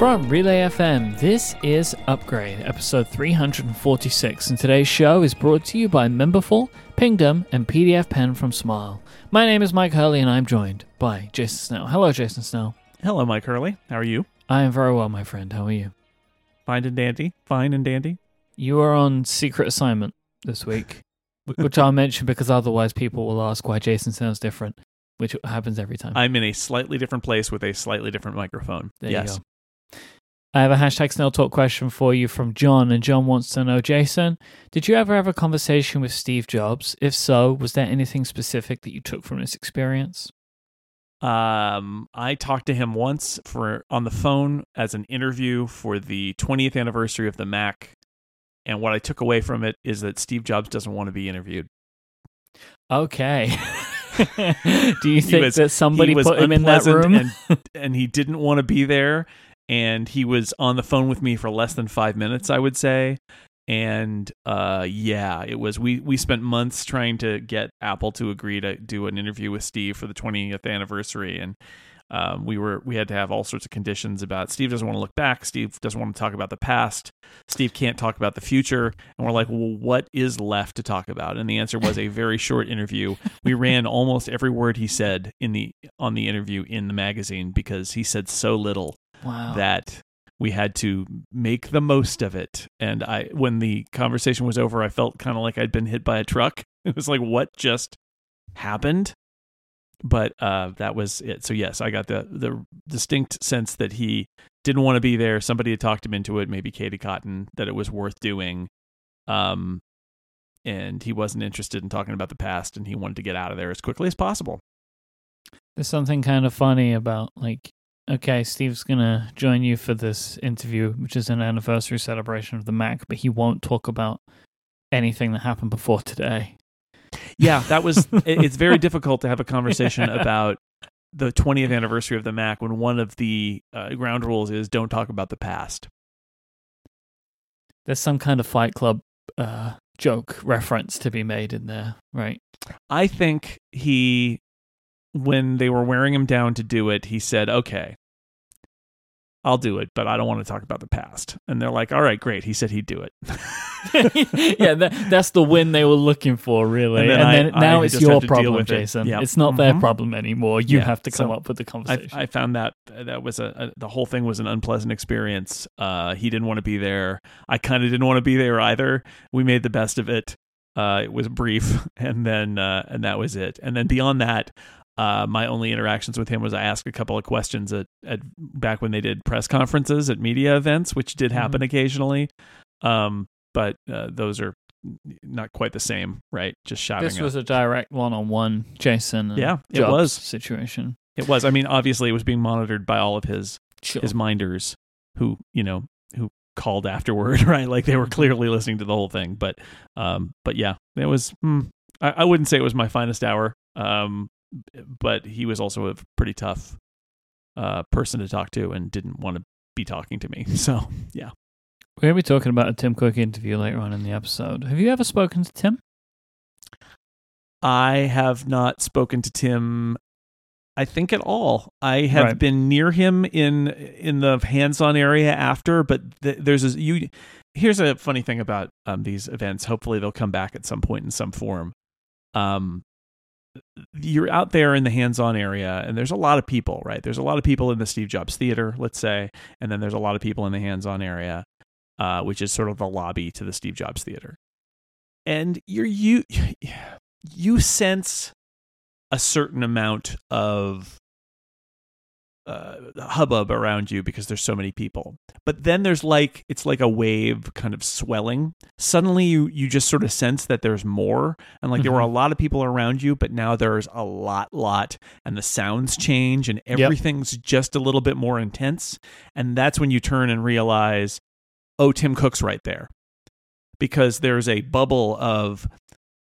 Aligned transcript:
From 0.00 0.30
Relay 0.30 0.60
FM, 0.62 1.20
this 1.20 1.54
is 1.62 1.94
Upgrade, 2.06 2.62
episode 2.62 3.06
346, 3.08 4.48
and 4.48 4.58
today's 4.58 4.88
show 4.88 5.22
is 5.22 5.34
brought 5.34 5.62
to 5.66 5.78
you 5.78 5.90
by 5.90 6.08
Memberful, 6.08 6.70
Pingdom, 6.96 7.44
and 7.52 7.68
PDFpen 7.68 8.34
from 8.34 8.50
Smile. 8.50 9.02
My 9.30 9.44
name 9.44 9.60
is 9.60 9.74
Myke 9.74 9.92
Hurley, 9.92 10.20
and 10.20 10.30
I'm 10.30 10.46
joined 10.46 10.86
by 10.98 11.28
Jason 11.34 11.58
Snell. 11.58 11.88
Hello, 11.88 12.12
Jason 12.12 12.42
Snell. 12.42 12.74
Hello, 13.02 13.26
Myke 13.26 13.44
Hurley. 13.44 13.76
How 13.90 13.96
are 13.96 14.02
you? 14.02 14.24
I 14.48 14.62
am 14.62 14.72
very 14.72 14.94
well, 14.94 15.10
my 15.10 15.22
friend. 15.22 15.52
How 15.52 15.66
are 15.66 15.72
you? 15.72 15.92
Fine 16.64 16.86
and 16.86 16.96
dandy. 16.96 17.34
Fine 17.44 17.74
and 17.74 17.84
dandy. 17.84 18.16
You 18.56 18.80
are 18.80 18.94
on 18.94 19.26
secret 19.26 19.68
assignment 19.68 20.14
this 20.46 20.64
week, 20.64 21.02
which 21.56 21.76
I'll 21.76 21.92
mention 21.92 22.24
because 22.24 22.50
otherwise 22.50 22.94
people 22.94 23.26
will 23.26 23.42
ask 23.42 23.68
why 23.68 23.78
Jason 23.78 24.12
sounds 24.12 24.38
different, 24.38 24.78
which 25.18 25.36
happens 25.44 25.78
every 25.78 25.98
time. 25.98 26.14
I'm 26.16 26.34
in 26.36 26.44
a 26.44 26.54
slightly 26.54 26.96
different 26.96 27.22
place 27.22 27.52
with 27.52 27.62
a 27.62 27.74
slightly 27.74 28.10
different 28.10 28.38
microphone. 28.38 28.92
There 29.02 29.10
yes. 29.10 29.38
I 30.52 30.62
have 30.62 30.72
a 30.72 30.76
hashtag 30.76 31.12
Snell 31.12 31.30
Talk 31.30 31.52
question 31.52 31.90
for 31.90 32.12
you 32.12 32.26
from 32.26 32.54
John, 32.54 32.90
and 32.90 33.04
John 33.04 33.26
wants 33.26 33.50
to 33.50 33.62
know, 33.62 33.80
Jason, 33.80 34.36
did 34.72 34.88
you 34.88 34.96
ever 34.96 35.14
have 35.14 35.28
a 35.28 35.32
conversation 35.32 36.00
with 36.00 36.12
Steve 36.12 36.48
Jobs? 36.48 36.96
If 37.00 37.14
so, 37.14 37.52
was 37.52 37.74
there 37.74 37.86
anything 37.86 38.24
specific 38.24 38.80
that 38.80 38.92
you 38.92 39.00
took 39.00 39.22
from 39.22 39.38
this 39.40 39.54
experience? 39.54 40.28
Um, 41.20 42.08
I 42.14 42.34
talked 42.34 42.66
to 42.66 42.74
him 42.74 42.94
once 42.94 43.38
for 43.44 43.84
on 43.90 44.02
the 44.02 44.10
phone 44.10 44.64
as 44.74 44.94
an 44.94 45.04
interview 45.04 45.68
for 45.68 46.00
the 46.00 46.34
20th 46.38 46.76
anniversary 46.76 47.28
of 47.28 47.36
the 47.36 47.46
Mac, 47.46 47.92
and 48.66 48.80
what 48.80 48.92
I 48.92 48.98
took 48.98 49.20
away 49.20 49.42
from 49.42 49.62
it 49.62 49.76
is 49.84 50.00
that 50.00 50.18
Steve 50.18 50.42
Jobs 50.42 50.68
doesn't 50.68 50.92
want 50.92 51.06
to 51.06 51.12
be 51.12 51.28
interviewed. 51.28 51.68
Okay. 52.90 53.56
Do 54.36 55.08
you 55.08 55.22
think 55.22 55.44
was- 55.44 55.54
that 55.54 55.70
somebody 55.70 56.14
put 56.14 56.40
him 56.40 56.50
in 56.50 56.62
that 56.64 56.84
room? 56.84 57.14
and 57.14 57.32
and 57.74 57.94
he 57.94 58.08
didn't 58.08 58.38
want 58.38 58.58
to 58.58 58.62
be 58.62 58.84
there 58.84 59.26
and 59.70 60.08
he 60.08 60.24
was 60.24 60.52
on 60.58 60.74
the 60.74 60.82
phone 60.82 61.08
with 61.08 61.22
me 61.22 61.36
for 61.36 61.48
less 61.48 61.72
than 61.74 61.88
5 61.88 62.16
minutes 62.16 62.50
I 62.50 62.58
would 62.58 62.76
say. 62.76 63.16
And 63.68 64.30
uh 64.44 64.84
yeah 64.88 65.44
it 65.46 65.58
was 65.58 65.78
we 65.78 66.00
we 66.00 66.16
spent 66.18 66.42
months 66.42 66.84
trying 66.84 67.16
to 67.18 67.40
get 67.40 67.70
Apple 67.80 68.12
to 68.12 68.30
agree 68.30 68.60
to 68.60 68.76
do 68.76 69.06
an 69.06 69.16
interview 69.16 69.50
with 69.50 69.62
Steve 69.62 69.96
for 69.96 70.06
the 70.06 70.14
20th 70.14 70.66
anniversary. 70.66 71.38
And 71.38 71.54
um, 72.12 72.44
we 72.44 72.58
were 72.58 72.82
we 72.84 72.96
had 72.96 73.06
to 73.08 73.14
have 73.14 73.30
all 73.30 73.44
sorts 73.44 73.64
of 73.64 73.70
conditions 73.70 74.22
about 74.22 74.50
Steve 74.50 74.70
doesn't 74.70 74.86
want 74.86 74.96
to 74.96 75.00
look 75.00 75.14
back. 75.14 75.44
Steve 75.44 75.80
doesn't 75.80 76.00
want 76.00 76.14
to 76.16 76.18
talk 76.18 76.34
about 76.34 76.50
the 76.50 76.56
past. 76.56 77.12
Steve 77.46 77.72
can't 77.72 77.96
talk 77.96 78.16
about 78.16 78.34
the 78.34 78.40
future. 78.40 78.92
And 79.16 79.24
we're 79.24 79.32
like 79.32 79.48
well 79.48 79.76
what 79.78 80.08
is 80.12 80.40
left 80.40 80.74
to 80.76 80.82
talk 80.82 81.08
about? 81.08 81.36
And 81.36 81.48
the 81.48 81.58
answer 81.58 81.78
was 81.78 81.96
a 81.96 82.08
very 82.08 82.38
short 82.38 82.68
interview. 82.68 83.14
We 83.44 83.54
ran 83.54 83.86
almost 83.86 84.28
every 84.28 84.50
word 84.50 84.76
he 84.76 84.88
said 84.88 85.30
in 85.40 85.52
the 85.52 85.70
on 86.00 86.14
the 86.14 86.28
interview 86.28 86.64
in 86.68 86.88
the 86.88 86.94
magazine 86.94 87.52
because 87.52 87.92
he 87.92 88.02
said 88.02 88.28
so 88.28 88.56
little 88.56 88.96
wow. 89.24 89.54
that 89.54 90.02
we 90.38 90.50
had 90.50 90.74
to 90.76 91.06
make 91.30 91.70
the 91.70 91.80
most 91.80 92.22
of 92.22 92.34
it. 92.34 92.66
And 92.78 93.04
i 93.04 93.28
when 93.32 93.58
the 93.58 93.86
conversation 93.92 94.46
was 94.46 94.58
over 94.58 94.82
i 94.82 94.88
felt 94.88 95.18
kind 95.18 95.36
of 95.36 95.42
like 95.42 95.58
i'd 95.58 95.72
been 95.72 95.86
hit 95.86 96.04
by 96.04 96.18
a 96.18 96.24
truck. 96.24 96.62
It 96.82 96.96
was 96.96 97.08
like 97.08 97.20
what 97.20 97.54
just 97.58 97.98
happened? 98.54 99.12
But 100.02 100.32
uh 100.38 100.70
that 100.78 100.94
was 100.94 101.20
it. 101.20 101.44
So 101.44 101.52
yes 101.52 101.80
i 101.80 101.90
got 101.90 102.06
the 102.06 102.26
the 102.30 102.64
distinct 102.88 103.44
sense 103.44 103.76
that 103.76 103.94
he 103.94 104.26
didn't 104.64 104.82
want 104.82 104.96
to 104.96 105.00
be 105.00 105.16
there. 105.16 105.40
Somebody 105.40 105.70
had 105.72 105.80
talked 105.80 106.06
him 106.06 106.14
into 106.14 106.38
it 106.38 106.48
maybe 106.48 106.70
katie 106.70 106.98
cotton 106.98 107.48
that 107.56 107.68
it 107.68 107.74
was 107.74 107.90
worth 107.90 108.18
doing. 108.20 108.68
Um 109.28 109.80
and 110.64 111.02
he 111.02 111.12
wasn't 111.12 111.42
interested 111.42 111.82
in 111.82 111.88
talking 111.88 112.14
about 112.14 112.28
the 112.28 112.36
past 112.36 112.76
and 112.76 112.86
he 112.86 112.94
wanted 112.94 113.16
to 113.16 113.22
get 113.22 113.36
out 113.36 113.50
of 113.50 113.56
there 113.56 113.70
as 113.70 113.80
quickly 113.80 114.06
as 114.06 114.14
possible. 114.14 114.60
There's 115.76 115.88
something 115.88 116.22
kind 116.22 116.44
of 116.44 116.52
funny 116.52 116.92
about, 116.92 117.30
like, 117.36 117.70
okay, 118.08 118.44
Steve's 118.44 118.84
going 118.84 118.98
to 119.00 119.28
join 119.34 119.62
you 119.62 119.76
for 119.76 119.94
this 119.94 120.38
interview, 120.42 120.92
which 120.92 121.16
is 121.16 121.28
an 121.28 121.42
anniversary 121.42 121.98
celebration 121.98 122.58
of 122.58 122.64
the 122.64 122.72
Mac, 122.72 123.06
but 123.08 123.18
he 123.18 123.28
won't 123.28 123.62
talk 123.62 123.88
about 123.88 124.20
anything 124.92 125.32
that 125.32 125.40
happened 125.40 125.70
before 125.70 126.00
today. 126.02 126.56
yeah 127.38 127.60
that 127.68 127.82
was 127.82 128.06
it's 128.24 128.56
very 128.56 128.78
difficult 128.78 129.20
to 129.20 129.28
have 129.28 129.40
a 129.40 129.44
conversation 129.44 130.08
about 130.08 130.58
the 131.12 131.32
20th 131.32 131.74
anniversary 131.74 132.16
of 132.16 132.24
the 132.24 132.32
mac 132.32 132.62
when 132.62 132.78
one 132.78 132.98
of 132.98 133.16
the 133.16 133.62
uh, 133.72 133.90
ground 133.94 134.24
rules 134.24 134.50
is 134.50 134.68
don't 134.68 134.88
talk 134.90 135.08
about 135.08 135.28
the 135.28 135.36
past 135.36 135.88
There's 137.86 137.98
some 137.98 138.18
kind 138.18 138.38
of 138.40 138.46
Fight 138.46 138.74
Club 138.74 139.00
uh, 139.38 139.74
joke 139.98 140.38
reference 140.44 140.98
to 140.98 141.10
be 141.10 141.22
made 141.24 141.52
in 141.52 141.66
there, 141.66 141.96
right? 142.12 142.40
i 142.88 143.06
think 143.06 143.58
he 143.72 144.40
when 145.12 145.56
they 145.58 145.68
were 145.70 145.84
wearing 145.84 146.14
him 146.14 146.26
down 146.26 146.54
to 146.54 146.62
do 146.62 146.90
it 146.90 147.06
he 147.06 147.18
said 147.18 147.48
okay 147.48 147.96
i'll 149.44 149.58
do 149.58 149.78
it 149.78 149.88
but 149.94 150.06
i 150.06 150.16
don't 150.16 150.26
want 150.26 150.38
to 150.44 150.50
talk 150.50 150.62
about 150.62 150.80
the 150.80 150.86
past 150.86 151.36
and 151.48 151.60
they're 151.60 151.70
like 151.70 151.92
all 151.92 152.02
right 152.02 152.20
great 152.20 152.44
he 152.44 152.52
said 152.52 152.70
he'd 152.70 152.86
do 152.86 153.00
it 153.00 153.12
yeah, 153.94 154.74
that, 154.74 154.92
that's 155.08 155.30
the 155.30 155.42
win 155.42 155.72
they 155.72 155.86
were 155.86 155.94
looking 155.94 156.36
for, 156.36 156.66
really. 156.66 157.00
And 157.00 157.12
And 157.12 157.20
then 157.22 157.46
then, 157.46 157.54
I- 157.54 157.60
now 157.60 157.80
I 157.80 157.86
it's 157.86 157.98
your 157.98 158.10
had 158.12 158.20
to 158.20 158.26
deal 158.26 158.34
problem, 158.36 158.56
it. 158.60 158.64
Jason. 158.66 159.06
Yeah. 159.06 159.20
It's 159.22 159.38
not 159.38 159.56
their 159.56 159.72
Mhm. 159.72 159.80
problem 159.80 160.12
anymore. 160.12 160.60
You 160.60 160.78
Yeah. 160.80 160.84
have 160.84 161.00
to 161.04 161.10
come 161.10 161.28
So 161.28 161.32
up 161.32 161.48
with 161.48 161.56
the 161.56 161.62
I, 161.62 161.70
conversation. 161.70 162.18
I 162.18 162.26
found 162.26 162.56
that 162.56 162.74
that 162.88 163.22
was 163.22 163.38
a, 163.40 163.44
a 163.56 163.72
the 163.78 163.88
whole 163.88 164.04
thing 164.04 164.26
was 164.26 164.38
an 164.38 164.46
unpleasant 164.46 164.92
experience. 164.92 165.66
Uh, 165.78 166.14
he 166.14 166.28
didn't 166.28 166.46
want 166.46 166.58
to 166.58 166.62
be 166.62 166.76
there. 166.76 167.20
I 167.48 167.56
kind 167.56 167.82
of 167.82 167.90
didn't 167.90 168.06
want 168.06 168.18
to 168.18 168.22
be 168.22 168.36
there 168.36 168.60
either. 168.60 169.02
We 169.32 169.44
made 169.44 169.62
the 169.62 169.70
best 169.70 169.98
of 169.98 170.10
it. 170.10 170.36
Uh, 170.76 171.00
it 171.04 171.12
was 171.14 171.28
brief, 171.28 171.88
and 171.96 172.26
then 172.26 172.58
uh, 172.58 172.84
and 172.88 173.02
that 173.04 173.18
was 173.18 173.34
it. 173.34 173.58
And 173.62 173.74
then 173.74 173.86
beyond 173.86 174.20
that, 174.20 174.50
uh, 174.98 175.26
my 175.28 175.46
only 175.46 175.72
interactions 175.72 176.18
with 176.18 176.28
him 176.28 176.42
was 176.42 176.52
I 176.52 176.62
asked 176.62 176.86
a 176.86 176.92
couple 176.92 177.16
of 177.16 177.24
questions 177.24 177.72
at, 177.72 177.86
at 178.04 178.20
back 178.38 178.82
when 178.82 178.90
they 178.90 179.00
did 179.00 179.24
press 179.24 179.48
conferences 179.48 180.10
at 180.10 180.18
media 180.18 180.56
events, 180.56 180.94
which 180.94 181.14
did 181.14 181.32
happen 181.32 181.62
occasionally. 181.62 182.28
Um, 182.82 183.26
but 183.54 183.76
uh, 183.92 184.08
those 184.10 184.40
are 184.40 184.54
not 185.22 185.52
quite 185.52 185.72
the 185.72 185.80
same, 185.80 186.20
right? 186.32 186.54
Just 186.64 186.82
shouting. 186.82 187.08
this 187.08 187.20
was 187.20 187.34
a 187.34 187.42
direct 187.42 187.90
one-on-one 187.92 188.64
Jason. 188.78 189.34
Yeah, 189.36 189.58
it 189.72 189.82
was. 189.82 190.12
situation. 190.12 190.96
it 191.16 191.28
was. 191.28 191.44
I 191.44 191.50
mean, 191.50 191.66
obviously, 191.66 192.08
it 192.08 192.12
was 192.12 192.24
being 192.24 192.40
monitored 192.40 192.86
by 192.86 192.98
all 192.98 193.16
of 193.16 193.24
his 193.24 193.58
Sure. 193.82 194.02
his 194.02 194.14
minders 194.14 194.74
who 195.16 195.38
you 195.54 195.62
know 195.62 195.84
who 196.14 196.28
called 196.54 196.86
afterward 196.86 197.42
right 197.46 197.66
like 197.66 197.86
they 197.86 197.96
were 197.96 198.06
clearly 198.06 198.48
listening 198.48 198.76
to 198.76 198.84
the 198.84 198.92
whole 198.94 199.08
thing 199.08 199.34
but 199.36 199.56
um 199.96 200.32
but 200.44 200.54
yeah 200.56 200.74
it 200.96 201.06
was 201.06 201.32
hmm, 201.40 201.60
I, 201.98 202.10
I 202.10 202.24
wouldn't 202.24 202.46
say 202.48 202.58
it 202.58 202.62
was 202.62 202.74
my 202.74 202.88
finest 202.88 203.24
hour 203.24 203.54
um 203.74 204.28
but 205.00 205.24
he 205.26 205.46
was 205.46 205.60
also 205.60 205.86
a 205.88 205.94
pretty 206.16 206.34
tough 206.34 206.76
uh 207.56 207.82
person 207.92 208.20
to 208.20 208.28
talk 208.28 208.50
to 208.50 208.72
and 208.72 208.90
didn't 208.90 209.18
want 209.20 209.36
to 209.36 209.42
be 209.76 209.84
talking 209.84 210.18
to 210.18 210.28
me 210.28 210.44
so 210.54 210.88
yeah 211.12 211.30
We're 211.96 212.02
going 212.02 212.14
to 212.14 212.16
be 212.16 212.22
talking 212.22 212.50
about 212.50 212.68
a 212.68 212.72
Tim 212.72 212.94
Cook 212.94 213.16
interview 213.18 213.56
later 213.58 213.78
on 213.78 213.92
in 213.92 214.02
the 214.02 214.12
episode. 214.12 214.64
Have 214.64 214.78
you 214.80 214.88
ever 214.90 215.04
spoken 215.04 215.44
to 215.44 215.52
Tim? 215.52 215.78
i 217.62 217.98
have 217.98 218.48
not 218.48 218.80
spoken 218.80 219.20
to 219.22 219.30
tim 219.30 219.96
I 220.76 220.86
think 220.86 221.12
at 221.12 221.20
all. 221.20 221.74
I 221.82 222.02
have 222.02 222.24
Right. 222.24 222.38
been 222.38 222.68
near 222.68 222.90
him 222.90 223.26
in 223.26 223.68
in 223.68 224.20
the 224.20 224.38
hands-on 224.38 224.96
area 224.96 225.30
after, 225.30 225.82
but 225.82 226.00
th- 226.22 226.38
there's 226.40 226.64
a 226.64 226.80
you. 226.80 227.10
Here's 227.52 227.80
a 227.80 227.96
funny 227.96 228.22
thing 228.22 228.40
about 228.40 228.70
um, 228.86 229.02
these 229.02 229.28
events. 229.28 229.64
Hopefully, 229.66 229.98
they'll 229.98 230.12
come 230.12 230.30
back 230.30 230.54
at 230.54 230.64
some 230.64 230.80
point 230.80 231.04
in 231.04 231.10
some 231.10 231.32
form. 231.32 231.72
Um, 232.32 232.82
you're 233.94 234.30
out 234.30 234.50
there 234.50 234.74
in 234.74 234.84
the 234.84 234.90
hands-on 234.90 235.36
area, 235.36 235.84
and 235.86 235.96
there's 235.96 236.10
a 236.10 236.16
lot 236.16 236.38
of 236.38 236.46
people. 236.46 236.82
Right, 236.84 237.02
there's 237.02 237.18
a 237.18 237.22
lot 237.22 237.38
of 237.38 237.44
people 237.44 237.70
in 237.70 237.78
the 237.78 237.86
Steve 237.86 238.08
Jobs 238.08 238.36
Theater, 238.36 238.74
let's 238.78 238.98
say, 238.98 239.30
and 239.60 239.70
then 239.70 239.80
there's 239.80 239.94
a 239.94 239.98
lot 239.98 240.14
of 240.14 240.20
people 240.20 240.46
in 240.46 240.52
the 240.52 240.60
hands-on 240.60 241.02
area, 241.02 241.44
uh, 241.98 242.22
which 242.22 242.42
is 242.42 242.52
sort 242.52 242.68
of 242.68 242.78
the 242.78 242.88
lobby 242.88 243.30
to 243.32 243.44
the 243.44 243.52
Steve 243.52 243.74
Jobs 243.74 244.04
Theater. 244.04 244.36
And 245.26 245.60
you're 245.66 245.86
you 245.86 246.24
you 247.22 247.60
sense 247.60 248.32
a 249.10 249.18
certain 249.18 249.62
amount 249.62 250.16
of 250.30 250.99
uh, 252.46 252.76
hubbub 252.98 253.50
around 253.50 253.90
you 253.90 254.02
because 254.02 254.26
there's 254.26 254.40
so 254.40 254.56
many 254.56 254.72
people. 254.72 255.16
But 255.44 255.62
then 255.62 255.82
there's 255.82 256.02
like 256.02 256.44
it's 256.48 256.66
like 256.66 256.80
a 256.80 256.88
wave 256.88 257.52
kind 257.54 257.74
of 257.74 257.84
swelling. 257.84 258.54
Suddenly 258.78 259.24
you 259.24 259.48
you 259.48 259.68
just 259.68 259.88
sort 259.88 260.04
of 260.04 260.12
sense 260.12 260.46
that 260.46 260.62
there's 260.62 260.84
more 260.84 261.36
and 261.62 261.70
like 261.70 261.82
there 261.82 261.92
were 261.92 262.00
a 262.00 262.06
lot 262.06 262.32
of 262.32 262.38
people 262.38 262.64
around 262.64 263.02
you 263.02 263.14
but 263.14 263.30
now 263.32 263.56
there's 263.56 263.88
a 263.92 264.04
lot 264.04 264.52
lot 264.52 264.96
and 265.24 265.36
the 265.36 265.42
sounds 265.42 265.96
change 265.96 266.48
and 266.48 266.60
everything's 266.66 267.36
just 267.36 267.76
a 267.76 267.80
little 267.80 268.00
bit 268.00 268.16
more 268.16 268.38
intense 268.38 268.98
and 269.34 269.56
that's 269.56 269.78
when 269.78 269.90
you 269.90 270.00
turn 270.00 270.30
and 270.30 270.44
realize 270.44 271.20
oh 271.78 271.92
Tim 271.92 272.14
Cook's 272.14 272.42
right 272.42 272.62
there. 272.64 272.88
Because 273.78 274.20
there's 274.20 274.46
a 274.46 274.60
bubble 274.60 275.16
of 275.18 275.66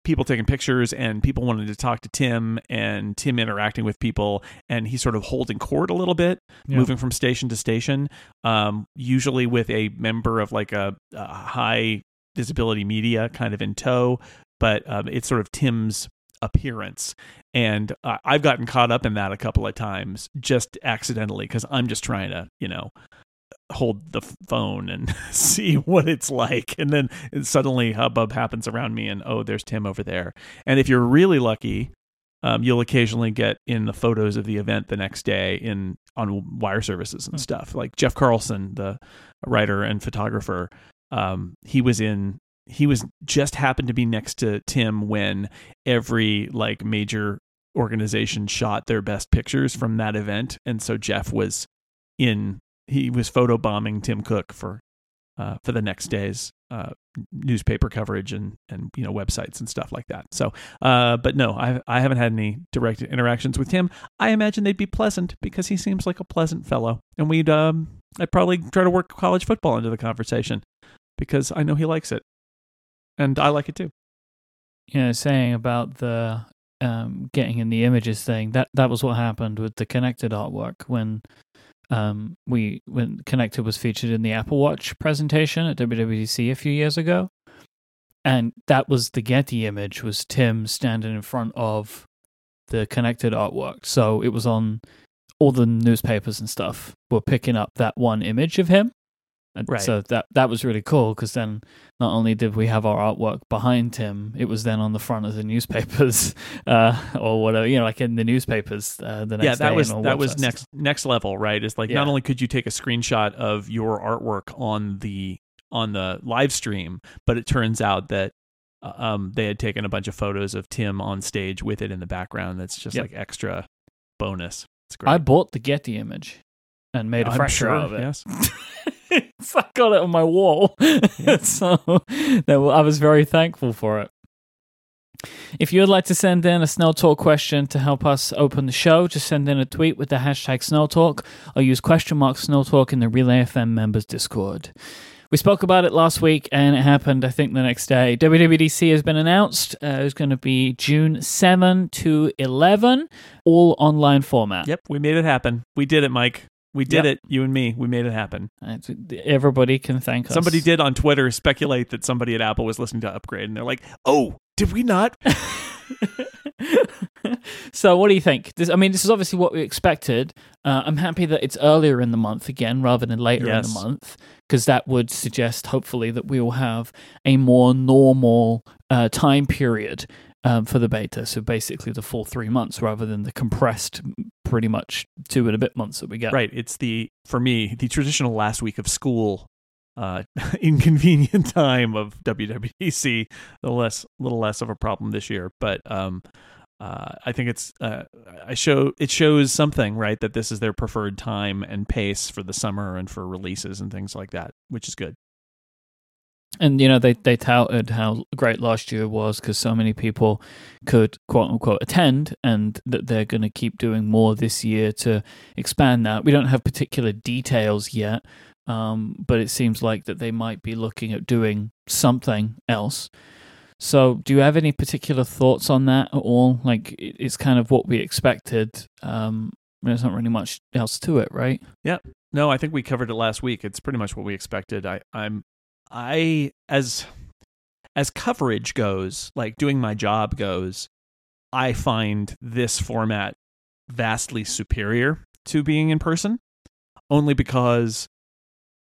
people 0.05 0.25
taking 0.25 0.45
pictures 0.45 0.93
and 0.93 1.23
people 1.23 1.45
wanting 1.45 1.67
to 1.67 1.77
talk 1.77 2.01
to 2.01 2.09
Tim 2.09 2.59
and 2.69 3.17
Tim 3.17 3.39
interacting 3.39 3.85
with 3.85 3.99
people 4.01 4.43
and 4.69 4.89
he's 4.89 5.03
sort 5.03 5.15
of 5.15 5.25
holding 5.25 5.59
court 5.59 5.91
a 5.91 5.95
little 5.95 6.15
bit, 6.15 6.39
Yeah. 6.67 6.79
moving 6.79 6.97
from 6.97 7.11
station 7.11 7.49
to 7.51 7.57
station, 7.57 8.09
um, 8.45 8.87
usually 8.97 9.47
with 9.47 9.71
a 9.71 9.91
member 9.97 10.41
of 10.41 10.53
like 10.53 10.73
a, 10.73 10.97
a 11.15 11.35
high 11.35 12.03
visibility 12.35 12.85
media 12.85 13.29
kind 13.29 13.55
of 13.55 13.63
in 13.63 13.75
tow, 13.75 14.19
but 14.59 14.83
um, 14.91 15.07
it's 15.09 15.29
sort 15.29 15.41
of 15.41 15.53
Tim's 15.53 16.09
appearance. 16.41 17.15
And 17.55 17.93
uh, 18.03 18.17
I've 18.25 18.43
gotten 18.43 18.67
caught 18.67 18.91
up 18.91 19.07
in 19.07 19.15
that 19.15 19.33
a 19.33 19.37
couple 19.37 19.67
of 19.67 19.75
times 19.75 20.29
just 20.41 20.77
accidentally 20.83 21.45
because 21.47 21.65
I'm 21.71 21.87
just 21.87 22.03
trying 22.03 22.31
to, 22.31 22.49
you 22.59 22.69
know, 22.69 22.91
hold 23.73 24.13
the 24.13 24.23
phone 24.49 24.89
and 24.89 25.15
see 25.31 25.75
what 25.75 26.09
it's 26.09 26.31
like. 26.31 26.75
And 26.79 26.91
then 26.91 27.09
suddenly 27.43 27.93
hubbub 27.93 28.33
happens 28.33 28.69
around 28.69 28.95
me, 28.95 29.09
and 29.09 29.23
oh, 29.25 29.43
there's 29.43 29.65
Tim 29.65 29.87
over 29.87 30.03
there. 30.03 30.33
And 30.67 30.79
if 30.79 30.89
you're 30.89 31.01
really 31.01 31.39
lucky, 31.39 31.91
um, 32.43 32.63
you'll 32.63 32.81
occasionally 32.81 33.31
get 33.31 33.59
in 33.67 33.85
the 33.85 33.93
photos 33.93 34.37
of 34.37 34.45
the 34.45 34.57
event 34.57 34.89
the 34.89 34.97
next 34.97 35.25
day 35.25 35.57
in 35.57 35.97
on 36.17 36.59
wire 36.59 36.83
services 36.83 37.29
and 37.29 37.41
stuff. 37.41 37.75
Like 37.75 37.97
Jeff 37.97 38.15
Carlson, 38.15 38.75
the 38.75 38.99
writer 39.47 39.83
and 39.83 40.03
photographer, 40.03 40.69
um, 41.11 41.55
he 41.65 41.81
was 41.81 42.01
in. 42.01 42.39
He 42.67 42.87
was 42.87 43.05
just 43.25 43.57
happened 43.57 43.89
to 43.89 43.95
be 43.95 44.07
next 44.07 44.39
to 44.39 44.61
Tim 44.69 45.09
when 45.09 45.51
every 45.85 46.49
like 46.53 46.85
major 46.85 47.39
organization 47.77 48.47
shot 48.47 48.87
their 48.87 49.03
best 49.03 49.33
pictures 49.33 49.75
from 49.75 49.97
that 49.97 50.17
event, 50.17 50.59
and 50.65 50.81
so 50.81 50.97
Jeff 50.97 51.33
was 51.33 51.67
in 52.19 52.61
he 52.93 53.11
was 53.11 53.31
photobombing 53.31 54.03
Tim 54.03 54.23
Cook 54.23 54.53
for 54.53 54.81
uh, 55.39 55.57
for 55.65 55.73
the 55.73 55.83
next 55.83 56.09
day's 56.09 56.53
uh, 56.71 56.91
newspaper 57.33 57.89
coverage 57.89 58.33
and 58.33 58.55
and 58.69 58.91
you 58.97 59.05
know 59.05 59.13
websites 59.13 59.61
and 59.61 59.69
stuff 59.69 59.93
like 59.93 60.07
that. 60.09 60.27
So, 60.33 60.53
uh, 60.81 61.17
but 61.17 61.37
no, 61.37 61.53
I 61.53 61.81
I 61.87 62.01
haven't 62.01 62.19
had 62.19 62.33
any 62.33 62.59
direct 62.73 63.03
interactions 63.03 63.59
with 63.59 63.71
him. 63.71 63.91
I 64.19 64.31
imagine 64.31 64.65
they'd 64.65 64.77
be 64.77 64.87
pleasant 64.87 65.35
because 65.41 65.69
he 65.69 65.77
seems 65.77 66.07
like 66.07 66.21
a 66.21 66.25
pleasant 66.25 66.67
fellow, 66.67 67.01
and 67.19 67.29
we'd 67.29 67.49
um 67.49 67.89
I'd 68.21 68.33
probably 68.33 68.59
try 68.59 68.85
to 68.85 68.91
work 68.91 69.09
college 69.09 69.47
football 69.47 69.77
into 69.77 69.91
the 69.91 69.97
conversation 69.97 70.63
because 71.17 71.53
I 71.55 71.63
know 71.63 71.75
he 71.75 71.87
likes 71.87 72.13
it, 72.13 72.23
and 73.19 73.39
I 73.39 73.49
like 73.49 73.69
it 73.69 73.75
too. 73.75 73.91
You 74.89 75.01
know, 75.01 75.13
saying 75.13 75.55
about 75.55 75.99
the 75.99 76.45
um, 76.83 77.31
getting 77.33 77.59
in 77.59 77.71
the 77.71 77.85
images 77.85 78.23
thing 78.25 78.51
that 78.53 78.69
that 78.75 78.91
was 78.91 79.03
what 79.03 79.17
happened 79.17 79.59
with 79.59 79.77
the 79.77 79.87
connected 79.87 80.33
artwork 80.33 80.89
when 80.89 81.23
um, 81.91 82.37
we 82.47 82.83
when 82.87 83.21
Connected 83.27 83.65
was 83.65 83.77
featured 83.77 84.11
in 84.11 84.23
the 84.23 84.33
Apple 84.33 84.59
Watch 84.59 84.99
presentation 84.99 85.67
at 85.67 85.77
WWDC 85.77 86.51
a 86.51 86.55
few 86.57 86.73
years 86.73 86.97
ago, 86.97 87.29
and 88.25 88.53
that 88.67 88.89
was 88.89 89.11
the 89.11 89.23
Getty 89.23 89.67
image 89.67 90.03
was 90.03 90.25
Tim 90.25 90.67
standing 90.67 91.15
in 91.15 91.23
front 91.23 91.53
of 91.55 92.07
the 92.69 92.87
Connected 92.87 93.33
artwork. 93.33 93.85
So 93.85 94.23
it 94.23 94.29
was 94.29 94.47
on 94.47 94.81
all 95.39 95.53
the 95.53 95.67
newspapers 95.67 96.39
and 96.41 96.49
stuff 96.49 96.95
were 97.11 97.21
picking 97.21 97.57
up 97.57 97.71
that 97.77 97.95
one 97.97 98.23
image 98.23 98.59
of 98.59 98.69
him, 98.69 98.93
and 99.55 99.69
Right. 99.69 99.81
So 99.81 100.01
that 100.09 100.27
that 100.33 100.49
was 100.49 100.65
really 100.65 100.83
cool 100.83 101.15
because 101.15 101.33
then 101.35 101.61
not 102.01 102.13
only 102.13 102.35
did 102.35 102.57
we 102.57 102.67
have 102.69 102.87
our 102.87 103.15
artwork 103.15 103.41
behind 103.49 103.97
him, 103.97 104.35
it 104.37 104.47
was 104.47 104.65
then 104.65 104.81
on 104.81 104.93
the 104.93 104.99
front 104.99 105.27
of 105.27 105.35
the 105.35 105.45
newspapers 105.45 106.35
uh, 106.67 107.01
or 107.19 107.43
whatever, 107.43 107.67
you 107.67 107.79
know, 107.79 107.85
like 107.85 108.01
in 108.01 108.15
the 108.17 108.25
newspapers 108.25 108.99
uh, 109.03 109.25
the 109.27 109.37
next 109.37 109.45
yeah, 109.45 109.55
that 109.57 109.75
was 109.75 109.89
that 109.91 110.19
was 110.19 110.39
next 110.39 110.65
next 110.73 111.05
level, 111.07 111.37
right? 111.37 111.63
It's 111.63 111.77
like 111.77 111.91
Yeah. 111.91 111.97
not 111.97 112.09
only 112.09 112.21
could 112.23 112.41
you 112.41 112.47
take 112.49 112.67
a 112.67 112.71
screenshot 112.71 113.35
of 113.35 113.69
your 113.71 114.01
artwork 114.01 114.59
on 114.59 114.99
the 115.01 115.39
on 115.71 115.93
the 115.93 116.19
live 116.23 116.53
stream, 116.53 117.01
but 117.27 117.37
it 117.39 117.47
turns 117.47 117.81
out 117.81 118.09
that 118.09 118.33
uh, 118.83 118.93
um, 118.97 119.33
they 119.37 119.47
had 119.47 119.59
taken 119.59 119.85
a 119.85 119.89
bunch 119.89 120.09
of 120.09 120.15
photos 120.15 120.55
of 120.55 120.69
Tim 120.69 121.01
on 121.01 121.21
stage 121.23 121.63
with 121.63 121.81
it 121.83 121.91
in 121.93 122.01
the 122.01 122.07
background. 122.07 122.59
That's 122.61 122.77
just 122.77 122.95
Yep. 122.97 123.05
like 123.05 123.13
extra 123.15 123.67
bonus. 124.19 124.67
It's 124.89 124.97
great. 124.97 125.13
I 125.13 125.19
bought 125.19 125.53
the 125.53 125.59
Getty 125.59 125.97
image 125.97 126.41
and 126.95 127.11
made 127.11 127.29
a 127.29 127.35
fresher 127.35 127.67
sure, 127.67 127.71
out 127.71 127.87
of 127.87 127.93
it. 127.95 128.01
Yes. 128.01 128.25
so 129.41 129.61
I 129.61 129.67
got 129.75 129.93
it 129.93 130.01
on 130.01 130.11
my 130.11 130.25
wall. 130.25 130.75
so 131.41 131.79
that 132.09 132.49
I 132.49 132.81
was 132.81 132.99
very 132.99 133.25
thankful 133.25 133.73
for 133.73 134.01
it. 134.01 134.11
If 135.61 135.73
you 135.73 135.81
would 135.81 135.89
like 135.89 136.05
to 136.07 136.15
send 136.15 136.45
in 136.45 136.63
a 136.63 136.67
Snell 136.67 136.95
Talk 136.95 137.19
question 137.19 137.67
to 137.69 137.79
help 137.79 138.05
us 138.05 138.33
open 138.37 138.67
the 138.67 138.73
show, 138.73 139.07
just 139.07 139.27
send 139.27 139.49
in 139.49 139.59
a 139.59 139.65
tweet 139.65 139.97
with 139.97 140.09
the 140.09 140.17
hashtag 140.17 140.63
Snell 140.63 140.89
Talk 140.89 141.25
or 141.55 141.63
use 141.63 141.81
question 141.81 142.19
mark 142.19 142.39
Snell 142.39 142.65
Talk 142.65 142.93
in 142.93 143.01
the 143.01 143.09
Relay 143.09 143.43
FM 143.43 143.69
members 143.69 144.05
Discord. 144.05 144.73
We 145.31 145.39
spoke 145.39 145.63
about 145.63 145.87
it 145.87 145.93
last 145.93 146.21
week 146.21 146.47
and 146.53 146.77
it 146.77 146.83
happened, 146.83 147.25
I 147.25 147.31
think, 147.31 147.55
the 147.55 147.63
next 147.63 147.87
day. 147.87 148.19
WWDC 148.19 148.91
has 148.91 149.03
been 149.03 149.17
announced. 149.17 149.75
Uh, 149.83 150.01
it's 150.01 150.13
going 150.13 150.29
to 150.29 150.37
be 150.37 150.75
June 150.75 151.23
7 151.23 151.89
to 151.89 152.31
11, 152.39 153.09
all 153.47 153.75
online 153.79 154.21
format. 154.21 154.69
Yep, 154.69 154.81
we 154.91 154.99
made 154.99 155.17
it 155.17 155.25
happen. 155.25 155.63
We 155.75 155.87
did 155.87 156.05
it, 156.05 156.11
Myke. 156.11 156.41
We 156.75 156.85
did 156.85 157.05
Yep. 157.05 157.15
it. 157.17 157.21
You 157.27 157.43
and 157.45 157.53
me. 157.53 157.75
We 157.77 157.87
made 157.89 158.07
it 158.07 158.13
happen. 158.13 158.51
Uh, 158.65 158.79
Everybody 159.25 159.79
can 159.79 160.01
thank 160.01 160.27
us. 160.29 160.35
Somebody 160.35 160.61
did 160.61 160.81
on 160.81 160.95
Twitter 160.95 161.31
speculate 161.31 161.91
that 161.91 162.05
somebody 162.05 162.35
at 162.35 162.41
Apple 162.41 162.65
was 162.65 162.79
listening 162.79 163.03
to 163.03 163.15
Upgrade, 163.15 163.45
and 163.49 163.57
they're 163.57 163.65
like, 163.65 163.83
"Oh, 164.05 164.37
did 164.57 164.73
we 164.73 164.83
not?" 164.83 165.17
so 167.73 167.97
what 167.97 168.09
do 168.09 168.15
you 168.15 168.21
think 168.21 168.55
this, 168.55 168.71
i 168.71 168.77
mean 168.77 168.93
this 168.93 169.05
is 169.05 169.11
obviously 169.11 169.39
what 169.39 169.53
we 169.53 169.61
expected 169.61 170.33
uh, 170.65 170.83
i'm 170.87 170.97
happy 170.97 171.27
that 171.27 171.43
it's 171.43 171.57
earlier 171.61 172.01
in 172.01 172.11
the 172.11 172.17
month 172.17 172.49
again 172.49 172.83
rather 172.83 173.05
than 173.07 173.19
later 173.19 173.51
in 173.51 173.63
the 173.63 173.69
month 173.69 174.17
because 174.49 174.65
that 174.65 174.87
would 174.89 175.11
suggest 175.11 175.69
hopefully 175.69 176.11
that 176.11 176.27
we 176.29 176.41
will 176.41 176.53
have 176.53 176.93
a 177.25 177.37
more 177.37 177.75
normal 177.75 178.65
uh, 178.91 179.09
time 179.09 179.47
period 179.47 180.07
um, 180.45 180.65
for 180.65 180.79
the 180.79 180.89
beta 180.89 181.25
so 181.25 181.41
basically 181.41 181.93
the 181.93 182.03
full 182.03 182.25
three 182.25 182.49
months 182.49 182.83
rather 182.83 183.07
than 183.07 183.23
the 183.23 183.33
compressed 183.33 184.03
pretty 184.45 184.69
much 184.69 185.07
two 185.29 185.47
and 185.47 185.55
a 185.55 185.59
bit 185.59 185.75
months 185.77 186.01
that 186.01 186.11
we 186.11 186.19
get 186.19 186.33
Right. 186.33 186.51
It's 186.53 186.77
the 186.77 187.11
for 187.27 187.39
me 187.39 187.75
the 187.75 187.89
traditional 187.89 188.33
last 188.33 188.63
week 188.63 188.79
of 188.79 188.89
school, 188.89 189.47
uh, 189.97 190.25
inconvenient 190.61 191.47
time 191.55 191.95
of 191.95 192.19
WWDC. 192.25 193.27
A 193.63 193.71
less, 193.71 194.07
little 194.19 194.39
less 194.39 194.63
of 194.63 194.71
a 194.71 194.75
problem 194.75 195.11
this 195.11 195.31
year, 195.31 195.53
but 195.61 195.81
um, 195.91 196.23
uh, 196.81 197.13
I 197.25 197.33
think 197.33 197.49
it's 197.51 197.73
uh, 197.81 198.05
I 198.47 198.55
show 198.55 198.93
it 198.99 199.11
shows 199.11 199.53
something 199.53 199.95
right 199.95 200.19
that 200.21 200.33
this 200.33 200.51
is 200.51 200.61
their 200.61 200.73
preferred 200.73 201.17
time 201.19 201.63
and 201.63 201.89
pace 201.89 202.29
for 202.31 202.43
the 202.43 202.53
summer 202.53 202.97
and 202.97 203.09
for 203.09 203.27
releases 203.27 203.81
and 203.81 203.93
things 203.93 204.15
like 204.15 204.31
that, 204.31 204.53
which 204.69 204.89
is 204.89 204.95
good. 204.95 205.15
And 206.61 206.81
you 206.81 206.87
know 206.87 206.99
they 206.99 207.15
they 207.15 207.37
touted 207.37 207.91
how 207.91 208.25
great 208.37 208.61
last 208.61 208.93
year 208.93 209.09
was 209.09 209.41
because 209.41 209.59
so 209.59 209.75
many 209.75 209.93
people 209.93 210.41
could 210.85 211.17
quote 211.27 211.51
unquote 211.51 211.79
attend, 211.81 212.37
and 212.45 212.79
that 212.85 213.07
they're 213.07 213.25
going 213.25 213.43
to 213.43 213.51
keep 213.51 213.79
doing 213.79 214.07
more 214.07 214.35
this 214.35 214.65
year 214.65 214.93
to 214.93 215.23
expand 215.57 216.05
that. 216.07 216.25
We 216.25 216.33
don't 216.33 216.47
have 216.47 216.63
particular 216.63 217.13
details 217.13 217.95
yet, 217.95 218.25
um, 218.67 219.17
but 219.27 219.41
it 219.41 219.49
seems 219.51 219.83
like 219.83 220.05
that 220.05 220.19
they 220.19 220.31
might 220.31 220.63
be 220.63 220.75
looking 220.75 221.13
at 221.13 221.27
doing 221.27 221.71
something 221.89 222.57
else. 222.69 223.11
So, 223.83 224.21
do 224.23 224.33
you 224.33 224.39
have 224.39 224.57
any 224.57 224.71
particular 224.71 225.25
thoughts 225.25 225.69
on 225.69 225.87
that 225.87 226.09
at 226.13 226.19
all? 226.19 226.61
Like, 226.63 226.95
it's 226.99 227.37
kind 227.37 227.59
of 227.59 227.73
what 227.73 227.89
we 227.89 227.97
expected. 227.97 228.87
Um, 229.03 229.53
there's 229.83 230.05
not 230.05 230.13
really 230.13 230.29
much 230.29 230.61
else 230.73 231.01
to 231.01 231.19
it, 231.19 231.27
right? 231.33 231.61
Yeah. 231.83 231.99
No, 232.33 232.49
I 232.49 232.59
think 232.59 232.73
we 232.73 232.85
covered 232.85 233.11
it 233.11 233.15
last 233.15 233.43
week. 233.43 233.65
It's 233.65 233.81
pretty 233.81 233.99
much 233.99 234.17
what 234.17 234.25
we 234.25 234.35
expected. 234.35 234.87
I, 234.87 235.01
I'm, 235.13 235.43
I 235.93 236.53
as 236.69 237.05
as 237.95 238.11
coverage 238.11 238.75
goes, 238.75 239.31
like 239.37 239.57
doing 239.57 239.79
my 239.79 239.95
job 239.95 240.37
goes, 240.37 240.89
I 241.53 241.75
find 241.75 242.35
this 242.41 242.81
format 242.81 243.35
vastly 243.91 244.45
superior 244.45 245.25
to 245.47 245.63
being 245.63 245.91
in 245.91 245.99
person, 245.99 246.39
only 247.11 247.35
because 247.35 248.07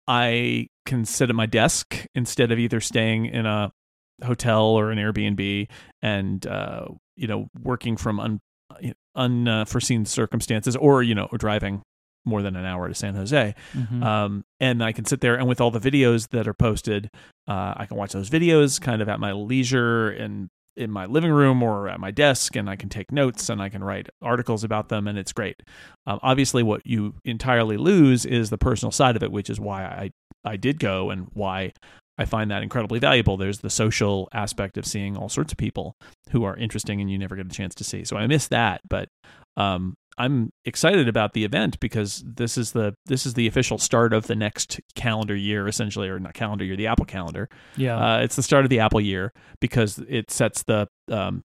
I 0.08 0.68
can 0.86 1.06
sit 1.06 1.30
at 1.30 1.36
my 1.36 1.48
desk 1.48 2.06
instead 2.14 2.52
of 2.52 2.60
either 2.60 2.80
staying 2.80 3.26
in 3.26 3.46
a 3.46 3.72
hotel 4.24 4.64
or 4.64 4.92
an 4.92 5.00
Airbnb 5.00 5.68
and 6.04 6.46
uh, 6.46 6.86
you 7.16 7.28
know 7.28 7.48
working 7.60 7.98
from 7.98 8.20
un, 8.20 8.40
unforeseen 9.16 10.06
circumstances, 10.06 10.76
or 10.76 11.02
you 11.02 11.16
know, 11.16 11.28
driving 11.38 11.82
more 12.26 12.42
than 12.42 12.56
an 12.56 12.66
hour 12.66 12.88
to 12.88 12.94
San 12.94 13.16
Jose. 13.16 13.56
Mm-hmm. 13.74 14.04
Um, 14.04 14.46
and 14.60 14.84
I 14.84 14.92
can 14.92 15.06
sit 15.06 15.22
there 15.22 15.36
and 15.36 15.48
with 15.48 15.62
all 15.62 15.72
the 15.72 15.80
videos 15.80 16.30
that 16.30 16.48
are 16.48 16.54
posted, 16.54 17.10
uh, 17.48 17.74
I 17.78 17.86
can 17.88 17.98
watch 17.98 18.14
those 18.14 18.30
videos 18.30 18.80
kind 18.80 19.02
of 19.02 19.10
at 19.10 19.20
my 19.20 19.32
leisure 19.32 20.10
and 20.10 20.50
in 20.78 20.90
my 20.90 21.06
living 21.06 21.32
room 21.32 21.62
or 21.62 21.90
at 21.90 22.00
my 22.00 22.12
desk, 22.12 22.56
and 22.56 22.70
I 22.70 22.76
can 22.76 22.90
take 22.90 23.12
notes 23.12 23.50
and 23.50 23.62
I 23.62 23.70
can 23.70 23.84
write 23.84 24.10
articles 24.22 24.64
about 24.64 24.90
them, 24.90 25.08
and 25.08 25.18
it's 25.18 25.34
great. 25.34 25.62
Um, 26.08 26.20
obviously, 26.24 26.64
what 26.64 26.86
you 26.86 27.16
entirely 27.26 27.78
lose 27.78 28.26
is 28.26 28.50
the 28.50 28.58
personal 28.58 28.92
side 28.92 29.16
of 29.16 29.24
it, 29.24 29.32
which 29.32 29.50
is 29.50 29.60
why 29.60 29.84
I 29.84 30.12
I 30.44 30.58
did 30.58 30.80
go 30.80 31.10
and 31.10 31.28
why 31.34 31.74
I 32.18 32.26
find 32.26 32.52
that 32.52 32.64
incredibly 32.64 33.00
valuable. 33.00 33.38
There's 33.38 33.60
the 33.60 33.70
social 33.70 34.30
aspect 34.34 34.78
of 34.78 34.86
seeing 34.86 35.18
all 35.18 35.30
sorts 35.30 35.52
of 35.52 35.58
people 35.58 35.96
who 36.30 36.44
are 36.44 36.56
interesting 36.56 37.02
and 37.02 37.12
you 37.12 37.18
never 37.18 37.36
get 37.36 37.46
a 37.46 37.50
chance 37.50 37.76
to 37.76 37.84
see. 37.84 38.04
So 38.06 38.18
I 38.18 38.28
miss 38.28 38.48
that, 38.48 38.82
but 38.90 39.10
um, 39.58 39.96
I'm 40.18 40.52
excited 40.66 41.08
about 41.08 41.34
the 41.34 41.44
event 41.44 41.80
because 41.80 42.24
this 42.26 42.58
is 42.58 42.74
the 42.74 42.96
this 43.06 43.26
is 43.26 43.34
the 43.34 43.48
official 43.48 43.78
start 43.78 44.14
of 44.14 44.28
the 44.28 44.36
next 44.36 44.80
calendar 44.96 45.36
year, 45.36 45.68
essentially, 45.68 46.10
or 46.10 46.20
not 46.20 46.34
calendar 46.34 46.66
year, 46.66 46.76
the 46.76 46.88
Apple 46.88 47.06
calendar. 47.06 47.50
yeah. 47.78 47.98
Uh, 47.98 48.20
it's 48.20 48.36
the 48.36 48.44
start 48.44 48.66
of 48.66 48.70
the 48.70 48.80
Apple 48.80 49.02
year 49.02 49.32
because 49.60 50.00
it 50.08 50.30
sets 50.30 50.64
the 50.64 50.88
um, 51.10 51.44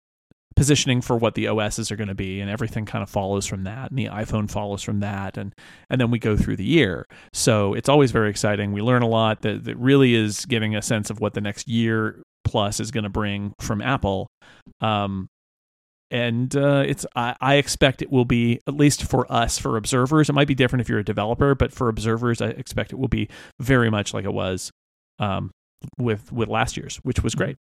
positioning 0.56 1.02
for 1.02 1.18
what 1.18 1.36
the 1.36 1.48
OSs 1.48 1.92
are 1.92 1.96
going 1.96 2.08
to 2.08 2.16
be, 2.16 2.40
and 2.40 2.50
everything 2.50 2.86
kind 2.86 3.04
of 3.04 3.10
follows 3.10 3.46
from 3.46 3.64
that, 3.64 3.90
and 3.90 3.98
the 3.98 4.06
iPhone 4.06 4.50
follows 4.50 4.82
from 4.84 5.00
that, 5.02 5.38
and 5.38 5.54
and 5.90 6.00
then 6.00 6.12
we 6.12 6.20
go 6.20 6.38
through 6.38 6.56
the 6.56 6.66
year. 6.66 7.06
So 7.34 7.74
it's 7.74 7.90
always 7.90 8.12
very 8.12 8.30
exciting. 8.30 8.72
We 8.72 8.82
learn 8.82 9.02
a 9.02 9.08
lot 9.08 9.42
that 9.42 9.66
that 9.66 9.78
really 9.78 10.16
is 10.16 10.46
giving 10.46 10.76
a 10.76 10.82
sense 10.82 11.10
of 11.10 11.20
what 11.20 11.34
the 11.34 11.42
next 11.42 11.68
year 11.68 12.24
plus 12.44 12.80
is 12.80 12.92
going 12.92 13.04
to 13.04 13.10
bring 13.10 13.54
from 13.60 13.82
Apple. 13.82 14.28
Um, 14.82 15.28
and 16.14 16.56
uh, 16.56 16.84
it's 16.88 17.06
I, 17.16 17.36
I 17.42 17.56
expect 17.56 18.02
it 18.02 18.12
will 18.12 18.24
be 18.24 18.60
at 18.68 18.76
least 18.76 19.04
for 19.04 19.30
us 19.32 19.58
for 19.58 19.76
observers. 19.76 20.30
It 20.30 20.34
might 20.34 20.48
be 20.48 20.56
different 20.56 20.82
if 20.82 20.88
you're 20.88 21.00
a 21.00 21.04
developer, 21.04 21.56
but 21.56 21.74
for 21.74 21.90
observers, 21.90 22.40
I 22.42 22.48
expect 22.50 22.94
it 22.94 23.00
will 23.00 23.08
be 23.10 23.28
very 23.60 23.90
much 23.90 24.14
like 24.14 24.24
it 24.24 24.34
was 24.34 24.72
um, 25.20 25.52
with 25.98 26.32
with 26.32 26.48
last 26.48 26.78
year's, 26.78 26.98
which 26.98 27.22
was 27.24 27.34
great. 27.36 27.58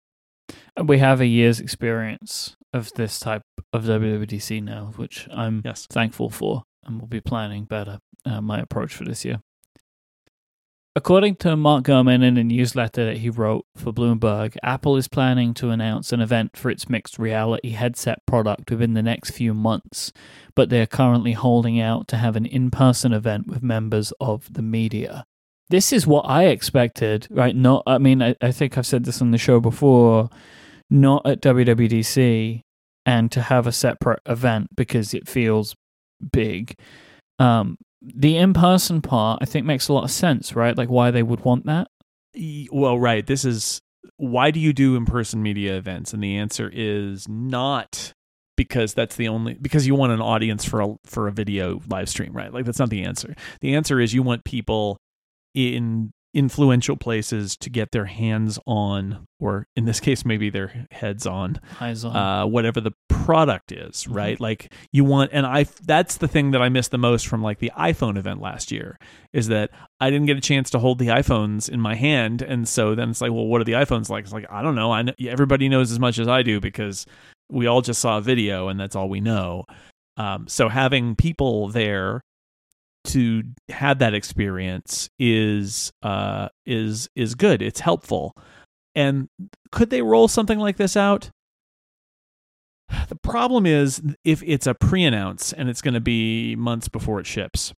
We 0.83 0.99
have 0.99 1.21
a 1.21 1.27
year's 1.27 1.59
experience 1.59 2.55
of 2.73 2.93
this 2.95 3.19
type 3.19 3.43
of 3.73 3.85
WWDC 3.85 4.63
now, 4.63 4.93
which 4.97 5.27
I'm 5.33 5.63
Yes. 5.65 5.87
thankful 5.91 6.31
for, 6.31 6.63
and 6.85 6.99
we'll 7.01 7.09
be 7.09 7.21
planning 7.21 7.65
better 7.65 7.99
uh, 8.25 8.41
my 8.41 8.61
approach 8.61 8.95
for 8.95 9.05
this 9.05 9.25
year. 9.25 9.41
According 10.97 11.37
to 11.37 11.57
Mark 11.57 11.85
Gurman 11.85 12.25
in 12.25 12.39
a 12.39 12.43
newsletter 12.43 13.05
that 13.05 13.19
he 13.19 13.29
wrote 13.29 13.67
for 13.77 13.93
Bloomberg, 13.93 14.57
Apple 14.63 14.97
is 14.97 15.09
planning 15.09 15.53
to 15.53 15.69
announce 15.69 16.11
an 16.11 16.23
event 16.23 16.57
for 16.57 16.71
its 16.71 16.89
mixed 16.89 17.19
reality 17.19 17.73
headset 17.73 18.25
product 18.25 18.71
within 18.71 18.95
the 18.95 19.03
next 19.03 19.33
few 19.33 19.53
months, 19.53 20.11
but 20.55 20.71
they're 20.71 20.87
currently 20.87 21.33
holding 21.33 21.79
out 21.79 22.09
to 22.09 22.17
have 22.17 22.35
an 22.35 22.47
in 22.47 22.71
person 22.71 23.13
event 23.13 23.47
with 23.47 23.63
members 23.63 24.11
of 24.23 24.51
the 24.51 24.63
media. 24.63 25.27
This 25.69 25.93
is 25.93 26.07
what 26.07 26.23
I 26.23 26.47
expected, 26.47 27.29
right? 27.29 27.55
Not, 27.55 27.83
I 27.87 27.99
mean, 27.99 28.23
I, 28.23 28.35
I 28.41 28.51
think 28.51 28.79
I've 28.79 28.87
said 28.87 29.05
this 29.05 29.21
on 29.21 29.33
the 29.33 29.39
show 29.39 29.61
before, 29.61 30.31
not 30.89 31.27
at 31.27 31.43
WWDC 31.43 32.63
and 33.05 33.31
to 33.33 33.43
have 33.43 33.67
a 33.67 33.73
separate 33.73 34.21
event 34.25 34.75
because 34.75 35.13
it 35.13 35.29
feels 35.29 35.77
big. 36.33 36.75
Um, 37.39 37.77
the 38.03 38.37
in 38.37 38.53
person 38.53 39.03
part, 39.03 39.41
I 39.43 39.45
think, 39.45 39.67
makes 39.67 39.89
a 39.89 39.93
lot 39.93 40.05
of 40.05 40.11
sense, 40.11 40.55
right? 40.55 40.77
Like 40.77 40.89
why 40.89 41.11
they 41.11 41.23
would 41.23 41.41
want 41.41 41.67
that. 41.67 41.89
Well, 42.71 42.99
right. 42.99 43.27
This 43.27 43.45
is 43.45 43.81
why 44.19 44.51
do 44.51 44.61
you 44.61 44.73
do 44.73 44.97
in 44.97 45.07
person 45.07 45.43
media 45.43 45.77
events? 45.77 46.13
And 46.13 46.23
the 46.23 46.37
answer 46.37 46.71
is 46.73 47.29
not 47.29 48.13
because 48.57 48.95
that's 48.95 49.17
the 49.17 49.29
only 49.29 49.55
because 49.55 49.87
you 49.87 49.95
want 49.95 50.13
an 50.13 50.21
audience 50.21 50.65
for 50.65 50.81
a 50.81 50.95
for 51.05 51.29
a 51.29 51.33
video 51.33 51.81
live 51.89 52.09
stream, 52.09 52.33
right? 52.33 52.53
Like 52.53 52.65
that's 52.65 52.79
not 52.79 52.91
the 52.91 53.05
answer. 53.05 53.35
The 53.61 53.75
answer 53.75 54.01
is 54.01 54.15
you 54.15 54.23
want 54.23 54.45
people 54.45 54.99
in 55.55 56.13
influential 56.37 56.97
places 56.97 57.57
to 57.57 57.71
get 57.71 57.93
their 57.93 58.05
hands 58.05 58.59
on 58.67 59.27
or 59.41 59.67
in 59.75 59.87
this 59.87 60.01
case 60.01 60.23
maybe 60.23 60.51
their 60.51 60.87
heads 60.91 61.27
on 61.27 61.59
Eyes 61.81 62.05
on. 62.05 62.15
uh, 62.15 62.47
whatever 62.47 62.79
the 62.79 62.93
product 63.09 63.73
is, 63.73 64.07
right? 64.07 64.39
Like 64.39 64.71
you 64.93 65.03
want, 65.03 65.31
and 65.33 65.47
I 65.47 65.65
that's 65.85 66.19
the 66.19 66.29
thing 66.29 66.51
that 66.51 66.61
I 66.61 66.69
missed 66.69 66.91
the 66.91 66.99
most 66.99 67.27
from 67.27 67.43
like 67.43 67.59
the 67.59 67.73
iPhone 67.77 68.19
event 68.19 68.41
last 68.43 68.71
year 68.71 68.99
is 69.33 69.49
that 69.49 69.71
I 69.99 70.11
didn't 70.11 70.27
get 70.27 70.37
a 70.37 70.43
chance 70.43 70.69
to 70.71 70.79
hold 70.79 70.99
the 70.99 71.09
iPhones 71.09 71.71
in 71.71 71.81
my 71.81 71.95
hand, 71.95 72.43
and 72.43 72.69
so 72.69 72.95
then 72.95 73.11
it's 73.11 73.23
like, 73.23 73.33
well, 73.33 73.47
what 73.47 73.63
are 73.63 73.65
the 73.65 73.73
iPhones 73.73 74.11
like? 74.11 74.25
It's 74.25 74.33
like 74.33 74.47
I 74.51 74.63
don't 74.63 74.75
know. 74.75 74.93
I 74.93 75.03
know, 75.03 75.15
everybody 75.27 75.69
knows 75.71 75.91
as 75.91 75.99
much 75.99 76.19
as 76.19 76.29
I 76.29 76.43
do 76.43 76.61
because 76.61 77.07
we 77.51 77.67
all 77.67 77.81
just 77.81 78.01
saw 78.01 78.19
a 78.19 78.21
video, 78.21 78.69
and 78.69 78.79
that's 78.79 78.95
all 78.95 79.09
we 79.09 79.21
know. 79.21 79.65
Um, 80.19 80.49
so 80.49 80.69
having 80.69 81.17
people 81.17 81.69
there 81.69 82.23
to 83.07 83.43
have 83.69 83.99
that 84.01 84.15
experience 84.15 85.09
is 85.19 85.93
uh 86.03 86.49
is 86.65 87.09
is 87.17 87.35
good. 87.35 87.63
It's 87.63 87.81
helpful. 87.81 88.35
And 88.95 89.29
could 89.73 89.91
they 89.91 90.03
roll 90.03 90.29
something 90.29 90.59
like 90.59 90.77
this 90.77 90.97
out? 90.97 91.31
The 93.09 93.17
problem 93.17 93.67
is 93.67 94.01
if 94.25 94.43
it's 94.45 94.67
a 94.67 94.75
pre-announce 94.75 95.53
and 95.53 95.69
it's 95.69 95.83
going 95.83 95.95
to 95.95 96.01
be 96.01 96.55
months 96.57 96.89
before 96.89 97.19
it 97.21 97.27
ships, 97.27 97.75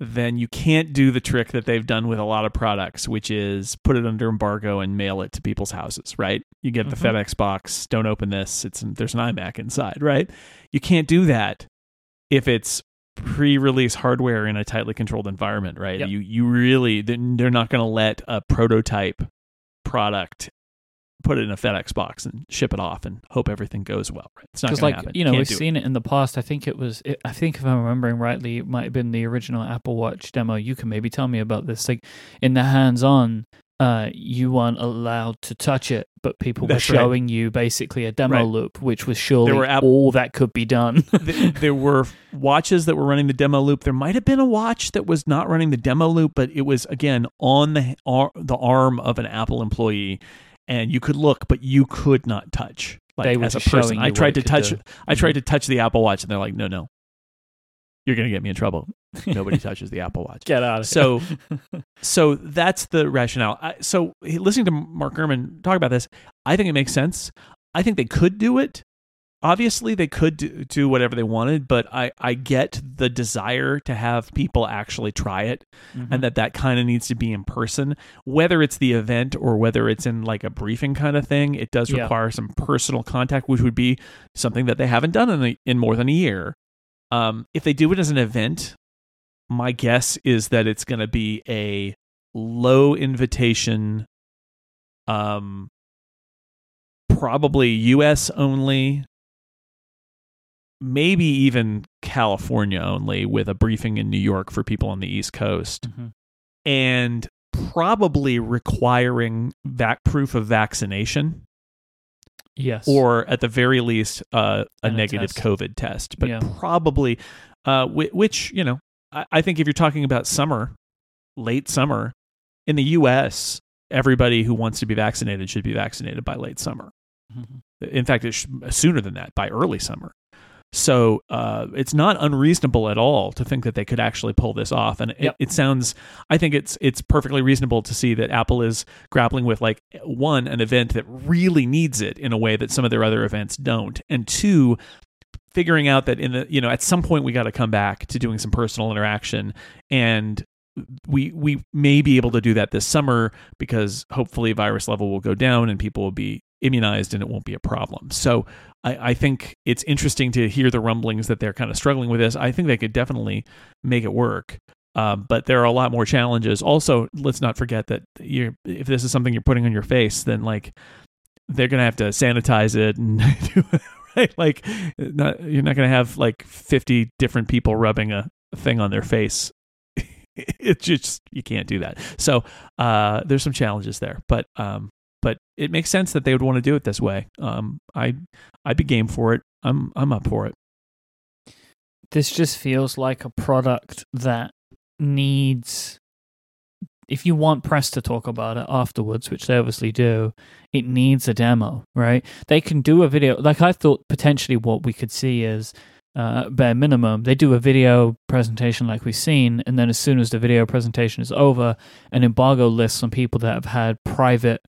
then 0.00 0.36
you 0.36 0.48
can't 0.48 0.92
do 0.92 1.10
the 1.10 1.20
trick 1.20 1.52
that 1.52 1.64
they've 1.64 1.86
done 1.86 2.08
with 2.08 2.18
a 2.18 2.24
lot 2.24 2.44
of 2.44 2.52
products, 2.52 3.06
which 3.06 3.30
is 3.30 3.76
put 3.84 3.96
it 3.96 4.04
under 4.06 4.28
embargo 4.28 4.80
and 4.80 4.96
mail 4.96 5.20
it 5.22 5.30
to 5.32 5.42
people's 5.42 5.70
houses, 5.70 6.18
right? 6.18 6.42
You 6.62 6.70
get 6.70 6.90
the 6.90 6.96
Mhm. 6.96 7.12
FedEx 7.12 7.36
box, 7.36 7.86
don't 7.86 8.06
open 8.06 8.30
this, 8.30 8.64
it's 8.64 8.80
there's 8.80 9.14
an 9.14 9.20
iMac 9.20 9.58
inside, 9.58 10.02
right? 10.02 10.28
You 10.72 10.80
can't 10.80 11.06
do 11.06 11.24
that 11.26 11.66
if 12.30 12.48
it's 12.48 12.82
pre-release 13.24 13.94
hardware 13.94 14.46
in 14.46 14.56
a 14.56 14.64
tightly 14.64 14.94
controlled 14.94 15.26
environment, 15.26 15.78
right? 15.78 16.00
Yep. 16.00 16.08
You 16.08 16.18
you 16.18 16.46
really 16.46 17.02
they're 17.02 17.50
not 17.50 17.68
going 17.68 17.80
to 17.80 17.84
let 17.84 18.22
a 18.28 18.40
prototype 18.40 19.22
product 19.84 20.50
put 21.22 21.38
it 21.38 21.42
in 21.42 21.50
a 21.50 21.56
FedEx 21.56 21.92
box 21.92 22.24
and 22.24 22.46
ship 22.48 22.72
it 22.72 22.80
off 22.80 23.04
and 23.04 23.20
hope 23.30 23.48
everything 23.48 23.82
goes 23.82 24.10
well. 24.10 24.30
Right? 24.36 24.46
It's 24.54 24.62
not 24.62 24.70
going 24.70 24.82
like, 24.82 24.94
to 24.94 24.96
happen. 24.96 25.12
you 25.14 25.24
know, 25.24 25.32
Can't 25.32 25.40
we've 25.40 25.48
do 25.48 25.54
it. 25.54 25.58
seen 25.58 25.76
it 25.76 25.84
in 25.84 25.92
the 25.92 26.00
past. 26.00 26.38
I 26.38 26.40
think 26.40 26.66
it 26.66 26.78
was, 26.78 27.02
it, 27.04 27.20
I 27.24 27.32
think 27.32 27.56
if 27.56 27.64
I'm 27.64 27.82
remembering 27.82 28.16
rightly, 28.16 28.58
it 28.58 28.66
might 28.66 28.84
have 28.84 28.92
been 28.92 29.12
the 29.12 29.26
original 29.26 29.62
Apple 29.62 29.96
Watch 29.96 30.32
demo. 30.32 30.54
You 30.54 30.74
can 30.74 30.88
maybe 30.88 31.10
tell 31.10 31.28
me 31.28 31.38
about 31.38 31.66
this. 31.66 31.88
Like, 31.88 32.04
in 32.40 32.54
the 32.54 32.62
hands 32.62 33.02
on, 33.02 33.44
uh, 33.80 34.10
you 34.12 34.52
weren't 34.52 34.78
allowed 34.78 35.40
to 35.42 35.54
touch 35.54 35.90
it, 35.90 36.06
but 36.22 36.38
people 36.38 36.68
That's 36.68 36.86
were 36.88 36.94
right. 36.96 37.00
showing 37.02 37.28
you 37.28 37.50
basically 37.50 38.04
a 38.04 38.12
demo 38.12 38.36
Right. 38.36 38.46
loop, 38.46 38.80
which 38.82 39.06
was 39.06 39.16
surely 39.16 39.66
app- 39.66 39.82
all 39.82 40.12
that 40.12 40.32
could 40.34 40.52
be 40.52 40.64
done. 40.66 41.02
Th- 41.24 41.54
there 41.60 41.74
were 41.74 42.04
watches 42.32 42.84
that 42.86 42.94
were 42.96 43.06
running 43.06 43.26
the 43.26 43.32
demo 43.32 43.58
loop. 43.60 43.84
There 43.84 43.92
might 43.94 44.14
have 44.14 44.24
been 44.26 44.38
a 44.38 44.44
watch 44.44 44.92
that 44.92 45.06
was 45.06 45.26
not 45.26 45.48
running 45.48 45.70
the 45.70 45.76
demo 45.78 46.08
loop, 46.08 46.32
but 46.36 46.50
it 46.50 46.62
was 46.62 46.84
again 46.86 47.26
on 47.38 47.72
the 47.74 47.96
ar- 48.04 48.32
the 48.36 48.56
arm 48.56 49.00
of 49.00 49.18
an 49.18 49.24
Apple 49.26 49.62
employee, 49.62 50.20
and 50.68 50.92
you 50.92 51.00
could 51.00 51.16
look, 51.16 51.48
but 51.48 51.62
you 51.62 51.86
could 51.86 52.26
not 52.26 52.52
touch. 52.52 52.98
Like 53.16 53.24
They 53.24 53.36
were 53.38 53.46
as 53.46 53.54
a 53.54 53.60
person, 53.60 53.98
I 53.98 54.10
tried 54.10 54.34
to 54.34 54.42
touch. 54.42 54.68
do. 54.70 54.76
Mm-hmm. 54.76 55.10
I 55.10 55.14
tried 55.14 55.32
to 55.32 55.40
touch 55.40 55.66
the 55.66 55.80
Apple 55.80 56.02
Watch, 56.02 56.22
and 56.22 56.30
they're 56.30 56.38
like, 56.38 56.54
"No, 56.54 56.68
no, 56.68 56.88
you're 58.06 58.16
going 58.16 58.28
to 58.28 58.32
get 58.32 58.42
me 58.42 58.50
in 58.50 58.56
trouble. 58.56 58.88
Nobody 59.26 59.58
touches 59.58 59.90
the 59.90 60.00
Apple 60.00 60.24
Watch." 60.24 60.44
Get 60.44 60.62
out 60.62 60.80
of 60.80 60.86
So- 60.86 61.18
here. 61.18 61.38
so 62.02 62.34
that's 62.36 62.86
the 62.86 63.08
rationale. 63.10 63.58
I, 63.60 63.74
so 63.80 64.12
listening 64.22 64.64
to 64.66 64.70
Mark 64.70 65.14
Gurman 65.14 65.62
talk 65.62 65.76
about 65.76 65.90
this, 65.90 66.08
I 66.46 66.56
think 66.56 66.68
it 66.68 66.72
makes 66.72 66.92
sense. 66.92 67.30
I 67.74 67.82
think 67.82 67.96
they 67.96 68.04
could 68.04 68.38
do 68.38 68.58
it. 68.58 68.82
Obviously, 69.42 69.94
they 69.94 70.06
could 70.06 70.36
do, 70.36 70.64
do 70.66 70.86
whatever 70.86 71.16
they 71.16 71.22
wanted, 71.22 71.66
but 71.66 71.86
I, 71.90 72.12
I 72.18 72.34
get 72.34 72.78
the 72.84 73.08
desire 73.08 73.80
to 73.80 73.94
have 73.94 74.30
people 74.34 74.66
actually 74.66 75.12
try 75.12 75.44
it 75.44 75.64
Mhm. 75.96 76.08
and 76.10 76.22
that 76.22 76.34
that 76.34 76.52
kind 76.52 76.78
of 76.78 76.84
needs 76.84 77.08
to 77.08 77.14
be 77.14 77.32
in 77.32 77.44
person 77.44 77.96
whether 78.24 78.60
it's 78.60 78.76
the 78.76 78.92
event 78.92 79.34
or 79.40 79.56
whether 79.56 79.88
it's 79.88 80.04
in 80.04 80.20
like 80.22 80.44
a 80.44 80.50
briefing 80.50 80.92
kind 80.94 81.16
of 81.16 81.26
thing 81.26 81.54
it 81.54 81.70
does 81.70 81.88
Yeah. 81.90 82.02
require 82.02 82.30
some 82.30 82.50
personal 82.54 83.02
contact 83.02 83.48
which 83.48 83.62
would 83.62 83.74
be 83.74 83.96
something 84.34 84.66
that 84.66 84.76
they 84.76 84.86
haven't 84.86 85.12
done 85.12 85.30
in, 85.30 85.42
a, 85.42 85.56
in 85.64 85.78
more 85.78 85.96
than 85.96 86.10
a 86.10 86.12
year 86.12 86.54
um, 87.10 87.46
if 87.54 87.64
they 87.64 87.72
do 87.72 87.92
it 87.92 87.98
as 87.98 88.10
an 88.10 88.18
event 88.18 88.74
my 89.48 89.72
guess 89.72 90.16
is 90.24 90.48
that 90.48 90.66
it's 90.68 90.84
going 90.84 91.00
to 91.00 91.08
be 91.08 91.42
a 91.48 91.94
low 92.34 92.94
invitation 92.94 94.06
um 95.08 95.68
probably 97.08 97.70
us 97.74 98.30
only 98.30 99.04
maybe 100.80 101.24
even 101.24 101.84
california 102.00 102.80
only 102.80 103.26
with 103.26 103.48
a 103.48 103.54
briefing 103.54 103.98
in 103.98 104.08
new 104.08 104.16
york 104.18 104.50
for 104.50 104.62
people 104.62 104.88
on 104.88 105.00
the 105.00 105.08
east 105.08 105.32
coast 105.32 105.88
Mhm. 105.90 106.12
and 106.64 107.28
probably 107.52 108.38
requiring 108.38 109.52
vac 109.66 109.98
proof 110.04 110.34
of 110.34 110.46
vaccination 110.46 111.42
yes. 112.56 112.86
or 112.88 113.26
at 113.28 113.40
the 113.40 113.48
very 113.48 113.80
least 113.80 114.22
uh, 114.32 114.64
a 114.82 114.86
And 114.86 114.94
a 114.94 114.96
negative 114.96 115.32
test. 115.32 115.44
COVID 115.46 115.74
test. 115.76 116.18
But 116.18 116.28
Yeah. 116.28 116.40
probably, 116.58 117.18
uh, 117.64 117.86
whi- 117.86 118.10
which 118.12 118.50
you 118.52 118.64
know, 118.64 118.78
I, 119.12 119.24
I 119.32 119.42
think 119.42 119.58
if 119.58 119.66
you're 119.66 119.72
talking 119.74 120.04
about 120.04 120.26
summer, 120.26 120.74
late 121.36 121.68
summer 121.68 122.12
in 122.66 122.76
the 122.76 122.82
U.S., 122.84 123.60
everybody 123.90 124.42
who 124.44 124.54
wants 124.54 124.78
to 124.80 124.86
be 124.86 124.94
vaccinated 124.94 125.48
should 125.50 125.64
be 125.64 125.72
vaccinated 125.72 126.24
by 126.24 126.36
late 126.36 126.58
summer. 126.58 126.90
Mhm. 127.36 127.60
In 127.82 128.04
fact, 128.04 128.24
it's 128.24 128.46
sooner 128.70 129.00
than 129.00 129.14
that, 129.14 129.34
by 129.34 129.48
early 129.48 129.78
summer. 129.78 130.12
So 130.72 131.22
uh, 131.28 131.66
it's 131.74 131.92
not 131.94 132.16
unreasonable 132.20 132.88
at 132.90 132.96
all 132.98 133.32
to 133.32 133.44
think 133.44 133.64
that 133.64 133.74
they 133.74 133.84
could 133.84 133.98
actually 133.98 134.32
pull 134.34 134.54
this 134.54 134.70
off, 134.70 135.00
and 135.00 135.14
Yep. 135.18 135.36
it, 135.38 135.44
it 135.48 135.52
sounds. 135.52 135.94
I 136.28 136.38
think 136.38 136.54
it's 136.54 136.78
it's 136.80 137.02
perfectly 137.02 137.42
reasonable 137.42 137.82
to 137.82 137.92
see 137.94 138.14
that 138.14 138.30
Apple 138.30 138.62
is 138.62 138.84
grappling 139.10 139.44
with 139.44 139.60
like 139.60 139.82
one 140.04 140.46
an 140.46 140.60
event 140.60 140.94
that 140.94 141.04
really 141.08 141.66
needs 141.66 142.00
it 142.00 142.18
in 142.18 142.32
a 142.32 142.38
way 142.38 142.56
that 142.56 142.70
some 142.70 142.84
of 142.84 142.92
their 142.92 143.02
other 143.02 143.24
events 143.24 143.56
don't, 143.56 144.00
and 144.08 144.28
two 144.28 144.78
figuring 145.52 145.88
out 145.88 146.06
that 146.06 146.20
in 146.20 146.30
the 146.32 146.46
you 146.48 146.60
know 146.60 146.70
at 146.70 146.82
some 146.82 147.02
point 147.02 147.24
we 147.24 147.32
got 147.32 147.42
to 147.42 147.52
come 147.52 147.70
back 147.72 148.06
to 148.06 148.20
doing 148.20 148.38
some 148.38 148.52
personal 148.52 148.92
interaction 148.92 149.52
and 149.90 150.44
we 151.08 151.32
we 151.34 151.62
may 151.72 152.00
be 152.00 152.16
able 152.16 152.30
to 152.30 152.40
do 152.40 152.54
that 152.54 152.70
this 152.70 152.86
summer 152.86 153.32
because 153.58 154.06
hopefully 154.12 154.52
virus 154.52 154.86
level 154.86 155.10
will 155.10 155.18
go 155.20 155.34
down 155.34 155.68
and 155.68 155.80
people 155.80 156.04
will 156.04 156.12
be 156.12 156.44
immunized 156.62 157.14
and 157.14 157.22
it 157.22 157.28
won't 157.28 157.44
be 157.44 157.54
a 157.54 157.60
problem. 157.60 158.10
So 158.10 158.46
I, 158.84 159.10
I 159.10 159.14
think 159.14 159.56
it's 159.64 159.82
interesting 159.84 160.32
to 160.32 160.48
hear 160.48 160.70
the 160.70 160.80
rumblings 160.80 161.28
that 161.28 161.40
they're 161.40 161.52
kind 161.52 161.70
of 161.70 161.76
struggling 161.76 162.08
with 162.10 162.20
this. 162.20 162.36
I 162.36 162.52
think 162.52 162.68
they 162.68 162.76
could 162.76 162.92
definitely 162.92 163.44
make 163.82 164.04
it 164.04 164.12
work. 164.12 164.58
Um, 164.96 165.24
but 165.28 165.46
there 165.46 165.60
are 165.60 165.64
a 165.64 165.70
lot 165.70 165.92
more 165.92 166.04
challenges. 166.04 166.62
Also, 166.62 167.06
let's 167.14 167.40
not 167.40 167.56
forget 167.56 167.86
that 167.88 168.02
if 168.18 168.86
this 168.86 169.04
is 169.04 169.12
something 169.12 169.32
you're 169.32 169.42
putting 169.42 169.64
on 169.64 169.72
your 169.72 169.82
face, 169.82 170.24
then 170.24 170.42
like 170.42 170.72
they're 171.50 171.68
gonna 171.68 171.84
have 171.84 171.96
to 171.96 172.04
sanitize 172.04 172.76
it 172.76 172.96
and 172.96 173.20
right, 174.16 174.32
like 174.38 174.66
not, 174.98 175.42
you're 175.42 175.62
not 175.62 175.76
gonna 175.76 175.88
have 175.88 176.16
like 176.16 176.42
50 176.44 177.10
different 177.18 177.48
people 177.48 177.76
rubbing 177.76 178.12
a 178.12 178.28
thing 178.54 178.80
on 178.80 178.90
their 178.90 179.02
face 179.02 179.52
it 180.36 180.80
just 180.80 181.22
you 181.32 181.42
can't 181.42 181.66
do 181.66 181.80
that 181.80 181.98
so 182.18 182.44
uh 182.78 183.22
there's 183.24 183.42
some 183.42 183.52
challenges 183.52 183.98
there 183.98 184.22
but 184.28 184.46
um 184.56 184.90
but 185.22 185.38
it 185.56 185.70
makes 185.70 185.90
sense 185.90 186.12
that 186.12 186.24
they 186.24 186.32
would 186.32 186.42
want 186.42 186.56
to 186.56 186.62
do 186.62 186.74
it 186.74 186.84
this 186.84 187.00
way. 187.00 187.26
Um, 187.38 187.78
I 187.94 188.14
I'd 188.64 188.76
be 188.76 188.84
game 188.84 189.08
for 189.08 189.34
it. 189.34 189.42
I'm 189.62 189.92
I'm 189.96 190.12
up 190.12 190.26
for 190.26 190.46
it. 190.46 190.54
This 192.10 192.30
just 192.30 192.58
feels 192.58 192.98
like 192.98 193.24
a 193.24 193.30
product 193.30 194.04
that 194.12 194.50
needs 194.98 195.98
if 197.08 197.26
you 197.26 197.34
want 197.34 197.64
press 197.64 197.90
to 197.90 198.00
talk 198.00 198.28
about 198.28 198.56
it 198.56 198.66
afterwards, 198.68 199.30
which 199.30 199.48
they 199.48 199.56
obviously 199.56 199.90
do, 199.90 200.32
it 200.72 200.86
needs 200.86 201.26
a 201.26 201.34
demo, 201.34 201.82
right? 201.96 202.24
They 202.46 202.60
can 202.60 202.82
do 202.82 203.02
a 203.02 203.08
video. 203.08 203.36
Like 203.40 203.60
I 203.60 203.72
thought 203.72 204.06
potentially 204.08 204.56
what 204.56 204.84
we 204.84 204.92
could 204.92 205.10
see 205.10 205.42
is 205.42 205.74
uh, 206.14 206.48
bare 206.50 206.74
minimum, 206.74 207.24
they 207.24 207.34
do 207.34 207.54
a 207.54 207.58
video 207.58 208.16
presentation 208.28 208.86
like 208.86 209.04
we've 209.04 209.14
seen, 209.14 209.62
and 209.66 209.78
then 209.78 209.88
as 209.88 209.98
soon 209.98 210.18
as 210.18 210.30
the 210.30 210.38
video 210.38 210.66
presentation 210.66 211.22
is 211.22 211.32
over, 211.32 211.76
an 212.12 212.24
embargo 212.24 212.68
lists 212.68 213.02
on 213.02 213.10
people 213.10 213.38
that 213.40 213.54
have 213.54 213.66
had 213.66 213.96
private 214.04 214.60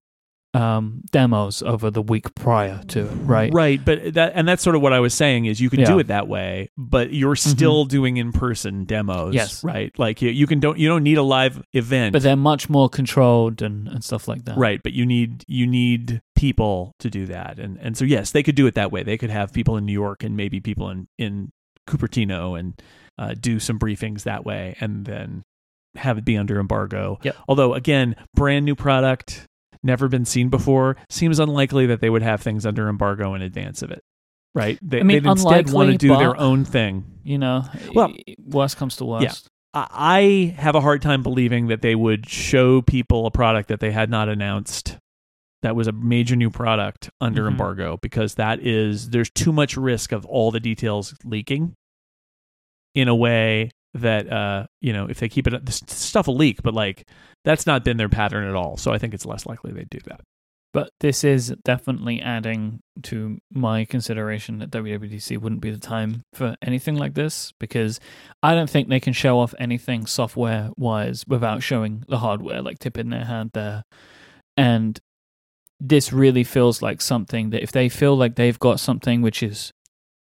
um, 0.54 1.00
demos 1.10 1.62
over 1.62 1.90
the 1.90 2.02
week 2.02 2.34
prior 2.34 2.82
to 2.88 3.06
it, 3.06 3.14
right? 3.24 3.50
Right, 3.54 3.82
but 3.82 4.14
that 4.14 4.32
and 4.34 4.46
that's 4.46 4.62
sort 4.62 4.76
of 4.76 4.82
what 4.82 4.92
I 4.92 5.00
was 5.00 5.14
saying 5.14 5.46
is 5.46 5.60
you 5.60 5.70
can 5.70 5.80
Yeah. 5.80 5.86
do 5.86 5.98
it 5.98 6.08
that 6.08 6.28
way, 6.28 6.70
but 6.76 7.12
you're 7.12 7.36
still 7.36 7.84
doing 7.86 8.18
in 8.18 8.32
person 8.32 8.84
demos. 8.84 9.34
Yes. 9.34 9.64
right. 9.64 9.96
Like 9.98 10.20
you, 10.20 10.30
you 10.30 10.46
can 10.46 10.60
don't 10.60 10.78
you 10.78 10.88
don't 10.88 11.02
need 11.02 11.16
a 11.16 11.22
live 11.22 11.62
event, 11.72 12.12
But 12.12 12.22
they're 12.22 12.36
much 12.36 12.68
more 12.68 12.88
controlled 12.90 13.62
and, 13.62 13.88
and 13.88 14.04
stuff 14.04 14.28
like 14.28 14.44
that. 14.44 14.58
right. 14.58 14.82
But 14.82 14.92
you 14.92 15.06
need 15.06 15.44
you 15.48 15.66
need 15.66 16.20
people 16.36 16.94
to 16.98 17.08
do 17.08 17.24
that, 17.26 17.58
and 17.58 17.78
and 17.80 17.96
so 17.96 18.04
yes, 18.04 18.32
they 18.32 18.42
could 18.42 18.54
do 18.54 18.66
it 18.66 18.74
that 18.74 18.92
way. 18.92 19.02
They 19.02 19.16
could 19.16 19.30
have 19.30 19.52
people 19.54 19.76
in 19.78 19.86
New 19.86 19.92
York 19.94 20.22
and 20.22 20.36
maybe 20.36 20.60
people 20.60 20.90
in 20.90 21.08
in 21.18 21.50
Cupertino 21.88 22.58
and 22.58 22.80
uh, 23.18 23.34
do 23.38 23.58
some 23.58 23.78
briefings 23.78 24.24
that 24.24 24.44
way, 24.44 24.76
and 24.80 25.04
then 25.06 25.42
have 25.96 26.16
it 26.18 26.24
be 26.24 26.36
under 26.36 26.58
embargo. 26.60 27.18
Yep. 27.22 27.36
Although 27.48 27.74
again, 27.74 28.16
brand 28.34 28.64
new 28.64 28.74
product, 28.74 29.46
never 29.82 30.08
been 30.08 30.24
seen 30.24 30.48
before, 30.48 30.96
seems 31.08 31.38
unlikely 31.38 31.86
that 31.86 32.00
they 32.00 32.10
would 32.10 32.22
have 32.22 32.40
things 32.40 32.64
under 32.66 32.88
embargo 32.88 33.34
in 33.34 33.42
advance 33.42 33.82
of 33.82 33.90
it. 33.90 34.02
Right? 34.54 34.78
They, 34.82 35.00
I 35.00 35.02
mean, 35.02 35.26
instead 35.26 35.70
want 35.70 35.90
to 35.92 35.96
do 35.98 36.16
their 36.16 36.36
own 36.38 36.64
thing. 36.64 37.04
You 37.24 37.38
know, 37.38 37.64
Well- 37.94 38.12
worst 38.44 38.76
comes 38.76 38.96
to 38.96 39.04
worst. 39.04 39.46
I 39.74 39.86
I 39.90 40.54
have 40.60 40.74
a 40.74 40.82
hard 40.82 41.00
time 41.00 41.22
believing 41.22 41.68
that 41.68 41.80
they 41.80 41.94
would 41.94 42.28
show 42.28 42.82
people 42.82 43.24
a 43.26 43.30
product 43.30 43.68
that 43.70 43.80
they 43.80 43.90
had 43.90 44.10
not 44.10 44.28
announced 44.28 44.98
that 45.62 45.74
was 45.74 45.86
a 45.86 45.92
major 45.92 46.36
new 46.36 46.50
product 46.50 47.08
under 47.22 47.44
Mhm. 47.44 47.52
embargo 47.52 47.96
because 48.02 48.34
that 48.34 48.60
is 48.60 49.10
there's 49.10 49.30
too 49.30 49.52
much 49.52 49.76
risk 49.76 50.12
of 50.12 50.26
all 50.26 50.50
the 50.50 50.60
details 50.60 51.14
leaking 51.24 51.72
in 52.94 53.08
a 53.08 53.14
way 53.14 53.70
that 53.94 54.32
uh 54.32 54.66
you 54.80 54.92
know 54.92 55.06
if 55.06 55.20
they 55.20 55.28
keep 55.28 55.46
it 55.46 55.66
this 55.66 55.82
stuff 55.86 56.26
will 56.26 56.36
leak 56.36 56.62
but 56.62 56.72
like 56.74 57.06
that's 57.44 57.66
not 57.66 57.84
been 57.84 57.98
their 57.98 58.08
pattern 58.08 58.48
at 58.48 58.54
all 58.54 58.76
so 58.76 58.92
i 58.92 58.98
think 58.98 59.12
it's 59.12 59.26
less 59.26 59.44
likely 59.46 59.72
they'd 59.72 59.90
do 59.90 59.98
that 60.06 60.20
But 60.72 60.90
this 61.00 61.22
is 61.22 61.54
definitely 61.64 62.22
adding 62.22 62.80
to 63.02 63.38
my 63.52 63.84
consideration 63.84 64.58
that 64.58 64.70
WWDC 64.70 65.36
wouldn't 65.38 65.60
be 65.60 65.70
the 65.70 65.78
time 65.78 66.22
for 66.32 66.56
anything 66.62 66.96
like 66.96 67.12
this 67.12 67.52
because 67.60 68.00
I 68.42 68.54
don't 68.54 68.70
think 68.70 68.88
they 68.88 69.00
can 69.00 69.12
show 69.12 69.38
off 69.38 69.54
anything 69.58 70.06
software 70.06 70.70
wise 70.78 71.24
without 71.28 71.62
showing 71.62 72.04
the 72.08 72.18
hardware, 72.18 72.62
like 72.62 72.78
tip 72.78 72.96
in 72.96 73.10
their 73.10 73.26
hand 73.26 73.50
there. 73.52 73.84
And 74.56 74.98
this 75.78 76.10
really 76.12 76.44
feels 76.44 76.80
like 76.80 77.02
something 77.02 77.50
that 77.50 77.62
if 77.62 77.72
they 77.72 77.90
feel 77.90 78.16
like 78.16 78.36
they've 78.36 78.58
got 78.58 78.80
something 78.80 79.20
which 79.20 79.42
is 79.42 79.72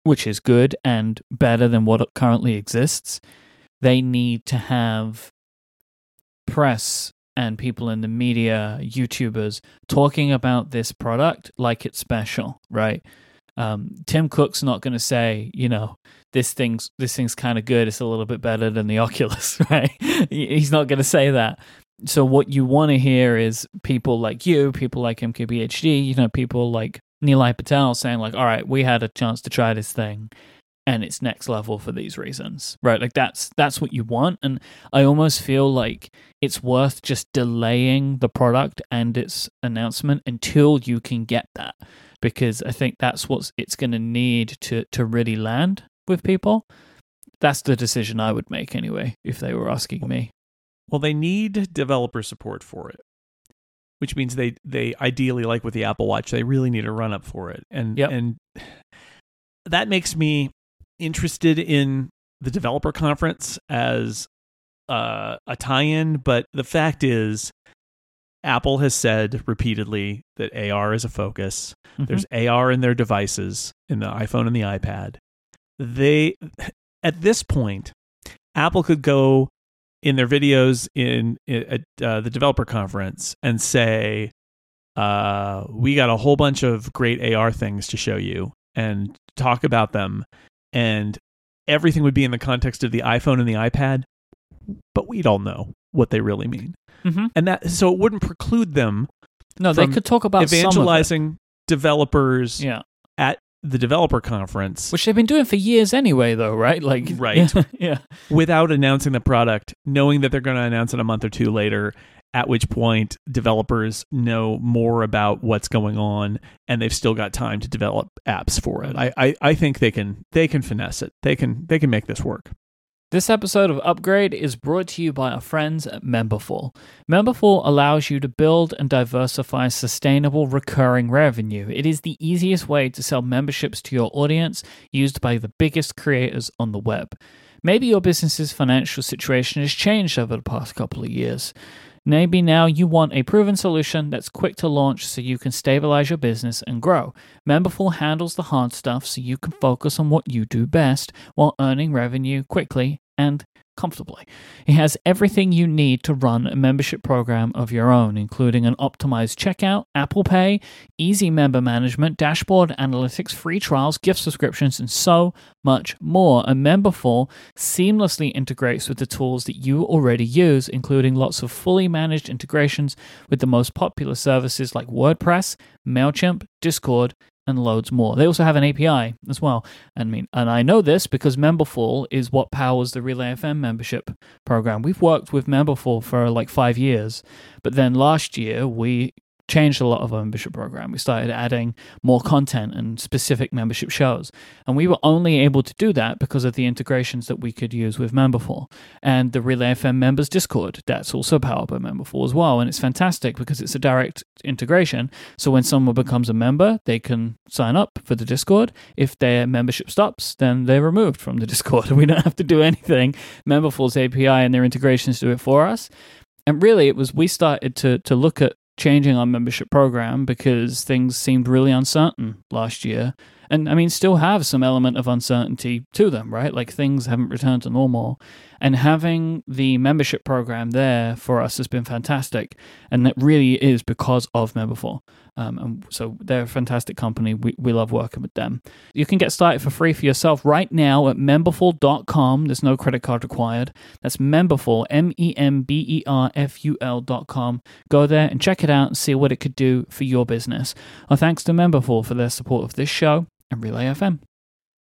which 0.04 0.26
is 0.26 0.40
good 0.40 0.78
and 0.86 1.20
better 1.30 1.68
than 1.68 1.84
what 1.84 2.14
currently 2.14 2.54
exists, 2.54 3.20
they 3.82 4.02
need 4.02 4.46
to 4.48 4.58
have 4.58 5.32
press 6.46 7.12
and 7.36 7.58
people 7.58 7.90
in 7.92 8.02
the 8.02 8.08
media, 8.08 8.80
YouTubers, 8.82 9.62
talking 9.88 10.32
about 10.32 10.72
this 10.72 10.92
product 10.92 11.52
like 11.58 11.86
it's 11.86 12.00
special, 12.00 12.60
right? 12.72 13.04
Um, 13.58 13.96
Tim 14.08 14.28
Cook's 14.28 14.64
not 14.64 14.82
going 14.82 14.94
to 14.94 15.00
say, 15.00 15.52
you 15.54 15.70
know, 15.70 15.98
this 16.34 16.54
thing's 16.54 16.90
this 16.98 17.16
thing's 17.16 17.36
kind 17.36 17.58
of 17.58 17.66
good. 17.66 17.88
It's 17.88 18.00
a 18.00 18.06
little 18.06 18.26
bit 18.26 18.42
better 18.42 18.70
than 18.70 18.88
the 18.88 19.00
Oculus, 19.08 19.60
right? 19.70 19.92
He's 20.30 20.72
not 20.72 20.88
going 20.88 20.98
to 20.98 21.04
say 21.04 21.32
that. 21.32 21.60
So 22.06 22.26
what 22.26 22.50
you 22.50 22.66
want 22.66 22.90
to 22.90 22.98
hear 22.98 23.38
is 23.38 23.68
people 23.84 24.20
like 24.20 24.46
you, 24.46 24.72
people 24.72 25.02
like 25.02 25.20
MKBHD, 25.20 26.06
you 26.06 26.16
know, 26.16 26.30
people 26.30 26.72
like 26.72 27.00
Nilay 27.24 27.58
Patel 27.58 27.96
saying 27.96 28.20
like, 28.20 28.36
"All 28.36 28.46
right, 28.46 28.68
we 28.68 28.84
had 28.84 29.02
a 29.02 29.08
chance 29.08 29.42
to 29.42 29.50
try 29.50 29.74
this 29.74 29.92
thing." 29.92 30.30
And 30.88 31.04
it's 31.04 31.22
next 31.22 31.50
level 31.50 31.78
for 31.80 31.92
these 31.92 32.18
reasons, 32.18 32.78
right? 32.82 33.00
Like 33.02 33.12
that's 33.14 33.52
that's 33.58 33.80
what 33.82 33.92
you 33.94 34.04
want, 34.06 34.40
and 34.42 34.60
I 34.94 35.04
almost 35.04 35.42
feel 35.42 35.72
like 35.72 36.10
it's 36.42 36.64
worth 36.64 37.02
just 37.02 37.28
delaying 37.34 38.20
the 38.20 38.30
product 38.30 38.82
and 38.90 39.18
its 39.18 39.50
announcement 39.62 40.22
until 40.26 40.80
you 40.80 41.02
can 41.02 41.26
get 41.26 41.46
that 41.56 41.76
because 42.22 42.64
I 42.64 42.72
think 42.72 42.96
that's 43.00 43.28
what 43.28 43.52
it's 43.58 43.76
going 43.76 43.92
to 43.92 44.00
need 44.00 44.56
to 44.62 44.86
to 44.94 45.04
really 45.06 45.36
land 45.36 45.84
with 46.08 46.24
people. 46.24 46.66
That's 47.42 47.62
the 47.62 47.76
decision 47.76 48.20
I 48.22 48.32
would 48.32 48.50
make 48.50 48.74
anyway 48.74 49.14
if 49.26 49.40
they 49.40 49.54
were 49.54 49.70
asking 49.70 50.08
me. 50.08 50.32
well 50.90 51.00
they 51.00 51.14
need 51.14 51.74
developer 51.74 52.24
support 52.24 52.64
for 52.64 52.90
it 52.90 53.02
which 54.00 54.16
means 54.16 54.36
they 54.36 54.56
they 54.64 54.94
ideally 55.02 55.44
like 55.44 55.66
with 55.66 55.74
the 55.74 55.84
apple 55.84 56.08
watch 56.08 56.32
they 56.32 56.44
really 56.44 56.70
need 56.70 56.86
a 56.86 56.92
run 56.92 57.12
up 57.12 57.26
for 57.26 57.52
it 57.52 57.64
and 57.70 57.98
Yep. 57.98 58.10
and 58.12 58.36
that 59.66 59.88
makes 59.90 60.16
me 60.16 60.50
interested 61.00 61.60
in 61.60 62.10
the 62.42 62.52
developer 62.52 62.92
conference 62.92 63.58
as 63.70 64.28
uh, 64.90 65.38
a 65.48 65.56
tie-in 65.56 66.18
but 66.18 66.46
the 66.54 66.64
fact 66.64 67.04
is 67.04 67.52
apple 68.44 68.78
has 68.78 68.94
said 68.96 69.42
repeatedly 69.46 70.22
that 70.38 70.54
ar 70.72 70.94
is 70.94 71.04
a 71.04 71.10
focus. 71.10 71.74
Mhm. 71.98 72.08
there's 72.08 72.26
ar 72.32 72.72
in 72.72 72.82
their 72.82 72.94
devices 72.96 73.74
in 73.90 74.00
the 74.00 74.06
iphone 74.08 74.48
and 74.48 74.56
the 74.56 74.62
ipad. 74.62 75.18
They 75.80 76.36
at 77.04 77.22
this 77.22 77.44
point 77.44 77.92
apple 78.56 78.84
could 78.84 79.02
go 79.02 79.50
in 80.04 80.16
their 80.16 80.28
videos 80.28 80.88
in, 80.96 81.38
in 81.48 81.64
at 81.64 81.82
uh, 82.02 82.22
the 82.22 82.30
developer 82.30 82.66
conference 82.66 83.36
and 83.44 83.60
say 83.62 84.32
uh, 84.96 85.66
we 85.70 85.96
got 85.96 86.10
a 86.10 86.18
whole 86.18 86.36
bunch 86.36 86.64
of 86.64 86.94
great 86.94 87.34
ar 87.34 87.52
things 87.52 87.88
to 87.88 87.98
show 87.98 88.16
you 88.16 88.54
and 88.76 89.16
talk 89.36 89.64
about 89.64 89.92
them 89.92 90.24
and 90.74 91.18
everything 91.68 92.04
would 92.04 92.14
be 92.14 92.24
in 92.24 92.32
the 92.32 92.38
context 92.38 92.84
of 92.84 92.92
the 92.92 93.02
iphone 93.06 93.40
and 93.40 93.48
the 93.48 93.54
ipad 93.54 94.04
but 94.96 95.08
we'd 95.08 95.26
all 95.28 95.40
know 95.40 95.74
what 95.92 96.10
they 96.10 96.22
really 96.22 96.48
mean 96.48 96.76
Mhm. 97.06 97.30
and 97.36 97.48
that 97.48 97.70
so 97.70 97.92
it 97.94 98.00
wouldn't 98.00 98.22
preclude 98.22 98.74
them 98.74 99.08
no, 99.60 99.74
they 99.74 99.88
could 99.88 100.06
talk 100.06 100.24
about 100.24 100.44
evangelizing 100.44 101.38
developers 101.68 102.64
Yeah, 102.64 102.82
at 103.18 103.40
the 103.64 103.78
developer 103.78 104.22
conference 104.22 104.92
which 104.92 105.06
they've 105.06 105.16
been 105.16 105.26
doing 105.26 105.46
for 105.46 105.56
years 105.56 105.94
anyway, 105.94 106.36
though, 106.36 106.54
right? 106.56 106.82
Like, 106.84 107.10
Right. 107.16 107.52
yeah, 107.80 108.00
without 108.30 108.72
announcing 108.72 109.14
the 109.14 109.20
product, 109.20 109.74
knowing 109.86 110.22
that 110.22 110.32
they're 110.32 110.42
going 110.42 110.58
to 110.58 110.64
announce 110.64 110.94
it 110.94 111.00
a 111.00 111.04
month 111.04 111.24
or 111.26 111.30
two 111.30 111.52
later, 111.52 111.94
at 112.34 112.48
which 112.48 112.70
point 112.70 113.18
developers 113.30 114.06
know 114.12 114.60
more 114.60 115.04
about 115.04 115.44
what's 115.44 115.68
going 115.68 115.98
on 115.98 116.40
and 116.68 116.82
they've 116.82 116.94
still 116.94 117.14
got 117.14 117.34
time 117.34 117.60
to 117.60 117.68
develop 117.68 118.10
apps 118.28 118.62
for 118.62 118.84
it. 118.84 118.96
I, 118.96 119.12
I, 119.18 119.36
I 119.42 119.56
think 119.56 119.80
they 119.80 119.92
can 119.92 120.24
they 120.32 120.48
can 120.48 120.62
finesse 120.62 121.02
it. 121.02 121.14
They 121.24 121.36
can 121.36 121.66
they 121.68 121.80
can 121.80 121.90
make 121.90 122.08
this 122.08 122.24
work. 122.24 122.52
This 123.10 123.30
episode 123.30 123.70
of 123.70 123.80
Upgrade 123.86 124.34
is 124.34 124.58
brought 124.58 124.88
to 124.90 125.02
you 125.02 125.14
by 125.14 125.32
our 125.32 125.40
friends 125.40 125.88
at 125.88 126.04
Memberful. 126.04 126.76
Memberful 127.10 127.66
allows 127.66 128.10
you 128.10 128.20
to 128.20 128.28
build 128.28 128.74
and 128.78 128.90
diversify 128.90 129.70
sustainable 129.70 130.46
recurring 130.46 131.10
revenue. 131.10 131.70
It 131.74 131.86
is 131.86 132.02
the 132.02 132.18
easiest 132.20 132.68
way 132.68 132.90
to 132.90 133.02
sell 133.02 133.22
memberships 133.22 133.82
to 133.84 133.96
your 133.96 134.12
audience 134.14 134.62
used 134.92 135.22
by 135.22 135.38
the 135.38 135.54
biggest 135.58 135.96
creators 135.96 136.52
on 136.60 136.74
the 136.74 136.80
web. 136.80 137.18
Maybe 137.64 137.88
your 137.88 138.02
business's 138.02 138.52
financial 138.52 139.02
situation 139.02 139.62
has 139.62 139.72
changed 139.72 140.20
over 140.20 140.36
the 140.36 140.44
past 140.44 140.76
couple 140.76 141.02
of 141.02 141.10
years. 141.10 141.54
Maybe 142.08 142.42
now 142.42 142.68
you 142.68 142.88
want 142.88 143.12
a 143.12 143.24
proven 143.24 143.58
solution 143.58 144.10
that's 144.12 144.30
quick 144.30 144.56
to 144.58 144.70
launch 144.70 145.06
so 145.06 145.20
you 145.20 145.38
can 145.38 145.52
stabilize 145.52 146.10
your 146.10 146.16
business 146.16 146.64
and 146.66 146.82
grow. 146.82 147.14
Memberful 147.46 147.96
handles 147.96 148.36
the 148.36 148.44
hard 148.44 148.72
stuff 148.72 149.06
so 149.06 149.20
you 149.20 149.38
can 149.38 149.52
focus 149.52 150.00
on 150.00 150.10
what 150.10 150.32
you 150.32 150.46
do 150.46 150.66
best 150.66 151.12
while 151.36 151.54
earning 151.60 151.92
revenue 151.92 152.46
quickly 152.46 153.02
and 153.18 153.44
comfortably. 153.78 154.26
It 154.66 154.74
has 154.74 154.98
everything 155.06 155.52
you 155.52 155.68
need 155.68 156.04
to 156.04 156.14
run 156.14 156.48
a 156.48 156.56
membership 156.56 157.04
program 157.04 157.52
of 157.56 157.72
your 157.72 157.92
own, 157.92 158.18
including 158.18 158.66
an 158.66 158.76
optimized 158.76 159.38
checkout, 159.38 159.86
Apple 159.96 160.24
Pay, 160.24 160.60
easy 160.98 161.30
member 161.30 161.62
management, 161.62 162.18
dashboard 162.18 162.76
analytics, 162.78 163.32
free 163.32 163.60
trials, 163.60 163.98
gift 163.98 164.20
subscriptions, 164.20 164.80
and 164.80 164.90
so 164.90 165.34
much 165.64 165.96
more. 166.02 166.44
And 166.48 166.66
Memberful 166.66 167.30
seamlessly 167.56 168.32
integrates 168.36 168.90
with 168.90 168.98
the 168.98 169.06
tools 169.06 169.46
that 169.46 169.56
you 169.56 169.84
already 169.84 170.26
use, 170.26 170.68
including 170.68 171.16
lots 171.16 171.44
of 171.44 171.52
fully 171.52 171.88
managed 171.88 172.28
integrations 172.28 172.96
with 173.30 173.40
the 173.40 173.48
most 173.48 173.74
popular 173.74 174.16
services 174.16 174.76
like 174.76 174.88
WordPress, 174.88 175.56
MailChimp, 175.88 176.46
Discord, 176.62 177.14
and 177.48 177.64
loads 177.64 177.92
more. 177.92 178.16
They 178.16 178.28
also 178.28 178.44
have 178.44 178.56
an 178.58 178.64
API 178.64 179.16
as 179.30 179.42
well. 179.42 179.66
I 179.96 180.04
mean, 180.04 180.28
and 180.34 180.50
I 180.50 180.62
know 180.62 180.82
this 180.82 181.08
because 181.08 181.38
Memberful 181.38 182.06
is 182.12 182.32
what 182.32 182.52
powers 182.52 182.92
the 182.92 183.02
Relay 183.02 183.34
FM 183.34 183.58
membership 183.58 184.12
program. 184.46 184.82
We've 184.82 185.02
worked 185.02 185.34
with 185.34 185.48
Memberful 185.48 186.04
for 186.04 186.30
like 186.30 186.50
five 186.50 186.78
years, 186.78 187.24
but 187.64 187.76
then 187.76 187.96
last 187.96 188.38
year 188.38 188.68
we 188.68 189.14
changed 189.48 189.80
a 189.80 189.88
lot 189.88 190.02
of 190.02 190.14
our 190.14 190.20
membership 190.20 190.54
program. 190.54 190.92
We 190.92 190.98
started 190.98 191.32
adding 191.32 191.74
more 192.04 192.20
content 192.20 192.74
and 192.76 193.00
specific 193.00 193.54
membership 193.54 193.90
shows. 193.90 194.32
And 194.66 194.76
we 194.76 194.88
were 194.88 195.00
only 195.04 195.40
able 195.40 195.64
to 195.64 195.74
do 195.76 195.94
that 195.94 196.20
because 196.20 196.44
of 196.44 196.54
the 196.54 196.66
integrations 196.66 197.28
that 197.28 197.40
we 197.40 197.52
could 197.52 197.74
use 197.74 197.98
with 197.98 198.12
Memberful. 198.12 198.70
And 199.02 199.32
the 199.32 199.42
Relay 199.42 199.74
FM 199.74 199.96
members 199.96 200.30
Discord, 200.30 200.82
that's 200.86 201.14
also 201.14 201.40
powered 201.40 201.68
by 201.68 201.78
Memberful 201.78 202.26
as 202.26 202.34
well. 202.34 202.60
And 202.60 202.68
it's 202.68 202.80
fantastic 202.80 203.38
because 203.38 203.62
it's 203.62 203.76
a 203.76 203.80
direct 203.80 204.24
integration. 204.44 205.10
So 205.38 205.52
when 205.52 205.64
someone 205.64 205.96
becomes 205.96 206.30
a 206.30 206.34
member, 206.34 206.80
they 206.86 207.00
can 207.00 207.38
sign 207.50 207.76
up 207.76 208.00
for 208.04 208.16
the 208.16 208.26
Discord. 208.26 208.74
If 208.98 209.18
their 209.18 209.48
membership 209.48 209.90
stops, 209.90 210.36
then 210.36 210.66
they're 210.66 210.82
removed 210.82 211.22
from 211.22 211.38
the 211.38 211.48
Discord. 211.58 211.92
We 211.92 212.06
don't 212.06 212.24
have 212.24 212.36
to 212.38 212.44
do 212.44 212.62
anything. 212.62 213.16
Memberful's 213.48 213.96
API 213.96 214.28
and 214.28 214.54
their 214.54 214.66
integrations 214.66 215.20
do 215.20 215.32
it 215.32 215.40
for 215.40 215.66
us. 215.66 215.90
And 216.46 216.64
really, 216.64 216.88
it 216.88 216.96
was 216.96 217.14
we 217.14 217.28
started 217.28 217.76
to 217.78 218.00
to 218.00 218.16
look 218.16 218.42
at 218.42 218.54
changing 218.78 219.18
our 219.18 219.26
membership 219.26 219.70
program 219.70 220.26
because 220.26 220.84
things 220.84 221.18
seemed 221.18 221.48
really 221.48 221.72
uncertain 221.72 222.44
last 222.52 222.86
year. 222.86 223.16
And 223.50 223.70
I 223.70 223.76
mean, 223.76 223.90
still 223.90 224.18
have 224.18 224.46
some 224.46 224.62
element 224.62 224.98
of 224.98 225.08
uncertainty 225.08 225.86
to 225.94 226.10
them, 226.10 226.34
right? 226.34 226.54
Like 226.54 226.72
things 226.72 227.06
haven't 227.06 227.30
returned 227.30 227.64
to 227.64 227.70
normal. 227.70 228.20
And 228.60 228.76
having 228.76 229.44
the 229.48 229.78
membership 229.78 230.24
program 230.24 230.72
there 230.72 231.16
for 231.16 231.42
us 231.42 231.58
has 231.58 231.68
been 231.68 231.86
fantastic. 231.86 232.58
And 232.92 233.06
that 233.06 233.14
really 233.18 233.54
is 233.64 233.84
because 233.84 234.28
of 234.34 234.54
Memberful. 234.54 235.02
Um, 235.38 235.58
and 235.60 235.86
so 235.90 236.18
they're 236.20 236.42
a 236.42 236.48
fantastic 236.48 236.98
company. 236.98 237.34
We, 237.34 237.56
we 237.58 237.72
love 237.72 237.92
working 237.92 238.22
with 238.22 238.34
them. 238.34 238.62
You 238.94 239.06
can 239.06 239.18
get 239.18 239.32
started 239.32 239.62
for 239.62 239.70
free 239.70 239.94
for 239.94 240.06
yourself 240.06 240.44
right 240.44 240.72
now 240.72 241.08
at 241.08 241.18
memberful.com. 241.18 242.46
There's 242.46 242.64
no 242.64 242.76
credit 242.76 243.04
card 243.04 243.24
required. 243.24 243.72
That's 244.02 244.18
memberful, 244.18 244.86
M 244.90 245.14
E 245.18 245.34
M 245.38 245.62
B 245.62 245.86
E 245.88 246.04
R 246.08 246.32
F 246.36 246.66
U 246.66 246.78
L.com. 246.82 247.62
Go 247.90 248.08
there 248.08 248.28
and 248.30 248.42
check 248.42 248.64
it 248.64 248.70
out 248.70 248.88
and 248.88 248.98
see 248.98 249.16
what 249.16 249.32
it 249.32 249.38
could 249.38 249.56
do 249.56 249.86
for 249.90 250.04
your 250.04 250.26
business. 250.26 250.74
Our 251.10 251.18
thanks 251.18 251.44
to 251.46 251.54
Memberful 251.54 252.06
for 252.06 252.14
their 252.14 252.30
support 252.30 252.64
of 252.64 252.74
this 252.74 252.90
show 252.90 253.28
and 253.52 253.64
Relay 253.64 253.86
FM. 253.86 254.20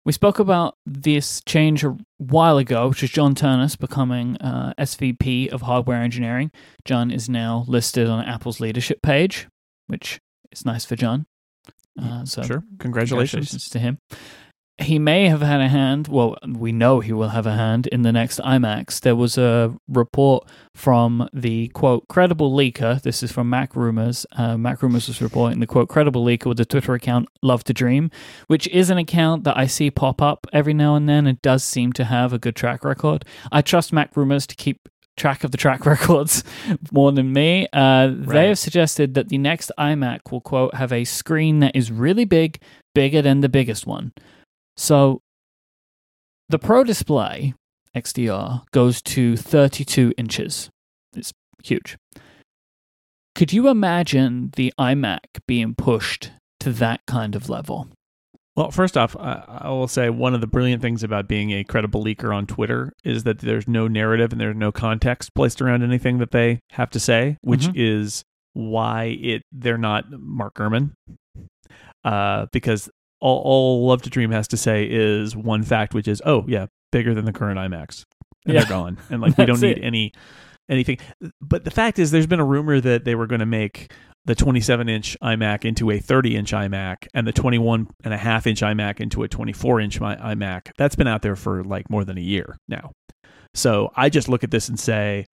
We 0.05 0.13
spoke 0.13 0.39
about 0.39 0.77
this 0.85 1.41
change 1.47 1.83
a 1.83 1.97
while 2.19 2.59
ago, 2.59 2.89
which 2.89 3.03
is 3.03 3.11
John 3.11 3.35
Ternus 3.35 3.79
becoming 3.79 4.37
uh, 4.37 4.75
SVP 4.79 5.49
of 5.49 5.63
hardware 5.63 6.03
engineering. 6.03 6.51
John 6.85 7.11
is 7.11 7.31
now 7.31 7.65
listed 7.67 8.07
on 8.07 8.23
Apple's 8.23 8.61
leadership 8.61 9.01
page, 9.01 9.49
which 9.87 10.21
is 10.59 10.67
nice 10.67 10.85
for 10.85 10.97
John. 10.97 11.27
Uh, 12.01 12.25
so 12.25 12.43
sure, 12.43 12.65
congratulations. 12.79 13.51
congratulations 13.51 13.71
to 13.71 13.79
him 13.79 13.99
he 14.79 14.99
may 14.99 15.29
have 15.29 15.41
had 15.41 15.61
a 15.61 15.69
hand. 15.69 16.09
Well, 16.09 16.37
we 16.47 16.73
know 16.73 16.99
he 16.99 17.13
will 17.13 17.29
have 17.29 17.47
a 17.47 17.55
hand 17.55 17.87
in 17.89 18.03
the 18.03 18.11
next 18.11 18.41
iMacs. 18.41 19.01
There 19.01 19.15
was 19.15 19.39
a 19.39 19.77
report 19.87 20.49
from 20.75 21.29
the 21.33 21.69
quote 21.69 22.09
credible 22.09 22.53
leaker. 22.53 23.01
This 23.01 23.23
is 23.23 23.31
from 23.31 23.49
MacRumors. 23.49 24.27
Uh, 24.33 24.57
MacRumors 24.57 25.07
was 25.07 25.23
reporting 25.23 25.61
the 25.61 25.69
quote 25.69 25.89
credible 25.89 26.25
leaker 26.25 26.47
with 26.47 26.57
the 26.57 26.65
Twitter 26.65 26.95
account 26.95 27.29
Love 27.41 27.63
to 27.65 27.73
Dream, 27.73 28.11
which 28.49 28.67
is 28.69 28.91
an 28.91 28.99
account 28.99 29.45
that 29.45 29.57
I 29.57 29.67
see 29.67 29.93
pop 29.93 30.21
up 30.21 30.47
every 30.53 30.75
now 30.75 30.97
and 30.97 31.09
then. 31.09 31.29
It 31.29 31.41
does 31.41 31.63
seem 31.63 31.93
to 31.93 32.05
have 32.05 32.33
a 32.33 32.39
good 32.39 32.57
track 32.57 32.85
record. 32.85 33.25
I 33.53 33.63
trust 33.63 33.93
MacRumors 33.93 34.47
to 34.49 34.57
keep 34.57 34.89
track 35.17 35.45
of 35.45 35.51
the 35.51 35.57
track 35.57 35.87
records 35.87 36.45
more 36.93 37.13
than 37.13 37.33
me. 37.33 37.67
Uh, 37.73 38.13
right. 38.17 38.27
They 38.27 38.49
have 38.49 38.59
suggested 38.59 39.15
that 39.15 39.29
the 39.29 39.39
next 39.39 39.71
iMac 39.79 40.21
will 40.31 40.41
quote 40.41 40.75
have 40.75 40.93
a 40.93 41.05
screen 41.05 41.61
that 41.61 41.75
is 41.75 41.91
really 41.91 42.25
big, 42.25 42.61
bigger 42.95 43.23
than 43.23 43.41
the 43.41 43.49
biggest 43.49 43.87
one. 43.87 44.13
So 44.77 45.21
the 46.49 46.59
Pro 46.59 46.85
Display 46.85 47.55
XDR 47.97 48.65
goes 48.73 49.01
to 49.03 49.37
32 49.37 50.15
inches. 50.19 50.69
It's 51.17 51.33
huge. 51.63 51.97
Could 53.35 53.53
you 53.53 53.69
imagine 53.69 54.53
the 54.57 54.73
iMac 54.79 55.19
being 55.47 55.75
pushed 55.75 56.31
to 56.61 56.71
that 56.73 57.01
kind 57.07 57.35
of 57.35 57.49
level? 57.49 57.89
Well, 58.57 58.71
first 58.71 58.97
off, 58.97 59.17
I, 59.17 59.69
will 59.69 59.89
say 59.89 60.11
one 60.11 60.33
of 60.33 60.41
the 60.41 60.47
brilliant 60.47 60.81
things 60.81 61.03
about 61.03 61.27
being 61.27 61.51
a 61.51 61.65
credible 61.65 62.05
leaker 62.05 62.35
on 62.35 62.47
Twitter 62.47 62.93
is 63.03 63.25
that 63.25 63.41
there's 63.41 63.67
no 63.67 63.89
narrative 63.89 64.31
and 64.31 64.41
there's 64.41 64.55
no 64.55 64.71
context 64.71 65.35
placed 65.35 65.61
around 65.61 65.83
anything 65.83 66.19
that 66.19 66.31
they 66.31 66.61
have 66.71 66.91
to 66.91 67.01
say, 67.01 67.37
which 67.41 67.63
mm-hmm. 67.63 67.73
is 67.75 68.23
why 68.53 69.19
it 69.21 69.43
they're 69.51 69.77
not 69.77 70.05
Mark 70.11 70.55
Gurman. 70.55 70.93
Uh, 72.05 72.47
because 72.53 72.89
all, 73.21 73.41
all 73.41 73.87
Love 73.89 74.03
to 74.03 74.11
Dream 74.11 74.31
has 74.31 74.47
to 74.49 74.57
say 74.57 74.87
is 74.89 75.35
one 75.35 75.65
fact, 75.65 75.93
which 75.93 76.07
is, 76.07 76.23
oh 76.25 76.45
yeah, 76.47 76.67
bigger 76.93 77.13
than 77.13 77.25
the 77.25 77.33
current 77.33 77.59
iMacs, 77.59 78.05
and 78.45 78.55
yeah. 78.55 78.61
they're 78.61 78.69
gone, 78.69 78.99
and 79.11 79.21
like 79.23 79.37
we 79.37 79.47
don't 79.47 79.61
need 79.61 79.79
it. 79.79 79.85
any 79.85 80.13
anything. 80.69 80.99
But 81.41 81.65
the 81.65 81.71
fact 81.73 81.99
is, 81.99 82.13
there's 82.13 82.27
been 82.29 82.41
a 82.41 82.45
rumor 82.45 82.81
that 82.81 83.05
they 83.05 83.17
were 83.17 83.27
going 83.27 83.41
to 83.41 83.47
make 83.47 83.93
the 84.27 84.35
27 84.35 84.89
inch 84.89 85.17
iMac 85.23 85.65
into 85.65 85.91
a 85.91 85.99
30 85.99 86.37
inch 86.37 86.53
iMac 86.53 87.07
and 87.13 87.27
the 87.27 87.33
21 87.33 87.89
and 88.05 88.15
a 88.15 88.17
half 88.17 88.47
inch 88.47 88.63
iMac 88.63 89.01
into 89.01 89.23
a 89.23 89.29
24 89.29 89.81
inch 89.81 90.01
iMac. 90.01 90.71
That's 90.79 90.97
been 90.97 91.07
out 91.07 91.23
there 91.23 91.37
for 91.37 91.63
like 91.63 91.91
more 91.91 92.05
than 92.05 92.19
a 92.19 92.23
year 92.23 92.57
now. 92.69 92.93
So 93.55 93.91
I 93.95 94.09
just 94.09 94.29
look 94.29 94.43
at 94.43 94.51
this 94.51 94.69
and 94.69 94.79
say, 94.79 95.27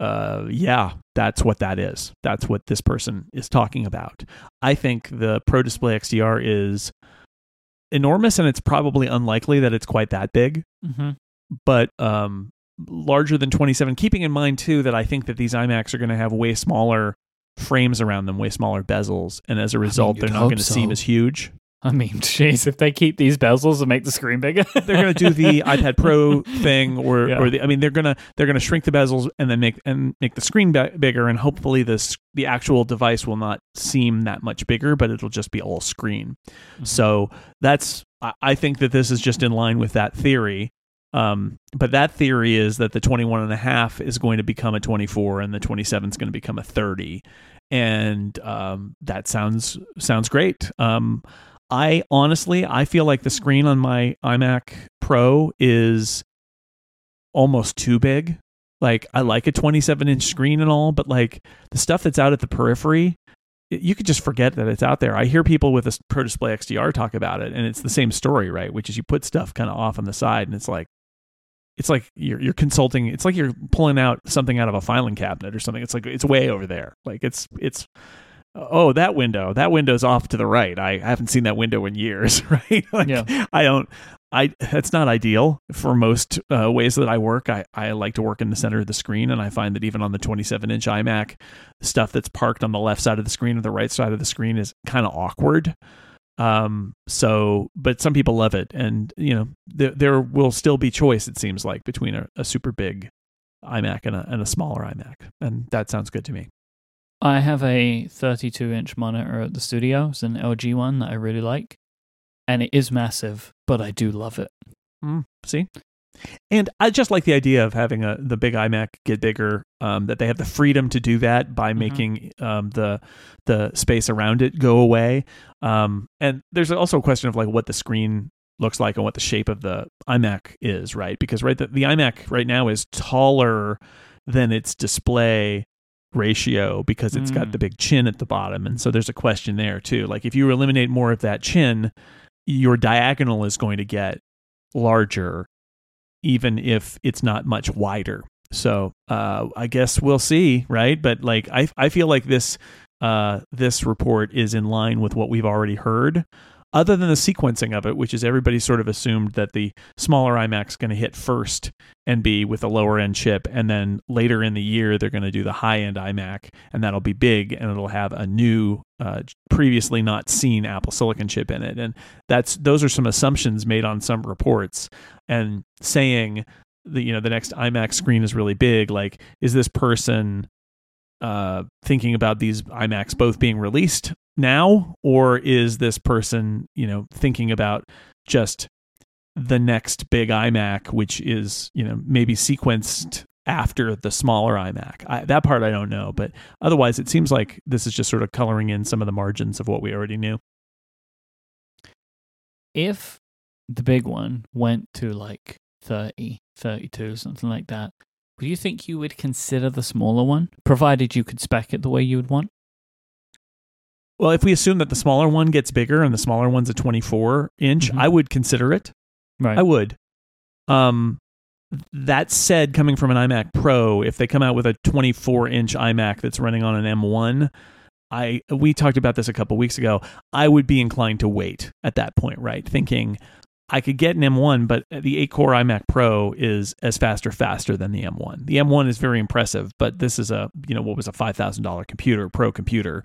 uh, 0.00 0.44
yeah, 0.48 0.92
that's 1.14 1.42
what 1.42 1.58
that 1.60 1.78
is. 1.78 2.12
That's 2.22 2.48
what 2.48 2.66
this 2.66 2.80
person 2.80 3.26
is 3.32 3.48
talking 3.48 3.86
about. 3.86 4.24
I 4.62 4.74
think 4.74 5.08
the 5.10 5.40
Pro 5.46 5.62
Display 5.62 5.98
XDR 5.98 6.40
is 6.44 6.92
enormous, 7.90 8.38
and 8.38 8.46
it's 8.46 8.60
probably 8.60 9.06
unlikely 9.06 9.60
that 9.60 9.72
it's 9.72 9.86
quite 9.86 10.10
that 10.10 10.32
big. 10.32 10.62
Mm-hmm. 10.84 11.10
But 11.64 11.90
um, 11.98 12.50
larger 12.86 13.38
than 13.38 13.50
27. 13.50 13.94
Keeping 13.96 14.22
in 14.22 14.30
mind 14.30 14.58
too 14.58 14.82
that 14.82 14.94
I 14.94 15.04
think 15.04 15.26
that 15.26 15.36
these 15.36 15.54
iMacs 15.54 15.94
are 15.94 15.98
going 15.98 16.10
to 16.10 16.16
have 16.16 16.32
way 16.32 16.54
smaller 16.54 17.16
frames 17.58 18.00
around 18.00 18.26
them, 18.26 18.38
way 18.38 18.50
smaller 18.50 18.82
bezels, 18.82 19.40
and 19.48 19.58
as 19.58 19.74
a 19.74 19.78
result, 19.78 20.18
I 20.18 20.20
mean, 20.20 20.20
they're 20.20 20.40
not 20.40 20.46
going 20.46 20.56
to 20.58 20.62
so. 20.62 20.74
seem 20.74 20.90
as 20.90 21.00
huge. 21.00 21.52
I 21.80 21.92
mean, 21.92 22.08
jeez, 22.20 22.66
if 22.66 22.76
they 22.76 22.90
keep 22.90 23.16
these 23.16 23.38
bezels 23.38 23.80
and 23.80 23.88
make 23.88 24.04
the 24.04 24.10
screen 24.10 24.40
bigger, 24.40 24.64
they're 24.74 25.02
going 25.02 25.14
to 25.14 25.24
do 25.24 25.30
the 25.30 25.62
iPad 25.62 25.96
Pro 25.96 26.42
thing, 26.62 26.98
or 26.98 27.28
yeah. 27.28 27.38
or 27.38 27.50
the, 27.50 27.62
I 27.62 27.66
mean, 27.66 27.80
they're 27.80 27.90
gonna 27.90 28.16
they're 28.36 28.46
gonna 28.46 28.60
shrink 28.60 28.84
the 28.84 28.90
bezels 28.90 29.28
and 29.38 29.50
then 29.50 29.60
make 29.60 29.78
and 29.84 30.14
make 30.20 30.34
the 30.34 30.40
screen 30.40 30.72
b- 30.72 30.90
bigger, 30.98 31.28
and 31.28 31.38
hopefully 31.38 31.82
this 31.82 32.16
the 32.34 32.46
actual 32.46 32.84
device 32.84 33.26
will 33.26 33.36
not 33.36 33.60
seem 33.74 34.22
that 34.22 34.42
much 34.42 34.66
bigger, 34.66 34.96
but 34.96 35.10
it'll 35.10 35.28
just 35.28 35.50
be 35.50 35.62
all 35.62 35.80
screen. 35.80 36.36
Mm-hmm. 36.48 36.84
So 36.84 37.30
that's 37.60 38.04
I 38.42 38.56
think 38.56 38.78
that 38.78 38.90
this 38.90 39.10
is 39.12 39.20
just 39.20 39.42
in 39.42 39.52
line 39.52 39.78
with 39.78 39.92
that 39.92 40.14
theory. 40.16 40.72
Um, 41.14 41.58
but 41.74 41.92
that 41.92 42.10
theory 42.10 42.56
is 42.56 42.76
that 42.78 42.92
the 42.92 43.00
21 43.00 43.42
and 43.42 43.52
a 43.52 43.56
half 43.56 44.00
is 44.00 44.18
going 44.18 44.36
to 44.36 44.42
become 44.42 44.74
a 44.74 44.80
24 44.80 45.40
and 45.40 45.54
the 45.54 45.60
27 45.60 46.10
is 46.10 46.16
going 46.16 46.28
to 46.28 46.32
become 46.32 46.58
a 46.58 46.62
30 46.62 47.22
and 47.70 48.38
um, 48.40 48.94
that 49.00 49.26
sounds 49.26 49.78
sounds 49.98 50.28
great 50.28 50.70
um, 50.78 51.22
I 51.70 52.02
honestly, 52.10 52.64
I 52.64 52.84
feel 52.84 53.04
like 53.04 53.22
the 53.22 53.30
screen 53.30 53.66
on 53.66 53.78
my 53.78 54.16
iMac 54.24 54.72
Pro 55.00 55.52
is 55.58 56.24
almost 57.32 57.76
too 57.76 57.98
big. 57.98 58.38
Like 58.80 59.06
I 59.12 59.20
like 59.20 59.46
a 59.46 59.52
27 59.52 60.08
inch 60.08 60.24
screen 60.24 60.60
and 60.60 60.70
all, 60.70 60.92
but 60.92 61.08
like 61.08 61.44
the 61.70 61.78
stuff 61.78 62.02
that's 62.02 62.18
out 62.18 62.32
at 62.32 62.40
the 62.40 62.46
periphery, 62.46 63.16
you 63.70 63.94
could 63.94 64.06
just 64.06 64.24
forget 64.24 64.54
that 64.54 64.68
it's 64.68 64.82
out 64.82 65.00
there. 65.00 65.14
I 65.14 65.26
hear 65.26 65.44
people 65.44 65.72
with 65.72 65.86
a 65.86 65.98
Pro 66.08 66.22
Display 66.22 66.56
XDR 66.56 66.92
talk 66.92 67.12
about 67.12 67.42
it, 67.42 67.52
and 67.52 67.66
it's 67.66 67.82
the 67.82 67.90
same 67.90 68.12
story, 68.12 68.50
right? 68.50 68.72
Which 68.72 68.88
is 68.88 68.96
you 68.96 69.02
put 69.02 69.24
stuff 69.24 69.52
kind 69.52 69.68
of 69.68 69.76
off 69.76 69.98
on 69.98 70.04
the 70.04 70.12
side, 70.12 70.48
and 70.48 70.54
it's 70.54 70.68
like, 70.68 70.86
it's 71.78 71.88
like 71.88 72.10
you're 72.14 72.40
you're 72.40 72.52
consulting. 72.52 73.06
It's 73.06 73.24
like 73.24 73.36
you're 73.36 73.52
pulling 73.70 73.98
out 73.98 74.20
something 74.26 74.58
out 74.58 74.68
of 74.68 74.74
a 74.74 74.80
filing 74.80 75.14
cabinet 75.14 75.54
or 75.54 75.60
something. 75.60 75.82
It's 75.82 75.94
like 75.94 76.06
it's 76.06 76.24
way 76.24 76.50
over 76.50 76.66
there. 76.66 76.96
Like 77.04 77.22
it's 77.22 77.48
it's 77.60 77.88
oh 78.54 78.92
that 78.92 79.14
window 79.14 79.52
that 79.52 79.70
window's 79.70 80.02
off 80.02 80.26
to 80.26 80.36
the 80.36 80.46
right 80.46 80.78
i 80.78 80.98
haven't 80.98 81.28
seen 81.28 81.44
that 81.44 81.56
window 81.56 81.84
in 81.84 81.94
years 81.94 82.44
right 82.50 82.84
like, 82.92 83.06
yeah. 83.06 83.46
i 83.52 83.62
don't 83.62 83.88
i 84.32 84.52
that's 84.58 84.92
not 84.92 85.06
ideal 85.06 85.60
for 85.70 85.94
most 85.94 86.40
uh, 86.50 86.70
ways 86.70 86.96
that 86.96 87.08
i 87.08 87.18
work 87.18 87.48
I, 87.48 87.64
I 87.74 87.92
like 87.92 88.14
to 88.14 88.22
work 88.22 88.40
in 88.40 88.50
the 88.50 88.56
center 88.56 88.80
of 88.80 88.86
the 88.86 88.94
screen 88.94 89.30
and 89.30 89.40
i 89.40 89.50
find 89.50 89.76
that 89.76 89.84
even 89.84 90.02
on 90.02 90.12
the 90.12 90.18
27 90.18 90.70
inch 90.70 90.86
imac 90.86 91.36
stuff 91.82 92.10
that's 92.10 92.28
parked 92.28 92.64
on 92.64 92.72
the 92.72 92.78
left 92.78 93.00
side 93.00 93.18
of 93.18 93.24
the 93.24 93.30
screen 93.30 93.58
or 93.58 93.60
the 93.60 93.70
right 93.70 93.92
side 93.92 94.12
of 94.12 94.18
the 94.18 94.24
screen 94.24 94.58
is 94.58 94.74
kind 94.86 95.06
of 95.06 95.14
awkward 95.14 95.76
um 96.38 96.94
so 97.06 97.68
but 97.74 98.00
some 98.00 98.12
people 98.12 98.36
love 98.36 98.54
it 98.54 98.70
and 98.74 99.12
you 99.16 99.34
know 99.34 99.48
there, 99.66 99.90
there 99.90 100.20
will 100.20 100.52
still 100.52 100.78
be 100.78 100.90
choice 100.90 101.28
it 101.28 101.38
seems 101.38 101.64
like 101.64 101.82
between 101.84 102.14
a, 102.14 102.28
a 102.36 102.44
super 102.44 102.72
big 102.72 103.08
imac 103.64 104.00
and 104.04 104.14
a, 104.14 104.24
and 104.28 104.40
a 104.40 104.46
smaller 104.46 104.82
imac 104.82 105.16
and 105.40 105.66
that 105.70 105.90
sounds 105.90 106.10
good 106.10 106.24
to 106.24 106.32
me 106.32 106.48
I 107.20 107.40
have 107.40 107.64
a 107.64 108.06
32 108.06 108.72
inch 108.72 108.96
monitor 108.96 109.40
at 109.40 109.54
the 109.54 109.60
studio. 109.60 110.10
It's 110.10 110.22
an 110.22 110.36
LG 110.36 110.74
one 110.74 111.00
that 111.00 111.10
I 111.10 111.14
really 111.14 111.40
like. 111.40 111.76
And 112.46 112.62
it 112.62 112.70
is 112.72 112.92
massive, 112.92 113.52
but 113.66 113.80
I 113.80 113.90
do 113.90 114.10
love 114.10 114.38
it. 114.38 114.50
Mm, 115.04 115.24
see? 115.44 115.66
And 116.50 116.68
I 116.80 116.90
just 116.90 117.10
like 117.10 117.24
the 117.24 117.34
idea 117.34 117.64
of 117.64 117.74
having 117.74 118.04
a 118.04 118.16
the 118.18 118.36
big 118.36 118.54
iMac 118.54 118.88
get 119.04 119.20
bigger. 119.20 119.64
Um, 119.80 120.06
that 120.06 120.18
they 120.18 120.26
have 120.26 120.38
the 120.38 120.44
freedom 120.44 120.88
to 120.88 120.98
do 120.98 121.18
that 121.18 121.54
by 121.54 121.70
mm-hmm. 121.70 121.78
making 121.78 122.32
um, 122.40 122.70
the 122.70 123.00
the 123.46 123.70
space 123.74 124.10
around 124.10 124.42
it 124.42 124.58
go 124.58 124.78
away. 124.78 125.24
Um, 125.62 126.08
and 126.20 126.42
there's 126.52 126.72
also 126.72 126.98
a 126.98 127.02
question 127.02 127.28
of 127.28 127.36
like 127.36 127.48
what 127.48 127.66
the 127.66 127.72
screen 127.72 128.30
looks 128.58 128.80
like 128.80 128.96
and 128.96 129.04
what 129.04 129.14
the 129.14 129.20
shape 129.20 129.48
of 129.48 129.60
the 129.60 129.86
iMac 130.08 130.56
is, 130.60 130.96
right? 130.96 131.16
Because 131.18 131.42
right 131.44 131.56
the, 131.56 131.68
the 131.68 131.84
iMac 131.84 132.30
right 132.30 132.46
now 132.46 132.66
is 132.68 132.86
taller 132.86 133.78
than 134.26 134.50
its 134.50 134.74
display 134.74 135.64
ratio 136.12 136.82
because 136.82 137.14
it's 137.14 137.30
got 137.30 137.48
Mm. 137.48 137.52
the 137.52 137.58
big 137.58 137.78
chin 137.78 138.06
at 138.06 138.18
the 138.18 138.26
bottom. 138.26 138.66
And 138.66 138.80
so 138.80 138.90
there's 138.90 139.08
a 139.08 139.14
question 139.14 139.56
there 139.56 139.80
too. 139.80 140.06
Like 140.06 140.24
if 140.24 140.34
you 140.34 140.50
eliminate 140.50 140.90
more 140.90 141.12
of 141.12 141.20
that 141.20 141.42
chin, 141.42 141.92
your 142.46 142.76
diagonal 142.76 143.44
is 143.44 143.56
going 143.56 143.76
to 143.76 143.84
get 143.84 144.18
larger, 144.74 145.46
even 146.22 146.58
if 146.58 146.98
it's 147.02 147.22
not 147.22 147.46
much 147.46 147.70
wider. 147.70 148.24
So 148.50 148.92
uh, 149.08 149.48
I 149.56 149.66
guess 149.66 150.00
we'll 150.00 150.18
see, 150.18 150.66
right? 150.68 151.00
But 151.00 151.22
like 151.22 151.48
I 151.50 151.68
I 151.76 151.88
feel 151.90 152.06
like 152.06 152.24
this 152.24 152.58
uh, 153.00 153.40
this 153.52 153.84
report 153.84 154.32
is 154.34 154.54
in 154.54 154.64
line 154.64 155.00
with 155.00 155.14
what 155.14 155.28
we've 155.28 155.44
already 155.44 155.76
heard. 155.76 156.24
Other 156.72 156.96
than 156.96 157.08
the 157.08 157.14
sequencing 157.14 157.76
of 157.76 157.86
it, 157.86 157.96
which 157.96 158.12
is 158.12 158.22
everybody 158.22 158.58
sort 158.58 158.80
of 158.80 158.88
assumed 158.88 159.32
that 159.32 159.52
the 159.52 159.72
smaller 159.96 160.34
iMac's 160.34 160.76
going 160.76 160.90
to 160.90 160.96
hit 160.96 161.16
first 161.16 161.72
and 162.06 162.22
be 162.22 162.44
with 162.44 162.62
a 162.62 162.68
lower 162.68 162.98
end 162.98 163.14
chip, 163.14 163.48
and 163.50 163.70
then 163.70 164.00
later 164.06 164.42
in 164.42 164.52
the 164.52 164.62
year 164.62 164.98
they're 164.98 165.08
going 165.08 165.22
to 165.22 165.30
do 165.30 165.42
the 165.42 165.52
high 165.52 165.80
end 165.80 165.96
iMac, 165.96 166.50
and 166.72 166.84
that'll 166.84 167.00
be 167.00 167.14
big, 167.14 167.52
and 167.54 167.70
it'll 167.70 167.88
have 167.88 168.12
a 168.12 168.26
new, 168.26 168.82
uh, 169.00 169.22
previously 169.48 170.02
not 170.02 170.28
seen 170.28 170.66
Apple 170.66 170.92
Silicon 170.92 171.26
chip 171.26 171.50
in 171.50 171.62
it, 171.62 171.78
and 171.78 171.94
that's 172.28 172.56
those 172.56 172.84
are 172.84 172.88
some 172.90 173.06
assumptions 173.06 173.64
made 173.64 173.86
on 173.86 174.02
some 174.02 174.22
reports, 174.22 174.90
and 175.26 175.64
saying 175.80 176.44
the 176.84 177.00
you 177.02 177.14
know 177.14 177.20
the 177.20 177.30
next 177.30 177.52
iMac 177.52 177.94
screen 177.94 178.22
is 178.22 178.34
really 178.34 178.54
big. 178.54 178.90
Like, 178.90 179.22
is 179.40 179.54
this 179.54 179.68
person 179.68 180.48
uh, 181.22 181.64
thinking 181.82 182.14
about 182.14 182.40
these 182.40 182.60
iMacs 182.62 183.16
both 183.16 183.38
being 183.38 183.58
released 183.58 184.12
now, 184.38 184.94
or 185.02 185.38
is 185.38 185.78
this 185.78 185.98
person, 185.98 186.68
you 186.74 186.86
know, 186.86 187.06
thinking 187.12 187.50
about 187.50 187.84
just 188.26 188.68
the 189.36 189.58
next 189.58 190.08
big 190.10 190.30
iMac, 190.30 190.92
which 190.92 191.20
is, 191.20 191.70
you 191.74 191.84
know, 191.84 192.00
maybe 192.04 192.34
sequenced 192.34 193.24
after 193.46 193.96
the 193.96 194.10
smaller 194.10 194.54
iMac? 194.54 195.04
I, 195.06 195.24
that 195.24 195.42
part 195.42 195.62
I 195.62 195.70
don't 195.70 195.90
know, 195.90 196.12
but 196.12 196.32
otherwise, 196.62 196.98
it 196.98 197.08
seems 197.08 197.32
like 197.32 197.60
this 197.66 197.86
is 197.86 197.94
just 197.94 198.10
sort 198.10 198.22
of 198.22 198.32
coloring 198.32 198.70
in 198.70 198.84
some 198.84 199.02
of 199.02 199.06
the 199.06 199.12
margins 199.12 199.60
of 199.60 199.68
what 199.68 199.82
we 199.82 199.92
already 199.92 200.16
knew. 200.16 200.38
If 202.74 203.18
the 203.68 203.82
big 203.82 204.06
one 204.06 204.44
went 204.54 204.88
to 204.94 205.12
like 205.12 205.56
30, 205.82 206.38
32, 206.56 207.16
something 207.16 207.48
like 207.48 207.66
that, 207.66 207.90
do 208.38 208.46
you 208.46 208.56
think 208.56 208.86
you 208.86 208.98
would 208.98 209.16
consider 209.16 209.68
the 209.68 209.82
smaller 209.82 210.22
one, 210.22 210.48
provided 210.64 211.16
you 211.16 211.24
could 211.24 211.40
spec 211.40 211.74
it 211.74 211.82
the 211.82 211.88
way 211.88 212.02
you 212.02 212.16
would 212.16 212.30
want? 212.30 212.50
Well, 214.18 214.32
if 214.32 214.42
we 214.44 214.52
assume 214.52 214.78
that 214.78 214.88
the 214.88 214.96
smaller 214.96 215.28
one 215.28 215.48
gets 215.48 215.70
bigger 215.70 216.02
and 216.02 216.12
the 216.12 216.18
smaller 216.18 216.48
one's 216.48 216.68
a 216.68 216.74
24 216.74 217.50
inch, 217.58 217.92
Mhm. 217.92 217.98
I 217.98 218.08
would 218.08 218.30
consider 218.30 218.72
it. 218.72 218.92
Right. 219.40 219.58
I 219.58 219.62
would. 219.62 219.96
Um, 220.66 221.18
that 221.92 222.30
said, 222.30 222.72
coming 222.74 222.96
from 222.96 223.10
an 223.10 223.16
iMac 223.16 223.52
Pro, 223.52 224.02
if 224.02 224.16
they 224.16 224.26
come 224.26 224.42
out 224.42 224.54
with 224.54 224.66
a 224.66 224.74
24 224.84 225.48
inch 225.48 225.74
iMac 225.74 226.20
that's 226.20 226.40
running 226.40 226.62
on 226.62 226.74
an 226.74 226.84
M1, 226.86 227.50
I 228.10 228.40
we 228.50 228.72
talked 228.72 228.96
about 228.96 229.16
this 229.16 229.28
a 229.28 229.32
couple 229.34 229.56
weeks 229.56 229.76
ago. 229.78 230.00
I 230.32 230.48
would 230.48 230.66
be 230.66 230.80
inclined 230.80 231.20
to 231.20 231.28
wait 231.28 231.70
at 231.84 231.94
that 231.96 232.16
point, 232.16 232.38
right? 232.38 232.66
Thinking 232.66 233.18
I 233.70 233.82
could 233.82 233.98
get 233.98 234.16
an 234.16 234.22
M1, 234.22 234.66
but 234.66 234.84
the 234.90 235.18
8 235.18 235.30
core 235.30 235.50
iMac 235.52 235.82
Pro 235.88 236.32
is 236.38 236.74
as 236.82 236.96
fast 236.96 237.26
or 237.26 237.32
faster 237.32 237.76
than 237.76 237.92
the 237.92 238.02
M1. 238.04 238.46
The 238.46 238.56
M1 238.56 238.88
is 238.88 238.96
very 238.96 239.20
impressive, 239.20 239.72
but 239.78 239.98
this 239.98 240.18
is 240.18 240.30
a 240.30 240.50
you 240.66 240.74
know 240.74 240.80
what 240.82 240.96
was 240.96 241.06
a 241.06 241.12
five 241.12 241.36
thousand 241.36 241.64
dollar 241.64 241.84
computer, 241.84 242.30
pro 242.30 242.50
computer. 242.50 243.04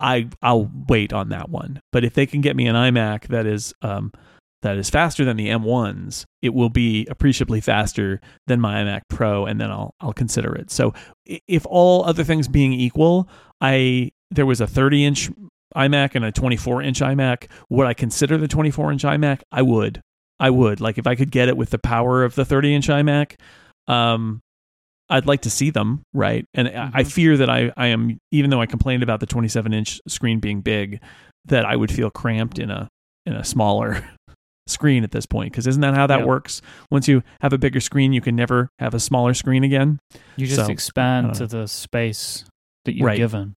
I 0.00 0.28
I'll 0.42 0.70
wait 0.88 1.12
on 1.12 1.28
that 1.30 1.50
one. 1.50 1.80
But 1.92 2.04
if 2.04 2.14
they 2.14 2.26
can 2.26 2.40
get 2.40 2.56
me 2.56 2.66
an 2.66 2.76
iMac 2.76 3.28
that 3.28 3.46
is 3.46 3.74
um, 3.82 4.12
that 4.62 4.76
is 4.76 4.90
faster 4.90 5.24
than 5.24 5.36
the 5.36 5.48
M1s, 5.48 6.24
it 6.42 6.54
will 6.54 6.70
be 6.70 7.06
appreciably 7.10 7.60
faster 7.60 8.20
than 8.46 8.60
my 8.60 8.82
iMac 8.82 9.02
Pro, 9.08 9.46
and 9.46 9.60
then 9.60 9.70
I'll 9.70 9.94
I'll 10.00 10.12
consider 10.12 10.54
it. 10.54 10.70
So 10.70 10.94
if 11.26 11.66
all 11.66 12.04
other 12.04 12.24
things 12.24 12.48
being 12.48 12.72
equal, 12.72 13.28
I 13.60 14.10
there 14.30 14.46
was 14.46 14.60
a 14.60 14.66
30 14.66 15.04
inch 15.04 15.30
iMac 15.76 16.14
and 16.14 16.24
a 16.24 16.32
24 16.32 16.82
inch 16.82 17.00
iMac. 17.00 17.48
Would 17.68 17.86
I 17.86 17.94
consider 17.94 18.38
the 18.38 18.48
24 18.48 18.92
inch 18.92 19.02
iMac? 19.04 19.42
I 19.52 19.62
would. 19.62 20.00
I 20.40 20.50
would. 20.50 20.80
Like 20.80 20.98
if 20.98 21.06
I 21.06 21.14
could 21.14 21.30
get 21.30 21.48
it 21.48 21.56
with 21.56 21.70
the 21.70 21.78
power 21.78 22.24
of 22.24 22.34
the 22.34 22.44
30 22.44 22.74
inch 22.74 22.88
iMac, 22.88 23.36
um, 23.86 24.40
I'd 25.10 25.26
like 25.26 25.42
to 25.42 25.50
see 25.50 25.70
them, 25.70 26.02
right? 26.12 26.46
And 26.54 26.68
I 26.68 26.72
I 26.72 27.00
mm-hmm. 27.02 27.08
fear 27.08 27.36
that 27.36 27.50
I, 27.50 27.72
I 27.76 27.88
am, 27.88 28.18
even 28.32 28.50
though 28.50 28.60
I 28.60 28.66
complained 28.66 29.02
about 29.02 29.20
the 29.20 29.26
27 29.26 29.72
inch 29.72 30.00
screen 30.08 30.40
being 30.40 30.60
big, 30.60 31.00
that 31.46 31.64
I 31.64 31.76
would 31.76 31.92
feel 31.92 32.10
cramped 32.10 32.58
in 32.58 32.70
a 32.70 32.88
in 33.26 33.34
a 33.34 33.44
smaller 33.44 34.02
screen 34.66 35.04
at 35.04 35.10
this 35.10 35.26
point. 35.26 35.52
Because 35.52 35.66
isn't 35.66 35.82
that 35.82 35.94
how 35.94 36.06
that 36.06 36.20
Yeah. 36.20 36.26
works? 36.26 36.62
Once 36.90 37.06
you 37.08 37.22
have 37.40 37.52
a 37.52 37.58
bigger 37.58 37.80
screen, 37.80 38.12
you 38.12 38.20
can 38.20 38.36
never 38.36 38.70
have 38.78 38.94
a 38.94 39.00
smaller 39.00 39.34
screen 39.34 39.64
again. 39.64 39.98
You 40.36 40.46
just 40.46 40.66
So, 40.66 40.72
expand 40.72 41.34
to 41.34 41.46
the 41.46 41.66
space 41.66 42.44
that 42.84 42.96
you're 42.96 43.06
Right. 43.06 43.16
given. 43.16 43.54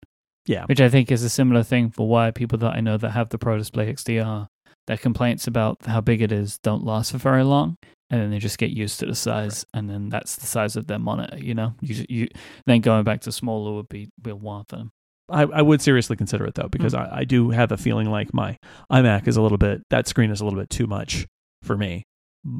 Yeah. 0.47 0.65
Which 0.65 0.81
I 0.81 0.89
think 0.89 1.11
is 1.11 1.23
a 1.23 1.29
similar 1.29 1.63
thing 1.63 1.89
for 1.89 2.07
why 2.07 2.31
people 2.31 2.57
that 2.59 2.73
I 2.75 2.79
know 2.79 2.97
that 2.97 3.11
have 3.11 3.29
the 3.29 3.37
Pro 3.37 3.57
Display 3.57 3.91
XDR, 3.91 4.47
their 4.87 4.97
complaints 4.97 5.47
about 5.47 5.77
how 5.85 6.01
big 6.01 6.21
it 6.21 6.31
is 6.31 6.59
don't 6.61 6.83
last 6.83 7.11
for 7.11 7.17
very 7.17 7.43
long. 7.43 7.77
And 8.11 8.21
then 8.21 8.29
they 8.31 8.37
just 8.39 8.59
get 8.59 8.69
used 8.69 8.99
to 8.99 9.07
the 9.07 9.15
size, 9.15 9.65
and 9.73 9.89
then 9.89 10.09
that's 10.09 10.35
the 10.35 10.45
size 10.45 10.75
of 10.75 10.85
their 10.87 10.99
monitor. 10.99 11.37
You 11.39 11.55
know, 11.55 11.73
you, 11.81 12.05
you 12.07 12.27
then 12.67 12.81
going 12.81 13.03
back 13.03 13.21
to 13.21 13.31
smaller 13.31 13.73
would 13.73 13.89
be 13.89 14.09
while 14.23 14.63
for 14.69 14.75
them. 14.75 14.91
I, 15.27 15.41
I 15.41 15.61
would 15.63 15.81
seriously 15.81 16.15
consider 16.15 16.45
it 16.45 16.53
though, 16.53 16.67
because 16.69 16.93
Hmm. 16.93 16.99
I, 16.99 17.17
I 17.19 17.23
do 17.23 17.49
have 17.49 17.71
a 17.71 17.77
feeling 17.77 18.11
like 18.11 18.31
my 18.31 18.57
iMac 18.91 19.27
is 19.27 19.37
a 19.37 19.41
little 19.41 19.57
bit, 19.57 19.81
that 19.89 20.07
screen 20.07 20.29
is 20.29 20.39
a 20.39 20.43
little 20.45 20.59
bit 20.59 20.69
too 20.69 20.85
much 20.85 21.25
for 21.63 21.75
me. 21.75 22.03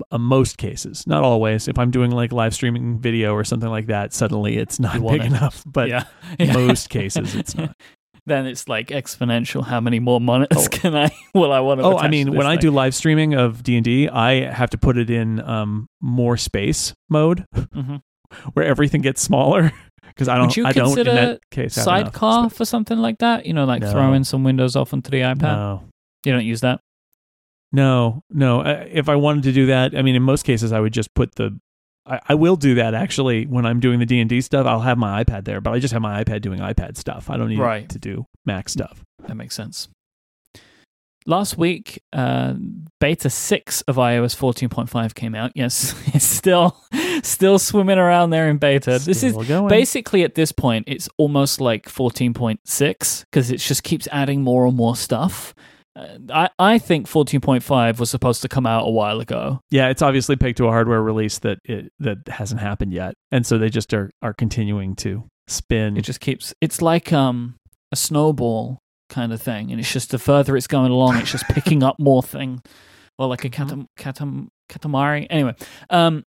Uh, 0.10 0.18
most 0.18 0.58
cases, 0.58 1.06
not 1.06 1.22
always. 1.24 1.68
If 1.68 1.78
I'm 1.78 1.92
doing 1.92 2.10
like 2.10 2.32
live 2.32 2.56
streaming 2.56 3.00
video 3.00 3.36
or 3.36 3.44
something 3.44 3.70
like 3.70 3.86
that, 3.86 4.14
suddenly 4.14 4.58
it's 4.58 4.80
not 4.80 5.00
big 5.00 5.22
it. 5.22 5.26
enough. 5.28 5.64
But 5.68 5.90
yeah, 5.90 6.06
most 6.54 6.90
cases, 6.90 7.36
it's 7.36 7.54
not. 7.56 7.76
then 8.26 8.46
it's 8.48 8.68
like 8.68 8.88
exponential. 8.88 9.64
How 9.66 9.80
many 9.80 10.00
more 10.00 10.20
monitors 10.22 10.66
Oh. 10.66 10.68
can 10.72 10.96
I? 10.96 11.10
Will 11.34 11.52
I 11.54 11.60
want 11.60 11.80
to? 11.82 11.86
Oh, 11.86 11.98
I 11.98 12.08
mean, 12.10 12.34
when 12.36 12.48
I 12.48 12.56
do 12.56 12.72
live 12.72 12.96
streaming 12.96 13.34
of 13.36 13.64
D 13.64 13.76
and 13.78 13.84
D, 13.86 14.08
I 14.10 14.50
have 14.52 14.70
to 14.72 14.78
put 14.78 14.98
it 14.98 15.10
in 15.10 15.40
um, 15.42 15.88
more 16.02 16.38
space 16.38 16.94
mode, 17.10 17.46
hmm 17.74 17.98
where 18.54 18.66
everything 18.66 19.02
gets 19.02 19.22
smaller. 19.22 19.72
Because 20.08 20.30
I 20.30 20.36
don't, 20.38 20.46
Would 20.48 20.56
you 20.56 20.66
I 20.66 20.72
don't 20.72 20.86
in 20.88 20.96
consider 20.96 21.14
that 21.14 21.40
case 21.52 21.74
sidecar 21.74 22.50
for 22.50 22.64
something 22.64 22.98
like 23.00 23.18
that, 23.18 23.46
you 23.46 23.52
know, 23.52 23.66
like 23.66 23.82
No. 23.82 23.92
throwing 23.92 24.24
some 24.24 24.46
Windows 24.46 24.78
off 24.78 24.94
onto 24.94 25.10
the 25.10 25.18
iPad. 25.22 25.42
No, 25.42 25.84
You 26.26 26.32
don't 26.32 26.46
use 26.46 26.62
that. 26.62 26.80
no, 27.74 28.24
no. 28.30 28.62
Uh, 28.62 28.86
If 28.90 29.10
I 29.10 29.16
wanted 29.16 29.44
to 29.44 29.52
do 29.52 29.66
that, 29.66 29.98
I 29.98 30.02
mean, 30.04 30.16
in 30.16 30.24
most 30.24 30.44
cases, 30.44 30.72
I 30.72 30.80
would 30.80 30.94
just 30.94 31.14
put 31.16 31.36
the. 31.36 31.60
I, 32.08 32.20
I 32.30 32.36
will 32.36 32.56
do 32.56 32.76
that 32.76 32.94
actually 32.94 33.46
when 33.46 33.66
I'm 33.66 33.80
doing 33.80 34.00
the 34.00 34.06
D 34.06 34.20
and 34.20 34.30
D 34.30 34.42
stuff. 34.42 34.66
I'll 34.68 34.82
have 34.82 34.98
my 34.98 35.24
iPad 35.24 35.46
there, 35.46 35.62
but 35.62 35.72
I 35.74 35.80
just 35.80 35.94
have 35.94 36.02
my 36.02 36.24
iPad 36.24 36.42
doing 36.42 36.60
iPad 36.60 36.98
stuff. 36.98 37.30
I 37.30 37.38
don't 37.38 37.50
need 37.50 37.60
Right. 37.60 37.90
to 37.90 38.00
do 38.00 38.26
Mac 38.46 38.70
stuff. 38.70 39.04
That 39.28 39.36
makes 39.36 39.56
sense. 39.56 39.88
Last 41.28 41.58
week, 41.58 42.04
uh, 42.14 42.54
beta 43.00 43.32
six 43.32 43.82
of 43.82 43.96
iOS 43.96 44.36
14.5 44.36 45.16
came 45.16 45.34
out. 45.34 45.52
Yes, 45.56 45.96
it's 46.14 46.24
still 46.24 46.78
still 47.24 47.58
swimming 47.58 47.98
around 47.98 48.30
there 48.30 48.48
in 48.48 48.58
beta. 48.60 49.00
this 49.04 49.24
is 49.24 49.34
going. 49.34 49.68
basically 49.68 50.24
at 50.24 50.36
this 50.36 50.52
point, 50.52 50.84
it's 50.88 51.10
almost 51.18 51.60
like 51.60 51.90
14.6 51.90 53.22
because 53.26 53.50
it 53.50 53.58
just 53.58 53.84
keeps 53.84 54.08
adding 54.12 54.44
more 54.44 54.68
and 54.68 54.78
more 54.78 54.96
stuff. 54.96 55.56
I 55.96 56.50
I 56.60 56.78
think 56.78 57.08
14.5 57.08 58.00
was 58.00 58.10
supposed 58.10 58.42
to 58.42 58.50
come 58.50 58.66
out 58.66 58.86
a 58.86 58.92
while 58.92 59.20
ago. 59.22 59.62
Yeah, 59.72 59.90
it's 59.90 60.02
obviously 60.02 60.36
pegged 60.36 60.58
to 60.58 60.66
a 60.66 60.72
hardware 60.72 61.02
release 61.02 61.40
that 61.40 61.60
it, 61.64 61.92
that 62.00 62.28
hasn't 62.28 62.62
happened 62.62 62.94
yet, 62.94 63.16
and 63.32 63.46
so 63.46 63.58
they 63.58 63.70
just 63.70 63.94
are 63.94 64.12
are 64.22 64.34
continuing 64.34 64.96
to 64.98 65.24
spin. 65.48 65.98
It 65.98 66.02
just 66.02 66.20
keeps. 66.20 66.54
It's 66.62 66.82
like 66.82 67.14
um 67.14 67.56
a 67.92 67.96
snowball 67.96 68.80
kind 69.10 69.32
of 69.32 69.42
thing, 69.42 69.72
and 69.72 69.80
it's 69.80 69.92
just 69.92 70.12
the 70.12 70.20
further 70.20 70.58
it's 70.58 70.68
going 70.68 70.92
along, 70.92 71.18
it's 71.18 71.32
just 71.32 71.48
picking 71.50 71.84
up 71.84 71.98
more 72.00 72.24
thing, 72.24 72.62
or 73.18 73.28
like 73.28 73.46
a 73.46 73.50
katam 73.50 73.86
katam 73.98 74.48
katamari. 74.70 75.28
Anyway, 75.30 75.56
um, 75.90 76.24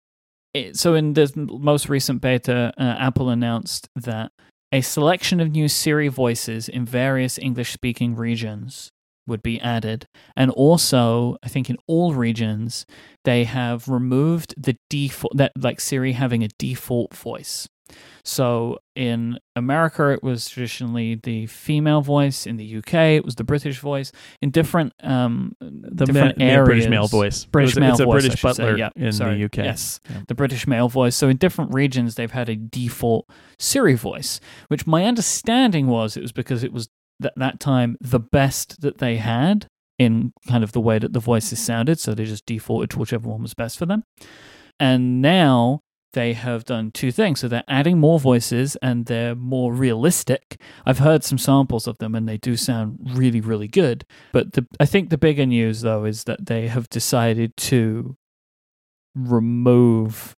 it, 0.54 0.76
so 0.76 0.94
in 0.94 1.14
the 1.14 1.30
most 1.36 1.88
recent 1.88 2.20
beta, 2.20 2.72
uh, 2.78 2.82
Apple 2.98 3.30
announced 3.30 3.88
that 3.96 4.30
a 4.70 4.80
selection 4.80 5.40
of 5.40 5.50
new 5.50 5.68
Siri 5.68 6.08
voices 6.08 6.68
in 6.68 6.84
various 6.84 7.38
English-speaking 7.38 8.16
regions 8.16 8.90
would 9.26 9.42
be 9.42 9.60
added, 9.60 10.06
and 10.36 10.50
also 10.50 11.36
I 11.42 11.48
think 11.48 11.68
in 11.70 11.76
all 11.86 12.14
regions 12.14 12.86
they 13.24 13.44
have 13.44 13.88
removed 13.88 14.54
the 14.56 14.76
default 14.90 15.36
that 15.36 15.52
like 15.56 15.80
Siri 15.80 16.12
having 16.12 16.42
a 16.44 16.48
default 16.58 17.14
voice. 17.14 17.68
So 18.24 18.78
in 18.96 19.38
America, 19.54 20.08
it 20.10 20.20
was 20.22 20.48
traditionally 20.48 21.14
the 21.22 21.46
female 21.46 22.00
voice. 22.00 22.44
In 22.44 22.56
the 22.56 22.76
UK, 22.78 22.94
it 23.14 23.24
was 23.24 23.36
the 23.36 23.44
British 23.44 23.78
voice. 23.78 24.10
In 24.42 24.50
different 24.50 24.92
um, 25.04 25.52
the 25.60 26.06
different 26.06 26.38
ma- 26.38 26.44
areas, 26.44 26.66
British 26.66 26.88
male 26.88 27.06
voice. 27.06 27.44
British 27.44 27.76
It 27.76 27.80
was- 27.80 27.80
male 27.80 27.90
it's 27.92 28.00
a 28.00 28.04
voice, 28.04 28.22
British 28.24 28.40
say. 28.40 28.48
butler 28.48 28.76
Yeah, 28.78 28.88
in 28.96 29.12
sorry. 29.12 29.36
the 29.36 29.44
UK. 29.44 29.58
Yes, 29.58 30.00
Yeah. 30.10 30.22
the 30.26 30.34
British 30.34 30.66
male 30.66 30.88
voice. 30.88 31.14
So 31.14 31.28
in 31.28 31.36
different 31.36 31.72
regions, 31.72 32.16
they've 32.16 32.30
had 32.32 32.48
a 32.48 32.56
default 32.56 33.28
Siri 33.60 33.94
voice, 33.94 34.40
which 34.66 34.84
my 34.86 35.04
understanding 35.04 35.86
was 35.86 36.16
it 36.16 36.22
was 36.22 36.32
because 36.32 36.64
it 36.64 36.72
was 36.72 36.88
at 37.22 37.32
that 37.36 37.60
time 37.60 37.96
the 38.00 38.20
best 38.20 38.80
that 38.80 38.98
they 38.98 39.16
had 39.16 39.66
in 39.98 40.32
kind 40.46 40.62
of 40.62 40.72
the 40.72 40.80
way 40.80 40.98
that 40.98 41.12
the 41.12 41.20
voices 41.20 41.58
sounded. 41.58 41.98
So 41.98 42.14
they 42.14 42.24
just 42.24 42.46
defaulted 42.46 42.90
to 42.90 42.98
whichever 42.98 43.28
one 43.28 43.42
was 43.42 43.54
best 43.54 43.78
for 43.78 43.86
them. 43.86 44.04
And 44.78 45.22
now 45.22 45.80
they 46.12 46.32
have 46.32 46.64
done 46.64 46.90
two 46.90 47.12
things. 47.12 47.40
So 47.40 47.48
they're 47.48 47.64
adding 47.68 47.98
more 47.98 48.18
voices 48.18 48.76
and 48.76 49.06
they're 49.06 49.34
more 49.34 49.72
realistic. 49.72 50.60
I've 50.84 50.98
heard 50.98 51.24
some 51.24 51.38
samples 51.38 51.86
of 51.86 51.98
them 51.98 52.14
and 52.14 52.28
they 52.28 52.38
do 52.38 52.56
sound 52.56 52.98
really, 53.14 53.40
really 53.40 53.68
good. 53.68 54.04
But 54.32 54.54
the, 54.54 54.66
I 54.80 54.86
think 54.86 55.10
the 55.10 55.18
bigger 55.18 55.46
news, 55.46 55.82
though, 55.82 56.04
is 56.04 56.24
that 56.24 56.46
they 56.46 56.68
have 56.68 56.88
decided 56.88 57.56
to 57.58 58.16
remove 59.14 60.36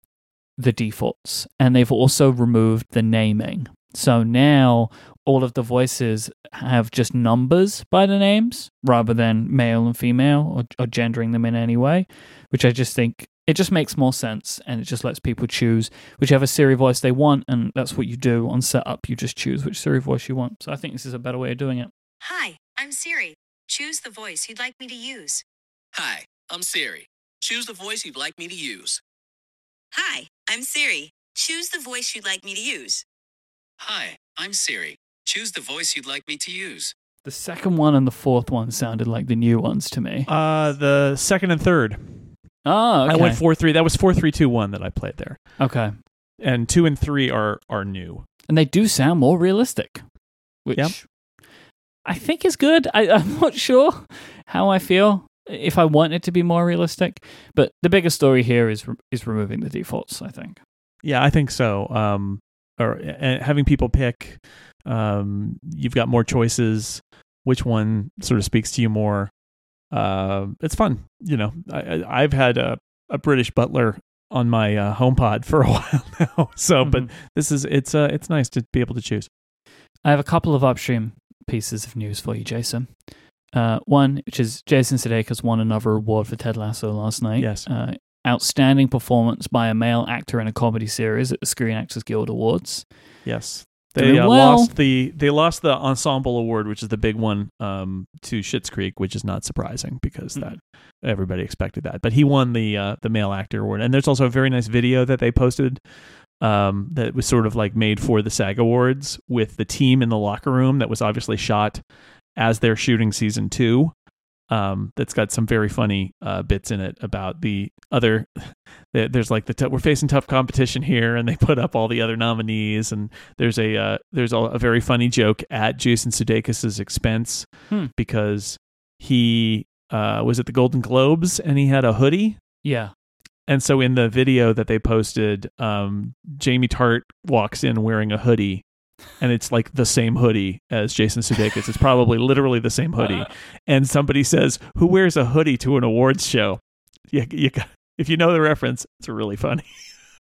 the 0.57 0.73
defaults 0.73 1.47
and 1.61 1.75
they've 1.75 1.93
also 1.93 2.31
removed 2.31 2.87
the 2.91 3.03
naming. 3.03 3.69
So 3.95 4.23
now 4.23 4.91
all 5.29 5.45
of 5.45 5.53
the 5.53 5.61
voices 5.61 6.31
have 6.55 6.91
just 6.91 7.13
numbers 7.13 7.85
by 7.91 8.07
the 8.07 8.19
names 8.19 8.71
rather 8.83 9.13
than 9.13 9.55
male 9.55 9.87
and 9.87 9.95
female 9.95 10.55
or, 10.57 10.65
or 10.83 10.87
gendering 10.87 11.33
them 11.33 11.45
in 11.45 11.55
any 11.55 11.77
way, 11.77 12.07
which 12.49 12.65
I 12.65 12.71
just 12.71 12.97
think 12.97 13.27
it 13.47 13.53
just 13.53 13.71
makes 13.71 13.95
more 13.95 14.15
sense 14.15 14.59
and 14.67 14.81
it 14.81 14.85
just 14.85 15.05
lets 15.05 15.19
people 15.21 15.47
choose 15.47 15.91
whichever 16.19 16.47
Siri 16.47 16.75
voice 16.75 17.01
they 17.01 17.13
want. 17.13 17.45
And 17.47 17.73
that's 17.75 17.95
what 17.95 18.07
you 18.07 18.17
do 18.17 18.49
on 18.49 18.63
setup. 18.63 19.07
You 19.07 19.17
just 19.17 19.37
choose 19.37 19.67
which 19.67 19.79
Siri 19.79 20.01
voice 20.01 20.31
you 20.31 20.35
want. 20.35 20.63
So 20.63 20.73
I 20.73 20.77
think 20.77 20.95
this 20.95 21.05
is 21.05 21.13
a 21.13 21.19
better 21.19 21.37
way 21.37 21.53
of 21.53 21.59
doing 21.59 21.77
it. 21.77 21.89
Hi, 22.23 22.57
I'm 22.79 22.91
Siri. 22.91 23.35
Choose 23.69 24.01
the 24.01 24.11
voice 24.11 24.49
you'd 24.49 24.59
like 24.59 24.77
me 24.81 24.87
to 24.87 24.95
use. 24.95 25.45
Hi, 25.97 26.25
I'm 26.51 26.63
Siri. 26.63 27.05
Choose 27.43 27.67
the 27.67 27.75
voice 27.75 28.03
you'd 28.03 28.17
like 28.17 28.39
me 28.39 28.49
to 28.49 28.55
use. 28.55 29.03
Hi, 29.93 30.29
I'm 30.49 30.63
Siri. 30.63 31.11
Choose 31.35 31.69
the 31.69 31.81
voice 31.81 32.15
you'd 32.15 32.25
like 32.25 32.45
me 32.45 32.55
to 32.55 32.63
use. 32.63 33.05
Hi, 33.81 34.17
I'm 34.39 34.55
Siri. 34.55 34.97
Choose 35.29 35.53
the 35.53 35.61
voice 35.61 35.95
you'd 35.95 36.07
like 36.07 36.27
me 36.27 36.39
to 36.39 36.51
use. 36.51 36.95
The 37.25 37.31
second 37.31 37.77
one 37.77 37.95
and 37.95 38.07
the 38.07 38.11
fourth 38.11 38.51
one 38.51 38.71
sounded 38.71 39.07
like 39.07 39.27
the 39.27 39.37
new 39.37 39.59
ones 39.59 39.91
to 39.91 40.01
me. 40.01 40.25
Uh, 40.27 40.73
the 40.73 41.17
second 41.17 41.51
and 41.51 41.61
third. 41.61 41.99
Oh, 42.65 43.03
okay. 43.05 43.13
I 43.13 43.17
went 43.17 43.37
four 43.37 43.55
three. 43.55 43.73
That 43.73 43.85
was 43.85 43.95
four 43.95 44.15
three 44.15 44.31
two 44.33 44.49
one 44.49 44.71
that 44.71 44.83
I 44.83 44.89
played 44.89 45.19
there, 45.19 45.37
Okay. 45.61 45.91
and 46.39 46.67
two 46.67 46.87
and 46.87 46.99
three 46.99 47.29
are 47.29 47.61
are 47.69 47.85
new. 47.85 48.25
And 48.49 48.57
they 48.57 48.65
do 48.65 48.89
sound 48.89 49.21
more 49.21 49.39
realistic, 49.39 50.01
which 50.65 50.79
Yep. 50.79 50.91
I 52.07 52.15
think 52.15 52.47
is 52.47 52.57
good. 52.57 52.89
I, 52.95 53.09
I'm 53.17 53.39
not 53.39 53.53
sure 53.55 53.93
how 54.47 54.71
I 54.71 54.79
feel 54.79 55.27
if 55.47 55.77
I 55.77 55.85
want 55.85 56.15
it 56.15 56.23
to 56.23 56.33
be 56.33 56.43
more 56.43 56.65
realistic, 56.65 57.23
but 57.55 57.71
the 57.83 57.91
bigger 57.91 58.09
story 58.11 58.43
here 58.43 58.71
is 58.71 58.87
is 59.13 59.27
removing 59.27 59.61
the 59.61 59.69
defaults. 59.69 60.23
I 60.23 60.29
think. 60.31 60.59
Yeah, 61.03 61.23
I 61.23 61.29
think 61.29 61.51
so. 61.51 61.87
Um, 61.91 62.39
or 62.81 62.97
uh, 62.99 63.43
having 63.43 63.65
people 63.65 63.89
pick, 63.89 64.39
um, 64.87 65.59
you've 65.75 65.95
got 65.95 66.09
more 66.09 66.25
choices. 66.25 67.01
Which 67.45 67.65
one 67.65 68.11
sort 68.21 68.39
of 68.39 68.45
speaks 68.45 68.73
to 68.73 68.83
you 68.83 68.89
more? 68.89 69.31
Uh, 69.91 70.49
it's 70.61 70.75
fun. 70.75 71.05
You 71.21 71.37
know, 71.39 71.53
I, 71.73 71.81
I, 71.81 72.23
I've 72.23 72.33
had 72.33 72.59
a, 72.59 72.79
a 73.09 73.17
British 73.19 73.51
butler 73.51 73.97
on 74.31 74.51
my 74.51 74.77
uh, 74.77 74.95
HomePod 74.95 75.45
for 75.47 75.63
a 75.63 75.67
while 75.71 76.05
now. 76.21 76.51
So, 76.57 76.85
but 76.85 77.05
Mhm. 77.05 77.11
this 77.35 77.51
is 77.51 77.65
it's 77.65 77.95
uh 77.95 78.09
it's 78.13 78.29
nice 78.29 78.51
to 78.51 78.65
be 78.73 78.81
able 78.81 78.95
to 78.95 79.01
choose. 79.01 79.29
I 80.05 80.11
have 80.11 80.21
a 80.21 80.25
couple 80.25 80.55
of 80.55 80.63
upstream 80.63 81.13
pieces 81.47 81.87
of 81.87 81.97
news 81.97 82.21
for 82.21 82.35
you, 82.37 82.45
Jason. 82.45 82.89
Uh, 83.55 83.79
one, 83.87 84.21
which 84.27 84.39
is 84.39 84.61
Jason 84.67 84.99
Sudeikis 84.99 85.43
won 85.43 85.59
another 85.61 85.93
award 85.93 86.27
for 86.27 86.37
Ted 86.37 86.59
Lasso 86.59 86.93
last 86.93 87.23
night. 87.23 87.43
Yes. 87.43 87.67
Uh, 87.67 87.95
outstanding 88.27 88.89
performance 88.89 89.47
by 89.47 89.69
a 89.69 89.75
male 89.75 90.05
actor 90.07 90.39
in 90.39 90.47
a 90.47 90.53
comedy 90.53 90.87
series 90.87 91.33
at 91.33 91.41
the 91.41 91.47
Screen 91.47 91.75
Actors 91.75 92.03
Guild 92.03 92.29
Awards. 92.29 92.85
Yes. 93.25 93.65
They 93.95 94.19
uh, 94.19 94.29
well. 94.29 94.57
lost 94.59 94.77
the 94.77 95.13
they 95.17 95.31
lost 95.31 95.63
the 95.63 95.73
ensemble 95.75 96.39
award, 96.39 96.69
which 96.69 96.83
is 96.83 96.89
the 96.89 96.97
big 96.99 97.17
one, 97.17 97.49
um, 97.59 98.07
to 98.23 98.41
Schitt's 98.41 98.71
Creek, 98.71 99.01
which 99.01 99.17
is 99.17 99.25
not 99.25 99.45
surprising 99.45 99.99
because 100.03 100.35
Mhm. 100.37 100.41
that 100.43 100.59
everybody 101.03 101.43
expected 101.43 101.85
that. 101.85 102.01
But 102.03 102.13
he 102.13 102.23
won 102.25 102.53
the 102.53 102.77
uh, 102.77 102.97
the 103.03 103.09
male 103.09 103.33
actor 103.33 103.61
award, 103.63 103.81
and 103.81 103.93
there's 103.93 104.07
also 104.09 104.27
a 104.27 104.31
very 104.31 104.51
nice 104.51 104.67
video 104.67 105.05
that 105.05 105.21
they 105.21 105.33
posted 105.33 105.79
um, 106.41 106.89
that 106.93 107.15
was 107.15 107.27
sort 107.27 107.47
of 107.47 107.57
like 107.57 107.75
made 107.75 107.99
for 107.99 108.23
the 108.23 108.31
SAG 108.31 108.59
Awards 108.61 109.19
with 109.29 109.57
the 109.57 109.65
team 109.65 110.03
in 110.03 110.09
the 110.09 110.19
locker 110.19 110.53
room 110.53 110.79
that 110.79 110.89
was 110.89 111.03
obviously 111.03 111.37
shot 111.37 111.81
as 112.37 112.61
they're 112.61 112.77
shooting 112.77 113.11
season 113.11 113.49
two. 113.51 113.91
Um, 114.51 114.93
that's 114.97 115.13
got 115.13 115.31
some 115.31 115.47
very 115.47 115.69
funny 115.69 116.15
uh, 116.23 116.43
bits 116.43 116.71
in 116.71 116.81
it 116.81 116.97
about 117.03 117.41
the 117.43 117.71
other. 117.93 118.27
There's 118.95 119.31
like 119.31 119.45
the 119.47 119.55
t- 119.55 119.67
we're 119.67 119.79
facing 119.79 120.09
tough 120.09 120.27
competition 120.27 120.83
here, 120.83 121.17
and 121.17 121.29
they 121.29 121.37
put 121.37 121.59
up 121.59 121.77
all 121.77 121.89
the 121.89 122.01
other 122.01 122.17
nominees, 122.17 122.91
and 122.93 123.11
there's 123.37 123.59
a 123.59 123.77
uh, 123.77 123.99
there's 124.13 124.33
a, 124.33 124.39
a 124.39 124.59
very 124.59 124.81
funny 124.81 125.09
joke 125.09 125.43
at 125.51 125.77
Jason 125.77 126.11
Sudeikis' 126.11 126.81
expense 126.81 127.45
Hmm. 127.69 127.87
because 127.97 128.57
he 128.99 129.67
uh, 129.91 130.23
was 130.25 130.41
at 130.41 130.47
the 130.47 130.53
Golden 130.53 130.81
Globes 130.81 131.39
and 131.41 131.59
he 131.59 131.67
had 131.67 131.85
a 131.85 131.93
hoodie, 131.95 132.37
Yeah. 132.65 132.91
and 133.47 133.63
so 133.63 133.81
in 133.81 133.95
the 133.95 134.09
video 134.09 134.53
that 134.53 134.67
they 134.67 134.79
posted, 134.79 135.51
um, 135.59 136.15
Jamie 136.37 136.69
Tartt 136.69 137.03
walks 137.27 137.63
in 137.65 137.83
wearing 137.83 138.13
a 138.13 138.19
hoodie. 138.19 138.63
And 139.21 139.31
it's 139.33 139.53
like 139.53 139.73
the 139.73 139.87
same 139.87 140.17
hoodie 140.17 140.61
as 140.71 140.93
Jason 140.93 141.23
Sudeikis. 141.23 141.69
It's 141.69 141.79
probably 141.79 142.19
literally 142.19 142.59
the 142.59 142.71
same 142.71 142.93
hoodie. 142.93 143.25
And 143.67 143.89
somebody 143.89 144.25
says, 144.25 144.59
"Who 144.77 144.87
wears 144.87 145.17
a 145.17 145.27
hoodie 145.27 145.57
to 145.59 145.77
an 145.77 145.85
awards 145.85 146.27
show?" 146.27 146.61
You, 147.11 147.27
you, 147.31 147.51
if 147.97 148.09
you 148.09 148.17
know 148.17 148.33
the 148.33 148.41
reference, 148.41 148.87
it's 148.99 149.09
really 149.09 149.37
funny. 149.37 149.65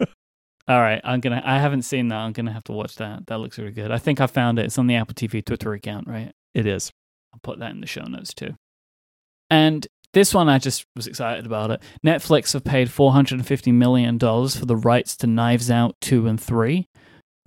All 0.69 0.81
right, 0.81 1.01
I'm 1.05 1.21
gonna. 1.21 1.43
I 1.45 1.59
haven't 1.59 1.83
seen 1.83 2.09
that. 2.09 2.17
I'm 2.17 2.33
gonna 2.33 2.53
have 2.53 2.64
to 2.64 2.73
watch 2.73 2.97
that. 2.97 3.27
That 3.27 3.38
looks 3.38 3.59
really 3.59 3.73
good. 3.73 3.91
I 3.91 3.99
think 3.99 4.21
I 4.21 4.27
found 4.27 4.59
it. 4.59 4.67
It's 4.67 4.79
on 4.79 4.87
the 4.87 4.97
Apple 4.97 5.14
TV 5.14 5.45
Twitter 5.45 5.73
account, 5.73 6.07
right? 6.07 6.33
It 6.55 6.67
is. 6.67 6.91
I'll 7.33 7.41
put 7.43 7.59
that 7.61 7.71
in 7.71 7.81
the 7.81 7.87
show 7.87 8.03
notes 8.03 8.35
too. 8.35 8.55
And 9.51 9.87
this 10.12 10.35
one, 10.35 10.49
I 10.49 10.59
just 10.59 10.85
was 10.97 11.07
excited 11.07 11.47
about 11.47 11.71
it. 11.71 11.83
Netflix 12.05 12.53
have 12.53 12.64
paid 12.64 12.91
450 12.91 13.73
million 13.73 14.19
dollars 14.19 14.57
for 14.57 14.67
the 14.67 14.77
rights 14.77 15.17
to 15.19 15.27
Knives 15.27 15.71
Out 15.71 15.97
two 16.01 16.27
and 16.27 16.41
three. 16.41 16.88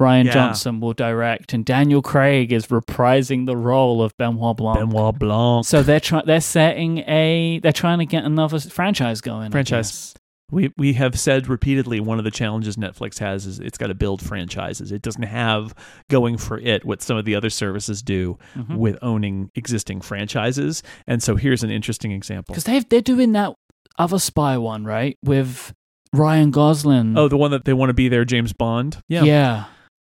Rian 0.01 0.25
Yeah. 0.25 0.33
Johnson 0.33 0.79
will 0.79 0.93
direct, 0.93 1.53
and 1.53 1.63
Daniel 1.63 2.01
Craig 2.01 2.51
is 2.51 2.67
reprising 2.67 3.45
the 3.45 3.55
role 3.55 4.01
of 4.01 4.15
Benoit 4.17 4.57
Blanc. 4.57 4.79
Benoit 4.79 5.17
Blanc. 5.19 5.65
So 5.65 5.83
they're 5.83 5.99
trying. 5.99 6.23
They're 6.25 6.41
setting 6.41 6.97
a. 7.07 7.59
They're 7.61 7.71
trying 7.71 7.99
to 7.99 8.05
get 8.05 8.23
another 8.25 8.59
franchise 8.59 9.21
going. 9.21 9.51
Franchise. 9.51 10.13
we 10.51 10.69
we 10.77 10.93
have 10.93 11.17
said 11.17 11.47
repeatedly 11.47 11.99
one 12.01 12.17
of 12.17 12.25
the 12.25 12.31
challenges 12.31 12.75
Netflix 12.75 13.19
has 13.19 13.45
is 13.45 13.59
it's 13.59 13.77
got 13.77 13.87
to 13.87 13.93
build 13.95 14.21
franchises. 14.21 14.91
It 14.91 15.01
doesn't 15.01 15.23
have 15.23 15.73
going 16.09 16.37
for 16.37 16.57
it 16.59 16.83
what 16.83 17.01
some 17.01 17.15
of 17.15 17.23
the 17.23 17.35
other 17.35 17.49
services 17.49 18.01
do 18.01 18.37
Mhm. 18.57 18.75
with 18.75 18.97
owning 19.01 19.49
existing 19.55 20.01
franchises. 20.01 20.83
And 21.07 21.23
so 21.23 21.37
here's 21.37 21.63
an 21.63 21.69
interesting 21.71 22.11
example. 22.11 22.51
Because 22.53 22.65
they've 22.65 22.87
they're 22.89 22.99
doing 23.01 23.31
that 23.31 23.53
other 23.97 24.19
spy 24.19 24.57
one, 24.57 24.83
right? 24.83 25.17
With 25.23 25.73
Ryan 26.13 26.51
Gosling. 26.51 27.17
Oh, 27.17 27.29
the 27.29 27.37
one 27.37 27.51
that 27.51 27.63
they 27.63 27.71
want 27.73 27.89
to 27.89 27.93
be 27.93 28.09
their 28.09 28.25
James 28.25 28.51
Bond. 28.51 28.97
Yeah. 29.07 29.23
yeah. 29.23 29.63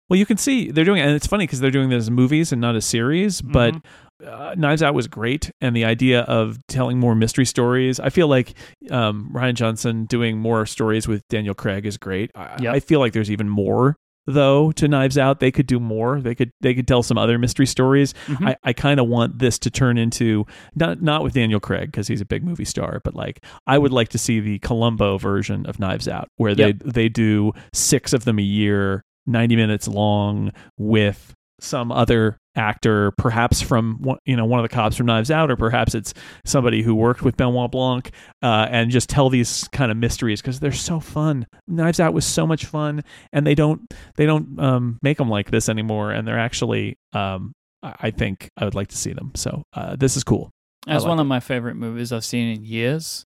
Well, 0.10 0.18
you 0.20 0.26
can 0.26 0.38
see 0.38 0.70
they're 0.72 0.86
doing, 0.86 1.02
and 1.02 1.12
it's 1.12 1.28
funny 1.28 1.44
because 1.46 1.60
they're 1.60 1.72
doing 1.72 1.90
this 1.90 2.04
as 2.04 2.12
movies 2.12 2.52
and 2.52 2.62
not 2.62 2.76
a 2.76 2.82
series. 2.82 3.42
But 3.42 3.74
Mhm. 3.74 3.82
uh, 4.28 4.54
Knives 4.56 4.84
Out 4.84 4.94
was 4.94 5.08
great, 5.08 5.50
and 5.62 5.76
the 5.76 5.84
idea 5.86 6.22
of 6.22 6.60
telling 6.68 7.00
more 7.00 7.16
mystery 7.16 7.46
stories. 7.46 8.00
I 8.00 8.10
feel 8.10 8.28
like 8.28 8.54
um, 8.92 9.30
Rian 9.34 9.56
Johnson 9.56 10.06
doing 10.06 10.38
more 10.38 10.66
stories 10.68 11.08
with 11.08 11.24
Daniel 11.30 11.56
Craig 11.56 11.86
is 11.86 11.98
great. 11.98 12.30
I, 12.36 12.56
Yep. 12.62 12.74
I 12.76 12.80
feel 12.80 13.00
like 13.00 13.14
there's 13.14 13.32
even 13.32 13.50
more 13.50 13.96
though 14.28 14.72
to 14.72 14.88
Knives 14.88 15.18
Out. 15.20 15.40
They 15.40 15.52
could 15.52 15.68
do 15.68 15.80
more. 15.80 16.20
They 16.20 16.34
could 16.34 16.50
they 16.62 16.74
could 16.74 16.88
tell 16.88 17.04
some 17.04 17.18
other 17.18 17.38
mystery 17.38 17.66
stories. 17.68 18.14
Mhm. 18.28 18.48
I, 18.50 18.56
I 18.64 18.74
kind 18.74 19.00
of 19.00 19.08
want 19.08 19.38
this 19.40 19.60
to 19.60 19.70
turn 19.70 19.98
into 20.00 20.46
not 20.76 21.02
not 21.02 21.22
with 21.24 21.34
Daniel 21.34 21.60
Craig 21.60 21.92
because 21.92 22.08
he's 22.08 22.22
a 22.22 22.26
big 22.26 22.44
movie 22.44 22.66
star, 22.66 23.02
but 23.04 23.14
like 23.16 23.44
I 23.68 23.78
would 23.78 23.92
like 23.92 24.10
to 24.10 24.18
see 24.18 24.40
the 24.40 24.58
Columbo 24.60 25.18
version 25.20 25.66
of 25.68 25.80
Knives 25.80 26.08
Out 26.08 26.28
where 26.38 26.52
Yep. 26.54 26.76
they 26.84 26.92
they 26.92 27.10
do 27.10 27.52
six 27.74 28.14
of 28.14 28.24
them 28.26 28.40
a 28.40 28.44
year, 28.44 29.04
ninety 29.26 29.56
minutes 29.56 29.88
long, 29.88 30.52
with 30.78 31.34
some 31.60 31.92
other 31.92 32.38
actor, 32.56 33.12
perhaps 33.18 33.62
from 33.62 34.18
you 34.26 34.36
know 34.36 34.46
one 34.46 34.60
of 34.60 34.64
the 34.64 34.74
cops 34.74 34.96
from 34.96 35.06
Knives 35.06 35.32
Out, 35.32 35.52
or 35.52 35.56
perhaps 35.56 35.96
it's 35.96 36.14
somebody 36.46 36.82
who 36.82 36.96
worked 36.96 37.22
with 37.22 37.38
Benoit 37.38 37.72
Blanc, 37.72 38.12
uh, 38.42 38.68
and 38.70 38.92
just 38.92 39.10
tell 39.10 39.30
these 39.30 39.68
kind 39.70 39.92
of 39.92 39.98
mysteries 39.98 40.42
because 40.42 40.60
they're 40.60 40.72
so 40.72 41.00
fun. 41.00 41.48
Knives 41.68 42.00
Out 42.00 42.14
was 42.14 42.26
so 42.26 42.46
much 42.46 42.66
fun, 42.66 43.04
and 43.34 43.46
they 43.46 43.56
don't 43.56 43.94
they 44.16 44.26
don't 44.26 44.60
um, 44.60 45.00
make 45.02 45.18
them 45.18 45.30
like 45.30 45.52
this 45.52 45.70
anymore, 45.70 46.12
and 46.12 46.28
they're 46.28 46.40
actually 46.40 46.98
um, 47.14 47.54
I 47.84 48.12
think 48.12 48.50
I 48.58 48.66
would 48.66 48.76
like 48.76 48.90
to 48.90 48.98
see 48.98 49.14
them. 49.14 49.32
So 49.36 49.64
uh, 49.74 49.96
this 49.96 50.18
is 50.18 50.24
cool. 50.24 50.52
That's 50.88 51.04
like 51.04 51.10
one 51.10 51.20
of 51.20 51.28
my 51.28 51.40
favorite 51.40 51.76
movies 51.76 52.12
I've 52.12 52.26
seen 52.26 52.56
in 52.56 52.64
years, 52.64 53.26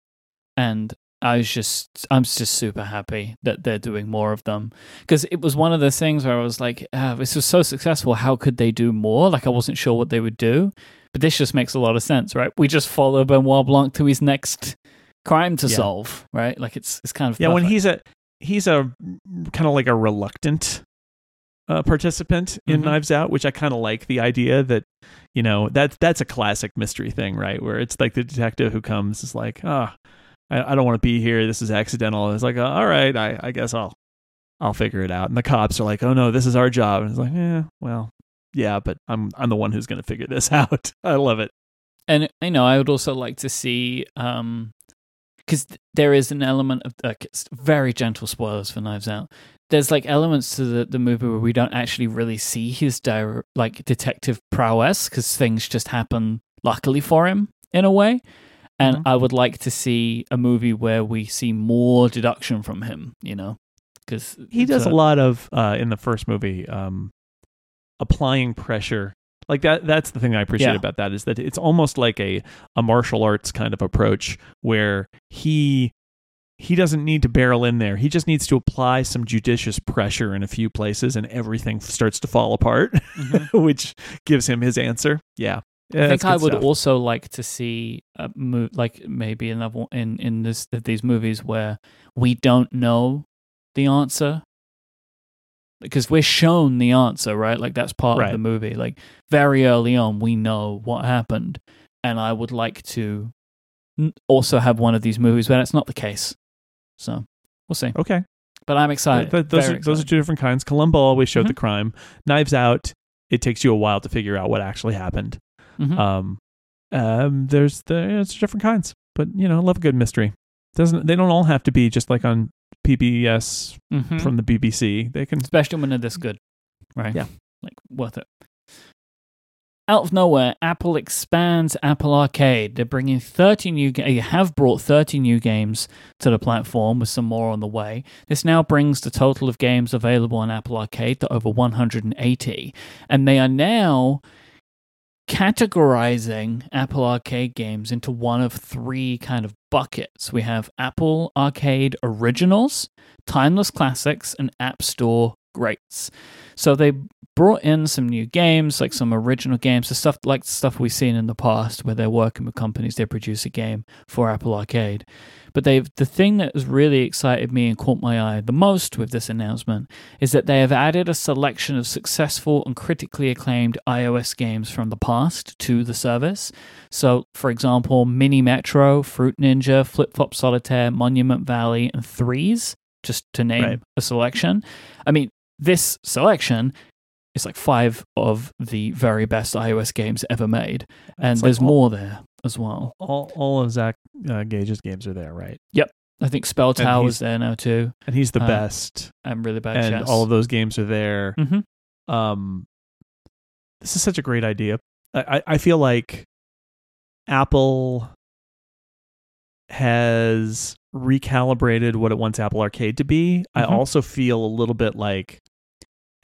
and 0.57 0.93
I 1.25 1.39
was 1.39 1.51
just 1.51 2.07
I'm 2.11 2.23
just 2.23 2.55
super 2.55 2.85
happy 2.85 3.35
that 3.43 3.65
they're 3.65 3.79
doing 3.79 4.09
more 4.09 4.33
of 4.33 4.45
them 4.45 4.71
because 5.01 5.25
it 5.33 5.41
was 5.41 5.57
one 5.57 5.73
of 5.73 5.81
those 5.81 5.99
things 5.99 6.25
where 6.25 6.39
I 6.39 6.43
was 6.43 6.61
like, 6.61 6.87
ah, 6.93 7.15
this 7.15 7.35
was 7.35 7.45
so 7.47 7.63
successful. 7.63 8.15
How 8.15 8.37
could 8.37 8.59
they 8.59 8.71
do 8.71 8.93
more? 8.93 9.31
Like 9.31 9.47
I 9.47 9.51
wasn't 9.51 9.79
sure 9.79 9.95
what 9.97 10.11
they 10.11 10.21
would 10.21 10.37
do, 10.37 10.71
but 11.13 11.23
this 11.23 11.37
just 11.39 11.55
makes 11.55 11.75
a 11.75 11.79
lot 11.81 11.97
of 11.97 12.03
sense, 12.03 12.35
right? 12.35 12.53
We 12.59 12.69
just 12.69 12.89
follow 12.89 13.25
Benoit 13.25 13.67
Blanc 13.67 13.95
to 13.95 14.05
his 14.05 14.21
next 14.21 14.77
crime 15.25 15.57
to 15.57 15.67
Yeah. 15.67 15.77
solve, 15.77 16.29
right? 16.33 16.61
Like 16.61 16.77
it's 16.77 17.01
it's 17.03 17.13
kind 17.15 17.33
of 17.33 17.41
Yeah, 17.41 17.49
when 17.49 17.65
he's 17.65 17.87
a 17.87 18.01
he's 18.41 18.67
a 18.67 18.93
kind 19.53 19.67
of 19.67 19.73
like 19.75 19.87
a 19.87 19.95
reluctant 19.97 20.83
uh, 21.67 21.83
participant 21.83 22.59
in 22.67 22.83
Mhm. 22.83 22.85
Knives 22.85 23.11
Out, 23.11 23.31
which 23.31 23.47
I 23.47 23.51
kind 23.51 23.73
of 23.73 23.81
like 23.81 24.07
the 24.07 24.21
idea 24.21 24.63
that 24.63 24.85
you 25.35 25.43
know 25.43 25.71
that's 25.71 25.97
that's 25.99 26.21
a 26.21 26.27
classic 26.27 26.73
mystery 26.77 27.11
thing, 27.11 27.37
right? 27.37 27.63
Where 27.63 27.79
it's 27.79 27.97
like 27.99 28.13
the 28.13 28.23
detective 28.25 28.75
who 28.75 28.83
comes 28.83 29.25
is 29.25 29.35
like, 29.35 29.63
ah, 29.65 29.97
I, 30.55 30.73
I 30.73 30.75
don't 30.75 30.85
want 30.85 30.95
to 30.95 31.07
be 31.07 31.21
here. 31.21 31.47
This 31.47 31.63
is 31.63 31.71
accidental. 31.71 32.31
It's 32.31 32.43
like, 32.43 32.57
all 32.57 32.87
right, 32.87 33.15
I, 33.17 33.39
I 33.43 33.51
guess 33.51 33.75
I'll 33.75 33.93
I'll 34.61 34.75
figure 34.75 35.03
it 35.03 35.11
out. 35.11 35.29
And 35.29 35.37
the 35.37 35.43
cops 35.43 35.81
are 35.81 35.85
like, 35.85 36.03
oh 36.03 36.13
no, 36.13 36.31
this 36.31 36.47
is 36.47 36.55
our 36.55 36.71
job. 36.71 37.03
And 37.03 37.11
it's 37.11 37.19
like, 37.19 37.33
yeah, 37.35 37.65
well, 37.81 38.11
yeah, 38.55 38.79
but 38.81 38.97
I'm 39.09 39.31
I'm 39.37 39.49
the 39.49 39.57
one 39.57 39.73
who's 39.73 39.87
going 39.87 40.01
to 40.01 40.07
figure 40.07 40.27
this 40.29 40.53
out. 40.53 40.93
I 41.03 41.17
love 41.17 41.41
it. 41.41 41.51
And 42.07 42.29
you 42.41 42.51
know, 42.51 42.65
I 42.65 42.79
would 42.79 42.89
also 42.89 43.15
like 43.15 43.39
to 43.39 43.49
see 43.49 44.07
um 44.17 44.71
because 45.39 45.67
there 45.93 46.15
is 46.15 46.31
an 46.31 46.43
element 46.43 46.83
of 46.85 46.95
like 47.03 47.27
very 47.53 47.93
gentle 47.93 48.27
spoilers 48.27 48.71
for 48.71 48.81
Knives 48.81 49.09
Out. 49.09 49.31
There's 49.71 49.91
like 49.91 50.07
elements 50.07 50.57
to 50.57 50.65
the, 50.65 50.85
the 50.85 50.99
movie 50.99 51.27
where 51.27 51.39
we 51.39 51.53
don't 51.53 51.75
actually 51.75 52.07
really 52.07 52.39
see 52.39 52.71
his 52.71 53.01
di- 53.01 53.41
like 53.57 53.85
detective 53.85 54.41
prowess 54.51 55.09
because 55.09 55.37
things 55.37 55.69
just 55.69 55.89
happen 55.89 56.41
luckily 56.63 57.01
for 57.01 57.27
him 57.27 57.49
in 57.73 57.85
a 57.85 57.91
way. 57.91 58.21
And 58.79 58.97
Mhm. 58.99 59.03
I 59.07 59.17
would 59.17 59.33
like 59.33 59.59
to 59.59 59.71
see 59.71 60.25
a 60.31 60.37
movie 60.37 60.73
where 60.73 61.05
we 61.05 61.25
see 61.27 61.53
more 61.53 62.09
deduction 62.09 62.63
from 62.63 62.83
him. 62.83 63.15
You 63.23 63.37
know, 63.37 63.57
because 64.05 64.37
He 64.51 64.65
does 64.65 64.85
a 64.87 64.91
lot 64.91 65.19
of 65.19 65.49
uh, 65.53 65.77
in 65.79 65.91
the 65.91 65.97
first 65.97 66.27
movie, 66.29 66.69
um, 66.69 67.11
applying 68.01 68.55
pressure. 68.55 69.13
Like 69.49 69.61
that. 69.63 69.87
That's 69.87 70.11
the 70.11 70.21
thing 70.21 70.35
I 70.35 70.41
appreciate 70.41 70.71
Yeah. 70.71 70.77
about 70.77 70.97
that 70.97 71.13
is 71.13 71.25
that 71.25 71.39
it's 71.39 71.59
almost 71.59 71.99
like 71.99 72.19
a 72.19 72.43
a 72.77 72.83
martial 72.83 73.23
arts 73.23 73.53
kind 73.53 73.75
of 73.75 73.83
approach 73.83 74.39
where 74.63 75.07
he 75.31 75.93
he 76.57 76.75
doesn't 76.77 77.05
need 77.05 77.21
to 77.23 77.29
barrel 77.29 77.65
in 77.65 77.79
there. 77.79 77.97
He 77.97 78.09
just 78.09 78.27
needs 78.27 78.47
to 78.47 78.57
apply 78.57 79.03
some 79.03 79.25
judicious 79.27 79.79
pressure 79.81 80.35
in 80.35 80.43
a 80.43 80.47
few 80.47 80.71
places, 80.71 81.15
and 81.17 81.27
everything 81.27 81.81
starts 81.81 82.19
to 82.21 82.29
fall 82.29 82.55
apart, 82.55 82.95
which 83.53 83.93
gives 84.25 84.49
him 84.49 84.61
his 84.63 84.79
answer. 84.79 85.21
Yeah. 85.37 85.61
I 85.93 86.09
think 86.09 86.25
I 86.25 86.37
would 86.37 86.55
also 86.55 86.97
like 86.99 87.29
to 87.31 87.43
see 87.43 88.03
a 88.17 88.31
mo- 88.35 88.69
like 88.73 89.07
maybe 89.07 89.51
another 89.51 89.85
in 89.93 90.19
in 90.19 90.43
this 90.43 90.67
these 90.73 91.05
movies 91.05 91.45
where 91.45 91.79
we 92.17 92.35
don't 92.35 92.73
know 92.73 93.25
the 93.75 93.87
answer 93.87 94.43
because 95.81 96.09
we're 96.09 96.23
shown 96.23 96.79
the 96.79 96.93
answer, 96.93 97.37
right? 97.37 97.59
Like 97.59 97.75
that's 97.75 97.93
part 97.93 98.19
of 98.25 98.33
the 98.33 98.39
movie. 98.39 98.75
Like 98.75 98.99
very 99.31 99.67
early 99.67 99.97
on, 99.97 100.19
we 100.21 100.37
know 100.37 100.81
what 100.85 101.05
happened, 101.05 101.59
and 102.03 102.19
I 102.19 102.33
would 102.33 102.51
like 102.53 102.83
to 102.85 103.31
also 104.29 104.59
have 104.59 104.79
one 104.79 104.95
of 104.95 105.03
these 105.03 105.19
movies 105.19 105.49
where 105.49 105.59
that's 105.59 105.75
not 105.75 105.87
the 105.87 105.93
case. 105.95 106.35
So 106.99 107.25
we'll 107.69 107.75
see. 107.75 107.93
okay. 107.97 108.25
But 108.67 108.79
I'm 108.79 108.91
excited. 108.91 109.31
Th- 109.31 109.47
those 109.47 109.67
Very 109.67 109.79
are 109.79 109.83
those 109.83 110.01
are 110.01 110.05
two 110.07 110.17
different 110.17 110.41
kinds. 110.41 110.65
Columbo 110.65 110.99
always 110.99 111.29
showed 111.29 111.45
Mhm. 111.45 111.49
the 111.49 111.55
crime. 111.55 111.93
Knives 112.27 112.55
Out. 112.55 112.93
It 113.31 113.43
takes 113.43 113.63
you 113.63 113.73
a 113.73 113.77
while 113.77 114.01
to 114.01 114.09
figure 114.09 114.37
out 114.37 114.49
what 114.49 114.63
actually 114.63 114.95
happened. 114.95 115.39
Mhm. 115.79 115.99
Um, 115.99 116.39
um, 116.93 117.47
there's 117.49 117.83
the 117.87 118.21
it's 118.21 118.35
different 118.35 118.63
kinds, 118.63 118.95
but 119.15 119.29
you 119.35 119.49
know, 119.49 119.61
love 119.61 119.79
a 119.79 119.81
good 119.81 119.95
mystery. 119.95 120.33
Doesn't 120.75 121.07
they 121.07 121.17
don't 121.17 121.31
all 121.31 121.45
have 121.45 121.63
to 121.65 121.73
be 121.73 121.89
just 121.91 122.11
like 122.11 122.25
on 122.25 122.51
PBS 122.87 123.77
Mhm. 123.93 124.21
from 124.21 124.37
the 124.37 124.43
BBC. 124.43 125.09
They 125.13 125.27
can 125.27 125.41
especially 125.41 125.81
when 125.81 125.91
they're 125.91 125.99
this 125.99 126.17
good, 126.17 126.37
right? 126.97 127.15
Yeah. 127.15 127.27
like 127.63 127.73
worth 127.89 128.19
it. 128.19 128.27
Out 129.87 130.03
of 130.05 130.13
nowhere, 130.15 130.55
Apple 130.63 130.97
expands 130.97 131.77
Apple 131.83 132.15
Arcade. 132.15 132.75
They're 132.77 132.87
bringing 132.87 133.21
30 133.21 133.71
new. 133.71 133.91
Ga- 133.93 134.19
have 134.19 134.55
brought 134.55 134.81
30 134.81 135.19
new 135.21 135.39
games 135.39 135.89
to 136.21 136.31
the 136.31 136.39
platform, 136.39 136.99
with 137.01 137.11
some 137.11 137.27
more 137.27 137.51
on 137.51 137.61
the 137.61 137.67
way. 137.67 138.03
This 138.27 138.47
now 138.47 138.63
brings 138.63 139.03
the 139.03 139.11
total 139.11 139.47
of 139.49 139.59
games 139.59 139.93
available 139.93 140.39
on 140.39 140.51
Apple 140.51 140.79
Arcade 140.79 141.21
to 141.21 141.31
over 141.33 141.51
180, 141.51 142.75
and 143.11 143.29
they 143.29 143.39
are 143.39 143.49
now 143.49 144.21
categorizing 145.29 146.67
Apple 146.73 147.05
Arcade 147.05 147.55
games 147.55 147.91
into 147.91 148.11
one 148.11 148.43
of 148.43 148.53
three 148.53 149.19
kind 149.19 149.45
of 149.45 149.55
buckets. 149.71 150.33
We 150.33 150.43
have 150.43 150.71
Apple 150.79 151.33
Arcade 151.37 151.97
Originals, 152.03 152.89
Timeless 153.27 153.71
Classics, 153.71 154.35
and 154.39 154.51
App 154.61 154.83
Store 154.83 155.35
Greats. 155.55 156.11
So 156.57 156.75
they 156.75 156.93
brought 157.37 157.63
in 157.63 157.87
some 157.87 158.09
new 158.09 158.27
games, 158.27 158.81
like 158.81 158.93
some 158.93 159.13
original 159.13 159.59
games, 159.59 159.89
the 159.89 159.95
stuff 159.95 160.19
like 160.25 160.45
stuff 160.45 160.79
we've 160.79 160.93
seen 160.93 161.17
in 161.17 161.27
the 161.27 161.35
past 161.35 161.85
where 161.85 161.95
they're 161.95 162.11
working 162.11 162.47
with 162.47 162.55
companies 162.55 162.95
they 162.95 163.07
produce 163.07 163.45
a 163.45 163.51
game 163.51 163.85
for 164.07 164.31
Apple 164.31 164.55
Arcade. 164.55 165.05
But 165.55 165.63
they've 165.63 165.89
the 165.97 166.05
thing 166.05 166.39
that 166.39 166.53
has 166.55 166.67
really 166.67 167.03
excited 167.03 167.53
me 167.53 167.69
and 167.69 167.79
caught 167.79 168.01
my 168.03 168.21
eye 168.21 168.41
the 168.41 168.53
most 168.53 168.99
with 168.99 169.11
this 169.11 169.29
announcement 169.29 169.89
is 170.21 170.33
that 170.33 170.47
they 170.47 170.61
have 170.61 170.73
added 170.73 171.09
a 171.09 171.15
selection 171.15 171.79
of 171.79 171.87
successful 171.87 172.65
and 172.67 172.75
critically 172.75 173.31
acclaimed 173.31 173.79
iOS 173.89 174.37
games 174.37 174.69
from 174.69 174.91
the 174.91 174.97
past 174.97 175.57
to 175.61 175.85
the 175.85 175.95
service. 175.95 176.51
So, 176.91 177.25
for 177.35 177.51
example, 177.51 178.05
Mini 178.05 178.43
Metro, 178.43 179.03
Fruit 179.05 179.37
Ninja, 179.41 179.87
Flip 179.87 180.13
Flop 180.13 180.35
Solitaire, 180.35 180.91
Monument 180.91 181.47
Valley, 181.47 181.91
and 181.95 182.05
Threes, 182.05 182.75
just 183.05 183.25
to 183.35 183.45
name 183.45 183.63
Right. 183.63 183.81
a 183.97 184.01
selection. 184.01 184.65
I 185.07 185.13
mean, 185.13 185.31
this 185.61 185.99
selection 186.03 186.73
is 187.37 187.47
like 187.47 187.57
five 187.57 188.05
of 188.17 188.53
the 188.59 188.91
very 188.91 189.25
best 189.25 189.55
iOS 189.55 189.95
games 189.95 190.25
ever 190.29 190.49
made, 190.49 190.85
and 191.19 191.39
like 191.39 191.45
there's 191.45 191.61
more 191.61 191.91
there 191.91 192.21
as 192.45 192.59
well. 192.59 192.93
all 192.99 193.33
all 193.35 193.61
of 193.61 193.71
Zach 193.71 193.97
uh, 194.29 194.45
Gage's 194.45 194.81
games 194.81 195.07
are 195.07 195.15
there, 195.15 195.33
right? 195.35 195.59
Yep. 195.73 195.91
I 196.21 196.29
think 196.29 196.47
Spell 196.47 196.73
Tower 196.75 197.09
is 197.09 197.19
there 197.19 197.39
now 197.39 197.55
too. 197.55 197.93
And 198.07 198.15
he's 198.15 198.31
the 198.31 198.43
Uh, 198.43 198.47
best, 198.47 199.11
And 199.25 199.45
really 199.45 199.61
bad 199.61 199.77
and 199.79 199.95
chess. 200.01 200.09
all 200.09 200.23
of 200.23 200.29
those 200.29 200.47
games 200.47 200.79
are 200.79 200.85
there. 200.85 201.35
hmm 201.39 201.61
um 202.07 202.67
this 203.81 203.97
is 203.97 204.03
such 204.03 204.19
a 204.19 204.23
great 204.23 204.45
idea 204.45 204.79
i 205.15 205.37
i 205.39 205.43
I 205.55 205.59
feel 205.59 205.79
like 205.79 206.25
apple 207.29 208.11
has 209.71 210.77
recalibrated 210.95 211.97
what 211.97 212.13
it 212.13 212.19
wants 212.19 212.39
apple 212.39 212.61
arcade 212.61 212.97
to 212.99 213.05
be 213.05 213.45
i 213.55 213.63
Mhm. 213.63 213.71
also 213.71 214.03
feel 214.03 214.45
a 214.45 214.47
little 214.47 214.75
bit 214.75 214.95
like 214.95 215.39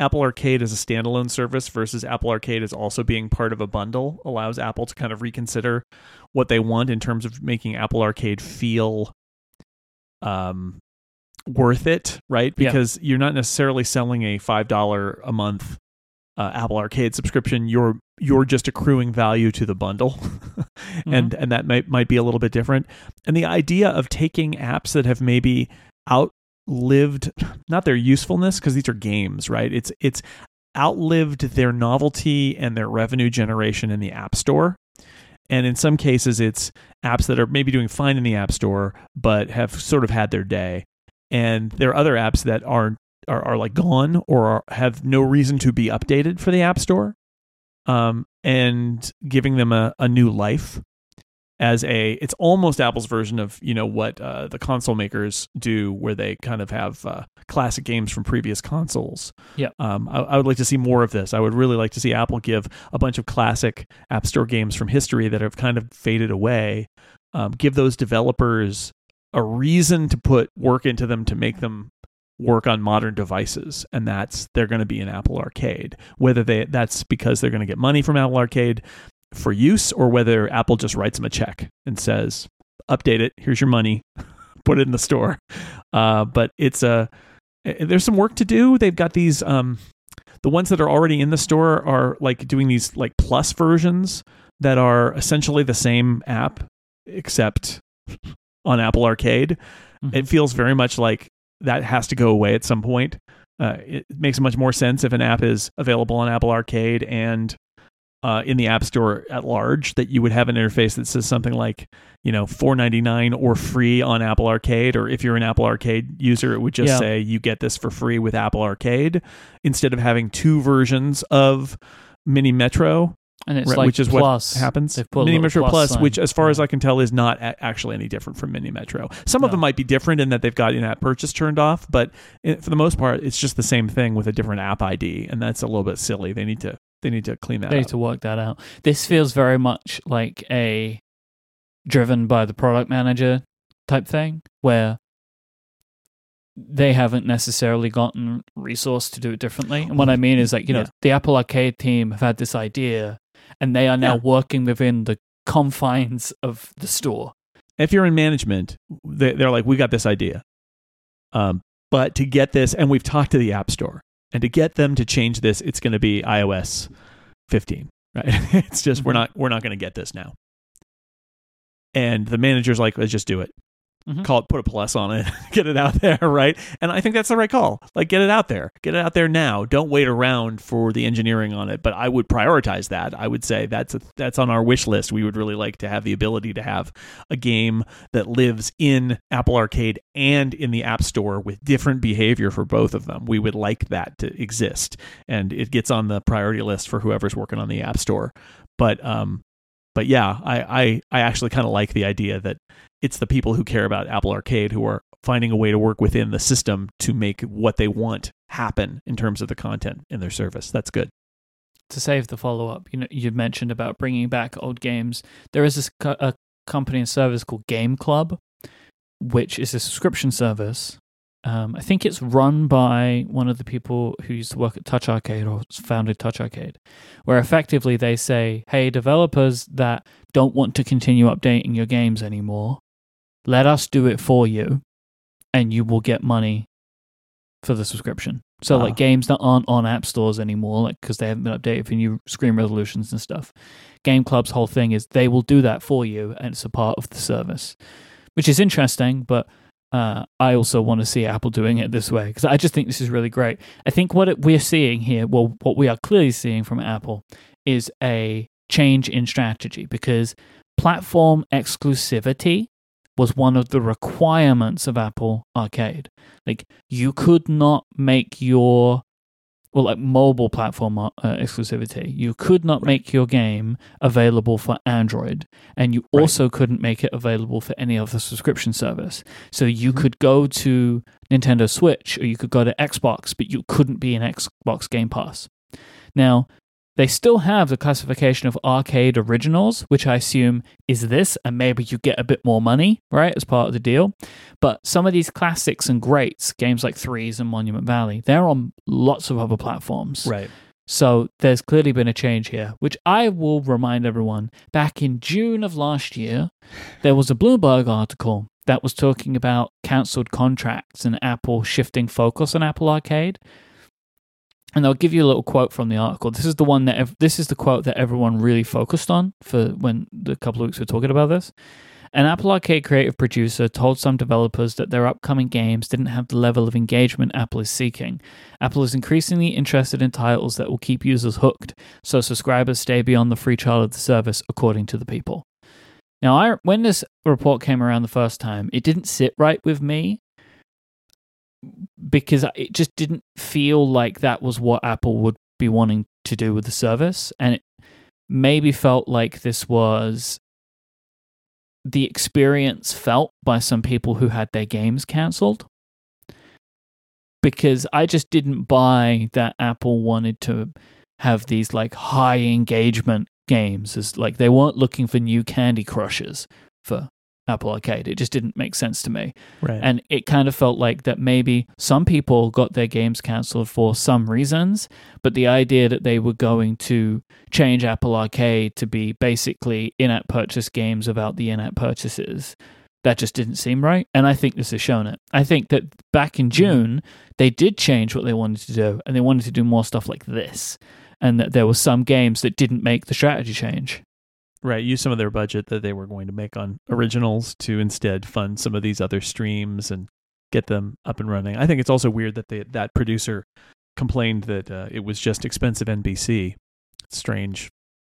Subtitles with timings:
[0.00, 3.66] apple arcade as a standalone service versus apple arcade as also being part of a
[3.66, 5.82] bundle allows apple to kind of reconsider
[6.32, 9.12] what they want in terms of making apple arcade feel
[10.22, 10.78] um
[11.46, 12.68] worth it right Yeah.
[12.70, 15.76] because you're not necessarily selling a five dollar a month
[16.36, 20.18] uh, Apple Arcade subscription, you're you're just accruing value to the bundle,
[21.06, 22.86] and and that might might be a little bit different.
[23.26, 25.68] And the idea of taking apps that have maybe
[26.70, 27.32] outlived
[27.68, 29.72] not their usefulness because these are games, right?
[29.72, 30.22] It's it's
[30.76, 34.76] outlived their novelty and their revenue generation in the App Store.
[35.48, 36.70] And in some cases, it's
[37.04, 40.30] apps that are maybe doing fine in the App Store, but have sort of had
[40.30, 40.84] their day.
[41.30, 42.96] And there are other apps that are
[43.28, 46.78] are, are like gone or are, have no reason to be updated for the App
[46.78, 47.14] Store,
[47.86, 50.80] um, and giving them a, a new life
[51.60, 55.92] as a it's almost Apple's version of you know what uh, the console makers do,
[55.92, 59.32] where they kind of have uh, classic games from previous consoles.
[59.56, 59.68] Yeah.
[59.78, 61.34] um, I, I would like to see more of this.
[61.34, 64.74] I would really like to see Apple give a bunch of classic App Store games
[64.74, 66.88] from history that have kind of faded away.
[67.32, 68.90] Um, give those developers
[69.32, 71.92] a reason to put work into them to make them
[72.40, 76.64] work on modern devices and that's they're going to be in Apple Arcade whether they
[76.64, 78.82] that's because they're going to get money from Apple Arcade
[79.34, 82.48] for use or whether Apple just writes them a check and says
[82.90, 83.32] update it.
[83.36, 84.02] Here's your money.
[84.64, 85.38] Put it in the store.
[85.92, 87.08] Uh, but it's a
[87.64, 88.78] there's some work to do.
[88.78, 89.78] They've got these um
[90.42, 94.22] the ones that are already in the store are like doing these like plus versions
[94.60, 96.60] that are essentially the same app
[97.06, 97.80] except
[98.64, 99.56] on Apple Arcade.
[100.04, 100.14] Mhm.
[100.16, 101.28] it feels very much like
[101.60, 103.18] that has to go away at some point.
[103.58, 107.54] Uh, it makes much more sense if an app is available on Apple Arcade and
[108.22, 111.24] uh, in the App Store at large that you would have an interface that says
[111.26, 111.88] something like,
[112.22, 115.64] you know, four ninety nine or free on Apple Arcade, or if you're an Apple
[115.64, 116.98] Arcade user, it would just Yeah.
[116.98, 119.22] say you get this for free with Apple Arcade
[119.64, 121.78] instead of having two versions of
[122.26, 123.14] Mini Metro,
[123.46, 124.54] And it's right, like which is plus.
[124.54, 124.94] what happens.
[124.96, 127.10] They've put a Mini Metro plus Plus, which, as far as I can tell, is
[127.14, 129.08] not a- actually any different from Mini Metro.
[129.24, 132.10] Some of them might be different in that they've got in-app purchase turned off, but
[132.44, 135.26] it, for the most part, it's just the same thing with a different app ID,
[135.30, 136.34] and that's a little bit silly.
[136.34, 137.80] They need to they need to clean that They up.
[137.80, 138.60] need to work that out.
[138.82, 141.00] This feels very much like a
[141.86, 143.42] driven by the product manager
[143.88, 144.98] type thing where
[146.56, 149.82] they haven't necessarily gotten resource to do it differently.
[149.82, 150.86] And what I mean is like, you know, Yeah.
[151.02, 153.18] the Apple Arcade team have had this idea
[153.60, 154.20] and they are now Yeah.
[154.22, 157.32] working within the confines of the store.
[157.78, 158.76] if you're in management,
[159.06, 160.42] they, they're like, we got this idea.
[161.32, 164.02] Um, but to get this, and we've talked to the App Store,
[164.32, 166.88] and to get them to change this, it's going to be iOS
[167.48, 168.24] 15, right?
[168.54, 169.14] it's just we're Mhm.
[169.14, 170.34] not we're not going to get this now.
[171.94, 173.50] And the manager's like, let's just do it.
[174.08, 174.24] Mhm.
[174.24, 176.56] Call it, put a plus on it, get it out there, right?
[176.80, 177.82] And I think that's the right call.
[177.94, 179.66] Like, get it out there, get it out there now.
[179.66, 181.82] Don't wait around for the engineering on it.
[181.82, 183.12] But I would prioritize that.
[183.18, 185.12] I would say that's a, that's on our wish list.
[185.12, 186.92] We would really like to have the ability to have
[187.28, 192.50] a game that lives in Apple Arcade and in the App Store with different behavior
[192.50, 193.26] for both of them.
[193.26, 194.96] We would like that to exist,
[195.28, 198.32] and it gets on the priority list for whoever's working on the App Store.
[198.78, 199.42] But um,
[200.00, 202.56] but yeah, I I, I actually kind of like the idea that
[203.02, 206.00] it's the people who care about Apple Arcade who are finding a way to work
[206.00, 210.20] within the system to make what they want happen in terms of the content in
[210.20, 210.70] their service.
[210.70, 211.10] That's good.
[211.90, 215.22] to save the follow up, you know, you mentioned about bringing back old games.
[215.52, 216.32] There is this co- a
[216.66, 218.38] company and service called Game Club,
[219.20, 220.96] which is a subscription service.
[221.42, 224.84] Um, I think it's run by one of the people who used to work at
[224.84, 226.78] Touch Arcade or founded Touch Arcade,
[227.24, 232.80] where effectively they say, "Hey, developers that don't want to continue updating your games anymore,
[233.46, 234.82] let us do it for you,
[235.54, 236.66] and you will get money
[237.62, 238.82] for the subscription." So, Ah.
[238.82, 241.94] like games that aren't on app stores anymore, like because they haven't been updated for
[241.94, 243.54] new screen resolutions and stuff.
[244.04, 246.98] Game Club's whole thing is they will do that for you, and it's a part
[246.98, 247.78] of the service,
[248.34, 249.22] which is interesting.
[249.22, 249.46] But
[249.92, 252.86] uh, I also want to see Apple doing it this way because I just think
[252.86, 253.60] this is really great.
[253.86, 257.24] I think what we're seeing here, well, what we are clearly seeing from Apple,
[257.66, 260.34] is a change in strategy because
[260.76, 262.66] platform exclusivity
[263.18, 266.08] was one of the requirements of Apple Arcade.
[266.46, 269.02] Like you could not make your
[269.72, 272.12] well, like mobile platform uh, exclusivity.
[272.12, 275.46] You could not make your game available for Android,
[275.76, 276.22] and you Right.
[276.22, 279.22] also couldn't make it available for any other subscription service.
[279.52, 283.62] So you could go to Nintendo Switch or you could go to Xbox, but you
[283.68, 285.48] couldn't be an Xbox Game Pass.
[286.16, 286.48] Now,
[287.00, 291.82] they still have the classification of arcade originals, which I assume is this, and maybe
[291.82, 294.12] you get a bit more money, right, as part of the deal.
[294.60, 298.74] But some of these classics and greats, games like Threes and Monument Valley, they're on
[298.86, 300.26] lots of other platforms.
[300.26, 300.50] Right.
[300.84, 304.50] So there's clearly been a change here, which I will remind everyone.
[304.70, 306.50] Back in June of last year,
[307.00, 312.54] there was a Bloomberg article that was talking about cancelled contracts and Apple shifting focus
[312.54, 313.38] on Apple Arcade.
[314.74, 316.30] And I'll give you a little quote from the article.
[316.30, 319.32] This is the one that ev- this is the quote that everyone really focused on
[319.42, 321.52] for when the couple of weeks we're talking about this.
[322.12, 326.36] An Apple Arcade creative producer told some developers that their upcoming games didn't have the
[326.36, 328.20] level of engagement Apple is seeking.
[328.60, 333.30] Apple is increasingly interested in titles that will keep users hooked, so subscribers stay beyond
[333.30, 335.46] the free trial of the service, according to the people.
[336.20, 339.80] Now, I, when this report came around the first time, it didn't sit right with
[339.80, 340.20] me
[342.08, 346.54] because it just didn't feel like that was what Apple would be wanting to do
[346.54, 347.32] with the service.
[347.38, 347.62] And it
[348.28, 350.38] maybe felt like this was
[351.84, 355.66] the experience felt by some people who had their games cancelled.
[357.42, 360.72] Because I just didn't buy that Apple wanted to
[361.20, 366.46] have these like high engagement games as like they weren't looking for new Candy Crushes
[366.84, 367.08] for
[367.50, 368.08] Apple Arcade.
[368.08, 369.34] It just didn't make sense to me.
[369.60, 369.80] Right.
[369.82, 373.94] And it kind of felt like that maybe some people got their games cancelled for
[373.94, 374.88] some reasons,
[375.22, 380.10] but the idea that they were going to change Apple Arcade to be basically in
[380.10, 382.56] app purchase games without the in app purchases,
[383.02, 384.06] that just didn't seem right.
[384.14, 385.20] And I think this has shown it.
[385.32, 386.50] I think that back in mm-hmm.
[386.50, 387.02] June,
[387.38, 390.08] they did change what they wanted to do, and they wanted to do more stuff
[390.08, 390.78] like this.
[391.22, 394.02] And that there were some games that didn't make the strategy change.
[394.62, 397.78] Right, use some of their budget that they were going to make on originals to
[397.80, 400.08] instead fund some of these other streams and
[400.52, 401.56] get them up and running.
[401.56, 403.44] I think it's also weird that they, that producer
[403.96, 406.56] complained that uh, it was just expensive NBC.
[407.10, 407.70] Strange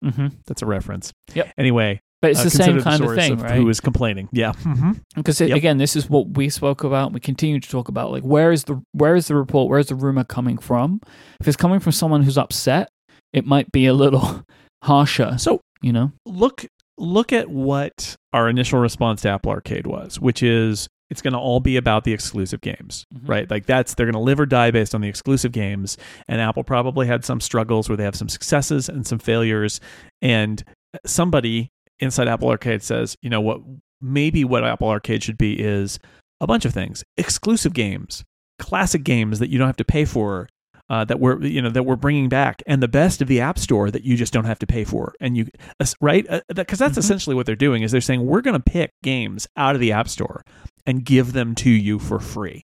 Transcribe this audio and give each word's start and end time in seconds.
Mm-hmm. 0.04 0.26
That's 0.46 0.62
a 0.62 0.66
reference. 0.66 1.12
Yep. 1.32 1.52
Anyway, 1.56 2.00
But 2.20 2.32
it's 2.32 2.40
uh, 2.40 2.44
the 2.44 2.50
same 2.50 2.82
kind 2.82 3.00
of 3.00 3.06
source 3.06 3.16
thing, 3.16 3.38
right? 3.38 3.54
Who 3.54 3.68
is 3.68 3.78
complaining? 3.80 4.28
Yeah. 4.32 4.52
hmm 4.52 4.92
Because 5.14 5.40
Yep. 5.40 5.56
again, 5.56 5.78
this 5.78 5.94
is 5.94 6.10
what 6.10 6.36
we 6.36 6.48
spoke 6.48 6.82
about. 6.82 7.12
We 7.12 7.20
continue 7.20 7.60
to 7.60 7.68
talk 7.68 7.88
about 7.88 8.10
like 8.10 8.24
where 8.24 8.50
is 8.50 8.64
the 8.64 8.82
where 8.92 9.14
is 9.14 9.28
the 9.28 9.36
report? 9.36 9.70
Where 9.70 9.78
is 9.78 9.86
the 9.86 9.94
rumor 9.94 10.24
coming 10.24 10.58
from? 10.58 11.00
If 11.40 11.46
it's 11.46 11.56
coming 11.56 11.78
from 11.78 11.92
someone 11.92 12.24
who's 12.24 12.36
upset, 12.36 12.88
it 13.32 13.46
might 13.46 13.70
be 13.70 13.86
a 13.86 13.94
little 13.94 14.42
harsher. 14.82 15.38
So 15.38 15.60
You 15.82 15.92
know, 15.92 16.12
look 16.26 16.64
look 16.98 17.32
at 17.32 17.48
what 17.48 18.16
our 18.32 18.48
initial 18.48 18.78
response 18.78 19.22
to 19.22 19.28
Apple 19.30 19.50
Arcade 19.50 19.86
was, 19.86 20.20
which 20.20 20.42
is 20.42 20.88
it's 21.10 21.20
going 21.20 21.32
to 21.32 21.38
all 21.38 21.60
be 21.60 21.76
about 21.76 22.04
the 22.04 22.12
exclusive 22.12 22.60
games, 22.62 23.04
Mhm. 23.14 23.28
right? 23.28 23.50
Like 23.50 23.66
that's 23.66 23.94
they're 23.94 24.06
going 24.06 24.14
to 24.14 24.18
live 24.20 24.40
or 24.40 24.46
die 24.46 24.70
based 24.70 24.94
on 24.94 25.00
the 25.00 25.08
exclusive 25.08 25.52
games. 25.52 25.98
And 26.28 26.40
Apple 26.40 26.64
probably 26.64 27.06
had 27.06 27.24
some 27.24 27.40
struggles 27.40 27.88
where 27.88 27.96
they 27.96 28.04
have 28.04 28.14
some 28.16 28.28
successes 28.30 28.88
and 28.88 29.06
some 29.06 29.18
failures. 29.18 29.80
And 30.22 30.62
somebody 31.04 31.70
inside 32.00 32.28
Apple 32.28 32.48
Arcade 32.48 32.82
says, 32.82 33.16
you 33.22 33.28
know 33.30 33.40
what? 33.40 33.60
Maybe 34.00 34.44
what 34.44 34.64
Apple 34.64 34.88
Arcade 34.88 35.22
should 35.22 35.38
be 35.38 35.60
is 35.60 35.98
a 36.40 36.46
bunch 36.46 36.64
of 36.64 36.72
things: 36.74 37.04
exclusive 37.16 37.72
games, 37.74 38.24
classic 38.58 39.04
games 39.04 39.38
that 39.38 39.48
you 39.50 39.58
don't 39.58 39.68
have 39.68 39.76
to 39.76 39.84
pay 39.84 40.04
for, 40.04 40.48
uh, 40.92 41.04
that 41.06 41.18
we're 41.18 41.42
you 41.42 41.62
know 41.62 41.70
that 41.70 41.84
we're 41.84 41.96
bringing 41.96 42.28
back, 42.28 42.62
and 42.66 42.82
the 42.82 42.88
best 42.88 43.22
of 43.22 43.26
the 43.28 43.40
App 43.40 43.58
Store 43.58 43.90
that 43.90 44.04
you 44.04 44.14
just 44.16 44.32
don't 44.32 44.44
have 44.44 44.58
to 44.58 44.66
pay 44.66 44.84
for, 44.84 45.14
and 45.20 45.36
you 45.38 45.46
right 46.02 46.26
because 46.54 46.78
that's 46.78 46.94
Mhm. 46.96 46.98
essentially 46.98 47.34
what 47.34 47.46
they're 47.46 47.56
doing 47.56 47.82
is 47.82 47.92
they're 47.92 48.00
saying 48.02 48.26
we're 48.26 48.42
going 48.42 48.60
to 48.60 48.70
pick 48.72 48.90
games 49.02 49.48
out 49.56 49.74
of 49.74 49.80
the 49.80 49.90
App 49.90 50.08
Store 50.08 50.44
and 50.86 51.04
give 51.04 51.32
them 51.32 51.54
to 51.54 51.70
you 51.70 51.98
for 51.98 52.18
free. 52.20 52.62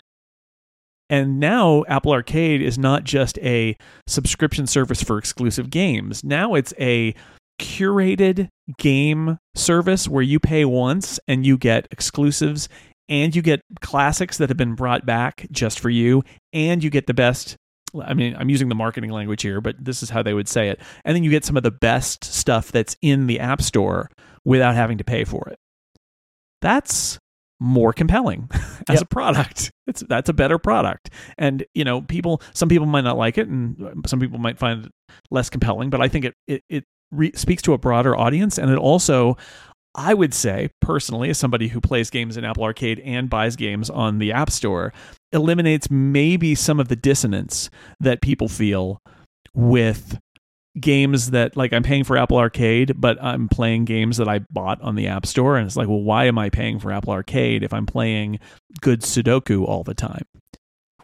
And 1.09 1.37
now 1.39 1.83
Apple 1.89 2.13
Arcade 2.13 2.61
is 2.61 2.77
not 2.77 3.03
just 3.03 3.37
a 3.39 3.75
subscription 4.07 4.67
service 4.67 5.03
for 5.03 5.17
exclusive 5.17 5.69
games. 5.69 6.23
Now 6.23 6.55
it's 6.55 6.73
a 6.79 7.13
curated 7.61 8.47
game 8.77 9.37
service 9.55 10.07
where 10.07 10.23
you 10.23 10.39
pay 10.39 10.65
once 10.65 11.19
and 11.27 11.45
you 11.45 11.57
get 11.57 11.87
exclusives 11.91 12.69
and 13.09 13.35
you 13.35 13.41
get 13.41 13.61
classics 13.81 14.37
that 14.37 14.49
have 14.49 14.57
been 14.57 14.75
brought 14.75 15.05
back 15.05 15.45
just 15.51 15.79
for 15.79 15.89
you 15.89 16.23
and 16.53 16.83
you 16.83 16.89
get 16.89 17.05
the 17.05 17.13
best 17.13 17.57
I 18.01 18.13
mean, 18.13 18.35
I'm 18.37 18.49
using 18.49 18.69
the 18.69 18.75
marketing 18.75 19.11
language 19.11 19.41
here, 19.41 19.61
but 19.61 19.75
this 19.83 20.01
is 20.03 20.09
how 20.09 20.23
they 20.23 20.33
would 20.33 20.47
say 20.47 20.69
it. 20.69 20.79
And 21.05 21.15
then 21.15 21.23
you 21.23 21.29
get 21.29 21.45
some 21.45 21.57
of 21.57 21.63
the 21.63 21.71
best 21.71 22.23
stuff 22.23 22.71
that's 22.71 22.95
in 23.01 23.27
the 23.27 23.39
App 23.39 23.61
Store 23.61 24.09
without 24.45 24.75
having 24.75 24.97
to 24.97 25.03
pay 25.03 25.23
for 25.23 25.47
it. 25.49 25.57
That's 26.61 27.19
more 27.59 27.93
compelling 27.93 28.49
as 28.89 28.95
Yep. 28.95 29.01
a 29.01 29.05
product. 29.05 29.71
It's 29.87 30.03
that's 30.07 30.29
a 30.29 30.33
better 30.33 30.57
product. 30.57 31.09
And 31.37 31.65
you 31.73 31.83
know, 31.83 32.01
people 32.01 32.41
some 32.53 32.69
people 32.69 32.87
might 32.87 33.03
not 33.03 33.17
like 33.17 33.37
it 33.37 33.47
and 33.47 34.03
some 34.07 34.19
people 34.19 34.39
might 34.39 34.57
find 34.57 34.85
it 34.85 34.91
less 35.31 35.49
compelling, 35.49 35.89
but 35.89 36.01
I 36.01 36.07
think 36.07 36.25
it 36.25 36.33
it, 36.47 36.63
it 36.69 36.83
re- 37.11 37.31
speaks 37.35 37.61
to 37.63 37.73
a 37.73 37.77
broader 37.77 38.15
audience 38.17 38.57
and 38.57 38.69
it 38.71 38.77
also 38.77 39.37
I 39.95 40.13
would 40.13 40.33
say 40.33 40.69
personally 40.81 41.29
as 41.29 41.37
somebody 41.37 41.67
who 41.67 41.79
plays 41.79 42.09
games 42.09 42.37
in 42.37 42.43
Apple 42.43 42.63
Arcade 42.63 42.99
and 43.01 43.29
buys 43.29 43.55
games 43.55 43.89
on 43.89 44.17
the 44.17 44.31
App 44.31 44.49
Store 44.49 44.91
eliminates 45.31 45.89
maybe 45.91 46.55
some 46.55 46.79
of 46.79 46.87
the 46.87 46.95
dissonance 46.95 47.69
that 47.99 48.21
people 48.21 48.47
feel 48.47 49.01
with 49.53 50.19
games 50.79 51.31
that 51.31 51.55
like 51.55 51.73
I'm 51.73 51.83
paying 51.83 52.03
for 52.03 52.17
Apple 52.17 52.37
Arcade, 52.37 52.93
but 52.99 53.21
I'm 53.21 53.47
playing 53.47 53.85
games 53.85 54.17
that 54.17 54.27
I 54.27 54.39
bought 54.49 54.81
on 54.81 54.95
the 54.95 55.07
App 55.07 55.25
Store. 55.25 55.57
And 55.57 55.67
it's 55.67 55.75
like, 55.75 55.87
well, 55.87 56.01
why 56.01 56.25
am 56.25 56.37
I 56.39 56.49
paying 56.49 56.79
for 56.79 56.91
Apple 56.91 57.13
Arcade 57.13 57.63
if 57.63 57.73
I'm 57.73 57.85
playing 57.85 58.39
good 58.81 59.01
Sudoku 59.01 59.65
all 59.65 59.83
the 59.83 59.93
time? 59.93 60.23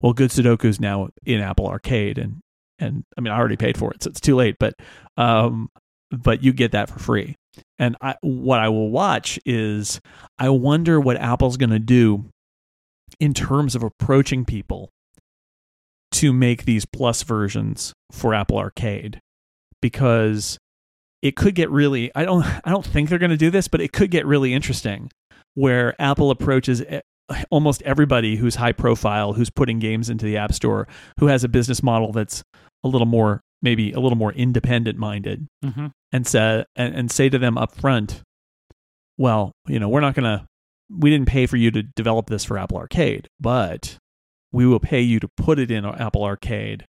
Well, 0.01 0.13
good 0.13 0.31
Sudoku 0.31 0.65
is 0.65 0.79
now 0.79 1.09
in 1.25 1.41
Apple 1.41 1.67
Arcade 1.67 2.17
and 2.17 2.39
and 2.79 3.03
I 3.17 3.21
mean 3.21 3.33
I 3.33 3.37
already 3.37 3.57
paid 3.57 3.77
for 3.77 3.91
it, 3.93 4.03
so 4.03 4.09
it's 4.09 4.21
too 4.21 4.35
late, 4.35 4.55
but 4.59 4.73
um 5.17 5.69
but 6.11 6.43
you 6.43 6.53
get 6.53 6.71
that 6.71 6.89
for 6.89 6.97
free. 6.97 7.35
And 7.77 7.95
I 8.01 8.15
what 8.21 8.59
I 8.59 8.69
will 8.69 8.89
watch 8.89 9.39
is 9.45 10.01
I 10.37 10.49
wonder 10.49 10.99
what 10.99 11.17
Apple's 11.17 11.57
going 11.57 11.69
to 11.69 11.79
do 11.79 12.25
in 13.19 13.33
terms 13.33 13.75
of 13.75 13.83
approaching 13.83 14.45
people 14.45 14.89
to 16.11 16.33
make 16.33 16.65
these 16.65 16.85
plus 16.85 17.23
versions 17.23 17.93
for 18.11 18.33
Apple 18.33 18.57
Arcade. 18.57 19.19
Because 19.81 20.57
it 21.21 21.35
could 21.35 21.55
get 21.55 21.69
really 21.69 22.11
I 22.15 22.25
don't 22.25 22.45
I 22.45 22.69
don't 22.69 22.85
think 22.85 23.09
they're 23.09 23.19
going 23.19 23.29
to 23.31 23.37
do 23.37 23.49
this 23.49 23.67
but 23.67 23.81
it 23.81 23.91
could 23.91 24.11
get 24.11 24.25
really 24.25 24.53
interesting 24.53 25.09
where 25.53 25.99
Apple 26.01 26.31
approaches 26.31 26.83
almost 27.51 27.81
everybody 27.83 28.35
who's 28.35 28.55
high 28.55 28.71
profile 28.71 29.33
who's 29.33 29.49
putting 29.49 29.79
games 29.79 30.09
into 30.09 30.25
the 30.25 30.37
App 30.37 30.53
Store 30.53 30.87
who 31.19 31.27
has 31.27 31.43
a 31.43 31.49
business 31.49 31.83
model 31.83 32.11
that's 32.11 32.43
a 32.83 32.87
little 32.87 33.07
more 33.07 33.41
maybe 33.61 33.91
a 33.91 33.99
little 33.99 34.17
more 34.17 34.33
independent 34.33 34.97
minded 34.97 35.47
mm-hmm. 35.63 35.87
and 36.11 36.27
say 36.27 36.65
and, 36.75 36.95
and 36.95 37.11
say 37.11 37.29
to 37.29 37.37
them 37.37 37.57
up 37.57 37.75
front, 37.75 38.21
well, 39.17 39.51
you 39.67 39.79
know, 39.79 39.89
we're 39.89 39.99
not 39.99 40.15
going 40.15 40.23
to 40.23 40.45
we 40.89 41.09
didn't 41.09 41.27
pay 41.27 41.45
for 41.45 41.57
you 41.57 41.69
to 41.71 41.83
develop 41.83 42.27
this 42.27 42.43
for 42.43 42.57
Apple 42.57 42.77
Arcade, 42.77 43.27
but 43.39 43.97
we 44.51 44.65
will 44.65 44.79
pay 44.79 45.01
you 45.01 45.19
to 45.19 45.27
put 45.37 45.59
it 45.59 45.69
in 45.69 45.85
Apple 45.85 46.23
Arcade 46.23 46.85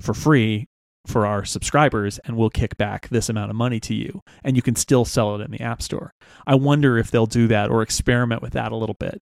for 0.00 0.14
free 0.14 0.66
for 1.06 1.26
our 1.26 1.44
subscribers 1.44 2.18
and 2.20 2.36
we'll 2.36 2.50
kick 2.50 2.76
back 2.76 3.08
this 3.08 3.28
amount 3.28 3.50
of 3.50 3.56
money 3.56 3.80
to 3.80 3.94
you 3.94 4.20
and 4.44 4.54
you 4.54 4.62
can 4.62 4.76
still 4.76 5.04
sell 5.04 5.34
it 5.34 5.40
in 5.44 5.50
the 5.50 5.60
App 5.60 5.82
Store. 5.82 6.12
I 6.46 6.54
wonder 6.54 6.98
if 6.98 7.10
they'll 7.10 7.26
do 7.26 7.48
that 7.48 7.70
or 7.70 7.82
experiment 7.82 8.42
with 8.42 8.52
that 8.52 8.70
a 8.70 8.76
little 8.76 8.96
bit 8.98 9.20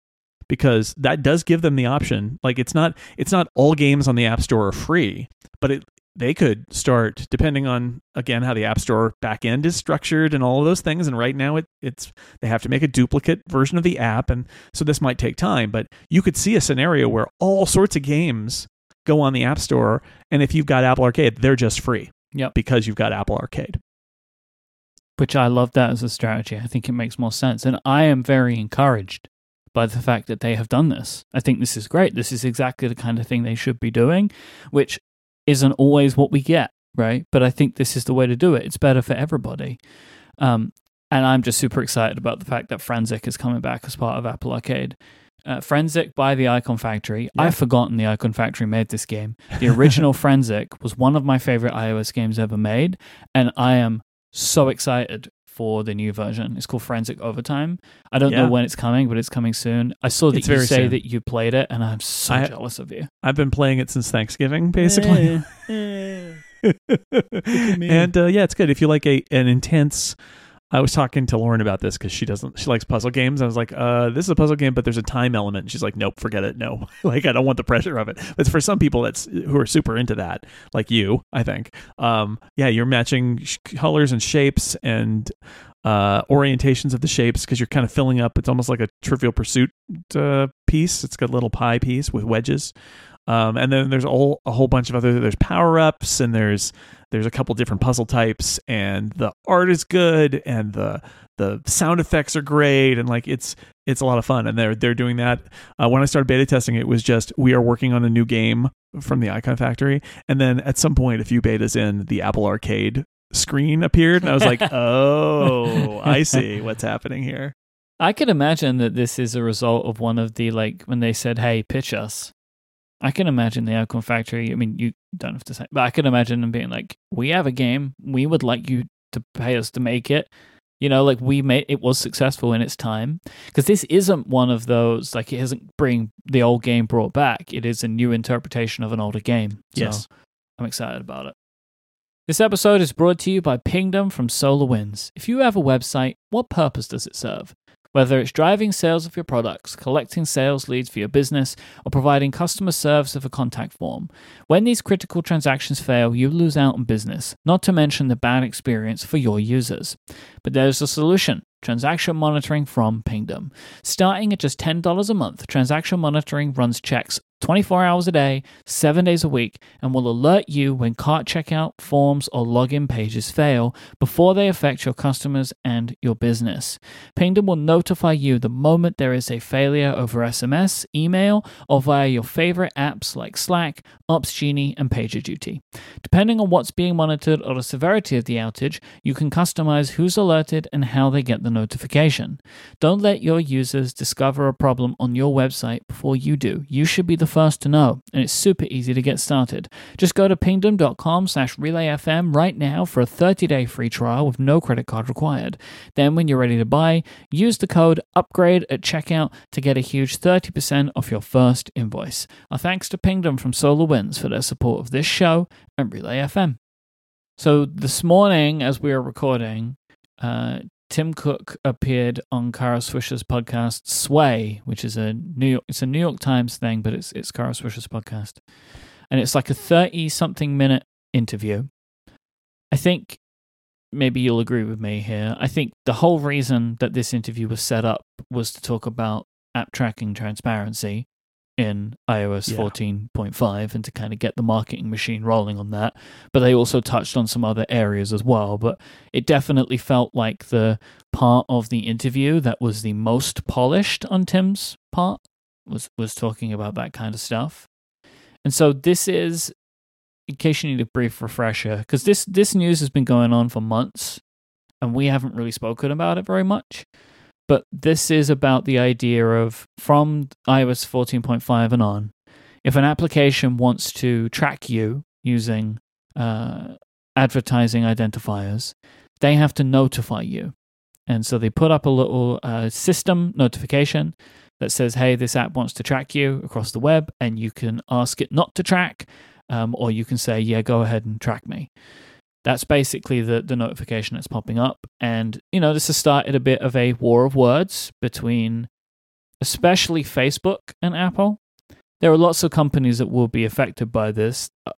because 0.49 0.95
that 0.99 1.23
does 1.23 1.45
give 1.45 1.63
them 1.63 1.77
the 1.77 1.87
option. 1.87 2.39
Like 2.43 2.59
it's 2.59 2.75
not 2.75 2.97
it's 3.17 3.33
not 3.33 3.49
all 3.55 3.75
games 3.75 4.09
on 4.09 4.17
the 4.17 4.27
App 4.27 4.43
Store 4.43 4.69
are 4.69 4.73
free, 4.73 5.29
but 5.61 5.71
it 5.71 5.85
they 6.19 6.35
could 6.35 6.65
start 6.71 7.27
depending 7.31 7.67
on 7.67 8.01
again 8.15 8.43
how 8.43 8.53
the 8.53 8.65
app 8.65 8.79
store 8.79 9.15
backend 9.23 9.65
is 9.65 9.77
structured 9.77 10.35
and 10.35 10.43
all 10.43 10.59
of 10.59 10.65
those 10.65 10.81
things 10.81 11.07
and 11.07 11.17
right 11.17 11.37
now 11.37 11.57
it, 11.57 11.65
it's 11.81 12.13
they 12.41 12.49
have 12.49 12.63
to 12.63 12.69
make 12.69 12.83
a 12.83 12.89
duplicate 12.89 13.41
version 13.49 13.79
of 13.79 13.85
the 13.85 13.99
app 13.99 14.29
and 14.29 14.47
so 14.75 14.85
this 14.85 15.01
might 15.01 15.19
take 15.19 15.37
time 15.37 15.71
but 15.71 15.87
you 16.11 16.21
could 16.21 16.37
see 16.37 16.57
a 16.57 16.61
scenario 16.61 17.09
where 17.09 17.29
all 17.39 17.65
sorts 17.65 17.97
of 17.97 18.03
games 18.03 18.67
go 19.07 19.21
on 19.21 19.33
the 19.33 19.45
app 19.45 19.59
store 19.59 20.03
and 20.31 20.43
if 20.43 20.55
you've 20.55 20.67
got 20.67 20.85
apple 20.85 21.05
arcade 21.05 21.39
they're 21.39 21.57
just 21.57 21.81
free 21.81 22.11
Yep. 22.35 22.53
because 22.55 22.87
you've 22.87 22.97
got 22.97 23.13
apple 23.13 23.37
arcade 23.37 23.79
which 25.19 25.35
I 25.35 25.49
love 25.49 25.73
that 25.73 25.91
as 25.91 26.03
a 26.05 26.09
strategy. 26.09 26.57
I 26.57 26.67
think 26.69 26.89
it 26.89 26.93
makes 26.93 27.19
more 27.19 27.33
sense. 27.33 27.67
And 27.67 27.81
I 27.85 28.05
am 28.05 28.23
very 28.23 28.57
encouraged 28.57 29.29
by 29.75 29.87
the 29.87 29.99
fact 29.99 30.29
that 30.29 30.41
they 30.41 30.55
have 30.55 30.69
done 30.69 30.89
this. 30.89 31.25
I 31.35 31.41
think 31.41 31.59
this 31.59 31.77
is 31.77 31.89
great. 31.89 32.15
This 32.15 32.33
is 32.33 32.45
exactly 32.45 32.89
the 32.89 32.95
kind 32.95 33.19
of 33.19 33.27
thing 33.27 33.43
they 33.43 33.55
should 33.55 33.81
be 33.81 33.91
doing, 33.91 34.31
which 34.71 34.99
isn't 35.49 35.73
always 35.73 36.15
what 36.15 36.31
we 36.31 36.43
get, 36.43 36.71
right? 36.95 37.27
But 37.33 37.43
I 37.43 37.51
think 37.51 37.77
this 37.77 37.97
is 37.97 38.05
the 38.05 38.13
way 38.13 38.27
to 38.27 38.37
do 38.37 38.55
it. 38.55 38.67
It's 38.67 38.77
better 38.77 39.01
for 39.01 39.15
everybody. 39.15 39.79
Um, 40.37 40.73
and 41.11 41.25
I'm 41.25 41.43
just 41.43 41.59
super 41.59 41.83
excited 41.83 42.19
about 42.19 42.39
the 42.39 42.45
fact 42.45 42.69
that 42.69 42.81
Frenzic 42.81 43.27
is 43.27 43.39
coming 43.39 43.63
back 43.63 43.85
as 43.85 43.97
part 43.97 44.19
of 44.19 44.27
Apple 44.27 44.53
Arcade. 44.53 44.95
Uh, 45.47 45.63
by 46.15 46.35
the 46.35 46.49
Icon 46.49 46.77
Factory. 46.77 47.25
Yeah. 47.25 47.43
I've 47.43 47.55
forgotten 47.55 47.97
the 47.97 48.07
Icon 48.07 48.35
Factory 48.35 48.67
made 48.67 48.89
this 48.89 49.07
game. 49.07 49.37
The 49.61 49.69
original 49.69 50.13
Frenzic 50.23 50.83
was 50.83 50.99
one 50.99 51.17
of 51.17 51.25
my 51.25 51.39
favorite 51.39 51.73
iOS 51.73 52.13
games 52.13 52.39
ever 52.39 52.59
made, 52.59 52.99
and 53.35 53.51
I 53.57 53.77
am 53.77 54.03
so 54.31 54.69
excited 54.69 55.31
for 55.59 55.83
the 55.83 55.93
new 55.95 56.13
version. 56.13 56.57
It's 56.57 56.67
called 56.67 56.85
Frenzic 56.85 57.21
Overtime. 57.21 57.81
I 58.13 58.19
don't 58.21 58.31
Yeah. 58.31 58.43
know 58.45 58.49
when 58.51 58.65
it's 58.65 58.77
coming, 58.77 59.09
but 59.09 59.19
it's 59.19 59.29
coming 59.29 59.53
soon. 59.53 59.93
I 60.05 60.09
saw 60.09 60.31
that 60.31 60.39
It's 60.39 60.47
you 60.49 60.61
say 60.61 60.77
soon. 60.83 60.91
that 60.91 61.05
you 61.11 61.21
played 61.21 61.53
it, 61.53 61.67
and 61.69 61.83
I'm 61.83 61.99
so 62.01 62.35
I- 62.35 62.47
jealous 62.47 62.79
of 62.79 62.93
you. 62.93 63.09
i've 63.25 63.35
been 63.35 63.51
playing 63.51 63.79
it 63.81 63.91
since 63.91 64.11
thanksgiving 64.13 64.71
basically 64.71 65.43
and 66.63 68.17
uh, 68.17 68.27
yeah, 68.27 68.43
it's 68.45 68.55
good 68.55 68.71
if 68.71 68.81
you 68.81 68.87
like 68.89 69.07
a 69.07 69.23
an 69.31 69.47
intense. 69.49 70.17
I 70.71 70.81
was 70.81 70.93
talking 70.93 71.27
to 71.27 71.39
Lauren 71.39 71.61
about 71.61 71.81
this 71.81 71.97
because 71.97 72.13
she 72.13 72.27
doesn't. 72.27 72.59
She 72.59 72.67
likes 72.67 72.85
puzzle 72.85 73.11
games. 73.11 73.41
I 73.41 73.47
was 73.47 73.57
like, 73.57 73.73
uh, 73.73 74.11
"This 74.11 74.27
is 74.27 74.31
a 74.31 74.35
puzzle 74.35 74.57
game, 74.57 74.75
but 74.75 74.85
there's 74.85 74.99
a 74.99 75.03
time 75.03 75.35
element." 75.35 75.65
And 75.65 75.71
she's 75.71 75.83
like, 75.83 75.97
"Nope, 75.97 76.21
forget 76.21 76.45
it. 76.45 76.59
No, 76.59 76.87
like 77.03 77.25
I 77.27 77.33
don't 77.33 77.47
want 77.47 77.57
the 77.57 77.65
pressure 77.65 77.97
of 77.99 78.09
it." 78.09 78.19
But 78.37 78.49
for 78.49 78.61
some 78.61 78.79
people 78.79 79.03
that's 79.03 79.25
who 79.27 79.59
are 79.59 79.67
super 79.67 79.97
into 79.97 80.15
that, 80.17 80.45
like 80.75 80.91
you, 80.91 81.23
I 81.33 81.43
think. 81.43 81.75
Um, 81.99 82.39
yeah, 82.57 82.69
you're 82.69 82.87
matching 82.87 83.39
sh- 83.39 83.59
colors 83.77 84.13
and 84.13 84.23
shapes 84.23 84.77
and 84.83 85.31
uh, 85.85 86.23
orientations 86.25 86.93
of 86.93 87.01
the 87.01 87.09
shapes 87.09 87.45
because 87.45 87.59
you're 87.59 87.67
kind 87.67 87.85
of 87.85 87.93
filling 87.93 88.21
up. 88.21 88.37
It's 88.39 88.49
almost 88.49 88.69
like 88.69 88.81
a 88.81 88.89
Trivial 89.03 89.33
Pursuit 89.33 89.71
uh, 90.15 90.49
piece. 90.67 91.05
It's 91.05 91.17
got 91.17 91.31
a 91.31 91.33
little 91.33 91.51
pie 91.51 91.79
piece 91.79 92.13
with 92.13 92.25
wedges. 92.25 92.73
Um, 93.29 93.59
and 93.59 93.71
then 93.71 93.91
there's 93.91 94.07
a 94.07 94.09
whole, 94.09 94.41
a 94.47 94.51
whole 94.51 94.69
bunch 94.69 94.89
of 94.89 94.97
other 94.97 95.21
there's 95.21 95.37
power 95.37 95.79
ups 95.79 96.19
and 96.19 96.35
there's 96.35 96.73
there's 97.11 97.27
a 97.27 97.31
couple 97.31 97.55
different 97.55 97.83
puzzle 97.83 98.07
types 98.07 98.59
and 98.67 99.13
the 99.13 99.33
art 99.47 99.71
is 99.71 99.85
good 99.85 100.43
and 100.47 100.73
the 100.73 101.03
the 101.37 101.61
sound 101.67 102.01
effects 102.01 102.35
are 102.37 102.43
great 102.43 102.99
and 102.99 103.07
like 103.07 103.29
it's 103.29 103.55
it's 103.87 104.01
a 104.01 104.07
lot 104.07 104.17
of 104.17 104.25
fun 104.25 104.47
and 104.47 104.59
they're 104.59 104.75
they're 104.75 104.95
doing 104.95 105.19
that. 105.19 105.41
Uh, 105.79 105.89
when 105.91 106.01
i 106.01 106.07
started 106.07 106.27
beta 106.27 106.47
testing 106.47 106.75
it 106.75 106.89
was 106.89 107.03
just 107.03 107.31
we 107.37 107.53
are 107.53 107.61
working 107.61 107.93
on 107.93 108.03
a 108.03 108.09
new 108.09 108.25
game 108.25 108.71
from 108.99 109.21
the 109.21 109.29
icon 109.29 109.57
factory. 109.57 110.01
And 110.27 110.41
then 110.41 110.61
at 110.61 110.79
some 110.79 110.95
point 110.95 111.21
a 111.21 111.25
few 111.27 111.43
betas 111.43 111.77
in 111.77 112.07
the 112.07 112.23
apple 112.23 112.47
arcade 112.47 113.05
screen 113.35 113.83
appeared 113.83 114.23
and 114.23 114.31
i 114.31 114.33
was 114.33 114.47
like 114.47 114.63
oh 114.73 116.01
i 116.01 116.23
see 116.23 116.63
what's 116.63 116.83
happening 116.83 117.23
here. 117.23 117.53
I 118.01 118.13
can 118.13 118.29
imagine 118.29 118.79
that 118.79 118.95
this 118.95 119.19
is 119.19 119.35
a 119.35 119.43
result 119.43 119.85
of 119.85 120.01
one 120.01 120.19
of 120.19 120.35
the 120.35 120.51
like 120.53 120.85
when 120.85 121.01
they 121.01 121.13
said, 121.13 121.41
"Hey, 121.41 121.65
pitch 121.65 121.93
us." 121.93 122.33
I 123.01 123.11
can 123.13 123.27
imagine 123.27 123.65
the 123.65 123.77
Icon 123.77 124.03
Factory. 124.03 124.51
I 124.51 124.55
mean, 124.57 124.79
you 124.79 124.93
don't 125.17 125.35
have 125.35 125.45
to 125.45 125.55
say, 125.55 125.67
but 125.71 125.83
I 125.83 125.91
can 125.91 126.07
imagine 126.07 126.41
them 126.41 126.51
being 126.51 126.69
like, 126.69 126.97
"We 127.13 127.29
have 127.31 127.47
a 127.47 127.53
game. 127.53 127.95
We 128.03 128.27
would 128.27 128.43
like 128.43 128.69
you 128.69 128.85
to 129.13 129.23
pay 129.35 129.57
us 129.57 129.71
to 129.73 129.81
make 129.81 130.11
it. 130.11 130.29
You 130.81 130.89
know, 130.89 131.03
like 131.05 131.21
we 131.21 131.43
made 131.43 131.65
it 131.69 131.81
was 131.81 131.99
successful 131.99 132.53
in 132.53 132.63
its 132.63 132.77
time 132.77 133.21
because 133.47 133.67
this 133.67 133.85
isn't 133.85 134.29
one 134.29 134.49
of 134.51 134.67
those 134.67 135.15
like 135.15 135.33
it 135.33 135.41
isn't 135.41 135.77
bring 135.77 136.13
the 136.27 136.43
old 136.43 136.63
game 136.63 136.87
brought 136.87 137.13
back. 137.13 137.53
It 137.53 137.65
is 137.67 137.83
a 137.83 137.89
new 137.89 138.13
interpretation 138.13 138.85
of 138.85 138.93
an 138.93 139.01
older 139.01 139.19
game. 139.21 139.61
So 139.75 139.85
Yes. 139.85 140.09
I'm 140.59 140.67
excited 140.67 141.01
about 141.01 141.27
it. 141.27 141.35
This 142.29 142.41
episode 142.41 142.81
is 142.81 142.93
brought 142.93 143.19
to 143.21 143.31
you 143.31 143.41
by 143.41 143.57
Pingdom 143.57 144.11
from 144.11 144.29
SolarWinds. 144.29 145.11
If 145.17 145.29
you 145.29 145.39
have 145.39 145.57
a 145.57 145.63
website, 145.63 146.15
what 146.31 146.51
purpose 146.51 146.87
does 146.87 147.07
it 147.07 147.17
serve? 147.17 147.55
Whether 147.93 148.21
it's 148.21 148.33
driving 148.33 148.71
sales 148.71 149.07
of 149.07 149.17
your 149.17 149.25
products, 149.25 149.75
collecting 149.75 150.27
sales 150.27 150.69
leads 150.69 150.91
for 150.91 150.99
your 150.99 151.09
business, 151.09 151.57
or 151.87 151.91
providing 151.91 152.31
customer 152.31 152.73
service 152.73 153.17
of 153.17 153.25
a 153.25 153.31
contact 153.31 153.73
form, 153.73 154.11
when 154.47 154.65
these 154.65 154.83
critical 154.83 155.23
transactions 155.23 155.81
fail, 155.81 156.15
you 156.15 156.29
lose 156.29 156.57
out 156.57 156.75
on 156.75 156.85
business, 156.85 157.35
not 157.47 157.63
to 157.63 157.73
mention 157.73 158.09
the 158.09 158.17
bad 158.17 158.43
experience 158.45 159.05
for 159.05 159.17
your 159.17 159.41
users. 159.41 159.97
But 160.43 160.53
there's 160.53 160.83
a 160.83 160.87
solution 160.87 161.43
transaction 161.61 162.17
monitoring 162.17 162.65
from 162.65 163.03
Pingdom. 163.03 163.51
Starting 163.83 164.33
at 164.33 164.39
just 164.39 164.61
$10 164.61 165.11
a 165.11 165.15
month, 165.15 165.47
transaction 165.49 165.99
monitoring 165.99 166.53
runs 166.53 166.81
checks 166.81 167.21
24 167.41 167.85
hours 167.85 168.09
a 168.09 168.13
day, 168.13 168.43
7 168.67 169.05
days 169.05 169.25
a 169.25 169.29
week, 169.29 169.63
and 169.81 169.95
will 169.95 170.09
alert 170.09 170.49
you 170.49 170.75
when 170.75 170.95
cart 170.95 171.27
checkout, 171.27 171.73
forms, 171.79 172.29
or 172.33 172.45
login 172.45 172.89
pages 172.89 173.31
fail 173.31 173.75
before 174.01 174.35
they 174.35 174.49
affect 174.49 174.85
your 174.85 174.95
customers 174.95 175.53
and 175.65 175.97
your 176.03 176.15
business. 176.15 176.79
Pingdom 177.15 177.47
will 177.47 177.57
notify 177.57 178.13
you 178.13 178.39
the 178.39 178.49
moment 178.49 178.97
there 178.97 179.13
is 179.13 179.31
a 179.31 179.39
failure 179.39 179.95
over 179.97 180.21
SMS, 180.21 180.85
email, 180.95 181.45
or 181.69 181.81
via 181.81 182.09
your 182.09 182.23
favorite 182.23 182.73
apps 182.77 183.15
like 183.15 183.37
Slack, 183.37 183.83
OpsGenie, 184.11 184.75
and 184.77 184.91
PagerDuty. 184.91 185.61
Depending 186.03 186.41
on 186.41 186.51
what's 186.51 186.71
being 186.71 186.97
monitored 186.97 187.41
or 187.43 187.55
the 187.55 187.63
severity 187.63 188.17
of 188.17 188.25
the 188.25 188.37
outage, 188.37 188.81
you 189.03 189.15
can 189.15 189.31
customize 189.31 189.91
who's 189.91 190.17
alerted 190.17 190.67
and 190.73 190.87
how 190.87 191.11
they 191.11 191.23
get 191.23 191.43
the 191.43 191.51
notification. 191.51 192.41
Don't 192.81 193.01
let 193.01 193.23
your 193.23 193.39
users 193.39 193.95
discover 193.95 194.49
a 194.49 194.55
problem 194.55 194.97
on 194.99 195.15
your 195.15 195.35
website 195.35 195.87
before 195.87 196.17
you 196.17 196.37
do. 196.37 196.65
You 196.69 196.85
should 196.85 197.07
be 197.07 197.17
the 197.17 197.28
first 197.29 197.63
to 197.63 197.69
know, 197.69 198.03
and 198.13 198.23
it's 198.23 198.33
super 198.33 198.67
easy 198.71 198.93
to 198.95 199.03
get 199.03 199.21
started. 199.21 199.69
Just 199.97 200.15
go 200.15 200.27
to 200.27 200.37
pingdom.com 200.37 201.29
slash 201.29 201.57
relayfm 201.57 202.35
right 202.35 202.57
now 202.57 202.85
for 202.85 203.01
a 203.01 203.07
30-day 203.07 203.67
free 203.67 203.89
trial 203.89 204.27
with 204.27 204.39
no 204.39 204.61
credit 204.61 204.87
card 204.87 205.09
required. 205.09 205.59
Then 205.95 206.15
when 206.15 206.27
you're 206.27 206.39
ready 206.39 206.59
to 206.59 206.65
buy, 206.65 207.03
use 207.31 207.59
the 207.59 207.67
code 207.67 208.01
UPGRADE 208.17 208.65
at 208.71 208.81
checkout 208.81 209.33
to 209.53 209.61
get 209.61 209.77
a 209.77 209.81
huge 209.81 210.19
30% 210.19 210.91
off 210.97 211.11
your 211.11 211.21
first 211.21 211.71
invoice. 211.75 212.27
Our 212.51 212.59
thanks 212.59 212.89
to 212.89 212.99
Pingdom 212.99 213.37
from 213.37 213.53
SolarWinds 213.53 214.19
for 214.19 214.29
their 214.29 214.43
support 214.43 214.81
of 214.81 214.91
this 214.91 215.07
show 215.07 215.49
and 215.77 215.93
Relay 215.93 216.19
FM. 216.19 216.59
So 217.37 217.65
this 217.65 218.03
morning, 218.03 218.63
as 218.63 218.81
we 218.81 218.91
are 218.93 219.01
recording, 219.01 219.77
uh, 220.21 220.61
Tim 220.91 221.13
Cook 221.13 221.57
appeared 221.65 222.21
on 222.33 222.53
Kara 222.53 222.79
Swisher's 222.79 223.23
podcast 223.23 223.89
Sway, 223.89 224.63
which 224.65 224.85
is 224.85 224.97
a 224.97 225.13
New 225.13 225.47
York 225.47 225.65
it's 225.69 225.83
a 225.83 225.87
New 225.87 225.99
York 225.99 226.19
Times 226.21 226.57
thing, 226.57 226.83
but 226.83 226.95
it's 226.95 227.13
it's 227.13 227.31
Kara 227.31 227.51
Swisher's 227.51 227.87
podcast. 227.87 228.39
And 229.11 229.21
it's 229.21 229.35
like 229.35 229.49
a 229.51 229.55
30 229.55 230.09
something 230.09 230.57
minute 230.57 230.85
interview. 231.13 231.69
I 232.71 232.77
think 232.77 233.19
maybe 233.91 234.21
you'll 234.21 234.41
agree 234.41 234.65
with 234.65 234.81
me 234.81 235.01
here. 235.01 235.37
I 235.39 235.49
think 235.49 235.73
the 235.87 235.95
whole 235.95 236.19
reason 236.19 236.77
that 236.81 236.93
this 236.93 237.15
interview 237.15 237.49
was 237.49 237.63
set 237.63 237.85
up 237.85 238.03
was 238.31 238.53
to 238.53 238.61
talk 238.61 238.85
about 238.85 239.27
app 239.55 239.73
tracking 239.73 240.13
transparency 240.13 241.07
in 241.59 241.97
iOS 242.09 242.51
Yeah. 242.53 242.57
14.5 242.57 243.75
and 243.75 243.85
to 243.85 243.91
kind 243.91 244.13
of 244.13 244.21
get 244.21 244.37
the 244.37 244.43
marketing 244.43 244.89
machine 244.89 245.25
rolling 245.25 245.59
on 245.59 245.71
that. 245.73 245.95
But 246.33 246.41
they 246.41 246.55
also 246.55 246.81
touched 246.81 247.17
on 247.17 247.27
some 247.27 247.45
other 247.45 247.67
areas 247.69 248.13
as 248.13 248.23
well. 248.23 248.57
But 248.57 248.81
it 249.13 249.27
definitely 249.27 249.77
felt 249.77 250.15
like 250.15 250.47
the 250.47 250.79
part 251.13 251.45
of 251.49 251.69
the 251.69 251.81
interview 251.81 252.39
that 252.41 252.61
was 252.61 252.83
the 252.83 252.93
most 252.93 253.45
polished 253.47 254.07
on 254.07 254.25
Tim's 254.25 254.79
part 254.93 255.21
was 255.67 255.91
was 255.99 256.15
talking 256.15 256.53
about 256.53 256.75
that 256.77 256.93
kind 256.93 257.15
of 257.15 257.21
stuff. 257.21 257.69
And 258.45 258.55
so 258.55 258.73
this 258.73 259.09
is 259.09 259.53
in 260.29 260.37
case 260.37 260.63
you 260.63 260.71
need 260.71 260.81
a 260.81 260.87
brief 260.87 261.21
refresher 261.21 261.79
because 261.79 262.05
this 262.05 262.25
this 262.27 262.55
news 262.55 262.79
has 262.81 262.89
been 262.89 263.05
going 263.05 263.33
on 263.33 263.49
for 263.49 263.61
months 263.61 264.21
and 264.81 264.95
we 264.95 265.07
haven't 265.07 265.35
really 265.35 265.51
spoken 265.51 265.91
about 265.91 266.19
it 266.19 266.25
very 266.25 266.45
much. 266.45 266.87
But 267.49 267.65
this 267.73 268.11
is 268.11 268.29
about 268.29 268.67
the 268.67 268.79
idea 268.79 269.27
of 269.27 269.67
from 269.79 270.29
iOS 270.47 270.87
14.5 270.87 271.73
and 271.73 271.83
on, 271.83 272.13
if 272.63 272.77
an 272.77 272.85
application 272.85 273.57
wants 273.57 273.91
to 273.95 274.29
track 274.29 274.69
you 274.69 275.05
using 275.25 275.79
uh, 276.15 276.75
advertising 277.17 277.85
identifiers, 277.85 278.75
they 279.21 279.35
have 279.35 279.55
to 279.55 279.65
notify 279.65 280.21
you. 280.21 280.53
And 281.07 281.25
so 281.25 281.39
they 281.39 281.49
put 281.49 281.71
up 281.71 281.87
a 281.87 281.91
little 281.91 282.39
uh, 282.43 282.69
system 282.69 283.33
notification 283.35 284.15
that 284.61 284.71
says, 284.71 284.95
hey, 284.95 285.17
this 285.17 285.35
app 285.35 285.55
wants 285.55 285.73
to 285.75 285.83
track 285.83 286.15
you 286.15 286.43
across 286.45 286.73
the 286.73 286.81
web, 286.81 287.11
and 287.21 287.39
you 287.39 287.51
can 287.51 287.81
ask 287.89 288.21
it 288.21 288.31
not 288.31 288.55
to 288.57 288.63
track, 288.63 289.09
um, 289.49 289.75
or 289.79 289.91
you 289.91 290.05
can 290.05 290.19
say, 290.19 290.39
yeah, 290.41 290.61
go 290.61 290.83
ahead 290.83 291.07
and 291.07 291.21
track 291.21 291.49
me. 291.49 291.71
That's 292.49 292.65
basically 292.65 293.21
the, 293.21 293.43
the 293.43 293.57
notification 293.57 294.15
that's 294.15 294.27
popping 294.27 294.59
up. 294.59 294.79
And, 295.03 295.39
you 295.53 295.61
know, 295.61 295.75
this 295.75 295.89
has 295.89 295.99
started 295.99 296.35
a 296.35 296.41
bit 296.41 296.63
of 296.63 296.75
a 296.75 296.95
war 296.95 297.27
of 297.27 297.35
words 297.35 297.93
between 298.01 298.69
especially 299.43 300.03
Facebook 300.03 300.73
and 300.81 300.97
Apple. 300.97 301.41
There 302.01 302.11
are 302.11 302.17
lots 302.17 302.43
of 302.43 302.51
companies 302.51 302.97
that 302.99 303.11
will 303.11 303.29
be 303.29 303.45
affected 303.45 303.93
by 303.93 304.13
this 304.13 304.49
uh, 304.65 304.73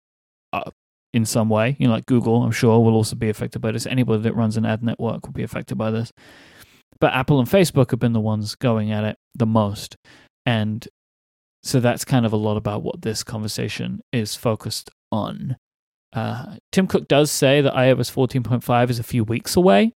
uh, 0.51 0.71
in 1.13 1.23
some 1.23 1.47
way. 1.47 1.77
You 1.79 1.87
know, 1.87 1.93
like 1.93 2.07
Google, 2.07 2.43
I'm 2.43 2.51
sure, 2.51 2.83
will 2.83 2.93
also 2.93 3.15
be 3.15 3.29
affected 3.29 3.61
by 3.61 3.71
this. 3.71 3.85
Anybody 3.85 4.23
that 4.23 4.35
runs 4.35 4.57
an 4.57 4.65
ad 4.65 4.83
network 4.83 5.25
will 5.25 5.31
be 5.31 5.43
affected 5.43 5.77
by 5.77 5.91
this. 5.91 6.11
But 6.99 7.13
Apple 7.13 7.39
and 7.39 7.47
Facebook 7.47 7.91
have 7.91 8.01
been 8.01 8.11
the 8.11 8.19
ones 8.19 8.55
going 8.55 8.91
at 8.91 9.05
it 9.05 9.15
the 9.33 9.45
most. 9.45 9.95
And 10.45 10.85
so 11.63 11.79
that's 11.79 12.03
kind 12.03 12.25
of 12.25 12.33
a 12.33 12.37
lot 12.37 12.57
about 12.57 12.83
what 12.83 13.01
this 13.01 13.23
conversation 13.23 14.01
is 14.11 14.35
focused 14.35 14.89
on. 15.09 15.55
Uh, 16.13 16.55
Tim 16.71 16.87
Cook 16.87 17.07
does 17.07 17.31
say 17.31 17.61
that 17.61 17.73
iOS 17.73 18.11
14.5 18.11 18.89
is 18.89 18.99
a 18.99 19.03
few 19.03 19.23
weeks 19.23 19.55
away. 19.55 19.93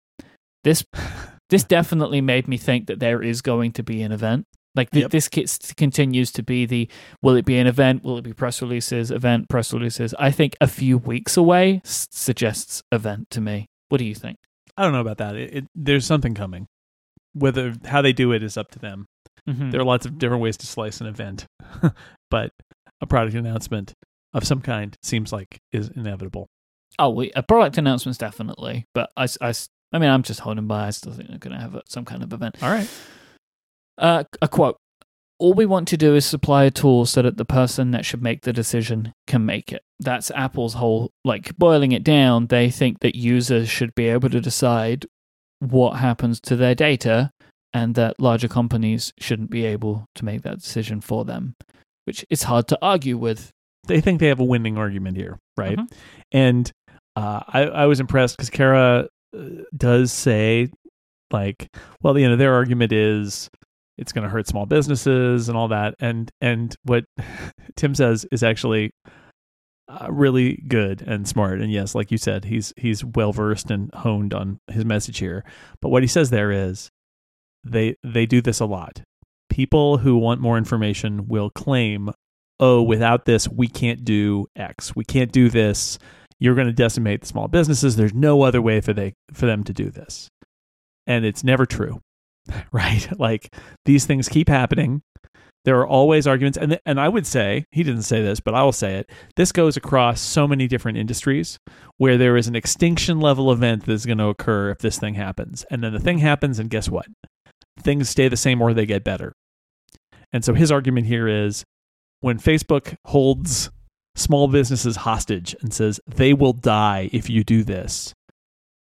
This 0.63 0.83
this 1.49 1.63
definitely 1.63 2.21
made 2.21 2.47
me 2.47 2.57
think 2.57 2.87
that 2.87 2.99
there 2.99 3.21
is 3.21 3.41
going 3.41 3.71
to 3.73 3.83
be 3.83 4.01
an 4.01 4.11
event. 4.11 4.45
Like 4.75 4.89
th- 4.91 5.03
Yep. 5.03 5.11
this 5.11 5.27
kit 5.29 5.73
continues 5.77 6.31
to 6.33 6.43
be 6.43 6.65
the 6.65 6.89
will 7.21 7.35
it 7.35 7.45
be 7.45 7.57
an 7.57 7.67
event? 7.67 8.03
Will 8.03 8.17
it 8.17 8.23
be 8.23 8.33
press 8.33 8.61
releases? 8.61 9.09
Event 9.11 9.47
press 9.49 9.71
releases. 9.73 10.13
I 10.19 10.31
think 10.31 10.55
a 10.59 10.67
few 10.67 10.97
weeks 10.97 11.37
away 11.37 11.81
s- 11.85 12.07
suggests 12.11 12.81
event 12.91 13.29
to 13.31 13.41
me. 13.41 13.67
What 13.89 13.99
do 13.99 14.05
you 14.05 14.15
think? 14.15 14.37
I 14.77 14.83
don't 14.83 14.91
know 14.91 14.99
about 15.01 15.17
that. 15.19 15.35
It, 15.35 15.53
it, 15.55 15.65
there's 15.75 16.05
something 16.05 16.33
coming. 16.33 16.67
Whether 17.33 17.73
how 17.85 18.01
they 18.01 18.11
do 18.13 18.31
it 18.33 18.43
is 18.43 18.57
up 18.57 18.71
to 18.71 18.79
them. 18.79 19.05
Mm-hmm. 19.47 19.69
There 19.71 19.79
are 19.79 19.85
lots 19.85 20.05
of 20.05 20.17
different 20.17 20.41
ways 20.41 20.57
to 20.57 20.65
slice 20.65 20.99
an 21.01 21.07
event, 21.07 21.45
but 22.31 22.51
a 23.01 23.05
product 23.07 23.35
announcement 23.35 23.93
of 24.35 24.45
some 24.45 24.61
kind 24.61 24.95
seems 25.01 25.33
like 25.33 25.57
is 25.71 25.89
inevitable. 25.95 26.47
Oh, 26.99 27.09
we, 27.09 27.31
a 27.35 27.41
product 27.41 27.79
announcement's 27.79 28.19
definitely, 28.19 28.85
but 28.93 29.09
I, 29.17 29.27
I, 29.41 29.53
I 29.91 29.97
mean, 29.97 30.09
I'm 30.09 30.21
just 30.21 30.41
holding 30.41 30.67
by. 30.67 30.87
I 30.87 30.89
still 30.91 31.13
think 31.13 31.29
they're 31.29 31.39
going 31.39 31.55
to 31.55 31.61
have 31.61 31.81
some 31.87 32.05
kind 32.05 32.21
of 32.21 32.31
event. 32.31 32.61
All 32.61 32.69
right. 32.69 32.89
Uh, 33.97 34.23
a 34.41 34.47
quote. 34.47 34.77
All 35.37 35.53
we 35.53 35.65
want 35.65 35.89
to 35.89 35.97
do 35.97 36.15
is 36.15 36.25
supply 36.25 36.63
a 36.63 36.71
tool 36.71 37.05
so 37.05 37.21
that 37.21 37.35
the 37.35 37.43
person 37.43 37.91
that 37.91 38.05
should 38.05 38.21
make 38.21 38.43
the 38.43 38.53
decision 38.53 39.13
can 39.27 39.45
make 39.45 39.73
it. 39.73 39.81
That's 39.99 40.31
Apple's 40.31 40.75
whole, 40.75 41.11
like, 41.25 41.57
boiling 41.57 41.91
it 41.91 42.03
down. 42.05 42.47
They 42.47 42.69
think 42.69 42.99
that 42.99 43.17
users 43.17 43.67
should 43.67 43.93
be 43.95 44.07
able 44.07 44.29
to 44.29 44.39
decide 44.39 45.05
what 45.59 45.97
happens 45.97 46.39
to 46.41 46.55
their 46.55 46.75
data 46.75 47.31
and 47.73 47.95
that 47.95 48.19
larger 48.19 48.47
companies 48.47 49.11
shouldn't 49.19 49.49
be 49.49 49.65
able 49.65 50.05
to 50.15 50.23
make 50.23 50.43
that 50.43 50.59
decision 50.59 51.01
for 51.01 51.25
them, 51.25 51.55
which 52.05 52.25
is 52.29 52.43
hard 52.43 52.69
to 52.69 52.79
argue 52.81 53.17
with. 53.17 53.51
They 53.85 54.01
think 54.01 54.19
they 54.19 54.27
have 54.27 54.39
a 54.39 54.45
winning 54.45 54.77
argument 54.77 55.17
here, 55.17 55.39
right? 55.57 55.77
Mhm. 55.77 55.91
And 56.31 56.71
uh, 57.15 57.41
I, 57.47 57.61
I 57.63 57.85
was 57.85 57.99
impressed 57.99 58.37
because 58.37 58.49
Kara 58.49 59.07
uh, 59.37 59.39
does 59.75 60.11
say, 60.11 60.69
like, 61.31 61.69
well, 62.01 62.17
you 62.17 62.27
know, 62.27 62.35
their 62.35 62.53
argument 62.53 62.91
is 62.91 63.49
it's 63.97 64.11
going 64.11 64.23
to 64.23 64.29
hurt 64.29 64.47
small 64.47 64.65
businesses 64.65 65.47
and 65.49 65.57
all 65.57 65.69
that. 65.69 65.95
And 65.99 66.31
and 66.41 66.75
what 66.83 67.05
Tim 67.75 67.95
says 67.95 68.25
is 68.31 68.43
actually 68.43 68.91
uh, 69.87 70.07
really 70.11 70.63
good 70.67 71.01
and 71.01 71.27
smart. 71.27 71.61
And 71.61 71.71
yes, 71.71 71.95
like 71.95 72.11
you 72.11 72.17
said, 72.17 72.45
he's 72.45 72.73
he's 72.77 73.03
well 73.03 73.31
versed 73.31 73.71
and 73.71 73.89
honed 73.93 74.33
on 74.33 74.59
his 74.67 74.85
message 74.85 75.19
here. 75.19 75.43
But 75.81 75.89
what 75.89 76.03
he 76.03 76.07
says 76.07 76.29
there 76.29 76.51
is 76.51 76.89
they 77.63 77.95
they 78.03 78.25
do 78.25 78.41
this 78.41 78.59
a 78.59 78.65
lot. 78.65 79.01
People 79.49 79.99
who 79.99 80.17
want 80.17 80.41
more 80.41 80.57
information 80.57 81.27
will 81.27 81.49
claim, 81.49 82.09
"Oh, 82.59 82.81
without 82.81 83.25
this, 83.25 83.47
we 83.47 83.67
can't 83.67 84.03
do 84.03 84.47
X. 84.55 84.95
We 84.95 85.03
can't 85.03 85.31
do 85.31 85.49
this. 85.49 85.99
You're 86.39 86.55
going 86.55 86.67
to 86.67 86.73
decimate 86.73 87.21
the 87.21 87.27
small 87.27 87.47
businesses. 87.47 87.95
There's 87.95 88.13
no 88.13 88.41
other 88.41 88.61
way 88.61 88.81
for 88.81 88.93
they 88.93 89.13
for 89.33 89.45
them 89.45 89.63
to 89.65 89.73
do 89.73 89.89
this." 89.89 90.29
And 91.07 91.25
it's 91.25 91.43
never 91.43 91.65
true. 91.65 92.01
Right? 92.71 93.07
Like 93.17 93.55
these 93.85 94.05
things 94.05 94.29
keep 94.29 94.49
happening. 94.49 95.01
There 95.65 95.79
are 95.79 95.87
always 95.87 96.27
arguments, 96.27 96.59
and 96.59 96.79
and 96.85 96.99
I 96.99 97.09
would 97.09 97.25
say 97.25 97.65
he 97.71 97.81
didn't 97.81 98.03
say 98.03 98.21
this, 98.21 98.39
but 98.39 98.53
I 98.53 98.61
will 98.63 98.71
say 98.71 98.97
it. 98.97 99.09
This 99.35 99.51
goes 99.51 99.75
across 99.75 100.21
so 100.21 100.47
many 100.47 100.67
different 100.67 100.99
industries 100.99 101.57
where 101.97 102.19
there 102.19 102.37
is 102.37 102.47
an 102.47 102.55
extinction 102.55 103.19
level 103.19 103.51
event 103.51 103.85
that 103.85 103.91
is 103.91 104.05
going 104.05 104.19
to 104.19 104.27
occur 104.27 104.69
if 104.69 104.77
this 104.77 104.99
thing 104.99 105.15
happens, 105.15 105.65
and 105.71 105.83
then 105.83 105.91
the 105.91 105.99
thing 105.99 106.19
happens, 106.19 106.59
and 106.59 106.69
guess 106.69 106.87
what? 106.87 107.07
Things 107.79 108.09
stay 108.09 108.27
the 108.27 108.37
same 108.37 108.61
or 108.61 108.75
they 108.75 108.85
get 108.85 109.03
better. 109.03 109.33
And 110.31 110.45
so 110.45 110.53
his 110.53 110.71
argument 110.71 111.07
here 111.07 111.27
is 111.27 111.63
when 112.25 112.39
Facebook 112.39 112.97
holds 113.05 113.69
small 114.15 114.47
businesses 114.47 114.95
hostage 114.95 115.55
and 115.61 115.71
says 115.71 115.99
they 116.07 116.33
will 116.33 116.53
die 116.53 117.07
if 117.13 117.29
you 117.29 117.43
do 117.43 117.63
this, 117.63 118.15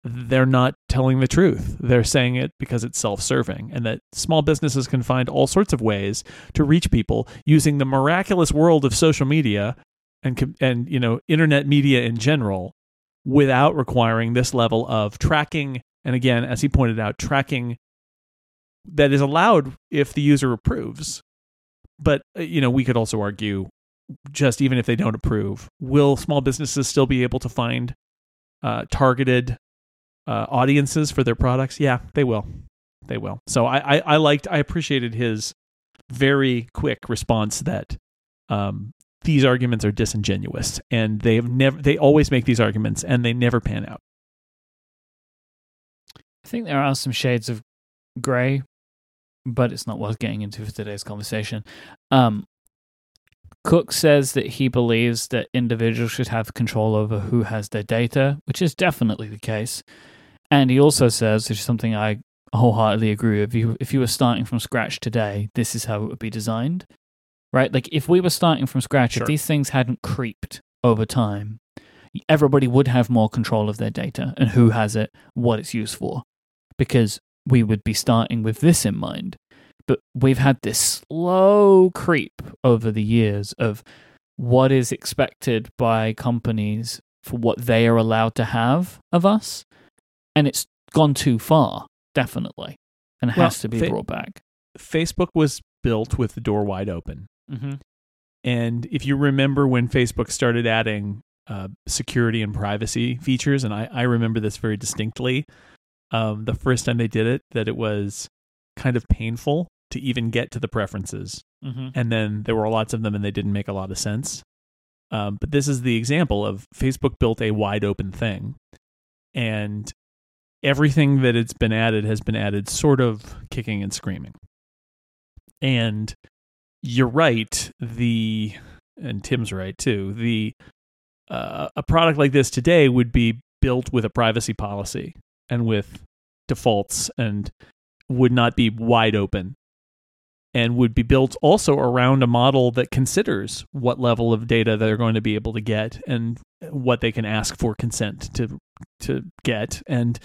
they're 0.05 0.47
not 0.47 0.77
telling 0.89 1.19
the 1.19 1.27
truth. 1.27 1.77
They're 1.81 2.05
saying 2.05 2.37
it 2.37 2.53
because 2.61 2.85
it's 2.85 3.01
self 3.01 3.21
serving, 3.21 3.73
and 3.75 3.85
that 3.85 3.99
small 4.13 4.43
businesses 4.43 4.87
can 4.87 5.03
find 5.03 5.29
all 5.29 5.49
sorts 5.49 5.73
of 5.73 5.81
ways 5.81 6.23
to 6.55 6.63
reach 6.63 6.93
people 6.93 7.27
using 7.45 7.79
the 7.79 7.85
miraculous 7.85 8.53
world 8.53 8.85
of 8.85 8.95
social 8.95 9.27
media 9.27 9.75
and, 10.23 10.55
and 10.61 10.89
you 10.89 11.01
know, 11.01 11.19
internet 11.27 11.67
media 11.67 12.03
in 12.03 12.19
general 12.19 12.77
without 13.25 13.75
requiring 13.75 14.35
this 14.35 14.55
level 14.55 14.87
of 14.87 15.19
tracking. 15.19 15.83
And 16.05 16.15
again, 16.15 16.45
as 16.45 16.61
he 16.61 16.69
pointed 16.69 17.01
out, 17.01 17.19
tracking 17.19 17.77
that 18.85 19.13
is 19.13 19.21
allowed 19.21 19.73
if 19.91 20.13
the 20.13 20.23
user 20.23 20.53
approves. 20.53 21.25
But, 21.99 22.23
uh, 22.37 22.43
you 22.43 22.61
know, 22.61 22.71
we 22.71 22.85
could 22.85 22.97
also 22.97 23.21
argue 23.21 23.69
just 24.31 24.61
even 24.61 24.79
if 24.79 24.87
they 24.87 24.97
don't 24.97 25.15
approve, 25.15 25.69
will 25.81 26.17
small 26.17 26.41
businesses 26.41 26.89
still 26.89 27.07
be 27.07 27.23
able 27.23 27.39
to 27.39 27.49
find 27.49 27.95
uh, 28.63 28.85
targeted 28.91 29.57
uh, 30.27 30.47
audiences 30.49 31.11
for 31.11 31.25
their 31.25 31.35
products? 31.35 31.81
Yeah, 31.81 32.01
they 32.15 32.25
will. 32.25 32.47
They 33.07 33.19
will. 33.19 33.41
So 33.47 33.67
I, 33.67 33.97
I, 33.97 33.99
I 33.99 34.17
liked, 34.17 34.47
I 34.51 34.59
appreciated 34.59 35.15
his 35.15 35.53
very 36.11 36.69
quick 36.75 37.09
response 37.09 37.61
that 37.63 37.97
um, 38.49 38.93
these 39.25 39.45
arguments 39.45 39.85
are 39.85 39.93
disingenuous, 39.93 40.81
and 40.91 41.21
they 41.21 41.37
have 41.37 41.49
never, 41.49 41.81
they 41.81 41.97
always 41.97 42.31
make 42.31 42.45
these 42.45 42.61
arguments, 42.61 43.03
and 43.05 43.25
they 43.25 43.33
never 43.33 43.61
pan 43.61 43.87
out. 43.87 44.01
I 46.45 46.49
think 46.49 46.67
there 46.67 46.83
are 46.83 46.95
some 46.95 47.13
shades 47.13 47.49
of 47.49 47.63
gray, 48.21 48.63
but 49.45 49.73
it's 49.73 49.87
not 49.87 49.99
worth 49.99 50.19
getting 50.19 50.43
into 50.43 50.65
for 50.65 50.73
today's 50.73 51.05
conversation. 51.05 51.65
Um, 52.11 52.47
Cook 53.65 53.93
says 53.93 54.33
that 54.33 54.47
he 54.47 54.69
believes 54.69 55.29
that 55.29 55.49
individuals 55.55 56.11
should 56.11 56.29
have 56.29 56.55
control 56.55 56.95
over 56.97 57.21
who 57.21 57.45
has 57.45 57.69
their 57.69 57.85
data, 57.85 58.39
which 58.47 58.61
is 58.61 58.75
definitely 58.75 59.29
the 59.29 59.39
case. 59.39 59.83
And 60.51 60.71
he 60.71 60.81
also 60.81 61.09
says, 61.09 61.49
which 61.49 61.59
is 61.59 61.65
something 61.65 61.95
I 61.95 62.19
wholeheartedly 62.55 63.11
agree 63.11 63.41
with, 63.41 63.51
if 63.51 63.55
you, 63.55 63.77
if 63.81 63.93
you 63.95 64.01
were 64.01 64.07
starting 64.09 64.45
from 64.45 64.59
scratch 64.59 64.99
today, 65.01 65.49
this 65.55 65.75
is 65.75 65.85
how 65.85 66.03
it 66.03 66.09
would 66.09 66.19
be 66.19 66.31
designed. 66.31 66.87
Right? 67.53 67.73
Like 67.73 67.89
if 67.93 68.09
we 68.09 68.21
were 68.21 68.31
starting 68.31 68.67
from 68.67 68.81
scratch, 68.81 69.13
Sure. 69.13 69.23
if 69.23 69.27
these 69.27 69.47
things 69.47 69.69
hadn't 69.71 70.03
creeped 70.03 70.61
over 70.83 71.07
time, 71.07 71.61
everybody 72.29 72.67
would 72.67 72.89
have 72.89 73.09
more 73.09 73.29
control 73.29 73.69
of 73.69 73.77
their 73.77 73.91
data 73.91 74.35
and 74.37 74.51
who 74.51 74.71
has 74.71 74.97
it, 74.97 75.11
what 75.35 75.59
it's 75.61 75.73
used 75.73 75.95
for. 75.97 76.23
Because 76.77 77.21
we 77.47 77.63
would 77.63 77.83
be 77.85 77.95
starting 77.95 78.43
with 78.43 78.61
this 78.61 78.85
in 78.85 78.97
mind 78.97 79.37
but 79.87 79.99
we've 80.15 80.39
had 80.39 80.59
this 80.63 81.03
slow 81.09 81.91
creep 81.95 82.41
over 82.63 82.91
the 82.93 83.03
years 83.03 83.53
of 83.55 83.83
what 84.37 84.71
is 84.71 84.93
expected 84.93 85.69
by 85.77 86.13
companies 86.13 87.01
for 87.23 87.37
what 87.39 87.59
they 87.59 87.87
are 87.87 87.97
allowed 87.97 88.35
to 88.35 88.45
have 88.45 88.99
of 89.13 89.27
us 89.27 89.65
and 90.37 90.47
it's 90.47 90.67
gone 90.93 91.15
too 91.15 91.39
far 91.39 91.87
definitely 92.15 92.77
and 93.21 93.33
Well, 93.37 93.47
has 93.47 93.61
to 93.61 93.69
be 93.69 93.79
fa- 93.81 93.89
brought 93.89 94.07
back 94.07 94.41
Facebook 94.79 95.29
was 95.35 95.61
built 95.83 96.17
with 96.17 96.35
the 96.35 96.41
door 96.41 96.65
wide 96.65 96.89
open. 96.89 97.27
mm-hmm. 97.51 97.75
And 98.45 98.87
if 98.91 99.07
you 99.07 99.17
remember 99.17 99.69
when 99.69 99.87
Facebook 99.89 100.31
started 100.31 100.67
adding 100.67 101.21
uh, 101.47 101.69
security 101.87 102.43
and 102.43 102.53
privacy 102.55 103.17
features, 103.19 103.63
and 103.65 103.73
I, 103.75 103.89
I 103.93 104.03
remember 104.03 104.41
this 104.41 104.57
very 104.57 104.77
distinctly, 104.77 105.45
um, 106.13 106.45
the 106.45 106.55
first 106.55 106.85
time 106.85 106.99
they 106.99 107.09
did 107.09 107.27
it, 107.27 107.43
that 107.53 107.69
it 107.69 107.77
was 107.77 108.29
kind 108.77 108.97
of 108.97 109.09
painful 109.09 109.69
to 109.91 110.01
even 110.01 110.31
get 110.31 110.51
to 110.53 110.61
the 110.61 110.69
preferences. 110.69 111.43
Mm-hmm. 111.65 111.89
And 111.95 112.13
then 112.13 112.43
there 112.45 112.57
were 112.57 112.69
lots 112.69 112.95
of 112.95 113.03
them 113.03 113.15
and 113.15 113.25
they 113.25 113.31
didn't 113.31 113.53
make 113.53 113.69
a 113.69 113.73
lot 113.73 113.91
of 113.91 113.99
sense. 113.99 114.43
Um, 115.11 115.37
but 115.41 115.51
this 115.51 115.69
is 115.69 115.83
the 115.83 115.97
example 115.97 116.47
of 116.47 116.67
Facebook 116.75 117.19
built 117.19 117.43
a 117.43 117.51
wide 117.51 117.85
open 117.85 118.13
thing. 118.13 118.57
And 119.35 119.91
everything 120.63 121.23
that 121.23 121.37
it's 121.37 121.53
been 121.53 121.73
added 121.73 122.05
has 122.05 122.21
been 122.21 122.37
added 122.37 122.69
sort 122.69 123.01
of 123.01 123.35
kicking 123.51 123.83
and 123.83 123.93
screaming. 123.93 124.35
And 125.61 126.13
you're 126.83 127.09
right. 127.09 127.71
The 127.81 128.55
and 129.01 129.23
Tim's 129.23 129.53
right 129.53 129.77
too. 129.77 130.13
The 130.15 130.53
uh, 131.31 131.69
a 131.77 131.83
product 131.83 132.19
like 132.19 132.33
this 132.33 132.51
today 132.51 132.89
would 132.89 133.13
be 133.13 133.41
built 133.61 133.93
with 133.93 134.05
a 134.05 134.11
privacy 134.11 134.53
policy 134.53 135.15
and 135.49 135.67
with 135.67 136.03
defaults 136.49 137.11
and 137.17 137.51
would 138.09 138.33
not 138.33 138.57
be 138.57 138.71
wide 138.71 139.17
open 139.17 139.55
and 140.55 140.77
would 140.77 140.95
be 140.95 141.03
built 141.03 141.37
also 141.41 141.79
around 141.79 142.23
a 142.23 142.27
model 142.27 142.71
that 142.73 142.91
considers 142.91 143.65
what 143.73 143.99
level 143.99 144.33
of 144.33 144.47
data 144.47 144.77
they're 144.77 144.99
going 144.99 145.15
to 145.15 145.21
be 145.21 145.35
able 145.35 145.53
to 145.53 145.61
get 145.61 146.01
and 146.07 146.39
what 146.71 147.01
they 147.01 147.11
can 147.11 147.25
ask 147.25 147.57
for 147.59 147.75
consent 147.75 148.33
to 148.35 148.59
to 149.01 149.23
get 149.45 149.83
and 149.87 150.19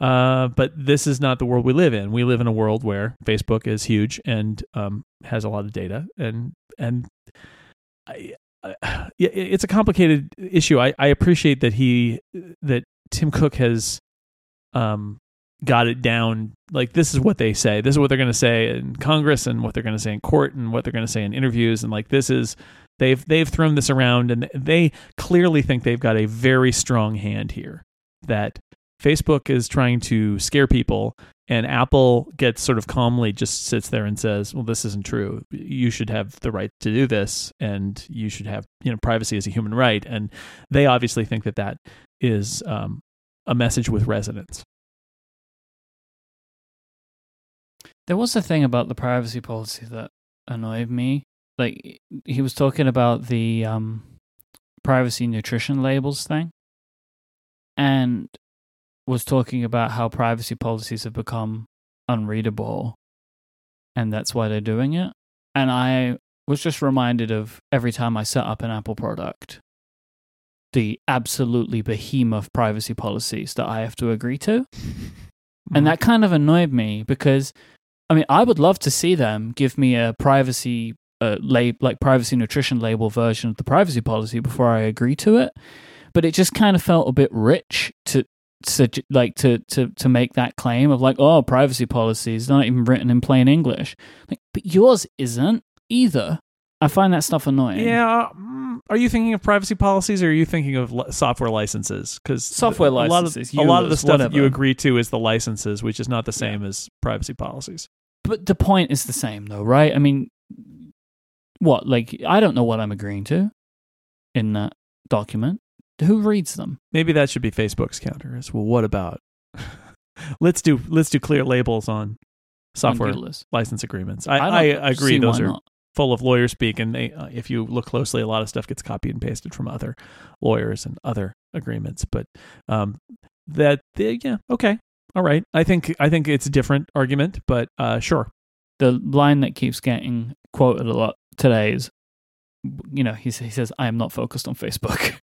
uh, 0.00 0.48
but 0.48 0.72
this 0.76 1.06
is 1.06 1.20
not 1.20 1.38
the 1.38 1.46
world 1.46 1.64
we 1.64 1.72
live 1.72 1.94
in. 1.94 2.12
We 2.12 2.24
live 2.24 2.40
in 2.40 2.46
a 2.46 2.52
world 2.52 2.84
where 2.84 3.16
Facebook 3.24 3.66
is 3.66 3.84
huge 3.84 4.20
and 4.26 4.62
um, 4.74 5.02
has 5.24 5.44
a 5.44 5.48
lot 5.48 5.64
of 5.64 5.72
data, 5.72 6.06
and 6.18 6.52
and 6.78 7.06
I, 8.06 8.34
I, 8.62 8.74
it's 9.18 9.64
a 9.64 9.68
complicated 9.68 10.34
issue. 10.36 10.78
I, 10.78 10.92
I 10.98 11.06
appreciate 11.06 11.60
that 11.62 11.74
he 11.74 12.20
that 12.60 12.84
Tim 13.10 13.30
Cook 13.30 13.54
has 13.54 13.98
um, 14.76 15.18
got 15.64 15.88
it 15.88 16.02
down. 16.02 16.52
Like 16.70 16.92
this 16.92 17.14
is 17.14 17.20
what 17.20 17.38
they 17.38 17.54
say. 17.54 17.80
This 17.80 17.94
is 17.94 17.98
what 17.98 18.08
they're 18.08 18.18
going 18.18 18.28
to 18.28 18.34
say 18.34 18.68
in 18.68 18.96
Congress, 18.96 19.46
and 19.46 19.62
what 19.62 19.74
they're 19.74 19.82
going 19.82 19.96
to 19.96 20.02
say 20.02 20.12
in 20.12 20.20
court, 20.20 20.54
and 20.54 20.72
what 20.72 20.84
they're 20.84 20.92
going 20.92 21.06
to 21.06 21.12
say 21.12 21.24
in 21.24 21.32
interviews, 21.32 21.82
and 21.82 21.90
like 21.90 22.08
this 22.08 22.30
is 22.30 22.56
they've 22.98 23.24
they've 23.26 23.48
thrown 23.48 23.74
this 23.74 23.90
around, 23.90 24.30
and 24.30 24.48
they 24.54 24.92
clearly 25.16 25.62
think 25.62 25.82
they've 25.82 26.00
got 26.00 26.16
a 26.16 26.26
very 26.26 26.72
strong 26.72 27.14
hand 27.14 27.52
here. 27.52 27.82
That 28.26 28.58
Facebook 29.02 29.48
is 29.48 29.68
trying 29.68 30.00
to 30.00 30.38
scare 30.38 30.66
people, 30.66 31.14
and 31.48 31.66
Apple 31.66 32.30
gets 32.36 32.62
sort 32.62 32.78
of 32.78 32.86
calmly 32.86 33.32
just 33.32 33.66
sits 33.66 33.88
there 33.88 34.04
and 34.04 34.18
says, 34.18 34.54
"Well, 34.54 34.64
this 34.64 34.84
isn't 34.84 35.06
true. 35.06 35.42
You 35.50 35.90
should 35.90 36.10
have 36.10 36.38
the 36.40 36.52
right 36.52 36.70
to 36.80 36.92
do 36.92 37.06
this, 37.06 37.52
and 37.60 38.04
you 38.10 38.28
should 38.28 38.46
have 38.46 38.66
you 38.82 38.90
know 38.90 38.98
privacy 39.00 39.36
as 39.36 39.46
a 39.46 39.50
human 39.50 39.72
right." 39.72 40.04
And 40.04 40.30
they 40.70 40.86
obviously 40.86 41.24
think 41.24 41.44
that 41.44 41.56
that 41.56 41.78
is 42.20 42.62
um, 42.66 43.00
a 43.46 43.54
message 43.54 43.88
with 43.88 44.06
resonance. 44.06 44.62
There 48.06 48.16
was 48.16 48.36
a 48.36 48.42
thing 48.42 48.64
about 48.64 48.88
the 48.88 48.94
privacy 48.94 49.40
policy 49.40 49.86
that 49.86 50.10
annoyed 50.46 50.90
me. 50.90 51.24
Like 51.58 51.98
he 52.24 52.42
was 52.42 52.54
talking 52.54 52.86
about 52.86 53.26
the 53.26 53.64
um, 53.64 54.02
privacy 54.84 55.26
nutrition 55.26 55.82
labels 55.82 56.26
thing, 56.26 56.50
and 57.76 58.28
was 59.06 59.24
talking 59.24 59.64
about 59.64 59.92
how 59.92 60.08
privacy 60.08 60.54
policies 60.54 61.04
have 61.04 61.12
become 61.12 61.66
unreadable, 62.08 62.94
and 63.94 64.12
that's 64.12 64.34
why 64.34 64.48
they're 64.48 64.60
doing 64.60 64.92
it. 64.92 65.12
And 65.54 65.70
I 65.70 66.18
was 66.46 66.62
just 66.62 66.82
reminded 66.82 67.30
of 67.30 67.58
every 67.72 67.90
time 67.92 68.16
I 68.16 68.22
set 68.22 68.44
up 68.44 68.62
an 68.62 68.70
Apple 68.70 68.94
product, 68.94 69.60
the 70.76 71.00
absolutely 71.08 71.80
behemoth 71.80 72.52
privacy 72.52 72.92
policies 72.92 73.54
that 73.54 73.66
I 73.66 73.80
have 73.80 73.96
to 73.96 74.10
agree 74.10 74.36
to. 74.36 74.66
And 75.74 75.86
that 75.86 76.00
kind 76.00 76.22
of 76.22 76.32
annoyed 76.32 76.70
me 76.70 77.02
because, 77.02 77.54
I 78.10 78.14
mean, 78.14 78.26
I 78.28 78.44
would 78.44 78.58
love 78.58 78.78
to 78.80 78.90
see 78.90 79.14
them 79.14 79.52
give 79.56 79.78
me 79.78 79.96
a 79.96 80.14
privacy, 80.18 80.92
uh, 81.22 81.36
lab, 81.40 81.76
like 81.80 81.98
privacy 81.98 82.36
nutrition 82.36 82.78
label 82.78 83.08
version 83.08 83.48
of 83.48 83.56
the 83.56 83.64
privacy 83.64 84.02
policy 84.02 84.38
before 84.38 84.68
I 84.68 84.80
agree 84.80 85.16
to 85.16 85.38
it. 85.38 85.52
But 86.12 86.26
it 86.26 86.34
just 86.34 86.52
kind 86.52 86.76
of 86.76 86.82
felt 86.82 87.08
a 87.08 87.12
bit 87.12 87.30
rich 87.32 87.90
to, 88.04 88.26
to 88.66 89.02
like 89.08 89.34
to 89.36 89.60
to 89.68 89.88
to 89.96 90.08
make 90.10 90.34
that 90.34 90.56
claim 90.56 90.90
of 90.90 91.00
like, 91.00 91.16
oh, 91.18 91.40
privacy 91.40 91.86
policy 91.86 92.34
is 92.34 92.50
not 92.50 92.66
even 92.66 92.84
written 92.84 93.08
in 93.08 93.22
plain 93.22 93.48
English. 93.48 93.96
Like, 94.28 94.40
but 94.52 94.66
yours 94.66 95.06
isn't 95.16 95.64
either. 95.88 96.40
I 96.80 96.88
find 96.88 97.12
that 97.14 97.24
stuff 97.24 97.46
annoying. 97.46 97.80
Yeah. 97.80 98.28
mm, 98.36 98.80
Are 98.90 98.96
you 98.96 99.08
thinking 99.08 99.32
of 99.34 99.42
privacy 99.42 99.74
policies 99.74 100.22
or 100.22 100.28
are 100.28 100.32
you 100.32 100.44
thinking 100.44 100.76
of 100.76 100.92
li- 100.92 101.10
software 101.10 101.48
licenses? 101.50 102.18
Because 102.22 102.44
Software 102.44 102.88
a 102.88 102.92
lot 102.92 103.08
licenses, 103.10 103.52
of, 103.52 103.58
a 103.58 103.62
lot 103.62 103.82
of 103.84 103.90
the 103.90 103.96
stuff 103.96 104.18
that 104.18 104.34
you 104.34 104.44
agree 104.44 104.74
to 104.76 104.98
is 104.98 105.08
the 105.10 105.18
licenses, 105.18 105.82
which 105.82 105.98
is 106.00 106.08
not 106.08 106.24
the 106.26 106.32
same 106.32 106.64
as 106.64 106.88
privacy 107.00 107.32
policies. 107.34 107.88
but 108.24 108.44
the 108.46 108.54
point 108.54 108.90
is 108.90 109.04
the 109.04 109.12
same 109.12 109.46
though 109.46 109.62
right 109.62 109.94
i 109.94 109.98
mean 109.98 110.28
what 111.60 111.86
like 111.86 112.20
i 112.26 112.40
don't 112.40 112.54
know 112.54 112.64
what 112.64 112.80
i'm 112.80 112.90
agreeing 112.92 113.22
to 113.24 113.50
in 114.34 114.52
that 114.52 114.72
document 115.08 115.60
who 116.02 116.20
reads 116.20 116.54
them 116.56 116.78
Maybe 116.92 117.12
that 117.12 117.30
should 117.30 117.40
be 117.42 117.50
Facebook's 117.50 117.98
counter. 118.00 118.36
Is 118.36 118.52
well, 118.52 118.64
what 118.64 118.84
about? 118.84 119.20
let's 120.40 120.60
do 120.60 120.78
let's 120.88 121.08
do 121.08 121.18
clear 121.18 121.42
labels 121.44 121.88
on 121.88 122.16
software 122.74 123.14
license 123.52 123.82
agreements. 123.82 124.26
I 124.28 124.36
I, 124.38 124.62
I, 124.74 124.90
agree. 124.90 125.18
Those 125.18 125.40
are 125.40 125.46
not. 125.46 125.62
Full 125.96 126.12
of 126.12 126.22
lawyer 126.22 126.46
speak, 126.46 126.78
and 126.78 126.94
they, 126.94 127.12
uh, 127.12 127.28
if 127.32 127.50
you 127.50 127.64
look 127.64 127.86
closely, 127.86 128.20
a 128.20 128.26
lot 128.26 128.42
of 128.42 128.48
stuff 128.48 128.66
gets 128.66 128.82
copied 128.82 129.12
and 129.12 129.22
pasted 129.22 129.54
from 129.54 129.66
other 129.66 129.96
lawyers 130.42 130.84
and 130.84 130.98
other 131.02 131.32
agreements. 131.54 132.04
But 132.04 132.26
um, 132.68 132.98
that, 133.48 133.80
they, 133.94 134.18
yeah, 134.22 134.36
okay, 134.50 134.78
all 135.16 135.22
right. 135.22 135.42
I 135.54 135.64
think 135.64 135.94
I 135.98 136.10
think 136.10 136.28
it's 136.28 136.46
a 136.46 136.50
different 136.50 136.90
argument, 136.94 137.40
but 137.48 137.68
uh, 137.78 137.98
sure. 137.98 138.30
The 138.78 138.92
line 138.92 139.40
that 139.40 139.54
keeps 139.54 139.80
getting 139.80 140.34
quoted 140.52 140.86
a 140.86 140.92
lot 140.92 141.14
today 141.38 141.72
is, 141.72 141.90
you 142.92 143.02
know, 143.02 143.14
he 143.14 143.30
he 143.30 143.50
says, 143.50 143.72
"I 143.78 143.86
am 143.86 143.96
not 143.96 144.12
focused 144.12 144.46
on 144.46 144.54
Facebook," 144.54 145.18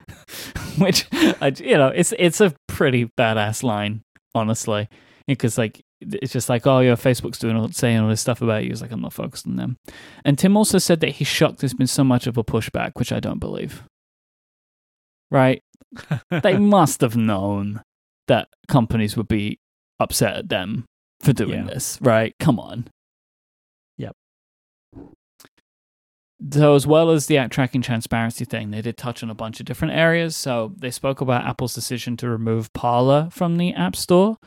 which, 0.78 1.06
I, 1.42 1.54
you 1.58 1.78
know, 1.78 1.90
it's 1.90 2.14
it's 2.18 2.40
a 2.40 2.56
pretty 2.68 3.12
badass 3.20 3.62
line, 3.62 4.04
honestly, 4.34 4.88
because 5.28 5.58
like 5.58 5.82
it's 6.02 6.34
just 6.34 6.50
like, 6.50 6.66
oh 6.68 6.80
yeah, 6.80 6.94
Facebook's 6.94 7.38
doing 7.40 7.56
all 7.56 7.72
saying 7.72 8.00
all 8.00 8.10
this 8.10 8.22
stuff 8.22 8.42
about 8.42 8.64
you. 8.64 8.72
It's 8.72 8.82
like 8.82 8.92
I'm 8.92 9.02
not 9.02 9.14
focused 9.14 9.48
on 9.48 9.56
them. 9.56 9.78
And 10.26 10.38
Tim 10.38 10.58
also 10.58 10.78
said 10.78 11.00
that 11.02 11.10
he's 11.12 11.28
shocked 11.28 11.60
there's 11.60 11.74
been 11.74 11.88
so 11.88 12.04
much 12.04 12.28
of 12.28 12.38
a 12.38 12.44
pushback, 12.44 12.92
which 12.96 13.12
I 13.12 13.20
don't 13.20 13.40
believe. 13.40 13.84
Right? 15.30 15.62
they 16.30 16.58
must 16.58 17.02
have 17.02 17.16
known 17.16 17.82
that 18.28 18.48
companies 18.68 19.16
would 19.18 19.28
be 19.28 19.60
upset 20.00 20.36
at 20.38 20.50
them 20.50 20.86
for 21.22 21.34
doing 21.34 21.66
Yeah. 21.66 21.74
this, 21.74 21.98
right? 22.02 22.34
Come 22.40 22.60
on. 22.60 22.88
Yep. 23.98 24.16
So, 26.52 26.74
as 26.74 26.88
well 26.88 27.12
as 27.12 27.28
the 27.28 27.38
app 27.38 27.52
tracking 27.52 27.82
transparency 27.84 28.46
thing, 28.46 28.72
they 28.72 28.82
did 28.82 28.98
touch 28.98 29.22
on 29.22 29.30
a 29.30 29.36
bunch 29.36 29.60
of 29.60 29.66
different 29.68 29.94
areas. 29.94 30.36
So, 30.36 30.74
they 30.78 30.90
spoke 30.90 31.22
about 31.22 31.46
Apple's 31.46 31.76
decision 31.76 32.18
to 32.18 32.30
remove 32.30 32.74
Parler 32.74 33.30
from 33.32 33.58
the 33.58 33.74
App 33.74 33.96
Store. 33.96 34.38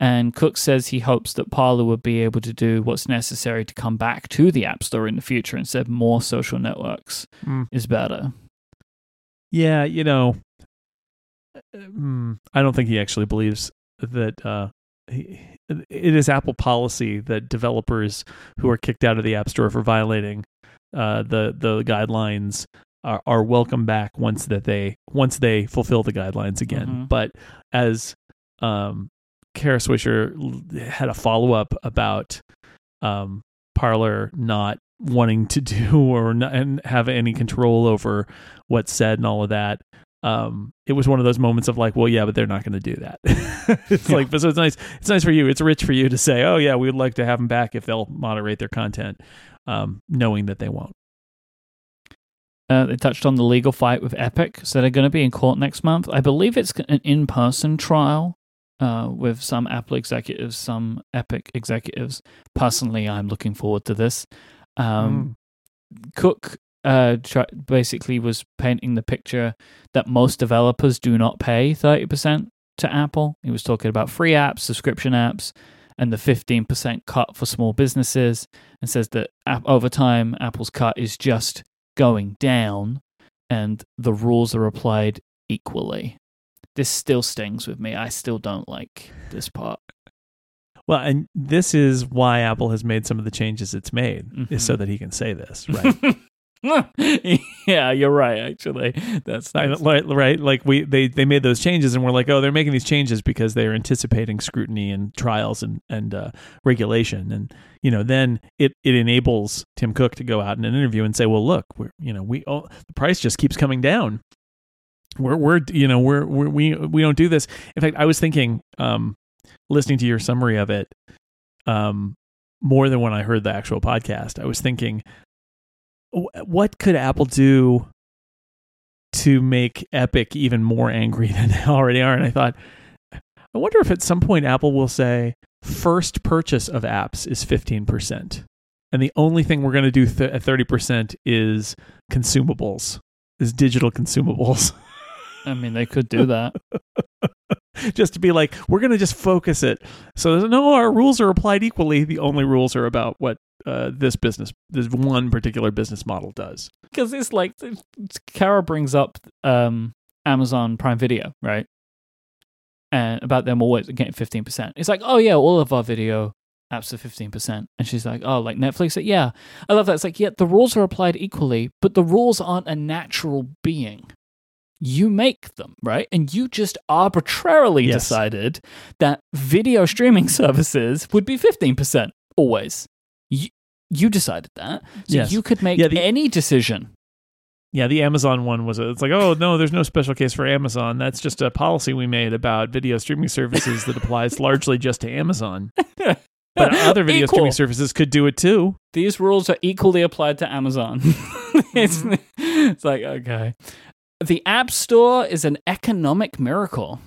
And 0.00 0.32
Cook 0.34 0.56
says 0.56 0.88
he 0.88 1.00
hopes 1.00 1.32
that 1.32 1.50
Parler 1.50 1.82
would 1.84 2.02
be 2.04 2.20
able 2.22 2.40
to 2.42 2.52
do 2.52 2.82
what's 2.82 3.08
necessary 3.08 3.64
to 3.64 3.74
come 3.74 3.96
back 3.96 4.28
to 4.30 4.52
the 4.52 4.64
App 4.64 4.84
Store 4.84 5.08
in 5.08 5.16
the 5.16 5.22
future 5.22 5.56
and 5.56 5.66
said 5.66 5.88
more 5.88 6.22
social 6.22 6.58
networks 6.60 7.26
Mm. 7.44 7.66
is 7.72 7.86
better. 7.88 8.32
Yeah, 9.50 9.82
you 9.84 10.04
know, 10.04 10.36
mm, 11.74 12.38
I 12.54 12.62
don't 12.62 12.74
think 12.76 12.88
he 12.88 12.98
actually 13.00 13.26
believes 13.26 13.70
that 13.98 14.44
uh, 14.46 14.68
he, 15.10 15.40
it 15.68 16.14
is 16.14 16.28
Apple 16.28 16.54
policy 16.54 17.20
that 17.20 17.48
developers 17.48 18.24
who 18.60 18.68
are 18.70 18.76
kicked 18.76 19.04
out 19.04 19.18
of 19.18 19.24
the 19.24 19.34
App 19.34 19.48
Store 19.48 19.70
for 19.70 19.82
violating 19.82 20.44
uh, 20.96 21.22
the 21.22 21.54
the 21.56 21.82
guidelines 21.82 22.64
are, 23.04 23.20
are 23.26 23.42
welcome 23.42 23.84
back 23.84 24.16
once 24.18 24.46
that 24.46 24.64
they 24.64 24.96
once 25.10 25.38
they 25.38 25.66
fulfill 25.66 26.02
the 26.02 26.12
guidelines 26.12 26.60
again. 26.60 26.86
Mhm. 26.86 27.08
But 27.08 27.30
as 27.72 28.14
um, 28.60 29.08
Kara 29.58 29.78
Swisher 29.78 30.78
had 30.80 31.08
a 31.08 31.14
follow 31.14 31.52
up 31.52 31.74
about 31.82 32.40
um, 33.02 33.42
Parler 33.74 34.30
not 34.34 34.78
wanting 35.00 35.46
to 35.48 35.60
do 35.60 35.98
or 35.98 36.32
not 36.34 36.54
and 36.54 36.80
have 36.84 37.08
any 37.08 37.32
control 37.32 37.86
over 37.86 38.26
what's 38.68 38.92
said 38.92 39.18
and 39.18 39.26
all 39.26 39.42
of 39.42 39.50
that. 39.50 39.80
Um, 40.22 40.72
it 40.86 40.94
was 40.94 41.06
one 41.06 41.20
of 41.20 41.24
those 41.24 41.38
moments 41.38 41.68
of 41.68 41.78
like, 41.78 41.94
well, 41.94 42.08
yeah, 42.08 42.24
but 42.24 42.34
they're 42.34 42.46
not 42.46 42.64
going 42.64 42.72
to 42.72 42.80
do 42.80 42.96
that. 42.96 43.20
it's 43.88 44.08
Yeah. 44.08 44.16
like, 44.16 44.30
but 44.30 44.40
so 44.40 44.48
it's 44.48 44.56
nice. 44.56 44.76
It's 45.00 45.08
nice 45.08 45.22
for 45.22 45.30
you. 45.30 45.46
It's 45.48 45.60
rich 45.60 45.84
for 45.84 45.92
you 45.92 46.08
to 46.08 46.18
say, 46.18 46.42
oh 46.42 46.56
yeah, 46.56 46.74
we 46.76 46.88
would 46.88 46.96
like 46.96 47.14
to 47.14 47.24
have 47.24 47.38
them 47.38 47.46
back 47.48 47.74
if 47.74 47.84
they'll 47.86 48.06
moderate 48.10 48.58
their 48.58 48.68
content, 48.68 49.20
um, 49.68 50.00
knowing 50.08 50.46
that 50.46 50.58
they 50.58 50.68
won't. 50.68 50.92
Uh, 52.70 52.86
they 52.86 52.96
touched 52.96 53.24
on 53.24 53.36
the 53.36 53.44
legal 53.44 53.72
fight 53.72 54.02
with 54.02 54.14
Epic, 54.18 54.60
so 54.62 54.80
they're 54.80 54.90
going 54.90 55.06
to 55.06 55.10
be 55.10 55.22
in 55.24 55.30
court 55.30 55.58
next 55.58 55.82
month. 55.84 56.08
I 56.12 56.20
believe 56.20 56.56
it's 56.56 56.72
an 56.88 57.00
in-person 57.04 57.76
trial 57.78 58.34
uh, 58.80 59.08
with 59.10 59.42
some 59.42 59.66
Apple 59.66 59.96
executives, 59.96 60.56
some 60.56 61.02
Epic 61.12 61.50
executives. 61.54 62.22
Personally, 62.54 63.08
I'm 63.08 63.28
looking 63.28 63.54
forward 63.54 63.84
to 63.86 63.94
this. 63.94 64.26
Um, 64.76 65.36
Cook 66.16 66.58
uh, 66.84 67.16
try- 67.22 67.46
basically 67.66 68.18
was 68.18 68.44
painting 68.58 68.94
the 68.94 69.02
picture 69.02 69.54
that 69.94 70.06
most 70.06 70.38
developers 70.38 70.98
do 70.98 71.18
not 71.18 71.38
pay 71.40 71.72
30% 71.72 72.48
to 72.78 72.92
Apple. 72.94 73.36
He 73.42 73.50
was 73.50 73.62
talking 73.62 73.88
about 73.88 74.10
free 74.10 74.32
apps, 74.32 74.60
subscription 74.60 75.12
apps, 75.12 75.52
and 75.96 76.12
the 76.12 76.16
15% 76.16 77.06
cut 77.06 77.36
for 77.36 77.46
small 77.46 77.72
businesses, 77.72 78.46
and 78.80 78.88
says 78.88 79.08
that 79.08 79.30
app- 79.46 79.66
over 79.66 79.88
time, 79.88 80.36
Apple's 80.40 80.70
cut 80.70 80.96
is 80.96 81.16
just 81.18 81.64
going 81.96 82.36
down 82.38 83.00
and 83.50 83.82
the 83.96 84.12
rules 84.12 84.54
are 84.54 84.66
applied 84.66 85.20
equally. 85.48 86.16
This 86.78 86.88
still 86.88 87.22
stings 87.22 87.66
with 87.66 87.80
me. 87.80 87.96
I 87.96 88.08
still 88.08 88.38
don't 88.38 88.68
like 88.68 89.10
this 89.32 89.48
part. 89.48 89.80
Well, 90.86 91.00
and 91.00 91.26
this 91.34 91.74
is 91.74 92.06
why 92.06 92.38
Apple 92.40 92.70
has 92.70 92.84
made 92.84 93.04
some 93.04 93.18
of 93.18 93.24
the 93.24 93.32
changes 93.32 93.74
it's 93.74 93.92
made, 93.92 94.30
is 94.48 94.62
Mhm. 94.62 94.66
so 94.66 94.76
that 94.76 94.86
he 94.88 94.96
can 94.96 95.10
say 95.10 95.32
this, 95.34 95.68
right? 96.62 96.94
yeah, 97.66 97.90
you're 97.90 98.10
right. 98.12 98.38
Actually, 98.38 98.92
that's 99.24 99.52
nice. 99.54 99.80
right, 99.80 100.06
right. 100.06 100.38
Like 100.40 100.64
we, 100.64 100.84
they, 100.84 101.08
they 101.08 101.24
made 101.24 101.42
those 101.42 101.60
changes, 101.60 101.94
and 101.96 102.04
we're 102.04 102.10
like, 102.12 102.28
oh, 102.28 102.40
they're 102.40 102.52
making 102.52 102.72
these 102.72 102.84
changes 102.84 103.22
because 103.22 103.54
they're 103.54 103.74
anticipating 103.74 104.38
scrutiny 104.40 104.90
and 104.92 105.12
trials 105.16 105.62
and 105.64 105.80
and 105.88 106.14
uh, 106.14 106.30
regulation, 106.64 107.32
and 107.32 107.52
you 107.82 107.90
know, 107.90 108.02
then 108.02 108.40
it 108.58 108.72
it 108.84 108.94
enables 108.94 109.64
Tim 109.76 109.92
Cook 109.94 110.14
to 110.16 110.24
go 110.24 110.40
out 110.40 110.58
in 110.58 110.64
an 110.64 110.74
interview 110.74 111.04
and 111.04 111.14
say, 111.14 111.26
well, 111.26 111.44
look, 111.46 111.64
we're 111.76 111.90
you 111.98 112.12
know, 112.12 112.22
we 112.22 112.44
oh, 112.46 112.66
the 112.86 112.94
price 112.94 113.20
just 113.20 113.38
keeps 113.38 113.56
coming 113.56 113.80
down. 113.80 114.20
We're 115.18 115.36
we're 115.36 115.60
you 115.72 115.88
know 115.88 116.00
we're, 116.00 116.24
we're 116.24 116.48
we 116.48 116.74
we 116.74 117.02
don't 117.02 117.16
do 117.16 117.28
this. 117.28 117.46
In 117.76 117.80
fact, 117.80 117.96
I 117.96 118.04
was 118.04 118.20
thinking, 118.20 118.60
um, 118.78 119.16
listening 119.70 119.98
to 119.98 120.06
your 120.06 120.18
summary 120.18 120.56
of 120.56 120.70
it, 120.70 120.88
um, 121.66 122.14
more 122.60 122.88
than 122.88 123.00
when 123.00 123.12
I 123.12 123.22
heard 123.22 123.44
the 123.44 123.52
actual 123.52 123.80
podcast, 123.80 124.42
I 124.42 124.46
was 124.46 124.60
thinking, 124.60 125.02
what 126.10 126.78
could 126.78 126.96
Apple 126.96 127.24
do 127.24 127.86
to 129.14 129.40
make 129.40 129.86
Epic 129.92 130.36
even 130.36 130.62
more 130.62 130.90
angry 130.90 131.28
than 131.32 131.50
they 131.50 131.64
already 131.64 132.02
are? 132.02 132.14
And 132.14 132.24
I 132.24 132.30
thought, 132.30 132.56
I 133.12 133.58
wonder 133.58 133.78
if 133.78 133.90
at 133.90 134.02
some 134.02 134.20
point 134.20 134.44
Apple 134.44 134.72
will 134.72 134.88
say 134.88 135.34
first 135.62 136.22
purchase 136.22 136.68
of 136.68 136.82
apps 136.82 137.26
is 137.26 137.44
15%. 137.44 138.44
And 138.90 139.02
the 139.02 139.12
only 139.16 139.42
thing 139.42 139.62
we're 139.62 139.72
going 139.72 139.84
to 139.84 139.90
do 139.90 140.06
th- 140.06 140.30
at 140.30 140.42
30% 140.42 141.14
is 141.26 141.76
consumables, 142.10 143.00
is 143.38 143.52
digital 143.52 143.90
consumables. 143.90 144.72
I 145.44 145.54
mean, 145.54 145.72
they 145.72 145.86
could 145.86 146.08
do 146.08 146.26
that. 146.26 146.54
just 147.94 148.14
to 148.14 148.20
be 148.20 148.32
like, 148.32 148.54
we're 148.68 148.80
going 148.80 148.90
to 148.92 148.98
just 148.98 149.14
focus 149.14 149.62
it. 149.62 149.82
So 150.16 150.46
no, 150.46 150.74
our 150.74 150.92
rules 150.92 151.20
are 151.20 151.28
applied 151.28 151.62
equally. 151.62 152.04
The 152.04 152.18
only 152.18 152.44
rules 152.44 152.74
are 152.76 152.86
about 152.86 153.16
what 153.18 153.36
uh, 153.66 153.90
this 153.94 154.16
business, 154.16 154.52
this 154.70 154.88
one 154.88 155.30
particular 155.30 155.70
business 155.70 156.06
model 156.06 156.32
does. 156.32 156.68
because 156.90 157.12
it's 157.12 157.32
like 157.32 157.52
Kara 158.32 158.62
brings 158.62 158.94
up 158.94 159.18
um, 159.44 159.92
Amazon 160.26 160.76
Prime 160.76 160.98
Video, 160.98 161.32
right? 161.42 161.66
And 162.90 163.22
about 163.22 163.44
them 163.44 163.60
always 163.60 163.86
getting 163.88 164.14
fifteen 164.14 164.44
percent. 164.44 164.72
It's 164.76 164.88
like, 164.88 165.02
oh 165.04 165.18
yeah, 165.18 165.34
all 165.34 165.60
of 165.60 165.72
our 165.74 165.82
video 165.82 166.32
apps 166.72 166.92
are 166.92 166.96
fifteen 166.96 167.30
percent, 167.30 167.66
and 167.78 167.86
she's 167.86 168.06
like, 168.06 168.22
oh, 168.24 168.40
like 168.40 168.56
Netflix. 168.56 169.02
Yeah, 169.04 169.32
I 169.68 169.74
love 169.74 169.86
that. 169.86 169.94
It's 169.94 170.04
like, 170.04 170.18
yeah, 170.18 170.30
the 170.36 170.46
rules 170.46 170.74
are 170.74 170.82
applied 170.82 171.14
equally, 171.16 171.70
but 171.82 171.92
the 171.92 172.02
rules 172.02 172.40
aren't 172.40 172.66
a 172.66 172.74
natural 172.74 173.50
being. 173.62 174.10
You 174.80 175.10
make 175.10 175.54
them, 175.56 175.74
right? 175.82 176.06
And 176.12 176.32
you 176.32 176.48
just 176.48 176.78
arbitrarily 176.88 177.84
Yes. 177.86 177.94
decided 178.02 178.60
that 179.00 179.20
video 179.34 179.86
streaming 179.86 180.28
services 180.40 181.08
would 181.12 181.24
be 181.24 181.36
fifteen 181.36 181.74
percent 181.74 182.12
always. 182.36 182.86
You, 183.30 183.48
you 183.90 184.08
decided 184.08 184.50
that, 184.56 184.82
so 185.08 185.16
Yes. 185.16 185.32
you 185.32 185.42
could 185.42 185.62
make 185.62 185.78
Yeah, 185.78 185.88
the- 185.88 186.00
any 186.00 186.28
decision. 186.28 186.90
Yeah, 187.72 187.86
the 187.86 188.02
Amazon 188.02 188.46
one 188.46 188.64
was 188.64 188.78
a, 188.78 188.88
it's 188.88 189.02
like, 189.02 189.10
oh 189.10 189.34
no, 189.34 189.58
there's 189.58 189.72
no 189.72 189.82
special 189.82 190.14
case 190.14 190.32
for 190.32 190.46
Amazon. 190.46 190.96
That's 190.96 191.20
just 191.20 191.42
a 191.42 191.50
policy 191.50 191.92
we 191.92 192.06
made 192.06 192.32
about 192.32 192.70
video 192.70 192.96
streaming 192.96 193.28
services 193.28 193.84
that 193.84 193.96
applies 193.96 194.40
largely 194.48 194.78
just 194.78 195.00
to 195.02 195.10
Amazon. 195.10 195.70
But 196.56 196.74
other 196.74 197.04
video 197.04 197.24
Equal. 197.24 197.28
streaming 197.36 197.52
services 197.52 197.92
could 197.92 198.10
do 198.10 198.26
it 198.26 198.36
too. 198.36 198.74
These 198.92 199.20
rules 199.20 199.48
are 199.48 199.56
equally 199.62 200.02
applied 200.02 200.38
to 200.38 200.52
Amazon. 200.52 201.00
it's, 201.72 201.98
mm-hmm. 201.98 202.14
it's 202.36 202.84
like, 202.84 203.02
okay. 203.02 203.54
The 204.20 204.42
App 204.44 204.70
Store 204.70 205.24
is 205.24 205.44
an 205.44 205.58
economic 205.66 206.40
miracle. 206.40 207.00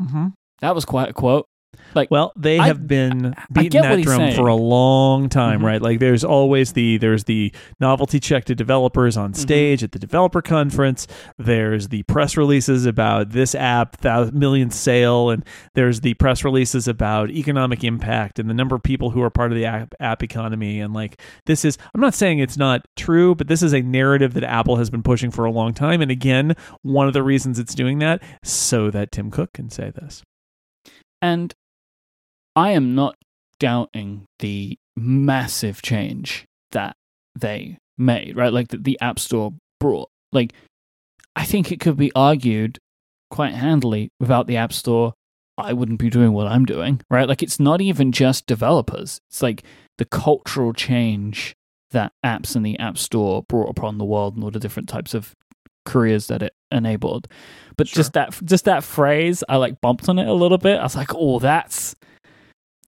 Mm-hmm. 0.00 0.28
That 0.60 0.74
was 0.74 0.86
quite 0.86 1.10
a 1.10 1.12
quote. 1.12 1.46
Like, 1.94 2.10
Well, 2.10 2.32
they 2.36 2.58
I- 2.58 2.66
have 2.66 2.86
been 2.86 3.34
beating 3.52 3.82
that 3.82 4.02
drum 4.02 4.16
saying. 4.18 4.36
for 4.36 4.48
a 4.48 4.54
long 4.54 5.28
time, 5.28 5.60
Mhm. 5.60 5.64
right? 5.64 5.82
Like 5.82 5.98
there's 5.98 6.24
always 6.24 6.72
the 6.72 6.96
there's 6.98 7.24
the 7.24 7.52
novelty 7.80 8.18
check 8.20 8.44
to 8.46 8.54
developers 8.54 9.16
on 9.16 9.32
Mm-hmm. 9.32 9.40
stage 9.42 9.82
at 9.82 9.92
the 9.92 9.98
developer 9.98 10.42
conference. 10.42 11.06
There's 11.38 11.88
the 11.88 12.02
press 12.04 12.36
releases 12.36 12.86
about 12.86 13.30
this 13.30 13.54
app 13.54 13.96
thousand 13.96 14.72
sale, 14.72 15.30
and 15.30 15.44
there's 15.74 16.00
the 16.00 16.14
press 16.14 16.44
releases 16.44 16.88
about 16.88 17.30
economic 17.30 17.84
impact 17.84 18.38
and 18.38 18.48
the 18.48 18.54
number 18.54 18.74
of 18.76 18.82
people 18.82 19.10
who 19.10 19.22
are 19.22 19.30
part 19.30 19.52
of 19.52 19.56
the 19.56 19.64
app, 19.64 19.94
app 20.00 20.22
economy. 20.22 20.80
And 20.80 20.92
like 20.94 21.20
this 21.46 21.64
is, 21.64 21.78
I'm 21.94 22.00
not 22.00 22.14
saying 22.14 22.38
it's 22.38 22.56
not 22.56 22.86
true, 22.96 23.34
but 23.34 23.48
this 23.48 23.62
is 23.62 23.72
a 23.72 23.82
narrative 23.82 24.34
that 24.34 24.44
Apple 24.44 24.76
has 24.76 24.90
been 24.90 25.02
pushing 25.02 25.30
for 25.30 25.44
a 25.44 25.50
long 25.50 25.74
time. 25.74 26.00
And 26.00 26.10
again, 26.10 26.54
one 26.82 27.06
of 27.06 27.12
the 27.12 27.22
reasons 27.22 27.58
it's 27.58 27.74
doing 27.74 27.98
that 28.00 28.22
so 28.42 28.90
that 28.90 29.12
Tim 29.12 29.30
Cook 29.30 29.52
can 29.52 29.70
say 29.70 29.90
this. 29.90 30.22
and 31.20 31.54
I 32.56 32.70
am 32.70 32.94
not 32.94 33.16
doubting 33.58 34.24
the 34.38 34.76
massive 34.96 35.82
change 35.82 36.44
that 36.72 36.96
they 37.38 37.78
made, 37.96 38.36
right? 38.36 38.52
Like 38.52 38.68
that 38.68 38.84
the 38.84 38.98
App 39.00 39.18
Store 39.18 39.52
brought. 39.80 40.08
Like, 40.32 40.52
I 41.36 41.44
think 41.44 41.72
it 41.72 41.80
could 41.80 41.96
be 41.96 42.12
argued 42.14 42.78
quite 43.30 43.54
handily 43.54 44.10
without 44.20 44.46
the 44.46 44.56
App 44.56 44.72
Store, 44.72 45.14
I 45.56 45.72
wouldn't 45.72 45.98
be 45.98 46.10
doing 46.10 46.32
what 46.32 46.46
I'm 46.46 46.64
doing, 46.64 47.00
right? 47.10 47.28
Like, 47.28 47.42
it's 47.42 47.60
not 47.60 47.80
even 47.80 48.12
just 48.12 48.46
developers, 48.46 49.18
it's 49.30 49.42
like 49.42 49.62
the 49.98 50.04
cultural 50.04 50.72
change 50.72 51.54
that 51.92 52.12
apps 52.24 52.56
and 52.56 52.64
the 52.64 52.78
App 52.78 52.96
Store 52.98 53.42
brought 53.48 53.68
upon 53.68 53.98
the 53.98 54.04
world 54.04 54.34
and 54.34 54.42
all 54.44 54.50
the 54.50 54.58
different 54.58 54.88
types 54.88 55.12
of 55.14 55.34
careers 55.84 56.26
that 56.28 56.42
it 56.42 56.52
enabled. 56.70 57.28
But 57.76 57.88
Sure. 57.88 57.96
just 57.96 58.12
that 58.14 58.38
just 58.44 58.64
that 58.64 58.82
phrase, 58.84 59.44
I 59.48 59.56
like 59.56 59.80
bumped 59.80 60.08
on 60.08 60.18
it 60.18 60.26
a 60.26 60.32
little 60.32 60.58
bit. 60.58 60.78
I 60.78 60.82
was 60.84 60.96
like, 60.96 61.10
oh, 61.14 61.38
that's 61.38 61.94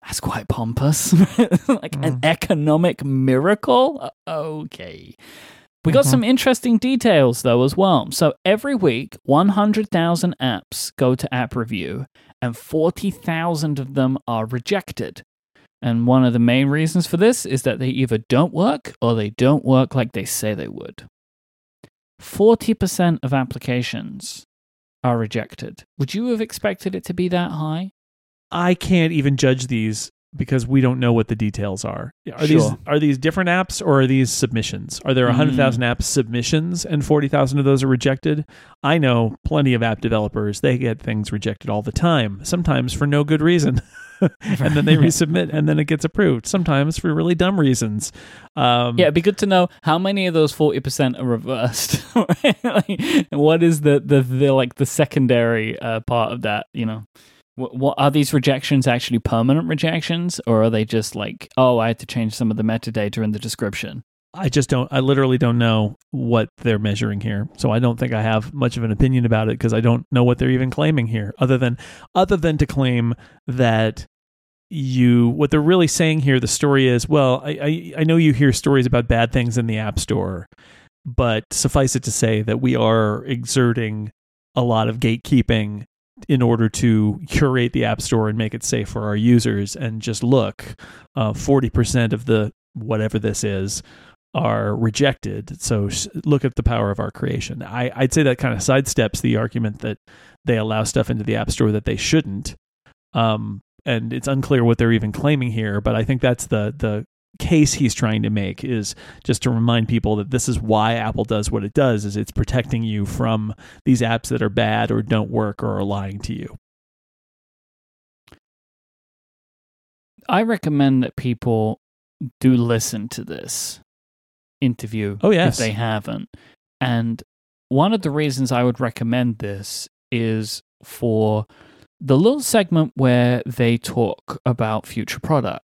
that's 0.03 0.19
quite 0.19 0.47
pompous. 0.47 1.13
like 1.67 1.95
an 1.95 2.19
Mm. 2.21 2.25
economic 2.25 3.03
miracle? 3.05 4.09
Okay. 4.27 5.15
We 5.85 5.91
got 5.91 6.05
Mhm. 6.05 6.09
some 6.09 6.23
interesting 6.23 6.77
details 6.77 7.41
though 7.43 7.63
as 7.63 7.75
well. 7.77 8.11
So 8.11 8.33
every 8.45 8.75
week, 8.75 9.17
100,000 9.23 10.35
apps 10.41 10.91
go 10.95 11.15
to 11.15 11.33
app 11.33 11.55
review 11.55 12.05
and 12.41 12.55
40,000 12.57 13.79
of 13.79 13.93
them 13.95 14.17
are 14.27 14.45
rejected. 14.45 15.23
And 15.81 16.05
one 16.05 16.23
of 16.23 16.33
the 16.33 16.39
main 16.39 16.67
reasons 16.67 17.07
for 17.07 17.17
this 17.17 17.45
is 17.45 17.63
that 17.63 17.79
they 17.79 17.89
either 17.89 18.19
don't 18.29 18.53
work 18.53 18.93
or 19.01 19.15
they 19.15 19.31
don't 19.31 19.65
work 19.65 19.95
like 19.95 20.11
they 20.11 20.25
say 20.25 20.53
they 20.53 20.67
would. 20.67 21.05
40% 22.19 23.19
of 23.23 23.33
applications 23.33 24.43
are 25.03 25.17
rejected. 25.17 25.83
Would 25.97 26.13
you 26.13 26.27
have 26.27 26.41
expected 26.41 26.93
it 26.93 27.03
to 27.05 27.13
be 27.13 27.27
that 27.29 27.51
high? 27.51 27.91
I 28.51 28.73
can't 28.73 29.13
even 29.13 29.37
judge 29.37 29.67
these 29.67 30.11
because 30.35 30.65
we 30.65 30.79
don't 30.79 30.99
know 30.99 31.11
what 31.11 31.27
the 31.27 31.35
details 31.35 31.83
are. 31.83 32.13
Are 32.33 32.47
these 32.47 32.63
are 32.87 32.99
these 32.99 33.17
different 33.17 33.49
apps 33.49 33.85
or 33.85 34.01
are 34.01 34.07
these 34.07 34.31
submissions? 34.31 35.01
Are 35.03 35.13
there 35.13 35.25
100,000 35.25 35.83
app 35.83 36.01
submissions 36.01 36.85
and 36.85 37.03
40,000 37.03 37.59
of 37.59 37.65
those 37.65 37.83
are 37.83 37.87
rejected? 37.87 38.45
I 38.81 38.97
know 38.97 39.35
plenty 39.43 39.73
of 39.73 39.83
app 39.83 39.99
developers, 40.01 40.61
they 40.61 40.77
get 40.77 41.01
things 41.01 41.31
rejected 41.31 41.69
all 41.69 41.81
the 41.81 41.91
time, 41.91 42.39
sometimes 42.43 42.93
for 42.93 43.05
no 43.05 43.23
good 43.23 43.41
reason. 43.41 43.81
and 44.41 44.75
then 44.75 44.85
they 44.85 44.95
resubmit 44.95 45.49
and 45.51 45.67
then 45.67 45.79
it 45.79 45.85
gets 45.85 46.05
approved, 46.05 46.45
sometimes 46.45 46.97
for 46.97 47.13
really 47.13 47.35
dumb 47.35 47.59
reasons. 47.59 48.11
Um, 48.55 48.97
Yeah, 48.97 49.05
it'd 49.05 49.15
be 49.15 49.21
good 49.21 49.39
to 49.39 49.47
know 49.47 49.67
how 49.83 49.97
many 49.97 50.27
of 50.27 50.33
those 50.33 50.53
forty 50.53 50.79
percent 50.79 51.17
are 51.17 51.25
reversed. 51.25 52.03
like, 52.63 53.27
what 53.31 53.63
is 53.63 53.81
the, 53.81 53.99
the 53.99 54.21
the 54.21 54.51
like 54.53 54.75
the 54.75 54.85
secondary 54.85 55.77
uh, 55.79 56.01
part 56.01 56.31
of 56.31 56.43
that? 56.43 56.67
You 56.71 56.85
know, 56.85 57.03
what, 57.55 57.75
what 57.75 57.95
are 57.97 58.11
these 58.11 58.33
rejections 58.33 58.87
actually 58.87 59.19
permanent 59.19 59.67
rejections, 59.67 60.39
or 60.47 60.63
are 60.63 60.69
they 60.69 60.85
just 60.85 61.15
like, 61.15 61.49
oh, 61.57 61.79
I 61.79 61.89
had 61.89 61.99
to 61.99 62.05
change 62.05 62.33
some 62.33 62.51
of 62.51 62.57
the 62.57 62.63
metadata 62.63 63.23
in 63.23 63.31
the 63.31 63.39
description? 63.39 64.03
I 64.33 64.47
just 64.47 64.69
don't, 64.69 64.91
I 64.93 65.01
literally 65.01 65.37
don't 65.37 65.57
know 65.57 65.97
what 66.11 66.49
they're 66.57 66.79
measuring 66.79 67.19
here. 67.19 67.49
So 67.57 67.71
I 67.71 67.79
don't 67.79 67.99
think 67.99 68.13
I 68.13 68.21
have 68.21 68.53
much 68.53 68.77
of 68.77 68.83
an 68.83 68.91
opinion 68.91 69.25
about 69.25 69.49
it 69.49 69.57
because 69.57 69.73
I 69.73 69.81
don't 69.81 70.05
know 70.09 70.23
what 70.23 70.37
they're 70.37 70.49
even 70.49 70.71
claiming 70.71 71.07
here 71.07 71.33
other 71.37 71.57
than, 71.57 71.77
other 72.15 72.37
than 72.37 72.57
to 72.59 72.65
claim 72.65 73.13
that 73.47 74.05
you, 74.69 75.27
what 75.29 75.51
they're 75.51 75.59
really 75.59 75.87
saying 75.87 76.21
here, 76.21 76.39
the 76.39 76.47
story 76.47 76.87
is, 76.87 77.09
well, 77.09 77.41
I, 77.43 77.49
I, 77.61 77.93
I 77.99 78.03
know 78.05 78.15
you 78.15 78.31
hear 78.31 78.53
stories 78.53 78.85
about 78.85 79.09
bad 79.09 79.33
things 79.33 79.57
in 79.57 79.67
the 79.67 79.77
App 79.77 79.99
Store, 79.99 80.47
but 81.05 81.43
suffice 81.51 81.97
it 81.97 82.03
to 82.03 82.11
say 82.11 82.41
that 82.41 82.61
we 82.61 82.73
are 82.73 83.25
exerting 83.25 84.11
a 84.55 84.61
lot 84.61 84.87
of 84.87 84.99
gatekeeping 84.99 85.83
in 86.27 86.41
order 86.41 86.69
to 86.69 87.19
curate 87.27 87.73
the 87.73 87.85
App 87.85 88.01
Store 88.01 88.29
and 88.29 88.37
make 88.37 88.53
it 88.53 88.63
safe 88.63 88.89
for 88.89 89.03
our 89.03 89.15
users. 89.15 89.75
And 89.75 90.01
just 90.01 90.23
look, 90.23 90.75
uh, 91.15 91.33
40% 91.33 92.13
of 92.13 92.25
the 92.25 92.51
whatever 92.73 93.19
this 93.19 93.43
is 93.43 93.83
are 94.33 94.75
rejected. 94.75 95.61
So 95.61 95.89
look 96.25 96.45
at 96.45 96.55
the 96.55 96.63
power 96.63 96.91
of 96.91 96.99
our 96.99 97.11
creation. 97.11 97.61
I, 97.63 97.91
I'd 97.95 98.13
say 98.13 98.23
that 98.23 98.37
kind 98.37 98.53
of 98.53 98.61
sidesteps 98.61 99.21
the 99.21 99.37
argument 99.37 99.79
that 99.79 99.97
they 100.45 100.57
allow 100.57 100.83
stuff 100.83 101.09
into 101.09 101.23
the 101.23 101.35
App 101.35 101.51
Store 101.51 101.71
that 101.71 101.85
they 101.85 101.97
shouldn't. 101.97 102.55
Um, 103.13 103.61
and 103.85 104.13
it's 104.13 104.27
unclear 104.27 104.63
what 104.63 104.77
they're 104.77 104.91
even 104.91 105.11
claiming 105.11 105.51
here, 105.51 105.81
but 105.81 105.95
I 105.95 106.03
think 106.03 106.21
that's 106.21 106.47
the 106.47 106.73
the 106.77 107.05
case 107.41 107.73
he's 107.73 107.93
trying 107.93 108.23
to 108.23 108.29
make 108.29 108.63
is 108.63 108.95
just 109.23 109.41
to 109.43 109.49
remind 109.49 109.87
people 109.89 110.15
that 110.15 110.31
this 110.31 110.47
is 110.47 110.59
why 110.59 110.93
Apple 110.93 111.25
does 111.25 111.51
what 111.51 111.63
it 111.65 111.73
does 111.73 112.05
is 112.05 112.15
it's 112.15 112.31
protecting 112.31 112.83
you 112.83 113.05
from 113.05 113.53
these 113.83 114.01
apps 114.01 114.27
that 114.29 114.41
are 114.41 114.49
bad 114.49 114.91
or 114.91 115.01
don't 115.01 115.29
work 115.29 115.61
or 115.63 115.77
are 115.77 115.83
lying 115.83 116.19
to 116.19 116.33
you. 116.33 116.57
I 120.29 120.43
recommend 120.43 121.03
that 121.03 121.15
people 121.15 121.79
do 122.39 122.55
listen 122.55 123.09
to 123.09 123.23
this 123.23 123.79
interview 124.61 125.17
Oh, 125.21 125.31
yes. 125.31 125.59
if 125.59 125.65
they 125.65 125.71
haven't. 125.71 126.29
And 126.79 127.21
one 127.69 127.93
of 127.93 128.01
the 128.01 128.11
reasons 128.11 128.51
I 128.51 128.63
would 128.63 128.79
recommend 128.79 129.39
this 129.39 129.89
is 130.11 130.61
for 130.83 131.45
the 131.99 132.17
little 132.17 132.39
segment 132.41 132.93
where 132.95 133.41
they 133.45 133.77
talk 133.77 134.39
about 134.45 134.85
future 134.85 135.19
products. 135.19 135.65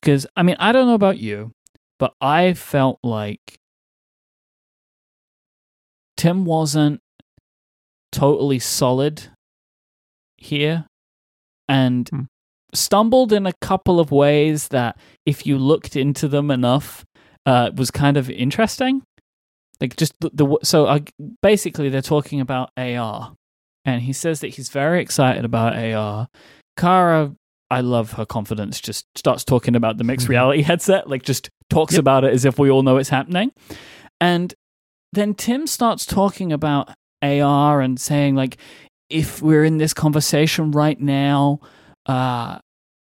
Because, 0.00 0.26
I 0.36 0.42
mean, 0.42 0.56
I 0.58 0.72
don't 0.72 0.86
know 0.86 0.94
about 0.94 1.18
you, 1.18 1.52
but 1.98 2.14
I 2.20 2.54
felt 2.54 2.98
like 3.02 3.58
Tim 6.16 6.44
wasn't 6.44 7.00
totally 8.12 8.58
solid 8.58 9.28
here 10.36 10.86
and 11.68 12.08
Hmm. 12.08 12.22
stumbled 12.74 13.32
in 13.32 13.46
a 13.46 13.52
couple 13.60 14.00
of 14.00 14.10
ways 14.10 14.68
that, 14.68 14.98
if 15.26 15.46
you 15.46 15.58
looked 15.58 15.96
into 15.96 16.28
them 16.28 16.50
enough, 16.50 17.04
uh, 17.46 17.70
was 17.74 17.90
kind 17.90 18.16
of 18.16 18.28
interesting. 18.30 19.02
Like 19.80 19.96
just 19.96 20.12
the, 20.20 20.30
the 20.32 20.58
so 20.62 20.86
I, 20.86 21.02
basically 21.42 21.88
they're 21.88 22.02
talking 22.02 22.40
about 22.40 22.70
AR, 22.76 23.34
and 23.84 24.02
he 24.02 24.12
says 24.12 24.40
that 24.40 24.48
he's 24.48 24.68
very 24.68 25.00
excited 25.00 25.44
about 25.44 25.74
AR. 25.76 26.28
Kara, 26.76 27.34
I 27.70 27.80
love 27.82 28.12
her 28.12 28.26
confidence. 28.26 28.80
Just 28.80 29.06
starts 29.16 29.44
talking 29.44 29.76
about 29.76 29.96
the 29.98 30.04
mixed 30.04 30.28
reality 30.28 30.62
headset, 30.70 31.08
like 31.08 31.22
just 31.22 31.50
talks 31.68 31.92
Yep. 31.94 32.00
about 32.00 32.24
it 32.24 32.32
as 32.32 32.44
if 32.44 32.58
we 32.58 32.70
all 32.70 32.82
know 32.82 32.96
it's 32.96 33.08
happening, 33.10 33.52
and 34.20 34.52
then 35.12 35.34
Tim 35.34 35.66
starts 35.66 36.04
talking 36.06 36.52
about 36.52 36.90
AR 37.22 37.80
and 37.80 38.00
saying 38.00 38.34
like, 38.36 38.56
if 39.08 39.42
we're 39.42 39.64
in 39.64 39.78
this 39.78 39.92
conversation 39.92 40.70
right 40.70 41.00
now, 41.00 41.60
uh, 42.06 42.58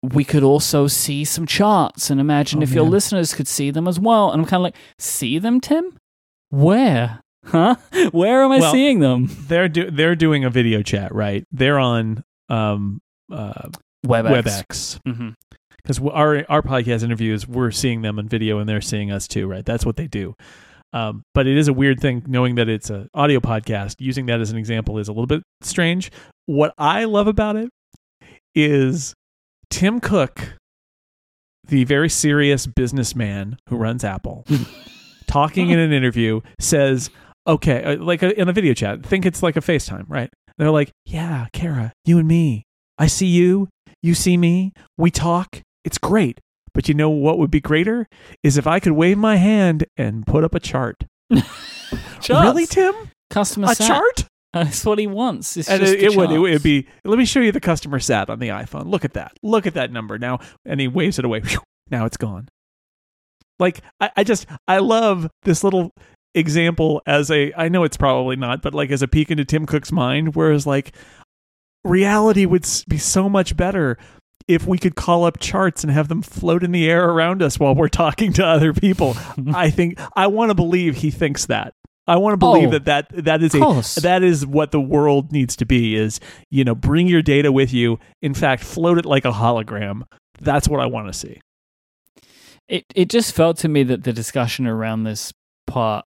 we 0.02 0.24
could 0.24 0.42
also 0.42 0.88
see 0.88 1.24
some 1.24 1.46
charts 1.46 2.10
and 2.10 2.20
imagine 2.20 2.58
Oh, 2.58 2.62
if 2.64 2.72
your 2.72 2.84
listeners 2.84 3.34
could 3.34 3.46
see 3.46 3.70
them 3.70 3.86
as 3.86 4.00
well. 4.00 4.32
And 4.32 4.42
I'm 4.42 4.46
kind 4.48 4.60
of 4.60 4.64
like, 4.64 4.76
see 4.98 5.38
them, 5.38 5.60
Tim? 5.60 5.96
Where? 6.50 7.20
Huh? 7.46 7.76
Where 8.12 8.42
am 8.42 8.50
I 8.52 8.58
Well, 8.58 8.72
seeing 8.72 8.98
them? 9.00 9.28
They're 9.46 9.68
do, 9.68 9.90
they're 9.90 10.16
doing 10.16 10.44
a 10.44 10.50
video 10.50 10.82
chat, 10.82 11.14
right? 11.14 11.44
They're 11.52 11.78
on 11.78 12.24
um 12.48 13.00
uh 13.30 13.68
WebEx. 14.06 14.42
WebEx. 14.42 15.00
hmm 15.04 15.30
because 15.82 15.98
our 15.98 16.44
our 16.48 16.62
podcast 16.62 17.02
interviews 17.02 17.48
we're 17.48 17.72
seeing 17.72 18.02
them 18.02 18.16
on 18.18 18.28
video 18.28 18.58
and 18.58 18.68
they're 18.68 18.80
seeing 18.80 19.10
us 19.10 19.26
too 19.26 19.46
right? 19.48 19.64
That's 19.64 19.84
what 19.84 19.96
they 19.96 20.06
do. 20.06 20.34
Um, 20.92 21.24
but 21.34 21.46
it 21.46 21.56
is 21.56 21.68
a 21.68 21.72
weird 21.72 22.00
thing 22.00 22.22
knowing 22.26 22.56
that 22.56 22.68
it's 22.68 22.90
an 22.90 23.08
audio 23.14 23.40
podcast 23.40 23.96
using 23.98 24.26
that 24.26 24.40
as 24.40 24.50
an 24.50 24.58
example 24.58 24.98
is 24.98 25.08
a 25.08 25.12
little 25.12 25.26
bit 25.26 25.42
strange. 25.60 26.12
What 26.46 26.74
i 26.78 27.04
love 27.04 27.26
about 27.26 27.56
it 27.56 27.70
is 28.54 29.14
tim 29.70 30.00
cook 30.00 30.54
the 31.66 31.84
very 31.84 32.08
serious 32.08 32.66
businessman 32.66 33.56
who 33.68 33.76
runs 33.76 34.04
apple 34.04 34.44
talking 35.26 35.70
in 35.70 35.78
an 35.78 35.92
interview 35.92 36.40
says 36.60 37.10
okay 37.46 37.82
uh, 37.82 37.96
like 37.96 38.22
a, 38.22 38.38
in 38.38 38.48
a 38.48 38.52
video 38.52 38.74
chat 38.74 39.04
think 39.04 39.24
it's 39.24 39.42
like 39.42 39.56
a 39.56 39.60
facetime 39.60 40.04
right? 40.08 40.30
They're 40.58 40.70
like 40.70 40.92
yeah 41.06 41.46
kara 41.52 41.92
you 42.04 42.18
and 42.18 42.28
me. 42.28 42.64
I 42.98 43.06
see 43.06 43.26
you 43.26 43.68
you 44.02 44.14
see 44.14 44.36
me 44.36 44.72
we 44.98 45.10
talk 45.10 45.62
it's 45.84 45.98
great. 45.98 46.40
But 46.74 46.88
you 46.88 46.94
know 46.94 47.10
what 47.10 47.38
would 47.38 47.50
be 47.50 47.60
greater? 47.60 48.08
Is 48.42 48.56
if 48.56 48.66
i 48.66 48.80
could 48.80 48.92
wave 48.92 49.18
my 49.18 49.36
hand 49.36 49.84
and 49.96 50.26
put 50.26 50.44
up 50.44 50.54
a 50.54 50.60
chart. 50.60 51.04
Really 52.28 52.66
tim? 52.66 52.94
Customer 53.30 53.72
a 53.72 53.74
sat. 53.74 53.88
chart? 53.88 54.28
That's 54.54 54.84
what 54.86 54.98
he 54.98 55.06
wants. 55.06 55.56
It's 55.56 55.68
and 55.68 55.80
just 55.80 55.94
it, 55.94 56.02
it 56.02 56.16
would 56.16 56.30
it 56.30 56.38
would 56.38 56.62
be 56.62 56.86
let 57.04 57.18
me 57.18 57.24
show 57.26 57.40
you 57.40 57.52
the 57.52 57.60
customer 57.60 57.98
sat 57.98 58.30
on 58.30 58.38
the 58.38 58.48
iphone. 58.48 58.86
Look 58.86 59.04
at 59.04 59.14
that. 59.14 59.32
Look 59.42 59.66
at 59.66 59.74
that 59.74 59.92
number. 59.92 60.18
Now 60.18 60.38
and 60.64 60.80
he 60.80 60.88
waves 60.88 61.18
it 61.18 61.24
away. 61.24 61.40
Phew, 61.40 61.60
now 61.90 62.06
it's 62.06 62.16
gone. 62.16 62.48
Like 63.58 63.82
I, 64.00 64.10
I 64.18 64.24
just 64.24 64.46
i 64.68 64.78
love 64.78 65.28
this 65.42 65.62
little 65.64 65.90
example 66.34 67.02
as 67.06 67.30
a 67.30 67.52
i 67.58 67.68
know 67.68 67.84
it's 67.84 67.98
probably 67.98 68.36
not 68.36 68.62
but 68.62 68.72
like 68.72 68.90
as 68.90 69.02
a 69.02 69.08
peek 69.08 69.30
into 69.30 69.44
tim 69.44 69.66
cook's 69.66 69.92
mind 69.92 70.34
whereas 70.34 70.66
like 70.66 70.94
reality 71.84 72.46
would 72.46 72.66
be 72.88 72.98
so 72.98 73.28
much 73.28 73.56
better 73.56 73.98
if 74.48 74.66
we 74.66 74.78
could 74.78 74.96
call 74.96 75.24
up 75.24 75.38
charts 75.38 75.84
and 75.84 75.92
have 75.92 76.08
them 76.08 76.22
float 76.22 76.62
in 76.64 76.72
the 76.72 76.88
air 76.88 77.08
around 77.08 77.42
us 77.42 77.58
while 77.58 77.74
we're 77.74 77.88
talking 77.88 78.32
to 78.34 78.44
other 78.44 78.72
people. 78.72 79.16
I 79.54 79.70
think 79.70 79.98
i 80.16 80.26
want 80.26 80.50
to 80.50 80.54
believe 80.54 80.96
he 80.96 81.10
thinks 81.10 81.46
that. 81.46 81.74
I 82.06 82.16
want 82.16 82.32
to 82.32 82.36
believe 82.36 82.68
Oh, 82.68 82.78
that 82.78 82.84
that 82.86 83.24
that 83.24 83.42
is 83.42 83.54
a 83.54 84.00
that 84.00 84.24
is 84.24 84.44
what 84.44 84.72
the 84.72 84.80
world 84.80 85.30
needs 85.30 85.54
to 85.56 85.64
be 85.64 85.94
is 85.94 86.18
you 86.50 86.64
know 86.64 86.74
bring 86.74 87.06
your 87.06 87.22
data 87.22 87.52
with 87.52 87.72
you. 87.72 88.00
In 88.20 88.34
fact 88.34 88.64
float 88.64 88.98
it 88.98 89.06
like 89.06 89.24
a 89.24 89.30
hologram. 89.30 90.02
That's 90.40 90.68
what 90.68 90.80
i 90.80 90.86
want 90.86 91.06
to 91.06 91.12
see. 91.12 91.40
It 92.68 92.84
it 92.94 93.08
just 93.08 93.32
felt 93.34 93.56
to 93.58 93.68
me 93.68 93.84
that 93.84 94.02
the 94.02 94.12
discussion 94.12 94.66
around 94.66 95.04
this 95.04 95.32
part 95.68 96.04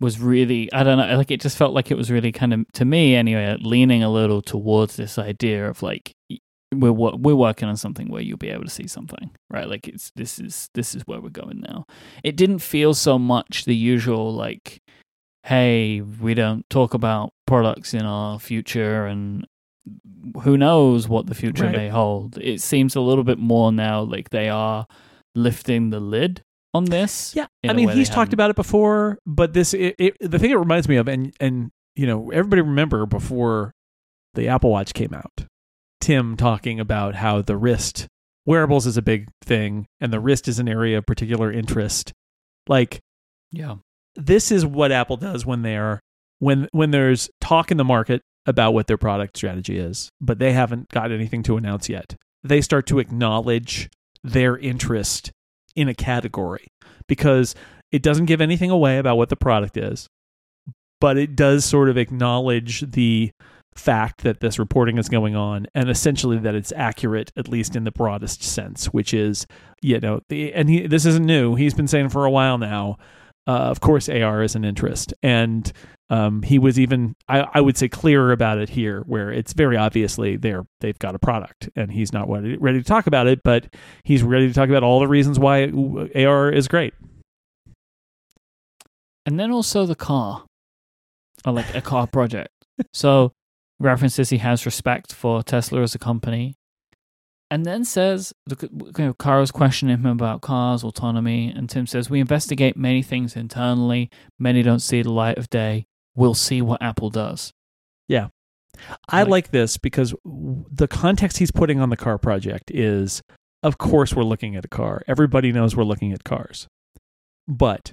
was 0.00 0.20
really 0.20 0.72
I 0.72 0.82
don't 0.84 0.98
know 0.98 1.16
like 1.16 1.30
it 1.30 1.40
just 1.40 1.56
felt 1.56 1.74
like 1.74 1.90
it 1.90 1.96
was 1.96 2.10
really 2.10 2.30
kind 2.32 2.54
of 2.54 2.64
to 2.74 2.84
me 2.84 3.14
anyway 3.16 3.56
leaning 3.60 4.02
a 4.02 4.10
little 4.10 4.40
towards 4.42 4.96
this 4.96 5.18
idea 5.18 5.68
of 5.68 5.82
like 5.82 6.12
we're 6.72 6.92
we're 6.92 7.34
working 7.34 7.68
on 7.68 7.76
something 7.76 8.08
where 8.08 8.20
you'll 8.22 8.36
be 8.36 8.50
able 8.50 8.64
to 8.64 8.70
see 8.70 8.86
something 8.86 9.30
right? 9.50 9.68
Like 9.68 9.88
it's 9.88 10.12
this 10.14 10.38
is 10.38 10.68
this 10.74 10.94
is 10.94 11.02
where 11.06 11.20
we're 11.20 11.30
going 11.30 11.60
now. 11.66 11.86
It 12.22 12.36
didn't 12.36 12.58
feel 12.60 12.94
so 12.94 13.18
much 13.18 13.64
the 13.64 13.74
usual 13.74 14.32
like 14.34 14.78
hey 15.44 16.00
we 16.02 16.34
don't 16.34 16.68
talk 16.68 16.92
about 16.94 17.30
products 17.46 17.94
in 17.94 18.02
our 18.02 18.38
future 18.38 19.06
and 19.06 19.46
who 20.42 20.58
knows 20.58 21.08
what 21.08 21.26
the 21.26 21.34
future 21.34 21.64
Right. 21.64 21.72
may 21.76 21.88
hold. 21.88 22.36
It 22.38 22.60
seems 22.60 22.94
a 22.94 23.00
little 23.00 23.24
bit 23.24 23.38
more 23.38 23.72
now 23.72 24.02
like 24.02 24.28
they 24.30 24.50
are 24.50 24.86
lifting 25.34 25.88
the 25.90 26.00
lid 26.00 26.42
on 26.74 26.84
this 26.84 27.34
Yeah, 27.34 27.46
I 27.66 27.72
mean, 27.72 27.88
he's 27.88 28.08
talked 28.08 28.16
haven't. 28.16 28.34
about 28.34 28.50
it 28.50 28.56
before, 28.56 29.18
but 29.26 29.52
this 29.52 29.74
it, 29.74 29.94
it, 29.98 30.16
the 30.20 30.38
thing 30.38 30.50
it 30.50 30.58
reminds 30.58 30.88
me 30.88 30.96
of, 30.96 31.08
and 31.08 31.34
and 31.40 31.70
you 31.96 32.06
know, 32.06 32.30
everybody 32.30 32.62
remember 32.62 33.06
before 33.06 33.72
the 34.34 34.48
Apple 34.48 34.70
Watch 34.70 34.94
came 34.94 35.14
out, 35.14 35.46
Tim 36.00 36.36
talking 36.36 36.78
about 36.78 37.14
how 37.16 37.42
the 37.42 37.56
wrist 37.56 38.06
wearables 38.46 38.86
is 38.86 38.96
a 38.96 39.02
big 39.02 39.28
thing, 39.42 39.86
and 40.00 40.12
the 40.12 40.20
wrist 40.20 40.48
is 40.48 40.58
an 40.58 40.68
area 40.68 40.98
of 40.98 41.06
particular 41.06 41.52
interest. 41.52 42.12
Like 42.68 43.00
yeah 43.50 43.76
this 44.18 44.50
is 44.50 44.66
what 44.66 44.92
Apple 44.92 45.16
does 45.16 45.46
when 45.46 45.62
they 45.62 45.76
are 45.76 46.00
when 46.40 46.68
when 46.72 46.90
there's 46.90 47.30
talk 47.40 47.70
in 47.70 47.76
the 47.76 47.84
market 47.84 48.20
about 48.44 48.74
what 48.74 48.86
their 48.86 48.98
product 48.98 49.36
strategy 49.36 49.78
is, 49.78 50.10
but 50.20 50.38
they 50.38 50.52
haven't 50.52 50.88
got 50.88 51.12
anything 51.12 51.42
to 51.44 51.56
announce 51.56 51.88
yet. 51.88 52.16
They 52.42 52.60
start 52.60 52.86
to 52.86 52.98
acknowledge 52.98 53.88
their 54.24 54.56
interest 54.58 55.30
in 55.78 55.88
a 55.88 55.94
category 55.94 56.66
because 57.06 57.54
it 57.92 58.02
doesn't 58.02 58.26
give 58.26 58.40
anything 58.40 58.70
away 58.70 58.98
about 58.98 59.16
what 59.16 59.28
the 59.28 59.36
product 59.36 59.76
is, 59.76 60.08
but 61.00 61.16
it 61.16 61.36
does 61.36 61.64
sort 61.64 61.88
of 61.88 61.96
acknowledge 61.96 62.80
the 62.90 63.30
fact 63.74 64.22
that 64.22 64.40
this 64.40 64.58
reporting 64.58 64.98
is 64.98 65.08
going 65.08 65.36
on 65.36 65.64
and 65.72 65.88
essentially 65.88 66.36
that 66.36 66.56
it's 66.56 66.72
accurate 66.74 67.30
at 67.36 67.46
least 67.46 67.76
in 67.76 67.84
the 67.84 67.92
broadest 67.92 68.42
sense 68.42 68.86
which 68.86 69.14
is 69.14 69.46
you 69.80 70.00
know 70.00 70.20
the, 70.28 70.52
and 70.52 70.68
he, 70.68 70.88
this 70.88 71.06
isn't 71.06 71.24
new. 71.24 71.54
He's 71.54 71.74
been 71.74 71.86
saying 71.86 72.08
for 72.08 72.24
a 72.24 72.30
while 72.30 72.58
now 72.58 72.98
uh, 73.48 73.70
of 73.70 73.80
course 73.80 74.08
AR 74.08 74.42
is 74.42 74.54
an 74.54 74.64
interest. 74.64 75.14
And 75.22 75.72
um, 76.10 76.42
he 76.42 76.58
was 76.58 76.78
even 76.78 77.16
I, 77.28 77.46
I 77.54 77.60
would 77.60 77.76
say 77.76 77.88
clearer 77.88 78.30
about 78.30 78.58
it 78.58 78.68
here 78.68 79.02
where 79.06 79.32
it's 79.32 79.54
very 79.54 79.76
obviously 79.76 80.36
they're 80.36 80.66
they've 80.80 80.98
got 80.98 81.14
a 81.14 81.18
product 81.18 81.68
and 81.74 81.90
he's 81.90 82.12
not 82.12 82.28
ready, 82.28 82.56
to 82.58 82.82
talk 82.82 83.06
about 83.06 83.26
it 83.26 83.40
but 83.42 83.74
he's 84.04 84.22
ready 84.22 84.48
to 84.48 84.54
talk 84.54 84.68
about 84.68 84.82
all 84.82 85.00
the 85.00 85.08
reasons 85.08 85.38
why 85.38 85.72
AR 86.14 86.50
is 86.50 86.68
great. 86.68 86.94
And 89.26 89.40
then 89.40 89.50
also 89.50 89.84
the 89.84 89.94
car. 89.94 90.44
Like 91.44 91.74
a 91.74 91.80
car 91.80 92.06
project. 92.06 92.50
So 92.92 93.32
references 93.80 94.30
he 94.30 94.38
has 94.38 94.66
respect 94.66 95.12
for 95.12 95.42
tesla 95.42 95.82
as 95.82 95.94
a 95.94 95.98
company 95.98 96.56
and 97.50 97.64
then 97.64 97.84
says 97.84 98.32
the 98.46 98.68
you 98.72 99.04
know, 99.06 99.14
Kara's 99.14 99.50
questioning 99.50 99.98
him 99.98 100.06
about 100.06 100.40
cars 100.42 100.84
autonomy 100.84 101.52
and 101.54 101.68
tim 101.68 101.86
says 101.86 102.10
we 102.10 102.20
investigate 102.20 102.76
many 102.76 103.02
things 103.02 103.36
internally 103.36 104.10
many 104.38 104.62
don't 104.62 104.80
see 104.80 105.02
the 105.02 105.10
light 105.12 105.38
of 105.38 105.48
day 105.50 105.86
we'll 106.14 106.34
see 106.34 106.60
what 106.62 106.82
apple 106.82 107.10
does 107.10 107.52
Yeah. 108.08 108.28
I 109.08 109.22
Like- 109.22 109.30
like 109.30 109.50
this 109.50 109.76
because 109.76 110.14
the 110.24 110.86
context 110.88 111.38
he's 111.38 111.50
putting 111.50 111.80
on 111.80 111.90
the 111.90 111.96
car 111.96 112.16
project 112.18 112.70
is 112.70 113.22
of 113.62 113.76
course 113.78 114.14
we're 114.14 114.22
looking 114.22 114.54
at 114.54 114.64
a 114.64 114.68
car. 114.68 115.02
Everybody 115.08 115.50
knows 115.50 115.74
we're 115.74 115.82
looking 115.82 116.12
at 116.12 116.22
cars. 116.22 116.68
But 117.48 117.90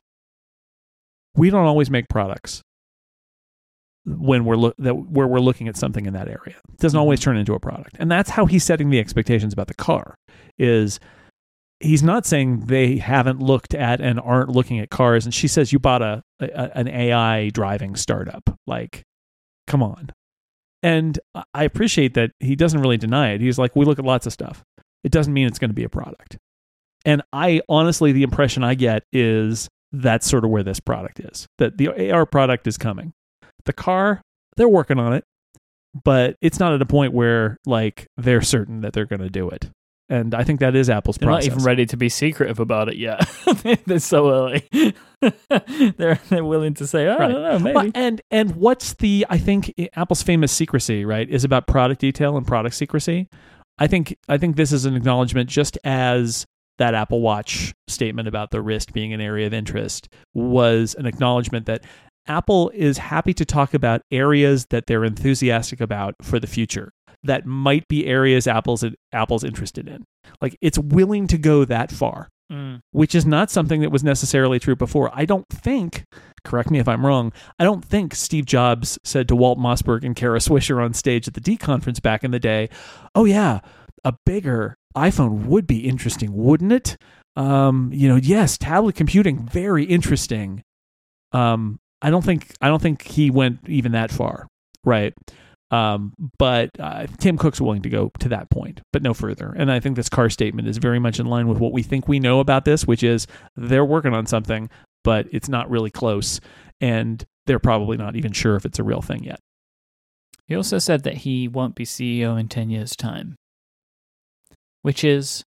we 1.35 1.49
don't 1.49 1.65
always 1.65 1.89
make 1.89 2.07
products 2.07 2.61
when 4.05 4.45
we're 4.45 4.57
look 4.57 4.75
that 4.77 4.93
where 4.93 5.25
we're 5.27 5.39
looking 5.39 5.67
at 5.67 5.75
something 5.75 6.05
in 6.05 6.13
that 6.13 6.27
area. 6.27 6.57
It 6.75 6.81
doesn't 6.81 6.97
mm-hmm. 6.97 7.01
always 7.01 7.19
turn 7.21 7.37
into 7.37 7.53
a 7.53 7.59
product. 7.59 7.95
And 7.99 8.11
that's 8.11 8.29
how 8.29 8.45
he's 8.45 8.63
setting 8.63 8.89
the 8.89 8.99
expectations 8.99 9.53
about 9.53 9.67
the 9.67 9.73
car 9.73 10.15
is 10.57 10.99
he's 11.79 12.03
not 12.03 12.25
saying 12.25 12.65
they 12.65 12.97
haven't 12.97 13.39
looked 13.39 13.73
at 13.73 14.01
and 14.01 14.19
aren't 14.19 14.49
looking 14.49 14.79
at 14.79 14.89
cars 14.89 15.25
and 15.25 15.33
she 15.33 15.47
says 15.47 15.71
you 15.71 15.79
bought 15.79 16.01
a, 16.01 16.21
a 16.39 16.77
an 16.77 16.87
AI 16.87 17.49
driving 17.49 17.95
startup. 17.95 18.57
Like 18.67 19.03
come 19.67 19.81
on. 19.81 20.11
And 20.83 21.17
I 21.53 21.63
appreciate 21.63 22.13
that 22.13 22.31
he 22.39 22.55
doesn't 22.55 22.79
really 22.79 22.97
deny 22.97 23.31
it. 23.31 23.41
He's 23.41 23.57
like, 23.57 23.75
we 23.75 23.85
look 23.85 23.97
at 23.97 24.05
lots 24.05 24.27
of 24.27 24.33
stuff. 24.33 24.63
It 25.03 25.11
doesn't 25.11 25.33
mean 25.33 25.47
it's 25.47 25.57
going 25.57 25.69
to 25.69 25.75
be 25.75 25.83
a 25.83 25.89
product. 25.89 26.37
And 27.05 27.21
I 27.31 27.61
honestly, 27.69 28.11
the 28.11 28.23
impression 28.23 28.63
I 28.63 28.75
get 28.75 29.03
is 29.11 29.69
that's 29.91 30.27
sort 30.27 30.43
of 30.43 30.51
where 30.51 30.63
this 30.63 30.79
product 30.79 31.19
is. 31.21 31.47
That 31.57 31.77
the 31.77 32.11
AR 32.11 32.25
product 32.25 32.67
is 32.67 32.77
coming. 32.77 33.13
The 33.63 33.73
car, 33.73 34.21
they're 34.57 34.69
working 34.69 34.99
on 34.99 35.13
it, 35.13 35.23
but 36.03 36.35
it's 36.41 36.59
not 36.59 36.73
at 36.73 36.81
a 36.81 36.85
point 36.85 37.13
where 37.13 37.57
like 37.65 38.07
they're 38.17 38.41
certain 38.41 38.81
that 38.81 38.93
they're 38.93 39.05
going 39.05 39.21
to 39.21 39.29
do 39.29 39.49
it. 39.49 39.69
And 40.07 40.35
I 40.35 40.43
think 40.43 40.59
that 40.59 40.75
is 40.75 40.87
Apple's 40.87 41.17
they're 41.17 41.27
process. 41.27 41.49
not 41.49 41.53
even 41.55 41.65
ready 41.65 41.85
to 41.87 41.97
be 41.97 42.09
secretive 42.09 42.59
about 42.59 42.89
it 42.89 42.97
yet 42.97 43.27
they're 43.87 43.97
so 43.97 44.29
early 44.29 44.67
they're 45.97 46.19
they're 46.29 46.45
willing 46.45 46.75
to 46.75 46.85
say 46.85 47.07
oh, 47.07 47.15
i 47.15 47.27
don't 47.27 47.41
know 47.41 47.73
maybe 47.73 47.91
and 47.95 48.21
and 48.29 48.55
what's 48.55 48.93
the 48.95 49.25
I 49.29 49.37
think 49.37 49.73
Apple's 49.93 50.21
famous 50.21 50.51
secrecy, 50.51 51.05
right, 51.05 51.27
is 51.27 51.43
about 51.43 51.67
product 51.67 52.01
detail 52.01 52.37
and 52.37 52.45
product 52.45 52.75
secrecy. 52.75 53.27
I 53.77 53.87
think 53.87 54.15
I 54.29 54.37
think 54.37 54.55
this 54.55 54.71
is 54.71 54.85
an 54.85 54.95
acknowledgement 54.95 55.49
just 55.49 55.77
as 55.83 56.45
that 56.77 56.93
Apple 56.93 57.21
Watch 57.21 57.73
statement 57.87 58.27
about 58.27 58.51
the 58.51 58.61
wrist 58.61 58.93
being 58.93 59.13
an 59.13 59.21
area 59.21 59.47
of 59.47 59.53
interest 59.53 60.09
was 60.33 60.95
an 60.95 61.05
acknowledgement 61.05 61.65
that 61.67 61.83
Apple 62.27 62.71
is 62.73 62.97
happy 62.97 63.33
to 63.33 63.45
talk 63.45 63.73
about 63.73 64.01
areas 64.11 64.67
that 64.69 64.87
they're 64.87 65.03
enthusiastic 65.05 65.79
about 65.81 66.15
for 66.21 66.39
the 66.39 66.47
future 66.47 66.91
that 67.23 67.45
might 67.45 67.87
be 67.87 68.05
areas 68.05 68.47
Apple's 68.47 68.85
Apple's 69.11 69.43
interested 69.43 69.87
in. 69.87 70.03
Like 70.41 70.57
it's 70.61 70.77
willing 70.77 71.27
to 71.27 71.37
go 71.37 71.65
that 71.65 71.91
far 71.91 72.29
Mm. 72.51 72.81
which 72.91 73.15
is 73.15 73.25
not 73.25 73.49
something 73.49 73.81
that 73.81 73.89
was 73.89 74.03
necessarily 74.03 74.59
true 74.59 74.75
before. 74.75 75.09
I 75.11 75.25
don't 75.25 75.49
think, 75.49 76.03
correct 76.43 76.69
me 76.69 76.77
if 76.77 76.87
I'm 76.87 77.03
wrong, 77.03 77.33
I 77.57 77.63
don't 77.63 77.83
think 77.83 78.13
Steve 78.13 78.45
Jobs 78.45 78.99
said 79.03 79.27
to 79.29 79.35
Walt 79.35 79.57
Mossberg 79.57 80.03
and 80.03 80.15
Kara 80.15 80.37
Swisher 80.37 80.79
on 80.79 80.93
stage 80.93 81.27
at 81.27 81.33
the 81.33 81.41
D 81.41 81.57
conference 81.57 81.99
back 81.99 82.23
in 82.23 82.29
the 82.29 82.39
day, 82.39 82.69
oh, 83.15 83.25
yeah, 83.25 83.61
a 84.03 84.13
bigger 84.27 84.77
iPhone 84.95 85.45
would 85.45 85.65
be 85.65 85.87
interesting, 85.87 86.35
wouldn't 86.35 86.71
it? 86.71 86.97
Um, 87.35 87.89
you 87.91 88.07
know, 88.07 88.17
yes, 88.17 88.59
tablet 88.59 88.93
computing, 88.93 89.39
very 89.47 89.83
interesting. 89.85 90.61
Um, 91.31 91.79
I 92.01 92.09
don't 92.09 92.23
think 92.23 92.53
I 92.61 92.67
don't 92.67 92.81
think 92.81 93.03
he 93.03 93.29
went 93.31 93.59
even 93.67 93.93
that 93.93 94.11
far, 94.11 94.47
right? 94.83 95.13
Um, 95.71 96.13
but 96.37 96.69
uh, 96.79 97.07
Tim 97.19 97.37
Cook's 97.37 97.59
willing 97.59 97.81
to 97.81 97.89
go 97.89 98.11
to 98.19 98.29
that 98.29 98.49
point, 98.49 98.81
but 98.93 99.01
no 99.01 99.13
further. 99.13 99.53
And 99.57 99.71
I 99.71 99.79
think 99.79 99.95
this 99.95 100.09
car 100.09 100.29
statement 100.29 100.67
is 100.67 100.77
very 100.77 100.99
much 100.99 101.19
in 101.19 101.25
line 101.25 101.47
with 101.47 101.57
what 101.57 101.73
we 101.73 101.81
think 101.81 102.07
we 102.07 102.19
know 102.19 102.39
about 102.39 102.65
this, 102.65 102.85
which 102.85 103.03
is 103.03 103.25
they're 103.55 103.85
working 103.85 104.13
on 104.13 104.25
something, 104.27 104.69
but 105.03 105.27
it's 105.31 105.49
not 105.49 105.69
really 105.69 105.89
close, 105.89 106.39
and 106.79 107.25
they're 107.45 107.59
probably 107.59 107.97
not 107.97 108.15
even 108.15 108.31
sure 108.31 108.55
if 108.55 108.65
it's 108.65 108.79
a 108.79 108.83
real 108.83 109.01
thing 109.01 109.23
yet. 109.23 109.39
He 110.47 110.55
also 110.55 110.77
said 110.77 111.03
that 111.03 111.17
he 111.17 111.47
won't 111.47 111.75
be 111.75 111.85
CEO 111.85 112.39
in 112.39 112.47
10 112.47 112.69
years' 112.69 112.95
time, 112.95 113.35
which 114.83 115.03
is 115.03 115.43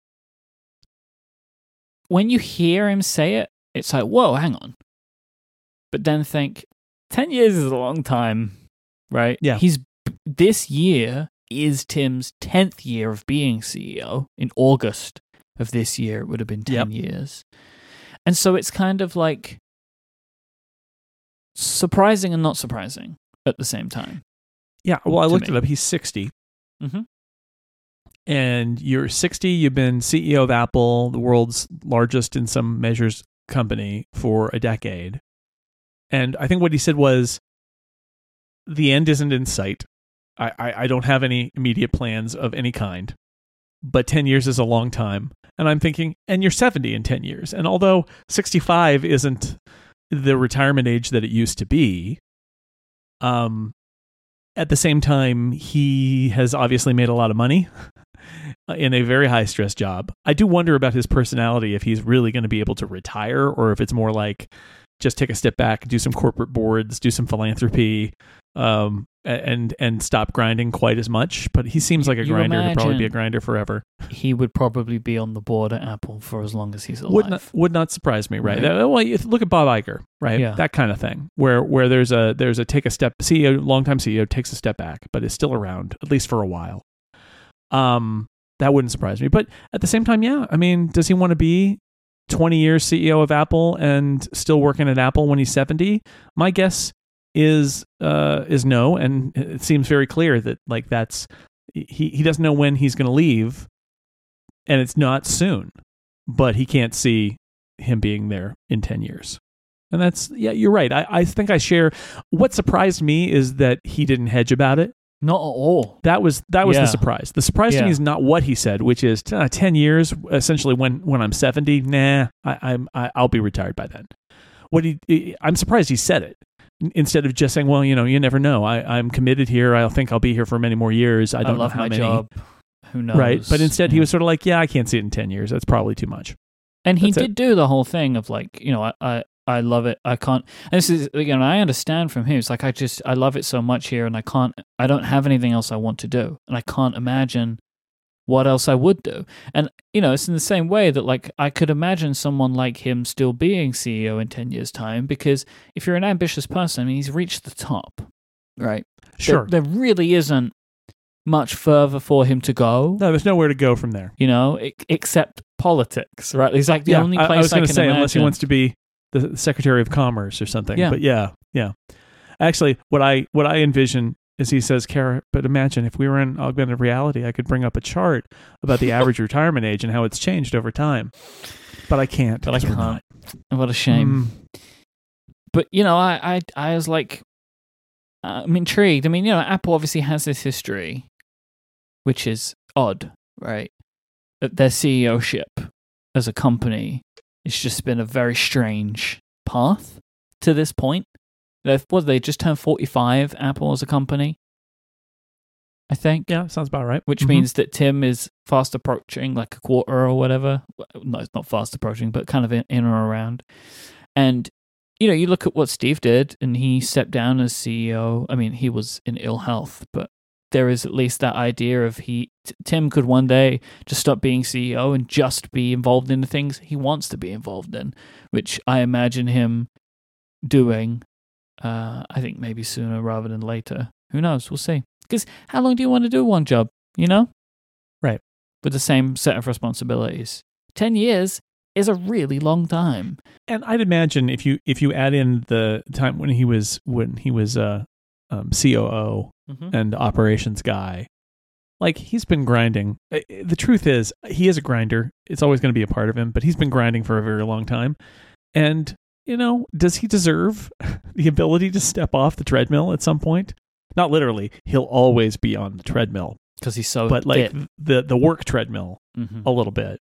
when 2.08 2.28
you 2.28 2.38
hear 2.38 2.90
him 2.90 3.00
say 3.00 3.36
it, 3.36 3.48
it's 3.74 3.94
like, 3.94 4.04
whoa, 4.04 4.34
hang 4.34 4.54
on. 4.56 4.74
But 5.92 6.04
then 6.04 6.24
think 6.24 6.64
10 7.10 7.30
years 7.30 7.54
is 7.54 7.70
a 7.70 7.76
long 7.76 8.02
time, 8.02 8.56
right? 9.10 9.38
Yeah. 9.42 9.58
He's 9.58 9.78
this 10.26 10.70
year 10.70 11.28
is 11.50 11.84
Tim's 11.84 12.32
10th 12.40 12.84
year 12.86 13.10
of 13.10 13.24
being 13.26 13.60
CEO. 13.60 14.24
In 14.38 14.50
August 14.56 15.20
of 15.58 15.70
this 15.70 15.98
year, 15.98 16.20
it 16.20 16.28
would 16.28 16.40
have 16.40 16.46
been 16.46 16.62
10 16.64 16.90
Yep. 16.90 17.04
years. 17.04 17.44
And 18.24 18.36
so 18.36 18.54
it's 18.56 18.70
kind 18.70 19.00
of 19.02 19.14
like 19.16 19.58
surprising 21.54 22.32
and 22.32 22.42
not 22.42 22.56
surprising 22.56 23.16
at 23.46 23.56
the 23.58 23.64
same 23.64 23.88
time. 23.88 24.22
Yeah, 24.84 24.98
well, 25.04 25.18
I 25.18 25.26
looked 25.26 25.48
me. 25.48 25.54
it 25.54 25.58
up. 25.58 25.64
He's 25.64 25.80
60. 25.80 26.30
Mhm. 26.82 27.04
And 28.26 28.80
you're 28.80 29.08
60, 29.08 29.48
you've 29.50 29.74
been 29.74 30.00
CEO 30.00 30.42
of 30.44 30.50
Apple, 30.50 31.10
the 31.10 31.18
world's 31.18 31.66
largest 31.84 32.36
in 32.36 32.46
some 32.46 32.80
measures 32.80 33.22
company 33.48 34.06
for 34.14 34.48
a 34.52 34.60
decade. 34.60 35.20
And 36.12 36.36
I 36.38 36.46
think 36.46 36.60
what 36.60 36.72
he 36.72 36.78
said 36.78 36.96
was 36.96 37.40
the 38.66 38.92
end 38.92 39.08
isn't 39.08 39.32
in 39.32 39.46
sight. 39.46 39.84
I, 40.38 40.52
I, 40.58 40.72
I 40.82 40.86
don't 40.86 41.04
have 41.04 41.22
any 41.22 41.50
immediate 41.54 41.92
plans 41.92 42.34
of 42.34 42.54
any 42.54 42.70
kind, 42.70 43.14
but 43.82 44.06
10 44.06 44.26
years 44.26 44.46
is 44.46 44.58
a 44.58 44.64
long 44.64 44.90
time. 44.90 45.32
And 45.58 45.68
I'm 45.68 45.80
thinking, 45.80 46.14
and 46.28 46.42
you're 46.42 46.50
70 46.50 46.94
in 46.94 47.02
10 47.02 47.24
years. 47.24 47.52
And 47.52 47.66
although 47.66 48.06
65 48.28 49.04
isn't 49.04 49.56
the 50.10 50.36
retirement 50.36 50.86
age 50.86 51.10
that 51.10 51.24
it 51.24 51.30
used 51.30 51.58
to 51.58 51.66
be, 51.66 52.18
um, 53.20 53.72
at 54.56 54.68
the 54.68 54.76
same 54.76 55.00
time, 55.00 55.52
he 55.52 56.28
has 56.30 56.54
obviously 56.54 56.92
made 56.92 57.08
a 57.08 57.14
lot 57.14 57.30
of 57.30 57.36
money 57.36 57.68
in 58.76 58.92
a 58.92 59.02
very 59.02 59.26
high 59.26 59.44
stress 59.44 59.74
job. 59.74 60.12
I 60.24 60.34
do 60.34 60.46
wonder 60.46 60.74
about 60.74 60.94
his 60.94 61.06
personality 61.06 61.74
if 61.74 61.82
he's 61.82 62.02
really 62.02 62.32
going 62.32 62.42
to 62.42 62.48
be 62.48 62.60
able 62.60 62.74
to 62.76 62.86
retire 62.86 63.48
or 63.48 63.72
if 63.72 63.80
it's 63.80 63.92
more 63.92 64.12
like 64.12 64.52
just 65.02 65.18
take 65.18 65.30
a 65.30 65.34
step 65.34 65.56
back, 65.56 65.86
do 65.86 65.98
some 65.98 66.12
corporate 66.12 66.52
boards, 66.52 66.98
do 67.00 67.10
some 67.10 67.26
philanthropy, 67.26 68.12
um, 68.54 69.06
and 69.24 69.74
and 69.78 70.02
stop 70.02 70.32
grinding 70.32 70.72
quite 70.72 70.98
as 70.98 71.08
much. 71.08 71.48
But 71.52 71.66
he 71.66 71.80
seems 71.80 72.08
like 72.08 72.18
a 72.18 72.24
You 72.24 72.34
grinder. 72.34 72.62
He'll 72.62 72.74
probably 72.74 72.98
be 72.98 73.04
a 73.04 73.08
grinder 73.08 73.40
forever. 73.40 73.82
He 74.08 74.34
would 74.34 74.54
probably 74.54 74.98
be 74.98 75.18
on 75.18 75.34
the 75.34 75.40
board 75.40 75.72
at 75.72 75.82
Apple 75.82 76.20
for 76.20 76.42
as 76.42 76.54
long 76.54 76.74
as 76.74 76.84
he's 76.84 77.00
alive. 77.00 77.14
Would 77.14 77.30
not 77.30 77.42
would 77.52 77.72
not 77.72 77.90
surprise 77.90 78.30
me, 78.30 78.38
right? 78.38 78.62
Right. 78.62 78.84
Well, 78.84 79.04
look 79.24 79.42
at 79.42 79.48
Bob 79.48 79.68
Iger, 79.68 80.02
right? 80.20 80.40
Yeah. 80.40 80.54
That 80.54 80.72
kind 80.72 80.90
of 80.90 81.00
thing, 81.00 81.28
where 81.36 81.62
where 81.62 81.88
there's 81.88 82.12
a 82.12 82.34
there's 82.36 82.58
a 82.58 82.64
take 82.64 82.86
a 82.86 82.90
step 82.90 83.14
CEO, 83.22 83.64
longtime 83.64 83.98
CEO 83.98 84.28
takes 84.28 84.52
a 84.52 84.56
step 84.56 84.76
back, 84.76 85.00
but 85.12 85.24
is 85.24 85.32
still 85.32 85.52
around 85.52 85.96
at 86.02 86.10
least 86.10 86.28
for 86.28 86.42
a 86.42 86.46
while. 86.46 86.82
Um, 87.70 88.26
that 88.58 88.74
wouldn't 88.74 88.92
surprise 88.92 89.20
me. 89.20 89.28
But 89.28 89.46
at 89.72 89.80
the 89.80 89.86
same 89.86 90.04
time, 90.04 90.22
yeah, 90.22 90.46
I 90.50 90.56
mean, 90.56 90.88
does 90.88 91.08
he 91.08 91.14
want 91.14 91.30
to 91.30 91.36
be 91.36 91.78
20 92.28 92.56
years 92.56 92.84
CEO 92.84 93.22
of 93.22 93.30
Apple 93.30 93.76
and 93.76 94.26
still 94.32 94.60
working 94.60 94.88
at 94.88 94.98
Apple 94.98 95.28
when 95.28 95.38
he's 95.38 95.52
70? 95.52 96.02
My 96.36 96.50
guess 96.50 96.92
is 97.34 97.84
uh 98.00 98.44
is 98.46 98.64
no, 98.64 98.96
and 98.96 99.36
it 99.36 99.62
seems 99.62 99.88
very 99.88 100.06
clear 100.06 100.40
that 100.40 100.58
like 100.66 100.88
that's 100.90 101.26
he 101.72 102.10
he 102.10 102.22
doesn't 102.22 102.42
know 102.42 102.52
when 102.52 102.76
he's 102.76 102.94
going 102.94 103.06
to 103.06 103.12
leave, 103.12 103.66
and 104.66 104.80
it's 104.80 104.96
not 104.96 105.26
soon 105.26 105.70
but 106.26 106.56
he 106.56 106.66
can't 106.66 106.94
see 106.94 107.36
him 107.78 108.00
being 108.00 108.28
there 108.28 108.54
in 108.68 108.80
10 108.80 109.02
years. 109.02 109.38
And 109.90 110.00
that's, 110.00 110.30
yeah, 110.30 110.52
you're 110.52 110.70
right. 110.70 110.92
I, 110.92 111.06
I 111.10 111.24
think 111.24 111.50
I 111.50 111.58
share. 111.58 111.90
What 112.30 112.54
surprised 112.54 113.02
me 113.02 113.30
is 113.30 113.56
that 113.56 113.78
he 113.84 114.04
didn't 114.06 114.28
hedge 114.28 114.52
about 114.52 114.78
it. 114.78 114.94
Not 115.24 115.36
at 115.36 115.38
all. 115.38 116.00
That 116.02 116.20
was 116.20 116.42
that 116.48 116.66
was 116.66 116.76
Yeah. 116.76 116.82
the 116.82 116.86
surprise. 116.88 117.30
The 117.32 117.42
surprise 117.42 117.74
to 117.76 117.84
me 117.84 117.90
is 117.90 118.00
not 118.00 118.22
what 118.22 118.42
he 118.42 118.54
said, 118.56 118.82
which 118.82 119.04
is 119.04 119.22
uh, 119.32 119.48
10 119.48 119.74
years, 119.76 120.12
essentially 120.32 120.74
when, 120.74 120.96
when 121.06 121.22
I'm 121.22 121.32
70, 121.32 121.82
nah, 121.82 122.26
I, 122.44 122.58
I'm, 122.60 122.88
I, 122.92 123.10
I'll 123.14 123.28
be 123.28 123.38
retired 123.40 123.76
by 123.76 123.86
then. 123.86 124.06
What 124.70 124.84
he, 124.84 125.36
I'm 125.40 125.54
surprised 125.54 125.88
he 125.90 125.96
said 125.96 126.22
it 126.22 126.36
instead 126.96 127.24
of 127.24 127.34
just 127.34 127.54
saying, 127.54 127.68
well, 127.68 127.84
you 127.84 127.94
know, 127.94 128.04
you 128.04 128.18
never 128.18 128.40
know. 128.40 128.64
I, 128.64 128.98
I'm 128.98 129.10
committed 129.10 129.48
here. 129.48 129.76
I 129.76 129.88
think 129.88 130.10
I'll 130.10 130.18
be 130.18 130.34
here 130.34 130.46
for 130.46 130.58
many 130.58 130.74
more 130.74 130.90
years. 130.90 131.34
I 131.34 131.40
I, 131.40 131.42
don't 131.44 131.58
love 131.58 131.70
know 131.70 131.74
how 131.76 131.80
my 131.82 131.88
many. 131.88 131.98
job. 132.02 132.28
Who 132.92 133.02
knows? 133.02 133.16
Right. 133.16 133.46
But 133.48 133.60
instead, 133.60 133.92
he 133.92 134.00
was 134.00 134.10
sort 134.10 134.22
of 134.22 134.26
like, 134.26 134.44
yeah, 134.44 134.58
I 134.58 134.66
can't 134.66 134.88
see 134.88 134.98
it 134.98 135.04
in 135.04 135.10
10 135.10 135.30
years. 135.30 135.50
That's 135.50 135.64
probably 135.64 135.94
too 135.94 136.08
much. 136.08 136.34
And 136.84 136.98
he 136.98 137.12
That's 137.12 137.18
it. 137.18 137.20
did 137.28 137.34
do 137.36 137.54
the 137.54 137.68
whole 137.68 137.84
thing 137.84 138.16
of 138.16 138.28
like, 138.28 138.60
you 138.60 138.72
know, 138.72 138.82
I, 138.82 138.92
I, 139.00 139.22
I 139.52 139.60
love 139.60 139.86
it. 139.86 139.98
I 140.04 140.16
can't. 140.16 140.44
And 140.70 140.78
this 140.78 140.90
is 140.90 141.08
again, 141.14 141.42
I 141.42 141.60
understand 141.60 142.12
from 142.12 142.24
him. 142.24 142.38
It's 142.38 142.50
like 142.50 142.64
I 142.64 142.72
just 142.72 143.02
I 143.04 143.14
love 143.14 143.36
it 143.36 143.44
so 143.44 143.62
much 143.62 143.88
here, 143.88 144.06
and 144.06 144.16
I 144.16 144.22
can't. 144.22 144.54
I 144.78 144.86
don't 144.86 145.04
have 145.04 145.26
anything 145.26 145.52
else 145.52 145.70
I 145.70 145.76
want 145.76 145.98
to 146.00 146.08
do, 146.08 146.38
and 146.48 146.56
I 146.56 146.62
can't 146.62 146.96
imagine 146.96 147.58
what 148.26 148.46
else 148.46 148.68
I 148.68 148.74
would 148.74 149.02
do. 149.02 149.24
And 149.54 149.68
you 149.92 150.00
know, 150.00 150.12
it's 150.12 150.28
in 150.28 150.34
the 150.34 150.40
same 150.40 150.68
way 150.68 150.90
that 150.90 151.02
like 151.04 151.30
I 151.38 151.50
could 151.50 151.70
imagine 151.70 152.14
someone 152.14 152.54
like 152.54 152.78
him 152.78 153.04
still 153.04 153.32
being 153.32 153.72
CEO 153.72 154.20
in 154.20 154.28
ten 154.28 154.50
years' 154.50 154.72
time, 154.72 155.06
because 155.06 155.44
if 155.74 155.86
you're 155.86 155.96
an 155.96 156.04
ambitious 156.04 156.46
person, 156.46 156.82
I 156.82 156.84
mean, 156.86 156.96
he's 156.96 157.10
reached 157.10 157.44
the 157.44 157.54
top, 157.54 158.02
right? 158.56 158.84
Sure. 159.18 159.46
there 159.48 159.62
really 159.62 160.14
isn't 160.14 160.52
much 161.24 161.54
further 161.54 162.00
for 162.00 162.24
him 162.24 162.40
to 162.40 162.52
go. 162.52 162.96
No, 162.98 163.10
there's 163.10 163.24
nowhere 163.24 163.48
to 163.48 163.54
go 163.54 163.76
from 163.76 163.92
there. 163.92 164.12
You 164.16 164.26
know, 164.26 164.58
except 164.88 165.42
politics, 165.58 166.34
right? 166.34 166.52
He's 166.52 166.68
like 166.68 166.84
the 166.84 166.96
only 166.96 167.16
place 167.16 167.30
I, 167.30 167.36
was 167.38 167.52
I, 167.52 167.56
gonna 167.56 167.66
can 167.66 167.74
say 167.74 167.84
imagine. 167.84 167.96
unless 167.96 168.12
he 168.12 168.20
wants 168.20 168.38
to 168.38 168.46
be 168.46 168.74
the 169.12 169.36
Secretary 169.36 169.80
of 169.80 169.90
Commerce 169.90 170.42
or 170.42 170.46
something. 170.46 170.78
Yeah. 170.78 170.90
But 170.90 171.00
yeah, 171.00 171.30
yeah. 171.52 171.72
Actually, 172.40 172.78
what 172.88 173.02
I 173.02 173.26
what 173.32 173.46
I 173.46 173.58
envision 173.58 174.16
is 174.38 174.50
he 174.50 174.60
says, 174.60 174.86
"Kara, 174.86 175.22
but 175.32 175.44
imagine 175.44 175.84
if 175.84 175.98
we 175.98 176.08
were 176.08 176.20
in 176.20 176.38
augmented 176.40 176.80
reality, 176.80 177.24
I 177.24 177.32
could 177.32 177.46
bring 177.46 177.64
up 177.64 177.76
a 177.76 177.80
chart 177.80 178.26
about 178.62 178.80
the 178.80 178.92
average 178.92 179.18
retirement 179.20 179.64
age 179.64 179.84
and 179.84 179.92
how 179.92 180.04
it's 180.04 180.18
changed 180.18 180.54
over 180.54 180.70
time." 180.70 181.12
But 181.88 182.00
I 182.00 182.06
can't. 182.06 182.42
But 182.42 182.54
I 182.54 182.58
can't. 182.58 182.76
not. 182.76 183.02
What 183.50 183.70
a 183.70 183.74
shame. 183.74 184.30
Mm. 184.56 184.60
But 185.52 185.68
you 185.70 185.84
know, 185.84 185.96
I 185.96 186.40
I 186.56 186.70
I 186.70 186.74
was 186.74 186.88
like, 186.88 187.22
I'm 188.24 188.56
intrigued. 188.56 189.06
I 189.06 189.08
mean, 189.08 189.24
you 189.24 189.32
know, 189.32 189.40
Apple 189.40 189.74
obviously 189.74 190.00
has 190.00 190.24
this 190.24 190.42
history, 190.42 191.06
which 192.04 192.26
is 192.26 192.54
odd, 192.76 193.12
right? 193.40 193.70
That 194.40 194.56
their 194.56 194.68
CEOship 194.68 195.70
as 196.14 196.28
a 196.28 196.32
company, 196.32 197.02
it's 197.44 197.60
just 197.60 197.84
been 197.84 198.00
a 198.00 198.04
very 198.04 198.34
strange 198.34 199.20
path 199.46 200.00
to 200.42 200.54
this 200.54 200.72
point. 200.72 201.06
They've, 201.64 201.84
what 201.90 202.06
they 202.06 202.18
just 202.20 202.40
turned 202.40 202.58
45, 202.58 203.34
Apple 203.38 203.72
as 203.72 203.82
a 203.82 203.86
company, 203.86 204.38
I 205.90 205.94
think. 205.94 206.28
Yeah, 206.30 206.46
sounds 206.46 206.68
about 206.68 206.86
right. 206.86 207.02
Which 207.04 207.22
Mhm. 207.24 207.28
means 207.28 207.52
that 207.54 207.72
Tim 207.72 208.02
is 208.02 208.30
fast 208.46 208.74
approaching, 208.74 209.34
like 209.34 209.56
a 209.56 209.60
quarter 209.60 210.06
or 210.06 210.14
whatever. 210.18 210.62
No, 211.02 211.18
it's 211.20 211.30
not 211.34 211.46
fast 211.46 211.74
approaching, 211.74 212.10
but 212.10 212.26
kind 212.26 212.44
of 212.44 212.52
in, 212.52 212.64
in 212.68 212.84
or 212.84 213.06
around. 213.06 213.42
And 214.16 214.48
you 215.00 215.08
know, 215.08 215.14
you 215.14 215.26
look 215.26 215.48
at 215.48 215.56
what 215.56 215.68
Steve 215.68 216.00
did, 216.00 216.36
and 216.40 216.56
he 216.56 216.80
stepped 216.80 217.10
down 217.10 217.40
as 217.40 217.52
CEO. 217.52 218.24
I 218.28 218.36
mean, 218.36 218.52
he 218.52 218.70
was 218.70 219.00
in 219.04 219.16
ill 219.16 219.38
health, 219.38 219.84
but 219.92 220.10
there 220.52 220.68
is 220.68 220.86
at 220.86 220.94
least 220.94 221.20
that 221.20 221.34
idea 221.34 221.84
of 221.84 221.98
he 221.98 222.30
t- 222.44 222.54
Tim 222.64 222.88
could 222.90 223.04
one 223.04 223.26
day 223.26 223.60
just 223.86 224.00
stop 224.00 224.20
being 224.20 224.42
CEO 224.42 224.94
and 224.94 225.08
just 225.08 225.50
be 225.50 225.72
involved 225.72 226.10
in 226.10 226.20
the 226.20 226.26
things 226.26 226.58
he 226.58 226.76
wants 226.76 227.08
to 227.10 227.18
be 227.18 227.32
involved 227.32 227.74
in, 227.74 227.92
which 228.30 228.60
I 228.66 228.80
imagine 228.80 229.26
him 229.26 229.68
doing. 230.46 231.02
Uh, 231.62 232.04
I 232.10 232.20
think 232.20 232.38
maybe 232.38 232.62
sooner 232.62 233.02
rather 233.02 233.28
than 233.28 233.40
later. 233.40 233.90
Who 234.10 234.20
knows? 234.20 234.50
We'll 234.50 234.58
see. 234.58 234.84
Because 235.02 235.26
how 235.48 235.60
long 235.60 235.76
do 235.76 235.82
you 235.82 235.90
want 235.90 236.04
to 236.04 236.10
do 236.10 236.24
one 236.24 236.44
job? 236.44 236.68
You 236.96 237.06
know, 237.06 237.28
Right. 238.02 238.20
With 238.64 238.72
the 238.72 238.78
same 238.80 239.16
set 239.16 239.36
of 239.36 239.46
responsibilities. 239.46 240.42
Ten 240.74 240.96
years 240.96 241.40
is 241.74 241.88
a 241.88 241.94
really 241.94 242.38
long 242.38 242.66
time. 242.66 243.18
And 243.48 243.64
I'd 243.64 243.80
imagine 243.80 244.28
if 244.28 244.44
you 244.44 244.58
if 244.66 244.82
you 244.82 244.92
add 244.92 245.14
in 245.14 245.44
the 245.48 245.82
time 245.92 246.18
when 246.18 246.30
he 246.30 246.44
was 246.44 246.80
when 246.84 247.16
he 247.16 247.30
was 247.30 247.56
uh, 247.56 247.84
um, 248.32 248.50
COO 248.50 249.30
Mm-hmm. 249.50 249.74
and 249.74 249.94
operations 249.96 250.62
guy. 250.62 251.08
Like 251.80 251.98
he's 251.98 252.24
been 252.24 252.44
grinding. 252.44 252.96
The 253.10 253.56
truth 253.58 253.88
is, 253.88 254.12
he 254.28 254.46
is 254.48 254.56
a 254.56 254.60
grinder. 254.60 255.10
It's 255.26 255.42
always 255.42 255.60
going 255.60 255.70
to 255.74 255.78
be 255.78 255.82
a 255.82 255.88
part 255.88 256.08
of 256.08 256.16
him, 256.16 256.30
but 256.30 256.44
he's 256.44 256.54
been 256.54 256.70
grinding 256.70 257.02
for 257.02 257.18
a 257.18 257.22
very 257.22 257.44
long 257.44 257.66
time. 257.66 257.96
And, 258.54 258.94
you 259.26 259.36
know, 259.36 259.66
does 259.76 259.96
he 259.96 260.06
deserve 260.06 260.70
the 261.16 261.26
ability 261.26 261.72
to 261.72 261.80
step 261.80 262.14
off 262.14 262.36
the 262.36 262.44
treadmill 262.44 262.92
at 262.92 263.02
some 263.02 263.18
point? 263.18 263.52
Not 263.96 264.12
literally. 264.12 264.52
He'll 264.64 264.84
always 264.84 265.36
be 265.36 265.56
on 265.56 265.76
the 265.76 265.82
treadmill, 265.82 266.36
Because 266.60 266.76
he's 266.76 266.88
so 266.88 267.08
but 267.08 267.26
like 267.26 267.50
fit. 267.50 267.68
the 267.78 268.02
the 268.02 268.16
work 268.16 268.44
treadmill 268.44 268.98
Mhm. 269.18 269.42
a 269.44 269.50
little 269.50 269.72
bit. 269.72 269.98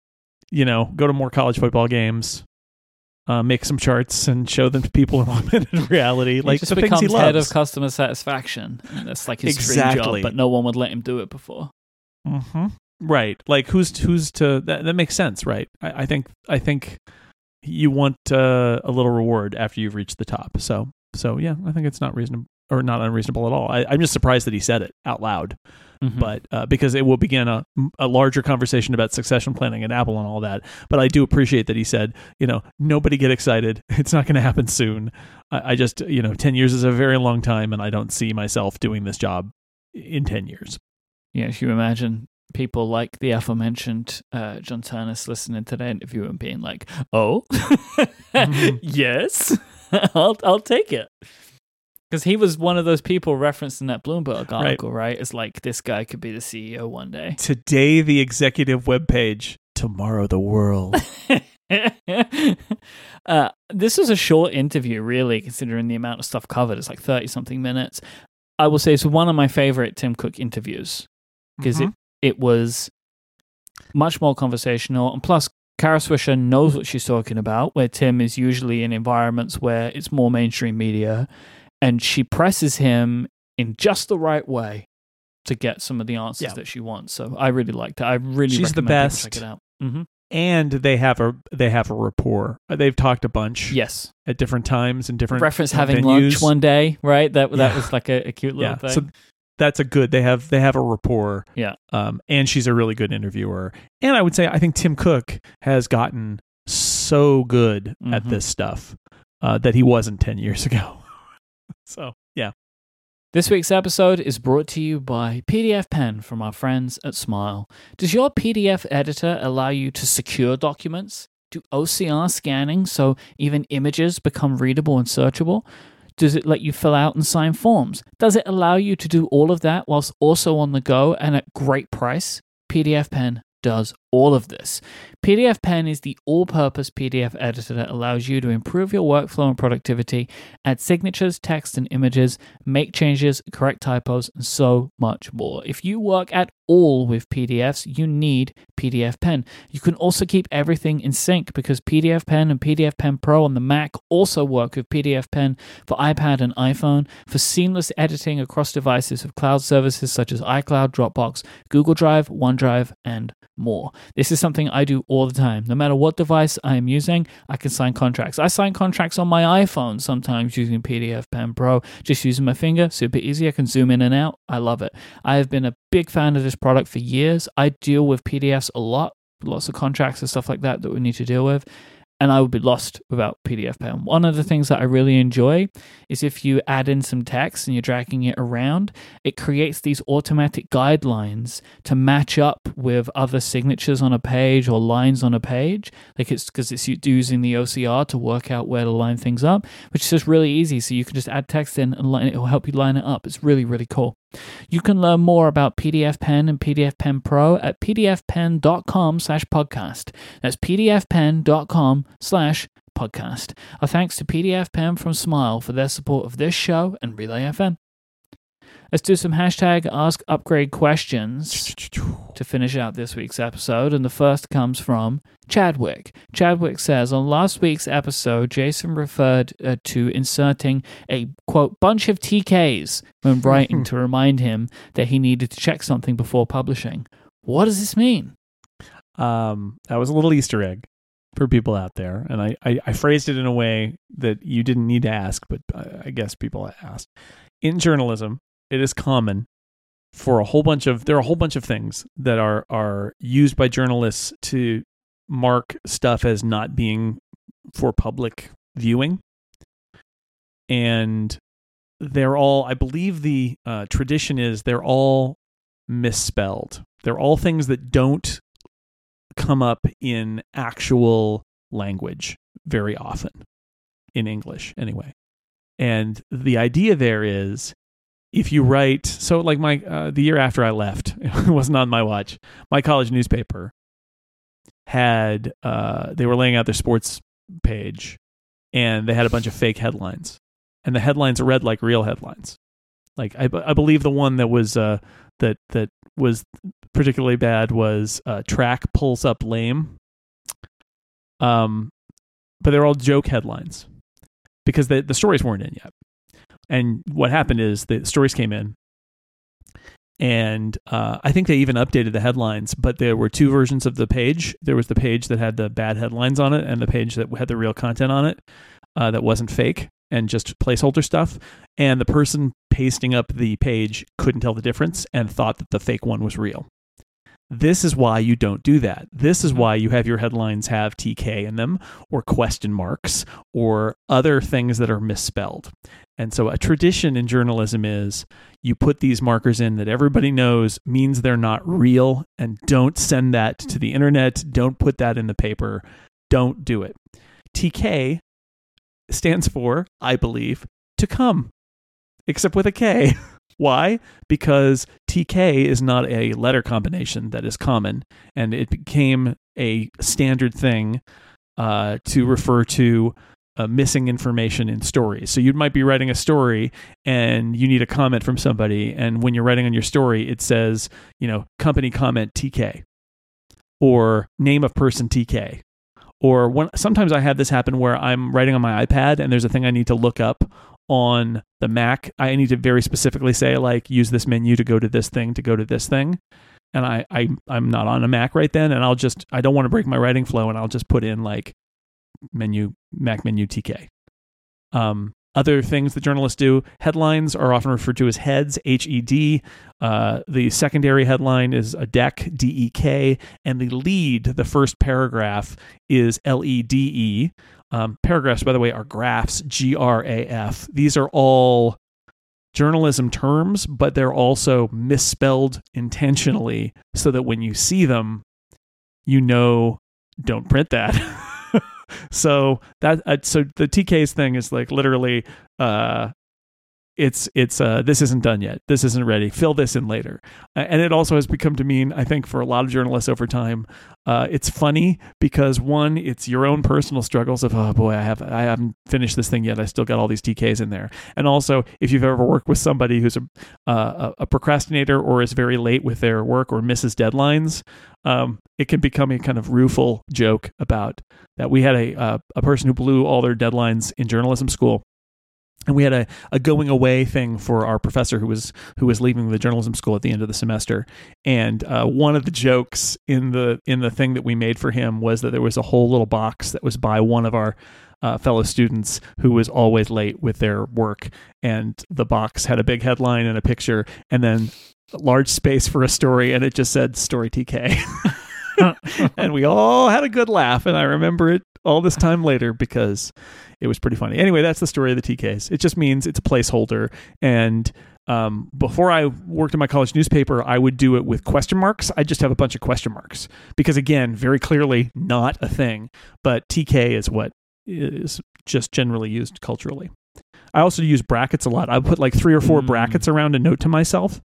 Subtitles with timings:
[0.52, 2.44] You know, go to more college football games.
[3.30, 6.70] Uh, make some charts and show them to people in augmented reality, He like just
[6.70, 7.24] the things becomes he loves.
[7.26, 8.82] head of customer satisfaction.
[8.92, 11.70] And that's like his dream job, but no one would let him do it before.
[12.28, 12.68] hmm
[13.00, 13.42] Right.
[13.48, 14.84] Like who's who's to that?
[14.84, 15.70] That makes sense, right?
[15.80, 16.98] I, I think I think
[17.62, 20.58] you want uh, a little reward after you've reached the top.
[20.60, 23.72] So so yeah, I think it's not reasonable or not unreasonable at all.
[23.72, 25.56] I, I'm just surprised that he said it out loud,
[26.04, 26.18] Mhm.
[26.18, 27.66] but uh, because it will begin a
[28.00, 30.62] a larger conversation about succession planning at Apple and all that.
[30.90, 33.84] But I do appreciate that he said, you know, nobody get excited.
[34.00, 35.12] It's not going to happen soon.
[35.52, 38.14] I, I just you know, ten years is a very long time, and I don't
[38.14, 39.52] see myself doing this job
[39.94, 40.80] in ten years.
[41.34, 46.24] Yeah, if you imagine people like the aforementioned uh, John Ternus listening to that interview
[46.30, 47.44] and being like, "Oh,
[48.34, 48.80] Mhm.
[48.82, 49.58] yes,
[50.16, 51.10] I'll I'll take it,"
[52.10, 55.20] because he was one of those people referenced in that Bloomberg article, right?
[55.20, 57.36] It's like this guy could be the CEO one day.
[57.38, 59.56] Today, the executive webpage.
[59.76, 60.96] Tomorrow, the world.
[63.26, 66.78] uh, this was a short interview, really, considering the amount of stuff covered.
[66.78, 68.02] It's like 30 something minutes.
[68.58, 71.08] I will say it's one of my favorite Tim Cook interviews
[71.58, 71.94] because Mhm.
[72.22, 72.90] it, it was
[73.94, 75.14] much more conversational.
[75.14, 79.62] And plus, Kara Swisher knows what she's talking about, where Tim is usually in environments
[79.62, 81.28] where it's more mainstream media.
[81.82, 83.28] And she presses him
[83.58, 84.86] in just the right way
[85.46, 86.54] to get some of the answers Yeah.
[86.56, 87.14] that she wants.
[87.14, 88.04] So I really liked it.
[88.04, 89.24] I really She's the best.
[89.24, 89.60] check it out.
[89.82, 90.02] hmm
[90.32, 92.58] and they have a they have a rapport.
[92.70, 96.06] Uh, They've talked a bunch Yes, at different times and different reference having venues.
[96.34, 97.34] lunch one day, right?
[97.34, 98.90] That that was like a, a cute little yeah, thing.
[98.92, 99.02] so
[99.58, 100.12] that's a good.
[100.12, 101.46] They have they have a rapport.
[101.56, 101.74] Yeah.
[101.92, 103.74] um, and she's a really good interviewer.
[104.04, 108.30] And I would say I think Tim Cook has gotten so good at Mhm.
[108.30, 108.96] this stuff
[109.42, 110.99] uh, that he wasn't ten years ago.
[111.86, 112.52] so yeah,
[113.34, 117.70] This week's episode is brought to you by PDFpen from our friends at Smile.
[117.98, 121.28] Does your PDF editor allow you to secure documents?
[121.52, 125.64] Do OCR scanning so even images become readable and searchable?
[126.18, 128.04] Does it let you fill out and sign forms?
[128.18, 131.36] Does it allow you to do all of that whilst also on the go and
[131.36, 132.42] at great price?
[132.72, 134.82] PDFpen does all of this.
[135.24, 139.58] PDFpen is the all purpose PDF editor that allows you to improve your workflow and
[139.58, 140.30] productivity,
[140.64, 145.62] add signatures, text, and images, make changes, correct typos, and so much more.
[145.66, 149.46] If you work at all with PDFs, you need PDFpen.
[149.70, 153.92] You can also keep everything in sync because PDFpen and PDFpen Pro on the Mac
[154.08, 159.64] also work with PDFpen for iPad and iPhone for seamless editing across devices with cloud
[159.64, 163.92] services such as iCloud, Dropbox, Google Drive, OneDrive, and more.
[164.16, 165.66] This is something I do all the time.
[165.68, 168.40] No matter what device I am using, I can sign contracts.
[168.40, 173.18] I sign contracts on my iPhone sometimes using PDFpen Pro, just using my finger, super
[173.18, 173.48] easy.
[173.48, 174.40] I can zoom in and out.
[174.48, 174.94] I love it.
[175.24, 177.48] I have been a big fan of this product for years.
[177.58, 179.14] I deal with PDFs a lot,
[179.44, 181.66] lots of contracts and stuff like that that we need to deal with.
[182.22, 184.04] And I would be lost without PDFpen.
[184.04, 185.70] One of the things that I really enjoy
[186.10, 188.92] is if you add in some text and you're dragging it around,
[189.24, 194.82] it creates these automatic guidelines to match up with other signatures on a page or
[194.82, 195.92] lines on a page.
[196.18, 199.66] Like it's because it's using the OCR to work out where to line things up,
[199.92, 200.82] which is just really easy.
[200.82, 203.06] So you can just add text in and line, it will help you line it
[203.06, 203.26] up.
[203.26, 204.18] It's really, really cool.
[204.70, 210.12] You can learn more about PDFpen and PDFpen Pro at pdfpen.com slash podcast.
[210.42, 213.58] That's pdfpen.com slash podcast.
[213.82, 217.78] Our thanks to PDFpen from Smile for their support of this show and Relay FM.
[218.92, 223.94] Let's do some hashtag ask upgrade questions to finish out this week's episode.
[223.94, 226.16] And the first comes from Chadwick.
[226.34, 232.20] Chadwick says On last week's episode, Jason referred uh, to inserting a quote bunch of
[232.20, 237.06] TKs when writing to remind him that he needed to check something before publishing.
[237.42, 238.36] What does this mean?
[239.20, 240.86] um, that was a little Easter egg
[241.36, 244.64] for people out there, and I, I I phrased it in a way that you
[244.64, 247.10] didn't need to ask, but I, I guess people asked.
[247.62, 248.40] In journalism,
[248.70, 249.46] it is common
[250.14, 253.14] for a whole bunch of there are a whole bunch of things that are are
[253.20, 254.84] used by journalists to
[255.28, 257.20] mark stuff as not being
[257.74, 259.20] for public viewing.
[260.68, 261.38] And
[262.02, 265.36] they're all i believe the uh, tradition is they're all
[265.88, 266.84] misspelled.
[267.04, 268.40] They're all things that don't
[269.36, 273.32] come up in actual language very often
[274.16, 275.14] in english anyway.
[275.78, 277.74] And the idea there is
[278.32, 281.90] if you write so like my uh, the year after i left it wasn't on
[281.90, 282.38] my watch
[282.72, 283.72] my college newspaper
[284.90, 287.22] had uh, they were laying out their sports
[287.62, 288.18] page
[288.74, 290.40] and they had a bunch of fake headlines
[290.84, 292.58] and the headlines read like real headlines.
[293.16, 294.98] Like i, I believe the one that was uh,
[295.40, 296.44] that that was
[296.94, 299.98] particularly bad was uh, track pulls up lame.
[301.40, 301.90] Um
[302.62, 303.86] but they're all joke headlines
[304.66, 305.94] because the, the stories weren't in yet
[306.70, 308.76] and what happened is the stories came in
[310.20, 313.96] and uh, I think they even updated the headlines, but there were two versions of
[313.96, 314.54] the page.
[314.62, 317.34] There was the page that had the bad headlines on it, and the page that
[317.38, 318.40] had the real content on it
[318.98, 321.40] uh, that wasn't fake and just placeholder stuff.
[321.78, 325.80] And the person pasting up the page couldn't tell the difference and thought that the
[325.80, 326.68] fake one was real.
[327.50, 329.08] This is why you don't do that.
[329.12, 329.62] This is mm-hmm.
[329.62, 331.80] why you have your headlines have TK in them
[332.12, 335.72] or question marks or other things that are misspelled.
[336.18, 338.26] And so a tradition in journalism is
[338.62, 343.34] you put these markers in that everybody knows means they're not real and don't send
[343.34, 344.44] that to the internet.
[344.52, 345.82] Don't put that in the paper.
[346.30, 346.96] Don't do it.
[347.56, 348.20] TK
[349.10, 350.66] stands for, I believe,
[350.98, 351.50] to come,
[352.28, 353.14] except with a K.
[353.60, 354.00] Why?
[354.30, 360.54] Because TK is not a letter combination that is common, and it became a standard
[360.54, 361.02] thing
[361.58, 363.14] uh, to refer to
[363.58, 365.30] uh, missing information in stories.
[365.30, 366.72] So you might be writing a story
[367.04, 370.40] and you need a comment from somebody, and when you're writing on your story, it
[370.40, 370.88] says,
[371.20, 372.84] you know, company comment TK
[373.82, 375.60] or name of person TK.
[376.22, 379.46] Or one, sometimes I have this happen where I'm writing on my iPad and there's
[379.46, 380.50] a thing I need to look up
[380.90, 384.80] on the Mac, I need to very specifically say like use this menu to go
[384.80, 386.20] to this thing to go to this thing.
[386.74, 389.56] And I, I I'm not on a Mac right then, and I'll just I don't
[389.56, 391.54] want to break my writing flow, and I'll just put in like
[392.34, 393.88] menu Mac menu TK.
[394.72, 399.02] Um, other things that journalists do headlines are often referred to as heads, H E
[399.02, 399.42] D.
[399.80, 403.18] Uh, the secondary headline is a deck, D E K.
[403.46, 405.56] And the lead, the first paragraph,
[405.88, 407.32] is L E D E.
[407.72, 410.68] Um, paragraphs, by the way, are graphs, G R A F.
[410.74, 411.78] These are all
[412.54, 418.24] journalism terms, but they're also misspelled intentionally so that when you see them,
[419.06, 419.78] you know,
[420.20, 420.96] don't print that.
[422.12, 425.24] so that uh, so the TK's thing is like literally
[425.60, 426.10] uh
[427.00, 428.62] it's it's uh this isn't done yet.
[428.68, 429.30] This isn't ready.
[429.30, 430.22] Fill this in later.
[430.54, 433.26] And it also has become to mean I think for a lot of journalists over
[433.26, 433.66] time
[434.06, 438.22] uh it's funny because one it's your own personal struggles of oh boy I have
[438.22, 439.60] I haven't finished this thing yet.
[439.60, 440.90] I still got all these TKs in there.
[441.16, 443.22] And also if you've ever worked with somebody who's a
[443.66, 447.64] uh, a procrastinator or is very late with their work or misses deadlines,
[448.06, 451.02] um, it can become a kind of rueful joke about
[451.38, 451.50] that.
[451.50, 454.84] We had a uh, a person who blew all their deadlines in journalism school.
[455.68, 459.02] And we had a, a going away thing for our professor who was who was
[459.02, 460.86] leaving the journalism school at the end of the semester.
[461.26, 464.72] And uh, one of the jokes in the in the thing that we made for
[464.72, 467.56] him was that there was a whole little box that was by one of our
[468.02, 471.10] uh, fellow students who was always late with their work.
[471.44, 473.86] And the box had a big headline and a picture.
[474.10, 474.52] And then
[474.94, 477.78] large space for a story and it just said story tk
[479.18, 482.54] and we all had a good laugh and i remember it all this time later
[482.54, 483.12] because
[483.62, 484.18] it was pretty funny.
[484.18, 485.52] Anyway, that's the story of the TKs.
[485.52, 486.92] It just means it's a placeholder.
[487.22, 487.72] And
[488.08, 491.92] um, before I worked in my college newspaper, I would do it with question marks.
[491.98, 495.90] I just have a bunch of question marks because, again, very clearly not a thing.
[496.24, 497.32] But TK is what
[497.68, 499.92] is just generally used culturally.
[500.54, 501.70] I also use brackets a lot.
[501.70, 502.68] I put like three or four mm.
[502.68, 504.22] brackets around a note to myself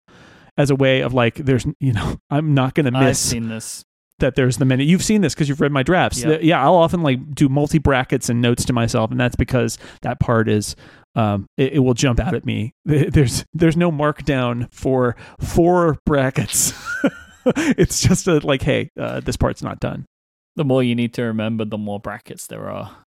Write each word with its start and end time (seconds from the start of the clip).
as 0.57 0.69
a 0.69 0.75
way 0.75 1.01
of 1.01 1.13
like, 1.13 1.35
there's, 1.35 1.65
you 1.79 1.93
know, 1.93 2.17
I'm 2.29 2.53
not 2.53 2.73
going 2.73 2.85
to 2.85 2.91
miss. 2.91 3.01
I've 3.03 3.17
seen 3.17 3.49
this 3.49 3.83
that 4.19 4.35
there's 4.35 4.57
the 4.57 4.65
minute 4.65 4.87
you've 4.87 5.03
seen 5.03 5.21
this 5.21 5.33
because 5.33 5.49
you've 5.49 5.61
read 5.61 5.71
my 5.71 5.83
drafts. 5.83 6.23
Yep. 6.23 6.41
Yeah, 6.41 6.63
I'll 6.63 6.75
often 6.75 7.01
like 7.03 7.35
do 7.35 7.49
multi 7.49 7.79
brackets 7.79 8.29
and 8.29 8.41
notes 8.41 8.65
to 8.65 8.73
myself, 8.73 9.11
and 9.11 9.19
that's 9.19 9.35
because 9.35 9.77
that 10.01 10.19
part 10.19 10.47
is 10.47 10.75
um, 11.15 11.47
it, 11.57 11.73
it, 11.73 11.79
will 11.79 11.93
jump 11.93 12.19
out 12.19 12.33
at 12.33 12.45
me. 12.45 12.73
There's 12.85 13.45
there's 13.53 13.77
no 13.77 13.91
markdown 13.91 14.71
for 14.71 15.15
four 15.39 15.97
brackets. 16.05 16.73
it's 17.45 18.01
just 18.01 18.27
a, 18.27 18.39
like, 18.39 18.61
hey, 18.61 18.91
uh, 18.99 19.21
this 19.21 19.37
part's 19.37 19.63
not 19.63 19.79
done. 19.79 20.05
The 20.55 20.65
more 20.65 20.83
you 20.83 20.95
need 20.95 21.13
to 21.15 21.23
remember, 21.23 21.65
the 21.65 21.77
more 21.77 21.99
brackets 21.99 22.47
there 22.47 22.69
are. 22.69 23.04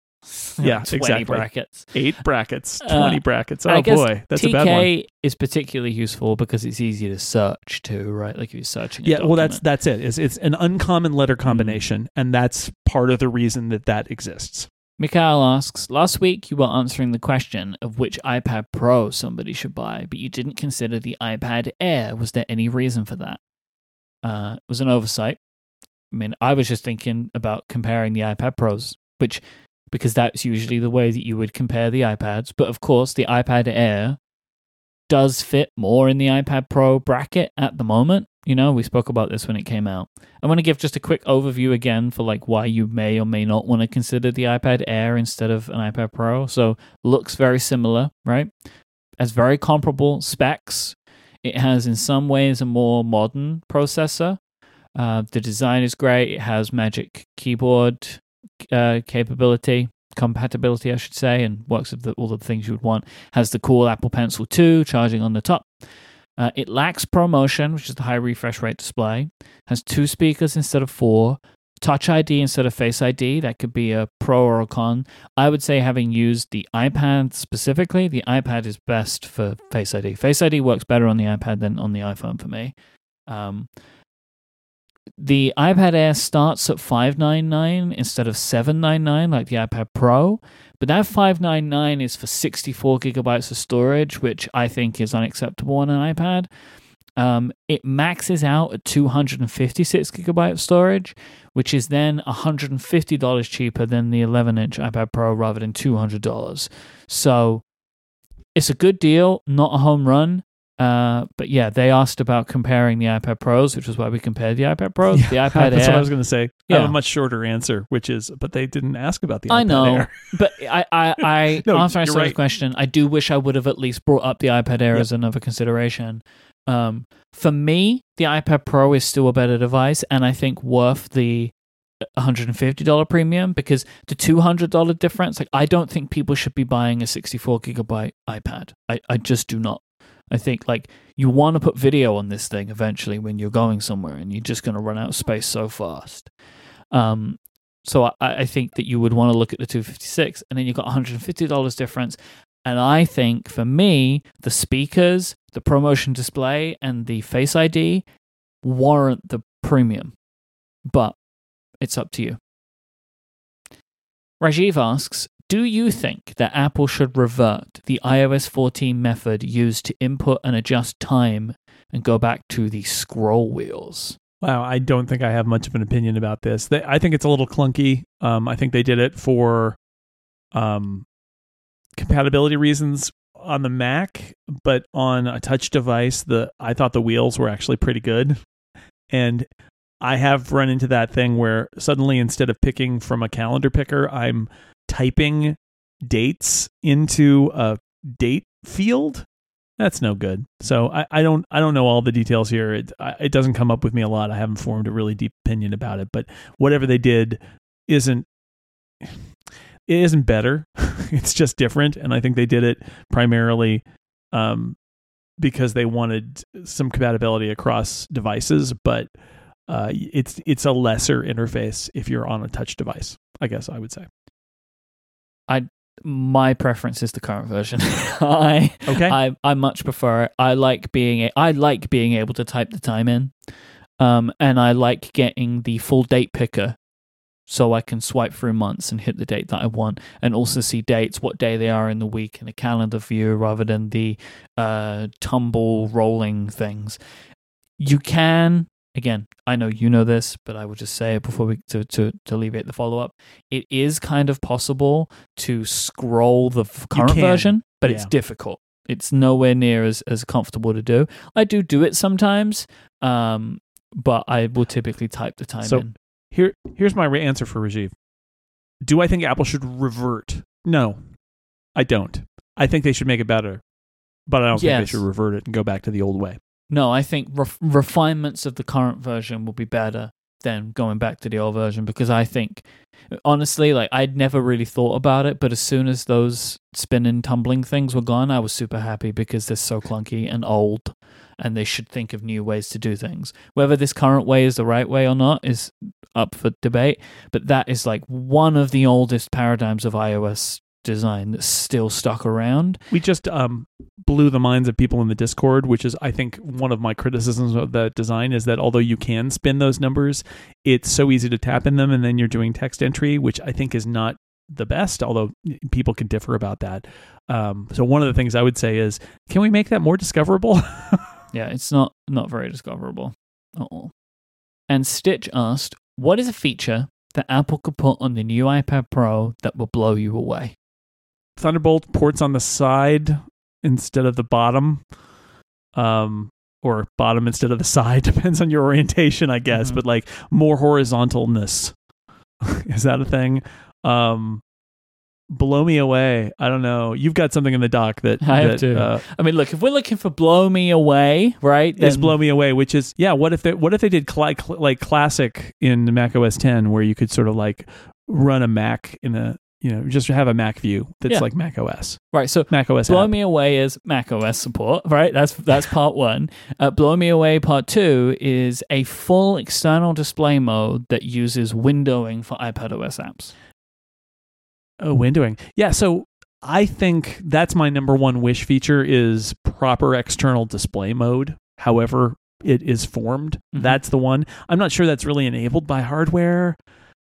Yeah, 0.59 0.79
20 0.85 0.97
exactly. 0.97 1.23
brackets. 1.23 1.85
Eight 1.95 2.15
brackets, 2.23 2.79
20 2.79 3.17
uh, 3.17 3.19
brackets. 3.19 3.65
Oh 3.65 3.81
boy, 3.81 4.23
that's 4.29 4.41
TK 4.41 4.49
a 4.49 4.51
bad 4.51 4.67
one. 4.67 5.03
is 5.23 5.35
particularly 5.35 5.91
useful 5.91 6.35
because 6.35 6.65
it's 6.65 6.81
easy 6.81 7.09
to 7.09 7.19
search 7.19 7.81
too, 7.83 8.11
right? 8.11 8.37
Like 8.37 8.49
if 8.49 8.55
you're 8.55 8.63
searching. 8.63 9.05
Yeah, 9.05 9.23
well, 9.23 9.35
that's 9.35 9.59
that's 9.59 9.87
it. 9.87 10.01
It's, 10.01 10.17
it's 10.17 10.37
an 10.37 10.55
uncommon 10.55 11.13
letter 11.13 11.35
combination, 11.35 12.03
mm. 12.03 12.07
and 12.15 12.33
that's 12.33 12.71
part 12.85 13.09
of 13.09 13.19
the 13.19 13.29
reason 13.29 13.69
that 13.69 13.85
that 13.85 14.09
exists. 14.11 14.67
Mikhail 14.97 15.43
asks, 15.43 15.89
last 15.89 16.21
week 16.21 16.49
you 16.49 16.55
were 16.55 16.67
answering 16.67 17.11
the 17.11 17.19
question 17.19 17.75
of 17.81 17.99
which 17.99 18.17
iPad 18.23 18.67
Pro 18.71 19.09
somebody 19.09 19.51
should 19.51 19.75
buy, 19.75 20.05
but 20.09 20.19
you 20.19 20.29
didn't 20.29 20.55
consider 20.55 20.99
the 20.99 21.17
iPad 21.21 21.71
Air. 21.81 22.15
Was 22.15 22.31
there 22.31 22.45
any 22.47 22.69
reason 22.69 23.03
for 23.03 23.17
that? 23.17 23.41
Uh, 24.23 24.53
it 24.55 24.63
was 24.69 24.79
an 24.79 24.87
oversight. 24.87 25.37
I 26.13 26.15
mean, 26.15 26.33
I 26.39 26.53
was 26.53 26.69
just 26.69 26.85
thinking 26.85 27.29
about 27.35 27.67
comparing 27.67 28.13
the 28.13 28.21
iPad 28.21 28.55
Pros, 28.55 28.95
which 29.17 29.41
because 29.95 30.13
that's 30.13 30.43
usually 30.43 30.77
the 30.77 30.89
way 30.89 31.09
that 31.09 31.25
you 31.25 31.37
would 31.37 31.53
compare 31.53 31.89
the 31.89 32.01
iPads. 32.01 32.51
But 32.57 32.67
of 32.67 32.81
course, 32.81 33.13
the 33.13 33.25
iPad 33.29 33.65
Air 33.65 34.17
does 35.07 35.41
fit 35.41 35.71
more 35.77 36.09
in 36.09 36.17
the 36.17 36.27
iPad 36.27 36.69
Pro 36.69 36.99
bracket 36.99 37.53
at 37.57 37.77
the 37.77 37.85
moment. 37.85 38.27
You 38.45 38.55
know, 38.55 38.73
we 38.73 38.83
spoke 38.83 39.07
about 39.07 39.29
this 39.29 39.47
when 39.47 39.55
it 39.55 39.63
came 39.63 39.87
out. 39.87 40.09
I 40.43 40.47
want 40.47 40.57
to 40.57 40.63
give 40.63 40.77
just 40.77 40.97
a 40.97 40.99
quick 40.99 41.23
overview 41.23 41.71
again 41.71 42.11
for 42.11 42.23
like 42.23 42.45
why 42.45 42.65
you 42.65 42.87
may 42.87 43.17
or 43.17 43.25
may 43.25 43.45
not 43.45 43.67
want 43.67 43.83
to 43.83 43.87
consider 43.87 44.33
the 44.33 44.43
iPad 44.43 44.83
Air 44.85 45.15
instead 45.15 45.49
of 45.49 45.69
an 45.69 45.77
iPad 45.77 46.11
Pro. 46.11 46.45
So, 46.45 46.75
looks 47.05 47.35
very 47.35 47.59
similar, 47.59 48.11
right? 48.25 48.49
Has 49.17 49.31
very 49.31 49.57
comparable 49.57 50.19
specs. 50.19 50.93
It 51.41 51.55
has 51.55 51.87
in 51.87 51.95
some 51.95 52.27
ways 52.27 52.59
a 52.59 52.65
more 52.65 53.05
modern 53.05 53.63
processor. 53.71 54.39
Uh, 54.93 55.23
the 55.31 55.39
design 55.39 55.83
is 55.83 55.95
great. 55.95 56.33
It 56.33 56.41
has 56.41 56.73
Magic 56.73 57.27
Keyboard 57.37 58.19
uh, 58.71 59.01
capability, 59.05 59.89
compatibility, 60.15 60.91
I 60.91 60.95
should 60.95 61.13
say, 61.13 61.43
and 61.43 61.65
works 61.67 61.91
with 61.91 62.03
the, 62.03 62.13
all 62.13 62.27
the 62.27 62.37
things 62.37 62.67
you 62.67 62.73
would 62.73 62.83
want. 62.83 63.05
Has 63.33 63.51
the 63.51 63.59
cool 63.59 63.87
Apple 63.87 64.09
Pencil 64.09 64.45
2 64.45 64.83
charging 64.85 65.21
on 65.21 65.33
the 65.33 65.41
top. 65.41 65.65
Uh, 66.37 66.51
it 66.55 66.67
lacks 66.67 67.05
ProMotion, 67.05 67.73
which 67.73 67.89
is 67.89 67.95
the 67.95 68.03
high 68.03 68.15
refresh 68.15 68.61
rate 68.61 68.77
display. 68.77 69.29
Has 69.67 69.81
two 69.81 70.07
speakers 70.07 70.55
instead 70.55 70.81
of 70.81 70.89
four. 70.89 71.37
Touch 71.81 72.09
ID 72.09 72.41
instead 72.41 72.65
of 72.65 72.73
Face 72.73 73.01
ID. 73.01 73.41
That 73.41 73.59
could 73.59 73.73
be 73.73 73.91
a 73.91 74.09
pro 74.19 74.43
or 74.43 74.61
a 74.61 74.67
con. 74.67 75.05
I 75.37 75.49
would 75.49 75.61
say, 75.61 75.79
having 75.79 76.11
used 76.11 76.51
the 76.51 76.67
iPad 76.73 77.33
specifically, 77.33 78.07
the 78.07 78.23
iPad 78.27 78.65
is 78.65 78.77
best 78.77 79.25
for 79.25 79.55
Face 79.71 79.93
ID. 79.93 80.15
Face 80.15 80.41
ID 80.41 80.61
works 80.61 80.83
better 80.83 81.05
on 81.05 81.17
the 81.17 81.25
iPad 81.25 81.59
than 81.59 81.77
on 81.77 81.93
the 81.93 81.99
iPhone 81.99 82.41
for 82.41 82.47
me. 82.47 82.73
Um, 83.27 83.67
the 85.17 85.53
iPad 85.57 85.93
Air 85.93 86.13
starts 86.13 86.69
at 86.69 86.79
599 86.79 87.91
instead 87.91 88.27
of 88.27 88.37
799 88.37 89.31
like 89.31 89.47
the 89.47 89.55
iPad 89.55 89.87
Pro, 89.93 90.39
but 90.79 90.87
that 90.87 91.05
599 91.05 92.01
is 92.01 92.15
for 92.15 92.27
64 92.27 92.99
gigabytes 92.99 93.51
of 93.51 93.57
storage, 93.57 94.21
which 94.21 94.49
I 94.53 94.67
think 94.67 94.99
is 94.99 95.13
unacceptable 95.13 95.77
on 95.77 95.89
an 95.89 96.13
iPad. 96.13 96.47
Um, 97.17 97.53
it 97.69 97.85
maxes 97.85 98.43
out 98.43 98.73
at 98.73 98.83
256 98.83 100.11
gigabyte 100.11 100.51
of 100.51 100.59
storage, 100.59 101.15
which 101.53 101.73
is 101.73 101.87
then 101.87 102.21
$150 102.27 103.49
cheaper 103.49 103.85
than 103.85 104.11
the 104.11 104.21
11 104.21 104.57
inch 104.57 104.77
iPad 104.77 105.13
Pro 105.13 105.33
rather 105.33 105.61
than 105.61 105.71
$200. 105.71 106.69
So 107.07 107.63
it's 108.53 108.69
a 108.69 108.73
good 108.73 108.99
deal, 108.99 109.43
not 109.47 109.73
a 109.73 109.77
home 109.77 110.07
run. 110.07 110.43
Uh, 110.77 111.25
but 111.37 111.47
yeah, 111.47 111.69
they 111.69 111.89
asked 111.89 112.19
about 112.19 112.47
comparing 112.47 112.99
the 112.99 113.05
iPad 113.05 113.39
Pros, 113.39 113.75
which 113.75 113.87
is 113.87 113.97
why 113.97 114.09
we 114.09 114.19
compared 114.19 114.57
the 114.57 114.63
iPad 114.63 114.93
Pros. 114.93 115.19
Yeah, 115.31 115.49
the 115.49 115.49
iPad 115.49 115.71
That's 115.71 115.83
Air. 115.83 115.91
what 115.91 115.95
I 115.95 115.99
was 115.99 116.09
going 116.09 116.21
to 116.21 116.27
say. 116.27 116.49
Yeah. 116.67 116.77
I 116.77 116.79
have 116.81 116.89
a 116.89 116.93
much 116.93 117.05
shorter 117.05 117.45
answer, 117.45 117.85
which 117.89 118.09
is, 118.09 118.29
but 118.37 118.51
they 118.51 118.67
didn't 118.67 118.95
ask 118.95 119.23
about 119.23 119.41
the. 119.41 119.51
I 119.51 119.63
iPad 119.63 119.67
know, 119.67 119.95
Air. 119.95 120.11
but 120.37 120.51
I, 120.69 120.85
I, 120.91 121.15
I 121.23 121.63
no, 121.65 121.77
after 121.77 121.99
I 121.99 122.05
saw 122.05 122.19
right. 122.19 122.27
the 122.29 122.33
question, 122.33 122.73
I 122.77 122.85
do 122.85 123.07
wish 123.07 123.31
I 123.31 123.37
would 123.37 123.55
have 123.55 123.67
at 123.67 123.77
least 123.77 124.03
brought 124.05 124.23
up 124.23 124.39
the 124.39 124.47
iPad 124.47 124.81
Air 124.81 124.95
yep. 124.95 125.01
as 125.01 125.11
another 125.11 125.39
consideration. 125.39 126.21
Um, 126.67 127.05
for 127.31 127.51
me, 127.51 128.01
the 128.17 128.25
iPad 128.25 128.65
Pro 128.65 128.93
is 128.93 129.05
still 129.05 129.27
a 129.27 129.33
better 129.33 129.57
device, 129.57 130.03
and 130.11 130.25
I 130.25 130.33
think 130.33 130.61
worth 130.61 131.09
the 131.09 131.51
$150 132.17 133.09
premium 133.09 133.53
because 133.53 133.85
the 134.07 134.15
$200 134.15 134.99
difference, 134.99 135.39
like 135.39 135.49
I 135.53 135.65
don't 135.65 135.89
think 135.89 136.11
people 136.11 136.35
should 136.35 136.55
be 136.55 136.63
buying 136.63 137.01
a 137.01 137.07
64 137.07 137.61
gigabyte 137.61 138.11
iPad. 138.29 138.73
I, 138.89 138.99
I 139.09 139.17
just 139.17 139.47
do 139.47 139.59
not. 139.59 139.81
I 140.31 140.37
think 140.37 140.67
like 140.67 140.89
you 141.15 141.29
want 141.29 141.55
to 141.55 141.59
put 141.59 141.77
video 141.77 142.15
on 142.15 142.29
this 142.29 142.47
thing 142.47 142.69
eventually 142.69 143.19
when 143.19 143.39
you're 143.39 143.49
going 143.49 143.81
somewhere, 143.81 144.15
and 144.15 144.33
you're 144.33 144.41
just 144.41 144.63
going 144.63 144.75
to 144.75 144.81
run 144.81 144.97
out 144.97 145.09
of 145.09 145.15
space 145.15 145.45
so 145.45 145.69
fast. 145.69 146.29
Um, 146.91 147.37
so 147.85 148.05
I, 148.05 148.11
I 148.19 148.45
think 148.45 148.75
that 148.75 148.87
you 148.87 148.99
would 148.99 149.13
want 149.13 149.31
to 149.31 149.37
look 149.37 149.53
at 149.53 149.59
the 149.59 149.65
256, 149.65 150.43
and 150.49 150.57
then 150.57 150.65
you've 150.65 150.75
got 150.75 150.85
150 150.85 151.47
dollars 151.47 151.75
difference. 151.75 152.17
And 152.63 152.79
I 152.79 153.05
think 153.05 153.47
for 153.47 153.63
me, 153.63 154.23
the 154.39 154.49
speakers, 154.49 155.35
the 155.53 155.61
promotion 155.61 156.13
display, 156.13 156.75
and 156.81 157.05
the 157.05 157.21
Face 157.21 157.55
ID 157.55 158.03
warrant 158.63 159.29
the 159.29 159.41
premium. 159.61 160.13
But 160.83 161.15
it's 161.79 161.97
up 161.97 162.11
to 162.11 162.23
you. 162.23 162.37
Rajiv 164.41 164.77
asks 164.77 165.27
Do 165.47 165.63
you 165.63 165.91
think 165.91 166.33
that 166.37 166.55
Apple 166.55 166.87
should 166.87 167.17
revert 167.17 167.81
the 167.85 167.99
iOS 168.03 168.49
14 168.49 168.99
method 168.99 169.43
used 169.43 169.85
to 169.85 169.95
input 169.99 170.39
and 170.43 170.55
adjust 170.55 170.99
time 170.99 171.55
and 171.91 172.03
go 172.03 172.17
back 172.17 172.41
to 172.49 172.69
the 172.69 172.81
scroll 172.81 173.51
wheels? 173.51 174.17
Wow, 174.41 174.63
I 174.63 174.79
don't 174.79 175.07
think 175.07 175.21
I 175.21 175.31
have 175.31 175.45
much 175.45 175.67
of 175.67 175.75
an 175.75 175.81
opinion 175.81 176.17
about 176.17 176.41
this. 176.41 176.67
They, 176.67 176.83
I 176.83 176.99
think 176.99 177.13
it's 177.13 177.25
a 177.25 177.29
little 177.29 177.47
clunky. 177.47 178.03
Um, 178.21 178.47
I 178.47 178.55
think 178.55 178.73
they 178.73 178.83
did 178.83 178.99
it 178.99 179.19
for 179.19 179.75
um, 180.51 181.05
compatibility 181.95 182.55
reasons 182.55 183.11
on 183.35 183.61
the 183.61 183.69
Mac, 183.69 184.33
but 184.63 184.85
on 184.93 185.27
a 185.27 185.39
touch 185.39 185.69
device, 185.69 186.23
the 186.23 186.51
I 186.59 186.73
thought 186.73 186.93
the 186.93 187.01
wheels 187.01 187.37
were 187.37 187.49
actually 187.49 187.77
pretty 187.77 187.99
good. 187.99 188.37
And 189.11 189.45
I 190.01 190.17
have 190.17 190.51
run 190.51 190.69
into 190.69 190.87
that 190.87 191.11
thing 191.11 191.37
where 191.37 191.69
suddenly 191.77 192.17
instead 192.17 192.49
of 192.49 192.59
picking 192.61 192.99
from 192.99 193.21
a 193.23 193.29
calendar 193.29 193.69
picker, 193.69 194.09
I'm 194.09 194.49
typing 194.87 195.55
dates 196.05 196.69
into 196.83 197.51
a 197.53 197.77
date 198.17 198.43
field. 198.63 199.25
That's 199.77 200.01
no 200.01 200.15
good. 200.15 200.45
So 200.61 200.89
I, 200.89 201.05
I 201.11 201.21
don't 201.21 201.45
I 201.51 201.59
don't 201.59 201.73
know 201.73 201.85
all 201.85 202.01
the 202.01 202.11
details 202.11 202.49
here. 202.49 202.73
It 202.73 202.91
I, 202.99 203.15
it 203.19 203.31
doesn't 203.31 203.53
come 203.55 203.71
up 203.71 203.83
with 203.83 203.93
me 203.93 204.01
a 204.01 204.07
lot. 204.07 204.31
I 204.31 204.37
haven't 204.37 204.57
formed 204.57 204.87
a 204.87 204.91
really 204.91 205.15
deep 205.15 205.33
opinion 205.45 205.73
about 205.73 205.99
it. 205.99 206.09
But 206.13 206.27
whatever 206.57 206.87
they 206.87 206.97
did 206.97 207.39
isn't 207.87 208.25
it 209.01 209.09
isn't 209.87 210.23
better. 210.23 210.65
it's 211.11 211.33
just 211.33 211.57
different, 211.57 211.95
and 211.97 212.13
I 212.13 212.19
think 212.19 212.35
they 212.35 212.45
did 212.45 212.63
it 212.63 212.81
primarily 213.11 213.83
um, 214.31 214.75
because 215.39 215.73
they 215.73 215.85
wanted 215.85 216.41
some 216.63 216.89
compatibility 216.89 217.49
across 217.49 218.07
devices. 218.11 218.73
But 218.73 219.07
uh, 219.67 219.91
it's 219.93 220.39
it's 220.45 220.65
a 220.65 220.71
lesser 220.71 221.21
interface 221.21 221.89
if 221.93 222.09
you're 222.09 222.27
on 222.27 222.43
a 222.43 222.47
touch 222.47 222.75
device. 222.75 223.17
I 223.41 223.47
guess 223.47 223.69
I 223.69 223.79
would 223.79 223.91
say. 223.91 224.07
I 225.47 225.67
my 226.03 226.53
preference 226.53 227.01
is 227.01 227.11
the 227.11 227.19
current 227.21 227.47
version. 227.47 227.79
I 227.83 228.73
Okay. 228.87 229.09
I 229.09 229.35
I 229.43 229.53
much 229.53 229.83
prefer 229.83 230.25
it. 230.25 230.31
I 230.37 230.53
like 230.53 230.91
being 230.91 231.21
a, 231.21 231.31
I 231.35 231.51
like 231.51 231.89
being 231.89 232.13
able 232.13 232.33
to 232.35 232.43
type 232.43 232.69
the 232.71 232.79
time 232.79 233.07
in, 233.07 233.31
um, 233.99 234.31
and 234.39 234.59
I 234.59 234.73
like 234.73 235.13
getting 235.13 235.63
the 235.63 235.77
full 235.79 236.03
date 236.03 236.33
picker, 236.33 236.77
so 237.45 237.73
I 237.73 237.81
can 237.81 238.01
swipe 238.01 238.33
through 238.33 238.53
months 238.53 238.91
and 238.91 239.01
hit 239.01 239.17
the 239.17 239.25
date 239.25 239.47
that 239.49 239.61
I 239.61 239.67
want, 239.67 239.99
and 240.21 240.35
also 240.35 240.61
see 240.61 240.81
dates, 240.81 241.21
what 241.21 241.37
day 241.37 241.57
they 241.57 241.69
are 241.69 241.89
in 241.89 241.99
the 241.99 242.05
week 242.05 242.41
in 242.41 242.47
a 242.47 242.53
calendar 242.53 242.99
view 242.99 243.35
rather 243.35 243.63
than 243.63 243.89
the 243.89 244.17
uh, 244.57 245.07
tumble 245.21 245.87
rolling 245.89 246.49
things. 246.49 246.99
You 247.77 247.99
can 247.99 248.67
again. 248.95 249.27
I 249.45 249.55
know 249.55 249.67
you 249.67 249.89
know 249.89 250.03
this, 250.03 250.37
but 250.45 250.55
I 250.55 250.65
will 250.65 250.75
just 250.75 250.95
say 250.95 251.15
it 251.15 251.21
before 251.23 251.45
we 251.45 251.59
to 251.69 251.83
to, 251.85 252.11
to 252.25 252.35
alleviate 252.35 252.65
the 252.65 252.73
follow 252.73 252.99
up. 252.99 253.11
It 253.51 253.65
is 253.69 253.99
kind 253.99 254.29
of 254.29 254.41
possible 254.41 255.09
to 255.37 255.65
scroll 255.65 256.49
the 256.49 256.65
current 256.89 257.11
version, 257.15 257.63
but 257.81 257.91
it's 257.91 258.05
difficult. 258.05 258.59
It's 258.87 259.11
nowhere 259.11 259.55
near 259.55 259.83
as, 259.83 260.01
as 260.03 260.23
comfortable 260.23 260.73
to 260.73 260.81
do. 260.81 261.07
I 261.35 261.43
do 261.43 261.63
do 261.63 261.83
it 261.83 261.95
sometimes, 261.95 262.67
um, 263.01 263.59
but 263.95 264.23
I 264.27 264.45
will 264.47 264.65
typically 264.65 265.07
type 265.07 265.35
the 265.37 265.45
time 265.45 265.63
So- 265.63 265.79
in. 265.79 265.95
Here, 266.31 266.53
here's 266.75 266.93
my 266.95 267.05
re- 267.05 267.21
answer 267.21 267.45
for 267.45 267.61
Rajiv. 267.61 267.91
Do 268.83 268.99
I 269.01 269.07
think 269.07 269.23
Apple 269.23 269.45
should 269.45 269.63
revert? 269.63 270.41
No, 270.65 270.97
I 271.75 271.83
don't. 271.83 272.23
I 272.57 272.67
think 272.67 272.83
they 272.83 272.91
should 272.91 273.07
make 273.07 273.21
it 273.21 273.27
better, 273.27 273.61
but 274.27 274.43
I 274.43 274.47
don't 274.47 274.59
think 274.59 274.79
they 274.81 274.85
should 274.85 274.99
revert 275.05 275.35
it 275.35 275.45
and 275.45 275.53
go 275.53 275.63
back 275.63 275.83
to 275.83 275.91
the 275.91 276.01
old 276.01 276.19
way. 276.19 276.37
No, 276.69 276.91
I 276.91 277.01
think 277.01 277.29
ref- 277.31 277.57
refinements 277.61 278.45
of 278.45 278.55
the 278.55 278.63
current 278.63 278.99
version 278.99 279.45
will 279.45 279.53
be 279.53 279.65
better 279.65 280.11
than 280.45 280.71
going 280.71 280.97
back 280.97 281.19
to 281.19 281.29
the 281.29 281.39
old 281.39 281.55
version 281.55 281.85
because 281.85 282.09
I 282.09 282.23
think, 282.23 282.61
honestly, 283.23 283.73
like 283.73 283.89
I'd 283.91 284.15
never 284.15 284.41
really 284.41 284.65
thought 284.65 284.95
about 284.95 285.25
it, 285.25 285.39
but 285.39 285.51
as 285.51 285.59
soon 285.59 285.87
as 285.87 286.05
those 286.05 286.57
spinning, 286.73 287.21
tumbling 287.21 287.63
things 287.63 287.93
were 287.93 288.01
gone, 288.01 288.31
I 288.31 288.39
was 288.39 288.53
super 288.53 288.79
happy 288.79 289.11
because 289.11 289.47
they're 289.47 289.57
so 289.57 289.81
clunky 289.81 290.31
and 290.31 290.45
old, 290.45 290.93
and 291.37 291.57
they 291.57 291.63
should 291.63 291.89
think 291.89 292.13
of 292.13 292.23
new 292.23 292.43
ways 292.43 292.69
to 292.69 292.79
do 292.79 292.95
things. 292.95 293.33
Whether 293.53 293.75
this 293.75 293.93
current 293.93 294.25
way 294.25 294.45
is 294.45 294.55
the 294.55 294.65
right 294.65 294.87
way 294.87 295.07
or 295.07 295.15
not 295.15 295.43
is 295.43 295.71
up 296.15 296.33
for 296.33 296.51
debate, 296.61 297.01
but 297.31 297.47
that 297.47 297.67
is 297.67 297.85
like 297.85 298.03
one 298.05 298.55
of 298.55 298.71
the 298.71 298.85
oldest 298.85 299.31
paradigms 299.31 299.83
of 299.83 299.93
iOS 299.93 300.61
design 300.85 301.31
that's 301.31 301.45
still 301.45 301.89
stuck 301.89 302.25
around. 302.25 302.77
We 302.91 303.01
just 303.01 303.27
um, 303.27 303.67
blew 304.05 304.29
the 304.29 304.39
minds 304.39 304.69
of 304.69 304.77
people 304.77 305.01
in 305.01 305.09
the 305.09 305.15
Discord, 305.15 305.65
which 305.65 305.83
is, 305.83 305.95
I 306.01 306.11
think, 306.11 306.37
one 306.37 306.71
of 306.71 306.79
my 306.79 306.93
criticisms 306.93 307.55
of 307.55 307.73
the 307.73 307.91
design 307.95 308.31
is 308.31 308.45
that 308.45 308.59
although 308.59 308.79
you 308.79 308.95
can 308.95 309.29
spin 309.29 309.59
those 309.59 309.79
numbers, 309.79 310.23
it's 310.63 310.89
so 310.89 311.11
easy 311.11 311.27
to 311.27 311.37
tap 311.37 311.67
in 311.67 311.75
them, 311.75 311.91
and 311.91 312.03
then 312.03 312.17
you're 312.17 312.29
doing 312.29 312.53
text 312.53 312.81
entry, 312.81 313.17
which 313.17 313.41
I 313.41 313.51
think 313.51 313.75
is 313.75 313.85
not 313.85 314.15
the 314.47 314.65
best. 314.65 315.03
Although 315.03 315.31
people 315.71 315.93
can 315.93 316.07
differ 316.07 316.35
about 316.35 316.61
that. 316.61 316.87
Um, 317.27 317.67
so 317.73 317.83
one 317.83 318.01
of 318.01 318.07
the 318.07 318.13
things 318.13 318.35
I 318.35 318.43
would 318.43 318.57
say 318.57 318.77
is, 318.77 318.99
can 319.29 319.41
we 319.41 319.49
make 319.49 319.69
that 319.69 319.81
more 319.81 319.97
discoverable? 319.97 320.61
Yeah, 321.35 321.49
it's 321.49 321.69
not 321.69 321.91
not 322.09 322.29
very 322.29 322.49
discoverable 322.49 323.13
at 323.57 323.67
all. 323.69 323.91
And 324.69 324.87
Stitch 324.87 325.29
asked, 325.33 325.75
"What 325.97 326.17
is 326.17 326.29
a 326.29 326.33
feature 326.33 326.87
that 327.13 327.25
Apple 327.27 327.57
could 327.57 327.77
put 327.77 327.97
on 327.99 328.13
the 328.13 328.23
new 328.23 328.45
iPad 328.45 328.85
Pro 328.89 329.33
that 329.43 329.57
will 329.57 329.67
blow 329.67 329.95
you 329.95 330.15
away?" 330.15 330.55
Thunderbolt 331.37 331.91
ports 331.93 332.21
on 332.21 332.33
the 332.33 332.39
side 332.39 333.19
instead 333.63 334.05
of 334.05 334.15
the 334.15 334.23
bottom, 334.23 334.81
um, 335.73 336.29
or 336.63 336.87
bottom 336.97 337.27
instead 337.27 337.51
of 337.51 337.57
the 337.57 337.63
side 337.65 338.03
depends 338.11 338.41
on 338.41 338.49
your 338.49 338.63
orientation, 338.63 339.29
I 339.29 339.39
guess. 339.39 339.71
Mhm. 339.71 339.75
But 339.75 339.85
like 339.85 340.07
more 340.31 340.57
horizontalness, 340.57 341.73
is 342.65 342.83
that 342.83 343.01
a 343.01 343.05
thing? 343.05 343.41
Um, 343.83 344.41
blow 345.29 345.65
me 345.65 345.77
away. 345.77 346.31
I 346.39 346.49
don't 346.49 346.61
know. 346.61 346.93
You've 346.93 347.13
got 347.15 347.33
something 347.33 347.53
in 347.53 347.59
the 347.61 347.67
dock 347.69 348.01
that 348.01 348.21
I 348.23 348.41
have 348.41 348.59
to. 348.59 348.79
Uh, 348.79 348.99
I 349.17 349.21
mean, 349.23 349.35
look, 349.35 349.51
if 349.53 349.61
we're 349.61 349.71
looking 349.73 349.97
for 349.97 350.09
blow 350.09 350.49
me 350.49 350.69
away, 350.69 351.35
right? 351.41 351.77
is 351.77 351.97
blow 351.97 352.17
me 352.17 352.29
away, 352.29 352.53
which 352.53 352.73
is 352.75 352.93
yeah. 352.97 353.13
What 353.13 353.33
if 353.33 353.41
they 353.41 353.53
what 353.53 353.73
if 353.73 353.81
they 353.81 353.89
did 353.89 354.09
cl- 354.09 354.35
cl- 354.39 354.59
like 354.59 354.79
classic 354.79 355.53
in 355.61 355.91
Mac 355.93 356.15
OS 356.15 356.37
10, 356.37 356.71
where 356.71 356.83
you 356.83 356.95
could 356.95 357.11
sort 357.11 357.27
of 357.27 357.35
like 357.35 357.67
run 358.07 358.41
a 358.43 358.47
Mac 358.47 358.97
in 359.01 359.15
a 359.15 359.35
you 359.65 359.71
know 359.71 359.83
just 359.89 360.07
have 360.09 360.27
a 360.27 360.33
Mac 360.35 360.59
view 360.59 360.87
that's 361.01 361.13
Yeah. 361.13 361.19
like 361.21 361.33
Mac 361.35 361.57
OS, 361.57 361.97
right? 362.13 362.29
So 362.29 362.45
Mac 362.51 362.69
OS. 362.69 362.87
blow 362.87 363.05
app. 363.05 363.09
me 363.09 363.21
away 363.21 363.57
is 363.57 363.79
Mac 363.83 364.11
OS 364.11 364.37
support, 364.37 364.83
right? 364.85 365.11
That's 365.11 365.33
that's 365.33 365.65
part 365.65 365.95
one. 365.95 366.29
Uh, 366.59 366.69
blow 366.69 366.95
me 366.95 367.09
away 367.09 367.39
part 367.39 367.65
two 367.65 368.15
is 368.21 368.63
a 368.69 368.83
full 368.83 369.37
external 369.37 369.93
display 369.93 370.37
mode 370.37 370.85
that 370.89 371.01
uses 371.01 371.53
windowing 371.53 372.23
for 372.23 372.37
iPad 372.37 372.71
OS 372.71 372.97
apps. 372.99 373.33
Oh, 374.79 374.95
windowing. 374.95 375.39
Yeah, 375.55 375.71
so 375.71 376.05
I 376.43 376.65
think 376.67 377.21
that's 377.23 377.55
my 377.55 377.69
number 377.69 377.95
one 377.95 378.21
wish 378.21 378.43
feature 378.43 378.83
is 378.83 379.33
proper 379.43 379.95
external 379.95 380.45
display 380.45 380.93
mode. 380.93 381.37
However, 381.57 382.15
it 382.43 382.61
is 382.61 382.85
formed. 382.85 383.39
Mhm. 383.55 383.61
That's 383.63 383.89
the 383.89 383.97
one. 383.97 384.25
I'm 384.49 384.59
not 384.59 384.71
sure 384.71 384.85
that's 384.85 385.05
really 385.05 385.25
enabled 385.25 385.65
by 385.65 385.81
hardware. 385.81 386.55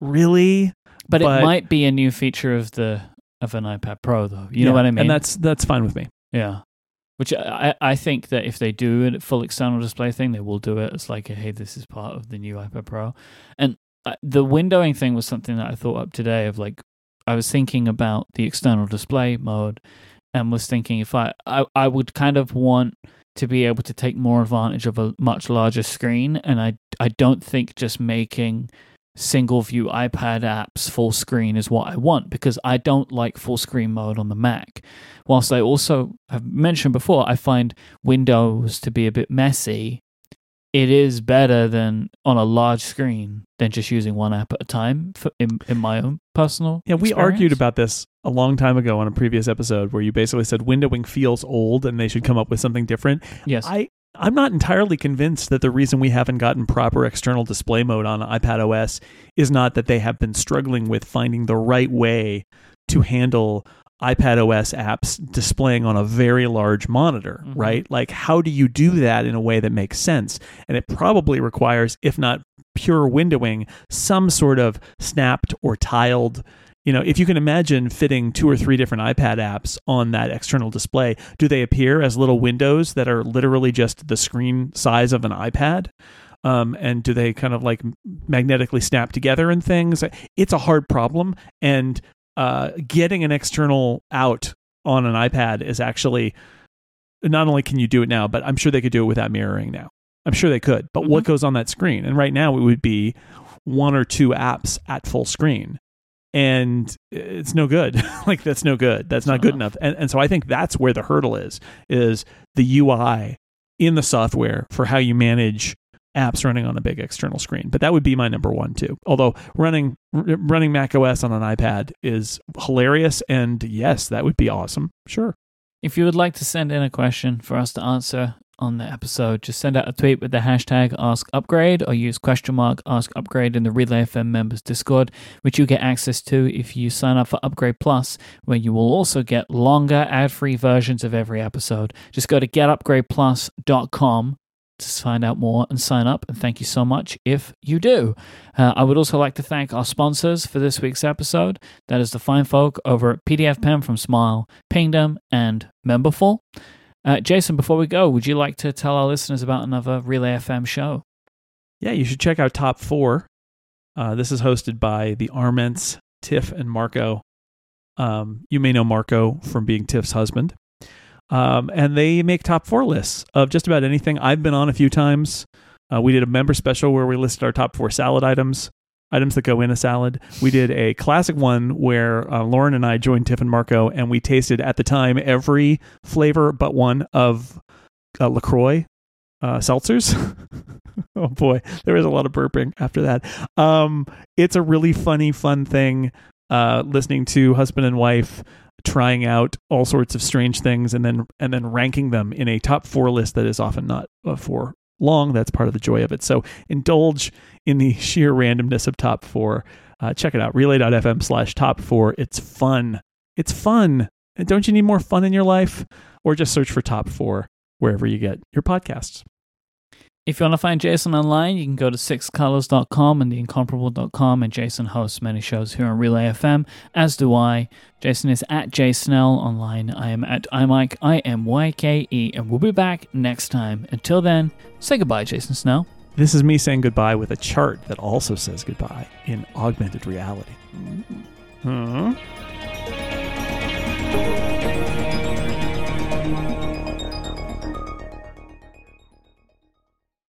Really? 0.02 0.74
But, 1.12 1.22
But- 1.22 1.42
it 1.42 1.46
might 1.46 1.70
be 1.70 1.86
a 1.86 1.92
new 1.92 2.10
feature 2.10 2.56
of 2.56 2.72
the 2.72 3.02
of 3.42 3.54
an 3.56 3.64
iPad 3.64 4.02
Pro, 4.02 4.28
though. 4.28 4.48
You 4.52 4.66
know 4.66 4.74
what 4.74 4.86
I 4.86 4.92
mean? 4.92 5.00
And 5.00 5.10
that's 5.10 5.36
that's 5.36 5.66
fine 5.66 5.84
with 5.84 5.96
me. 5.96 6.08
Yeah. 6.32 6.62
Which 7.18 7.34
I, 7.34 7.76
I 7.82 7.96
think 7.96 8.30
that 8.30 8.46
if 8.46 8.58
they 8.58 8.72
do 8.72 9.12
a 9.16 9.20
full 9.20 9.44
external 9.44 9.80
display 9.80 10.12
thing, 10.12 10.32
they 10.32 10.40
will 10.40 10.58
do 10.58 10.80
it. 10.80 10.92
It's 10.94 11.10
like, 11.10 11.28
hey, 11.28 11.52
this 11.52 11.78
is 11.78 11.86
part 11.86 12.16
of 12.16 12.30
the 12.30 12.40
new 12.40 12.56
iPad 12.56 12.86
Pro. 12.86 13.14
And 13.60 13.78
uh, 14.06 14.14
the 14.24 14.44
windowing 14.44 14.98
thing 14.98 15.14
was 15.14 15.28
something 15.28 15.58
that 15.58 15.68
I 15.68 15.76
thought 15.76 15.98
up 15.98 16.14
today 16.14 16.48
of 16.48 16.58
like, 16.58 16.82
I 17.28 17.36
was 17.36 17.52
thinking 17.52 17.88
about 17.88 18.26
the 18.34 18.46
external 18.46 18.88
display 18.88 19.38
mode 19.38 19.80
and 20.34 20.52
was 20.52 20.66
thinking 20.66 21.00
if 21.00 21.14
I, 21.14 21.34
I, 21.46 21.66
I 21.76 21.88
would 21.88 22.16
kind 22.16 22.38
of 22.38 22.56
want 22.56 22.96
to 23.36 23.48
be 23.48 23.66
able 23.66 23.84
to 23.84 23.94
take 23.94 24.16
more 24.16 24.42
advantage 24.42 24.88
of 24.88 24.98
a 24.98 25.14
much 25.20 25.48
larger 25.48 25.84
screen. 25.84 26.38
And 26.38 26.60
I, 26.60 26.78
I 27.00 27.10
don't 27.10 27.44
think 27.44 27.76
just 27.76 28.00
making 28.00 28.72
single 29.16 29.62
view 29.62 29.86
iPad 29.86 30.42
apps 30.42 30.90
full 30.90 31.12
screen 31.12 31.58
is 31.58 31.70
what 31.70 31.88
I 31.88 31.96
want 31.98 32.30
because 32.30 32.58
I 32.64 32.78
don't 32.78 33.12
like 33.12 33.38
full 33.38 33.58
screen 33.58 33.92
mode 33.92 34.18
on 34.18 34.30
the 34.30 34.36
Mac. 34.36 34.84
Whilst 35.28 35.52
I 35.52 35.62
also 35.62 36.16
have 36.30 36.46
mentioned 36.46 36.94
before, 36.94 37.28
I 37.30 37.36
find 37.36 37.74
Windows 38.04 38.80
to 38.82 38.92
be 38.92 39.08
a 39.08 39.12
bit 39.12 39.30
messy. 39.30 40.02
It 40.74 40.90
is 40.90 41.20
better 41.20 41.68
than 41.68 42.10
on 42.24 42.38
a 42.38 42.46
large 42.46 42.82
screen 42.82 43.44
than 43.60 43.72
just 43.72 43.92
using 43.92 44.16
one 44.16 44.34
app 44.34 44.54
at 44.54 44.62
a 44.62 44.66
time 44.66 45.12
for, 45.16 45.30
in, 45.38 45.60
in 45.68 45.78
my 45.78 46.02
own 46.02 46.22
personal. 46.34 46.82
Yeah, 46.86 46.96
we 46.96 47.12
argued 47.12 47.52
about 47.52 47.76
this 47.76 48.08
a 48.24 48.30
long 48.30 48.56
time 48.56 48.78
ago 48.78 49.00
on 49.00 49.08
a 49.08 49.12
previous 49.12 49.50
episode 49.50 49.92
where 49.92 50.02
you 50.02 50.14
basically 50.14 50.46
said 50.46 50.62
windowing 50.62 51.06
feels 51.06 51.44
old 51.44 51.86
and 51.86 52.00
they 52.00 52.08
should 52.08 52.24
come 52.24 52.38
up 52.38 52.50
with 52.50 52.62
something 52.62 52.86
different. 52.86 53.22
Yes. 53.46 53.66
I 53.68 53.90
I'm 54.16 54.36
not 54.36 54.52
entirely 54.52 54.98
convinced 54.98 55.50
that 55.50 55.62
the 55.62 55.72
reason 55.72 56.00
we 56.00 56.10
haven't 56.10 56.40
gotten 56.40 56.66
proper 56.66 57.06
external 57.06 57.44
display 57.46 57.84
mode 57.84 58.06
on 58.06 58.20
iPad 58.20 58.60
OS 58.60 59.00
is 59.38 59.50
not 59.50 59.74
that 59.76 59.88
they 59.88 60.00
have 60.00 60.20
been 60.20 60.34
struggling 60.34 60.90
with 60.90 61.06
finding 61.06 61.46
the 61.46 61.56
right 61.56 61.90
way 61.90 62.46
to 62.90 63.02
handle 63.02 63.66
iPad 64.04 64.38
OS 64.44 64.74
apps 64.74 65.18
displaying 65.32 65.86
on 65.86 65.96
a 65.96 66.04
very 66.04 66.48
large 66.48 66.90
monitor, 66.90 67.44
Mhm. 67.46 67.54
right? 67.56 67.88
Like, 67.90 68.12
how 68.12 68.42
do 68.42 68.52
you 68.52 68.68
do 68.68 68.90
that 68.92 69.26
in 69.26 69.36
a 69.36 69.40
way 69.42 69.60
that 69.60 69.72
makes 69.72 69.98
sense? 70.00 70.40
And 70.68 70.76
it 70.76 70.88
probably 70.88 71.40
requires, 71.40 71.98
if 72.02 72.18
not 72.18 72.42
pure 72.76 73.08
windowing, 73.08 73.68
some 73.90 74.30
sort 74.30 74.60
of 74.60 74.80
snapped 75.00 75.54
or 75.62 75.76
tiled. 75.76 76.44
You 76.84 76.94
know, 76.94 77.02
if 77.06 77.20
you 77.20 77.28
can 77.28 77.38
imagine 77.38 77.90
fitting 77.90 78.32
two 78.32 78.50
or 78.50 78.58
three 78.58 78.76
different 78.76 79.04
iPad 79.04 79.38
apps 79.38 79.78
on 79.86 80.12
that 80.12 80.32
external 80.32 80.72
display, 80.72 81.16
do 81.38 81.48
they 81.48 81.62
appear 81.62 82.02
as 82.02 82.18
little 82.18 82.40
windows 82.40 82.96
that 82.96 83.08
are 83.08 83.24
literally 83.24 83.72
just 83.72 84.08
the 84.08 84.18
screen 84.18 84.74
size 84.74 85.14
of 85.14 85.24
an 85.24 85.32
iPad? 85.32 85.90
Um, 86.44 86.76
and 86.80 87.04
do 87.04 87.14
they 87.14 87.34
kind 87.34 87.54
of 87.54 87.62
like 87.62 87.82
magnetically 88.28 88.82
snap 88.82 89.12
together 89.12 89.52
and 89.52 89.64
things? 89.64 90.04
It's 90.36 90.54
a 90.54 90.58
hard 90.58 90.90
problem, 90.90 91.36
and 91.62 92.02
uh, 92.36 92.72
getting 92.88 93.24
an 93.24 93.32
external 93.32 94.02
out 94.12 94.54
on 94.84 95.06
an 95.06 95.14
iPad 95.14 95.62
is 95.62 95.80
actually 95.80 96.34
not 97.22 97.48
only 97.48 97.62
can 97.62 97.78
you 97.78 97.88
do 97.88 98.02
it 98.02 98.10
now, 98.10 98.28
but 98.28 98.44
I'm 98.44 98.56
sure 98.56 98.72
they 98.72 98.82
could 98.82 98.92
do 98.92 99.04
it 99.04 99.08
without 99.08 99.30
mirroring 99.30 99.70
now. 99.70 99.90
I'm 100.26 100.34
sure 100.34 100.50
they 100.50 100.60
could. 100.60 100.88
But 100.94 101.08
what 101.08 101.24
goes 101.24 101.44
on 101.44 101.54
that 101.54 101.70
screen? 101.70 102.06
And 102.06 102.18
right 102.18 102.34
now 102.34 102.58
it 102.58 102.62
would 102.62 102.82
be 102.82 103.14
one 103.64 103.94
or 103.94 104.04
two 104.04 104.30
apps 104.30 104.80
at 104.88 105.06
full 105.06 105.26
screen. 105.26 105.78
And 106.34 106.96
it's 107.12 107.54
no 107.54 107.68
good. 107.68 108.02
like 108.28 108.44
that's 108.44 108.64
no 108.64 108.78
good. 108.78 109.10
That's 109.10 109.26
not 109.26 109.42
good 109.42 109.52
uh-huh. 109.52 109.58
enough. 109.58 109.78
And 109.82 109.96
and 109.98 110.12
so 110.12 110.20
I 110.20 110.28
think 110.28 110.48
that's 110.48 110.76
where 110.76 110.94
the 110.94 111.04
hurdle 111.04 111.36
is 111.36 111.60
is 111.90 112.26
the 112.56 112.80
UI 112.80 113.38
in 113.80 113.96
the 113.96 114.04
software 114.04 114.68
for 114.72 114.86
how 114.86 114.98
you 114.98 115.16
manage 115.16 115.76
apps 116.16 116.44
running 116.44 116.66
on 116.66 116.78
a 116.78 116.82
big 116.82 117.00
external 117.00 117.40
screen. 117.40 117.70
But 117.70 117.82
that 117.82 117.94
would 117.94 118.04
be 118.04 118.16
my 118.16 118.28
number 118.28 118.52
one 118.52 118.74
too. 118.74 118.98
Although 119.06 119.34
running 119.56 119.96
r- 120.14 120.24
running 120.38 120.72
Mac 120.72 120.96
OS 120.96 121.24
on 121.24 121.32
an 121.32 121.42
iPad 121.42 121.92
is 122.04 122.40
hilarious, 122.60 123.22
and 123.28 123.62
yes, 123.64 124.10
that 124.10 124.24
would 124.24 124.38
be 124.38 124.50
awesome. 124.50 124.92
Sure. 125.08 125.36
If 125.82 125.98
you 125.98 126.06
would 126.06 126.16
like 126.16 126.36
to 126.36 126.46
send 126.46 126.72
in 126.72 126.84
a 126.84 126.90
question 126.90 127.40
for 127.40 127.58
us 127.58 127.74
to 127.74 127.84
answer 127.84 128.36
on 128.62 128.78
the 128.78 128.86
episode, 128.86 129.42
just 129.42 129.60
send 129.60 129.76
out 129.76 129.90
a 129.90 129.92
tweet 129.92 130.22
with 130.22 130.32
the 130.32 130.38
hashtag 130.38 130.94
AskUpgrade 130.98 131.86
or 131.88 131.94
use 131.94 132.18
question 132.18 132.56
mark 132.56 132.82
AskUpgrade 132.84 133.56
in 133.56 133.64
the 133.64 133.72
Relay 133.72 134.04
FM 134.04 134.28
members 134.28 134.62
Discord, 134.62 135.12
which 135.42 135.60
you 135.60 135.66
get 135.66 135.82
access 135.82 136.22
to 136.22 136.54
if 136.56 136.78
you 136.78 136.90
sign 136.90 137.18
up 137.18 137.28
for 137.28 137.40
Upgrade 137.44 137.80
Plus, 137.80 138.18
where 138.46 138.58
you 138.58 138.72
will 138.72 138.94
also 138.94 139.24
get 139.24 139.50
longer 139.50 140.08
ad-free 140.10 140.56
versions 140.56 141.04
of 141.04 141.14
every 141.14 141.42
episode. 141.42 141.94
Just 142.12 142.28
go 142.28 142.40
to 142.40 142.48
getupgradeplus.com 142.48 144.38
to 144.82 145.02
find 145.02 145.24
out 145.24 145.38
more 145.38 145.68
and 145.70 145.80
sign 145.80 146.08
up. 146.08 146.26
And 146.28 146.38
thank 146.38 146.60
you 146.60 146.66
so 146.66 146.84
much 146.84 147.18
if 147.26 147.54
you 147.62 147.80
do. 147.80 148.16
Uh, 148.58 148.74
I 148.76 148.84
would 148.84 148.98
also 148.98 149.18
like 149.18 149.36
to 149.36 149.44
thank 149.44 149.74
our 149.74 149.86
sponsors 149.86 150.46
for 150.46 150.60
this 150.60 150.82
week's 150.82 151.04
episode. 151.04 151.60
That 151.88 152.02
is 152.02 152.12
the 152.12 152.20
fine 152.20 152.46
folk 152.46 152.80
over 152.86 153.12
at 153.12 153.26
PDFpen 153.26 153.84
from 153.84 153.98
Smile, 153.98 154.48
Pingdom, 154.70 155.20
and 155.32 155.70
Memberful. 155.88 156.40
Uh, 157.04 157.20
Jason, 157.20 157.56
before 157.56 157.78
we 157.78 157.88
go, 157.88 158.10
would 158.10 158.28
you 158.28 158.36
like 158.36 158.58
to 158.58 158.72
tell 158.72 158.96
our 158.96 159.08
listeners 159.08 159.42
about 159.42 159.64
another 159.64 160.00
Relay 160.02 160.36
FM 160.36 160.68
show? 160.68 161.04
Yeah, 161.80 161.92
you 161.92 162.06
should 162.06 162.20
check 162.20 162.40
out 162.40 162.54
Top 162.54 162.80
Four. 162.80 163.26
Uh, 163.96 164.16
this 164.16 164.32
is 164.32 164.42
hosted 164.42 164.80
by 164.80 165.16
the 165.16 165.30
Arments, 165.30 165.98
Tiff, 166.22 166.52
and 166.52 166.70
Marco. 166.70 167.22
Um, 167.98 168.46
you 168.50 168.60
may 168.60 168.72
know 168.72 168.84
Marco 168.84 169.40
from 169.44 169.66
being 169.66 169.86
Tiff's 169.86 170.12
husband. 170.12 170.54
Um, 171.30 171.72
and 171.74 171.98
they 171.98 172.24
make 172.24 172.44
top 172.44 172.68
four 172.68 172.86
lists 172.86 173.26
of 173.34 173.50
just 173.50 173.66
about 173.66 173.84
anything. 173.84 174.20
I've 174.20 174.44
been 174.44 174.54
on 174.54 174.70
a 174.70 174.74
few 174.74 174.90
times. 174.90 175.46
Uh, 175.94 176.02
we 176.02 176.12
did 176.12 176.24
a 176.24 176.28
member 176.28 176.54
special 176.54 176.94
where 176.94 177.06
we 177.06 177.16
listed 177.16 177.44
our 177.44 177.52
top 177.52 177.76
four 177.76 177.90
salad 177.90 178.24
items, 178.24 178.70
items 179.12 179.36
that 179.36 179.44
go 179.44 179.62
in 179.62 179.72
a 179.72 179.76
salad. 179.76 180.20
We 180.42 180.52
did 180.52 180.72
a 180.72 180.94
classic 180.94 181.36
one 181.36 181.78
where 181.78 182.32
uh, 182.32 182.44
Lauren 182.44 182.74
and 182.74 182.86
I 182.86 182.98
joined 182.98 183.28
Tiff 183.28 183.42
and 183.42 183.50
Marco, 183.50 183.90
and 183.90 184.10
we 184.10 184.20
tasted 184.20 184.62
at 184.62 184.78
the 184.78 184.84
time 184.84 185.20
every 185.24 185.80
flavor 186.04 186.52
but 186.52 186.74
one 186.74 187.06
of 187.14 187.60
uh, 188.20 188.28
LaCroix 188.28 188.86
uh, 189.42 189.58
seltzers. 189.58 190.38
oh 191.16 191.28
boy, 191.28 191.62
there 191.86 191.96
was 191.96 192.06
a 192.06 192.10
lot 192.10 192.26
of 192.26 192.32
burping 192.32 192.74
after 192.80 193.02
that. 193.04 193.26
Um, 193.58 194.06
it's 194.38 194.56
a 194.56 194.62
really 194.62 194.94
funny, 194.94 195.32
fun 195.32 195.66
thing. 195.66 196.12
Uh, 196.50 196.84
listening 196.86 197.24
to 197.24 197.54
husband 197.54 197.86
and 197.86 197.98
wife 197.98 198.44
trying 198.84 199.26
out 199.26 199.56
all 199.70 199.86
sorts 199.86 200.16
of 200.16 200.22
strange 200.22 200.62
things 200.62 200.94
and 200.94 201.06
then 201.06 201.26
and 201.40 201.54
then 201.54 201.66
ranking 201.66 202.10
them 202.10 202.34
in 202.34 202.48
a 202.48 202.60
top 202.60 202.86
four 202.86 203.10
list 203.10 203.36
that 203.36 203.46
is 203.46 203.60
often 203.60 203.88
not 203.88 204.08
uh, 204.26 204.36
for 204.36 204.74
long. 205.02 205.34
That's 205.34 205.52
part 205.52 205.68
of 205.68 205.74
the 205.74 205.80
joy 205.80 206.04
of 206.04 206.12
it. 206.12 206.24
So 206.24 206.44
indulge 206.70 207.32
in 207.66 207.78
the 207.78 207.94
sheer 208.00 208.34
randomness 208.34 208.88
of 208.88 208.98
top 208.98 209.26
four. 209.26 209.66
Uh, 210.00 210.14
check 210.14 210.34
it 210.34 210.42
out, 210.42 210.56
relay.fm 210.56 211.22
slash 211.22 211.54
top 211.54 211.80
four. 211.80 212.16
It's 212.18 212.40
fun. 212.40 213.02
It's 213.38 213.52
fun. 213.52 214.10
Don't 214.38 214.66
you 214.66 214.74
need 214.74 214.84
more 214.84 215.00
fun 215.00 215.24
in 215.24 215.34
your 215.34 215.44
life? 215.44 215.86
Or 216.24 216.36
just 216.36 216.54
search 216.54 216.72
for 216.72 216.82
top 216.82 217.10
four 217.10 217.48
wherever 217.80 218.06
you 218.06 218.18
get 218.18 218.40
your 218.54 218.62
podcasts. 218.62 219.24
If 220.24 220.40
you 220.40 220.44
want 220.44 220.54
to 220.54 220.60
find 220.60 220.80
Jason 220.80 221.16
online, 221.16 221.58
you 221.58 221.64
can 221.64 221.76
go 221.76 221.90
to 221.90 221.98
sixcolors.com 221.98 223.24
and 223.24 223.32
theincomparable.com. 223.32 224.44
And 224.44 224.54
Jason 224.54 224.86
hosts 224.86 225.20
many 225.20 225.42
shows 225.42 225.74
here 225.74 225.88
on 225.88 225.98
Relay 225.98 226.26
FM, 226.26 226.68
as 226.94 227.18
do 227.18 227.34
I. 227.34 227.70
Jason 228.02 228.30
is 228.30 228.46
at 228.48 228.70
jsnell 228.70 229.38
online. 229.38 229.90
I 229.90 230.12
am 230.12 230.24
at 230.24 230.46
imyke, 230.54 230.96
I 231.02 231.20
M 231.20 231.44
Y 231.46 231.72
K 231.72 232.08
E, 232.12 232.32
and 232.36 232.52
we'll 232.52 232.60
be 232.60 232.70
back 232.70 233.08
next 233.16 233.50
time. 233.50 233.88
Until 233.92 234.22
then, 234.22 234.52
say 234.80 235.00
goodbye, 235.00 235.24
Jason 235.24 235.56
Snell. 235.56 235.88
This 236.18 236.36
is 236.36 236.44
me 236.44 236.60
saying 236.60 236.82
goodbye 236.82 237.16
with 237.16 237.32
a 237.32 237.38
chart 237.38 237.84
that 237.88 237.98
also 237.98 238.36
says 238.36 238.64
goodbye 238.64 239.08
in 239.26 239.44
augmented 239.56 240.06
reality. 240.06 240.52
Hmm. 241.64 242.12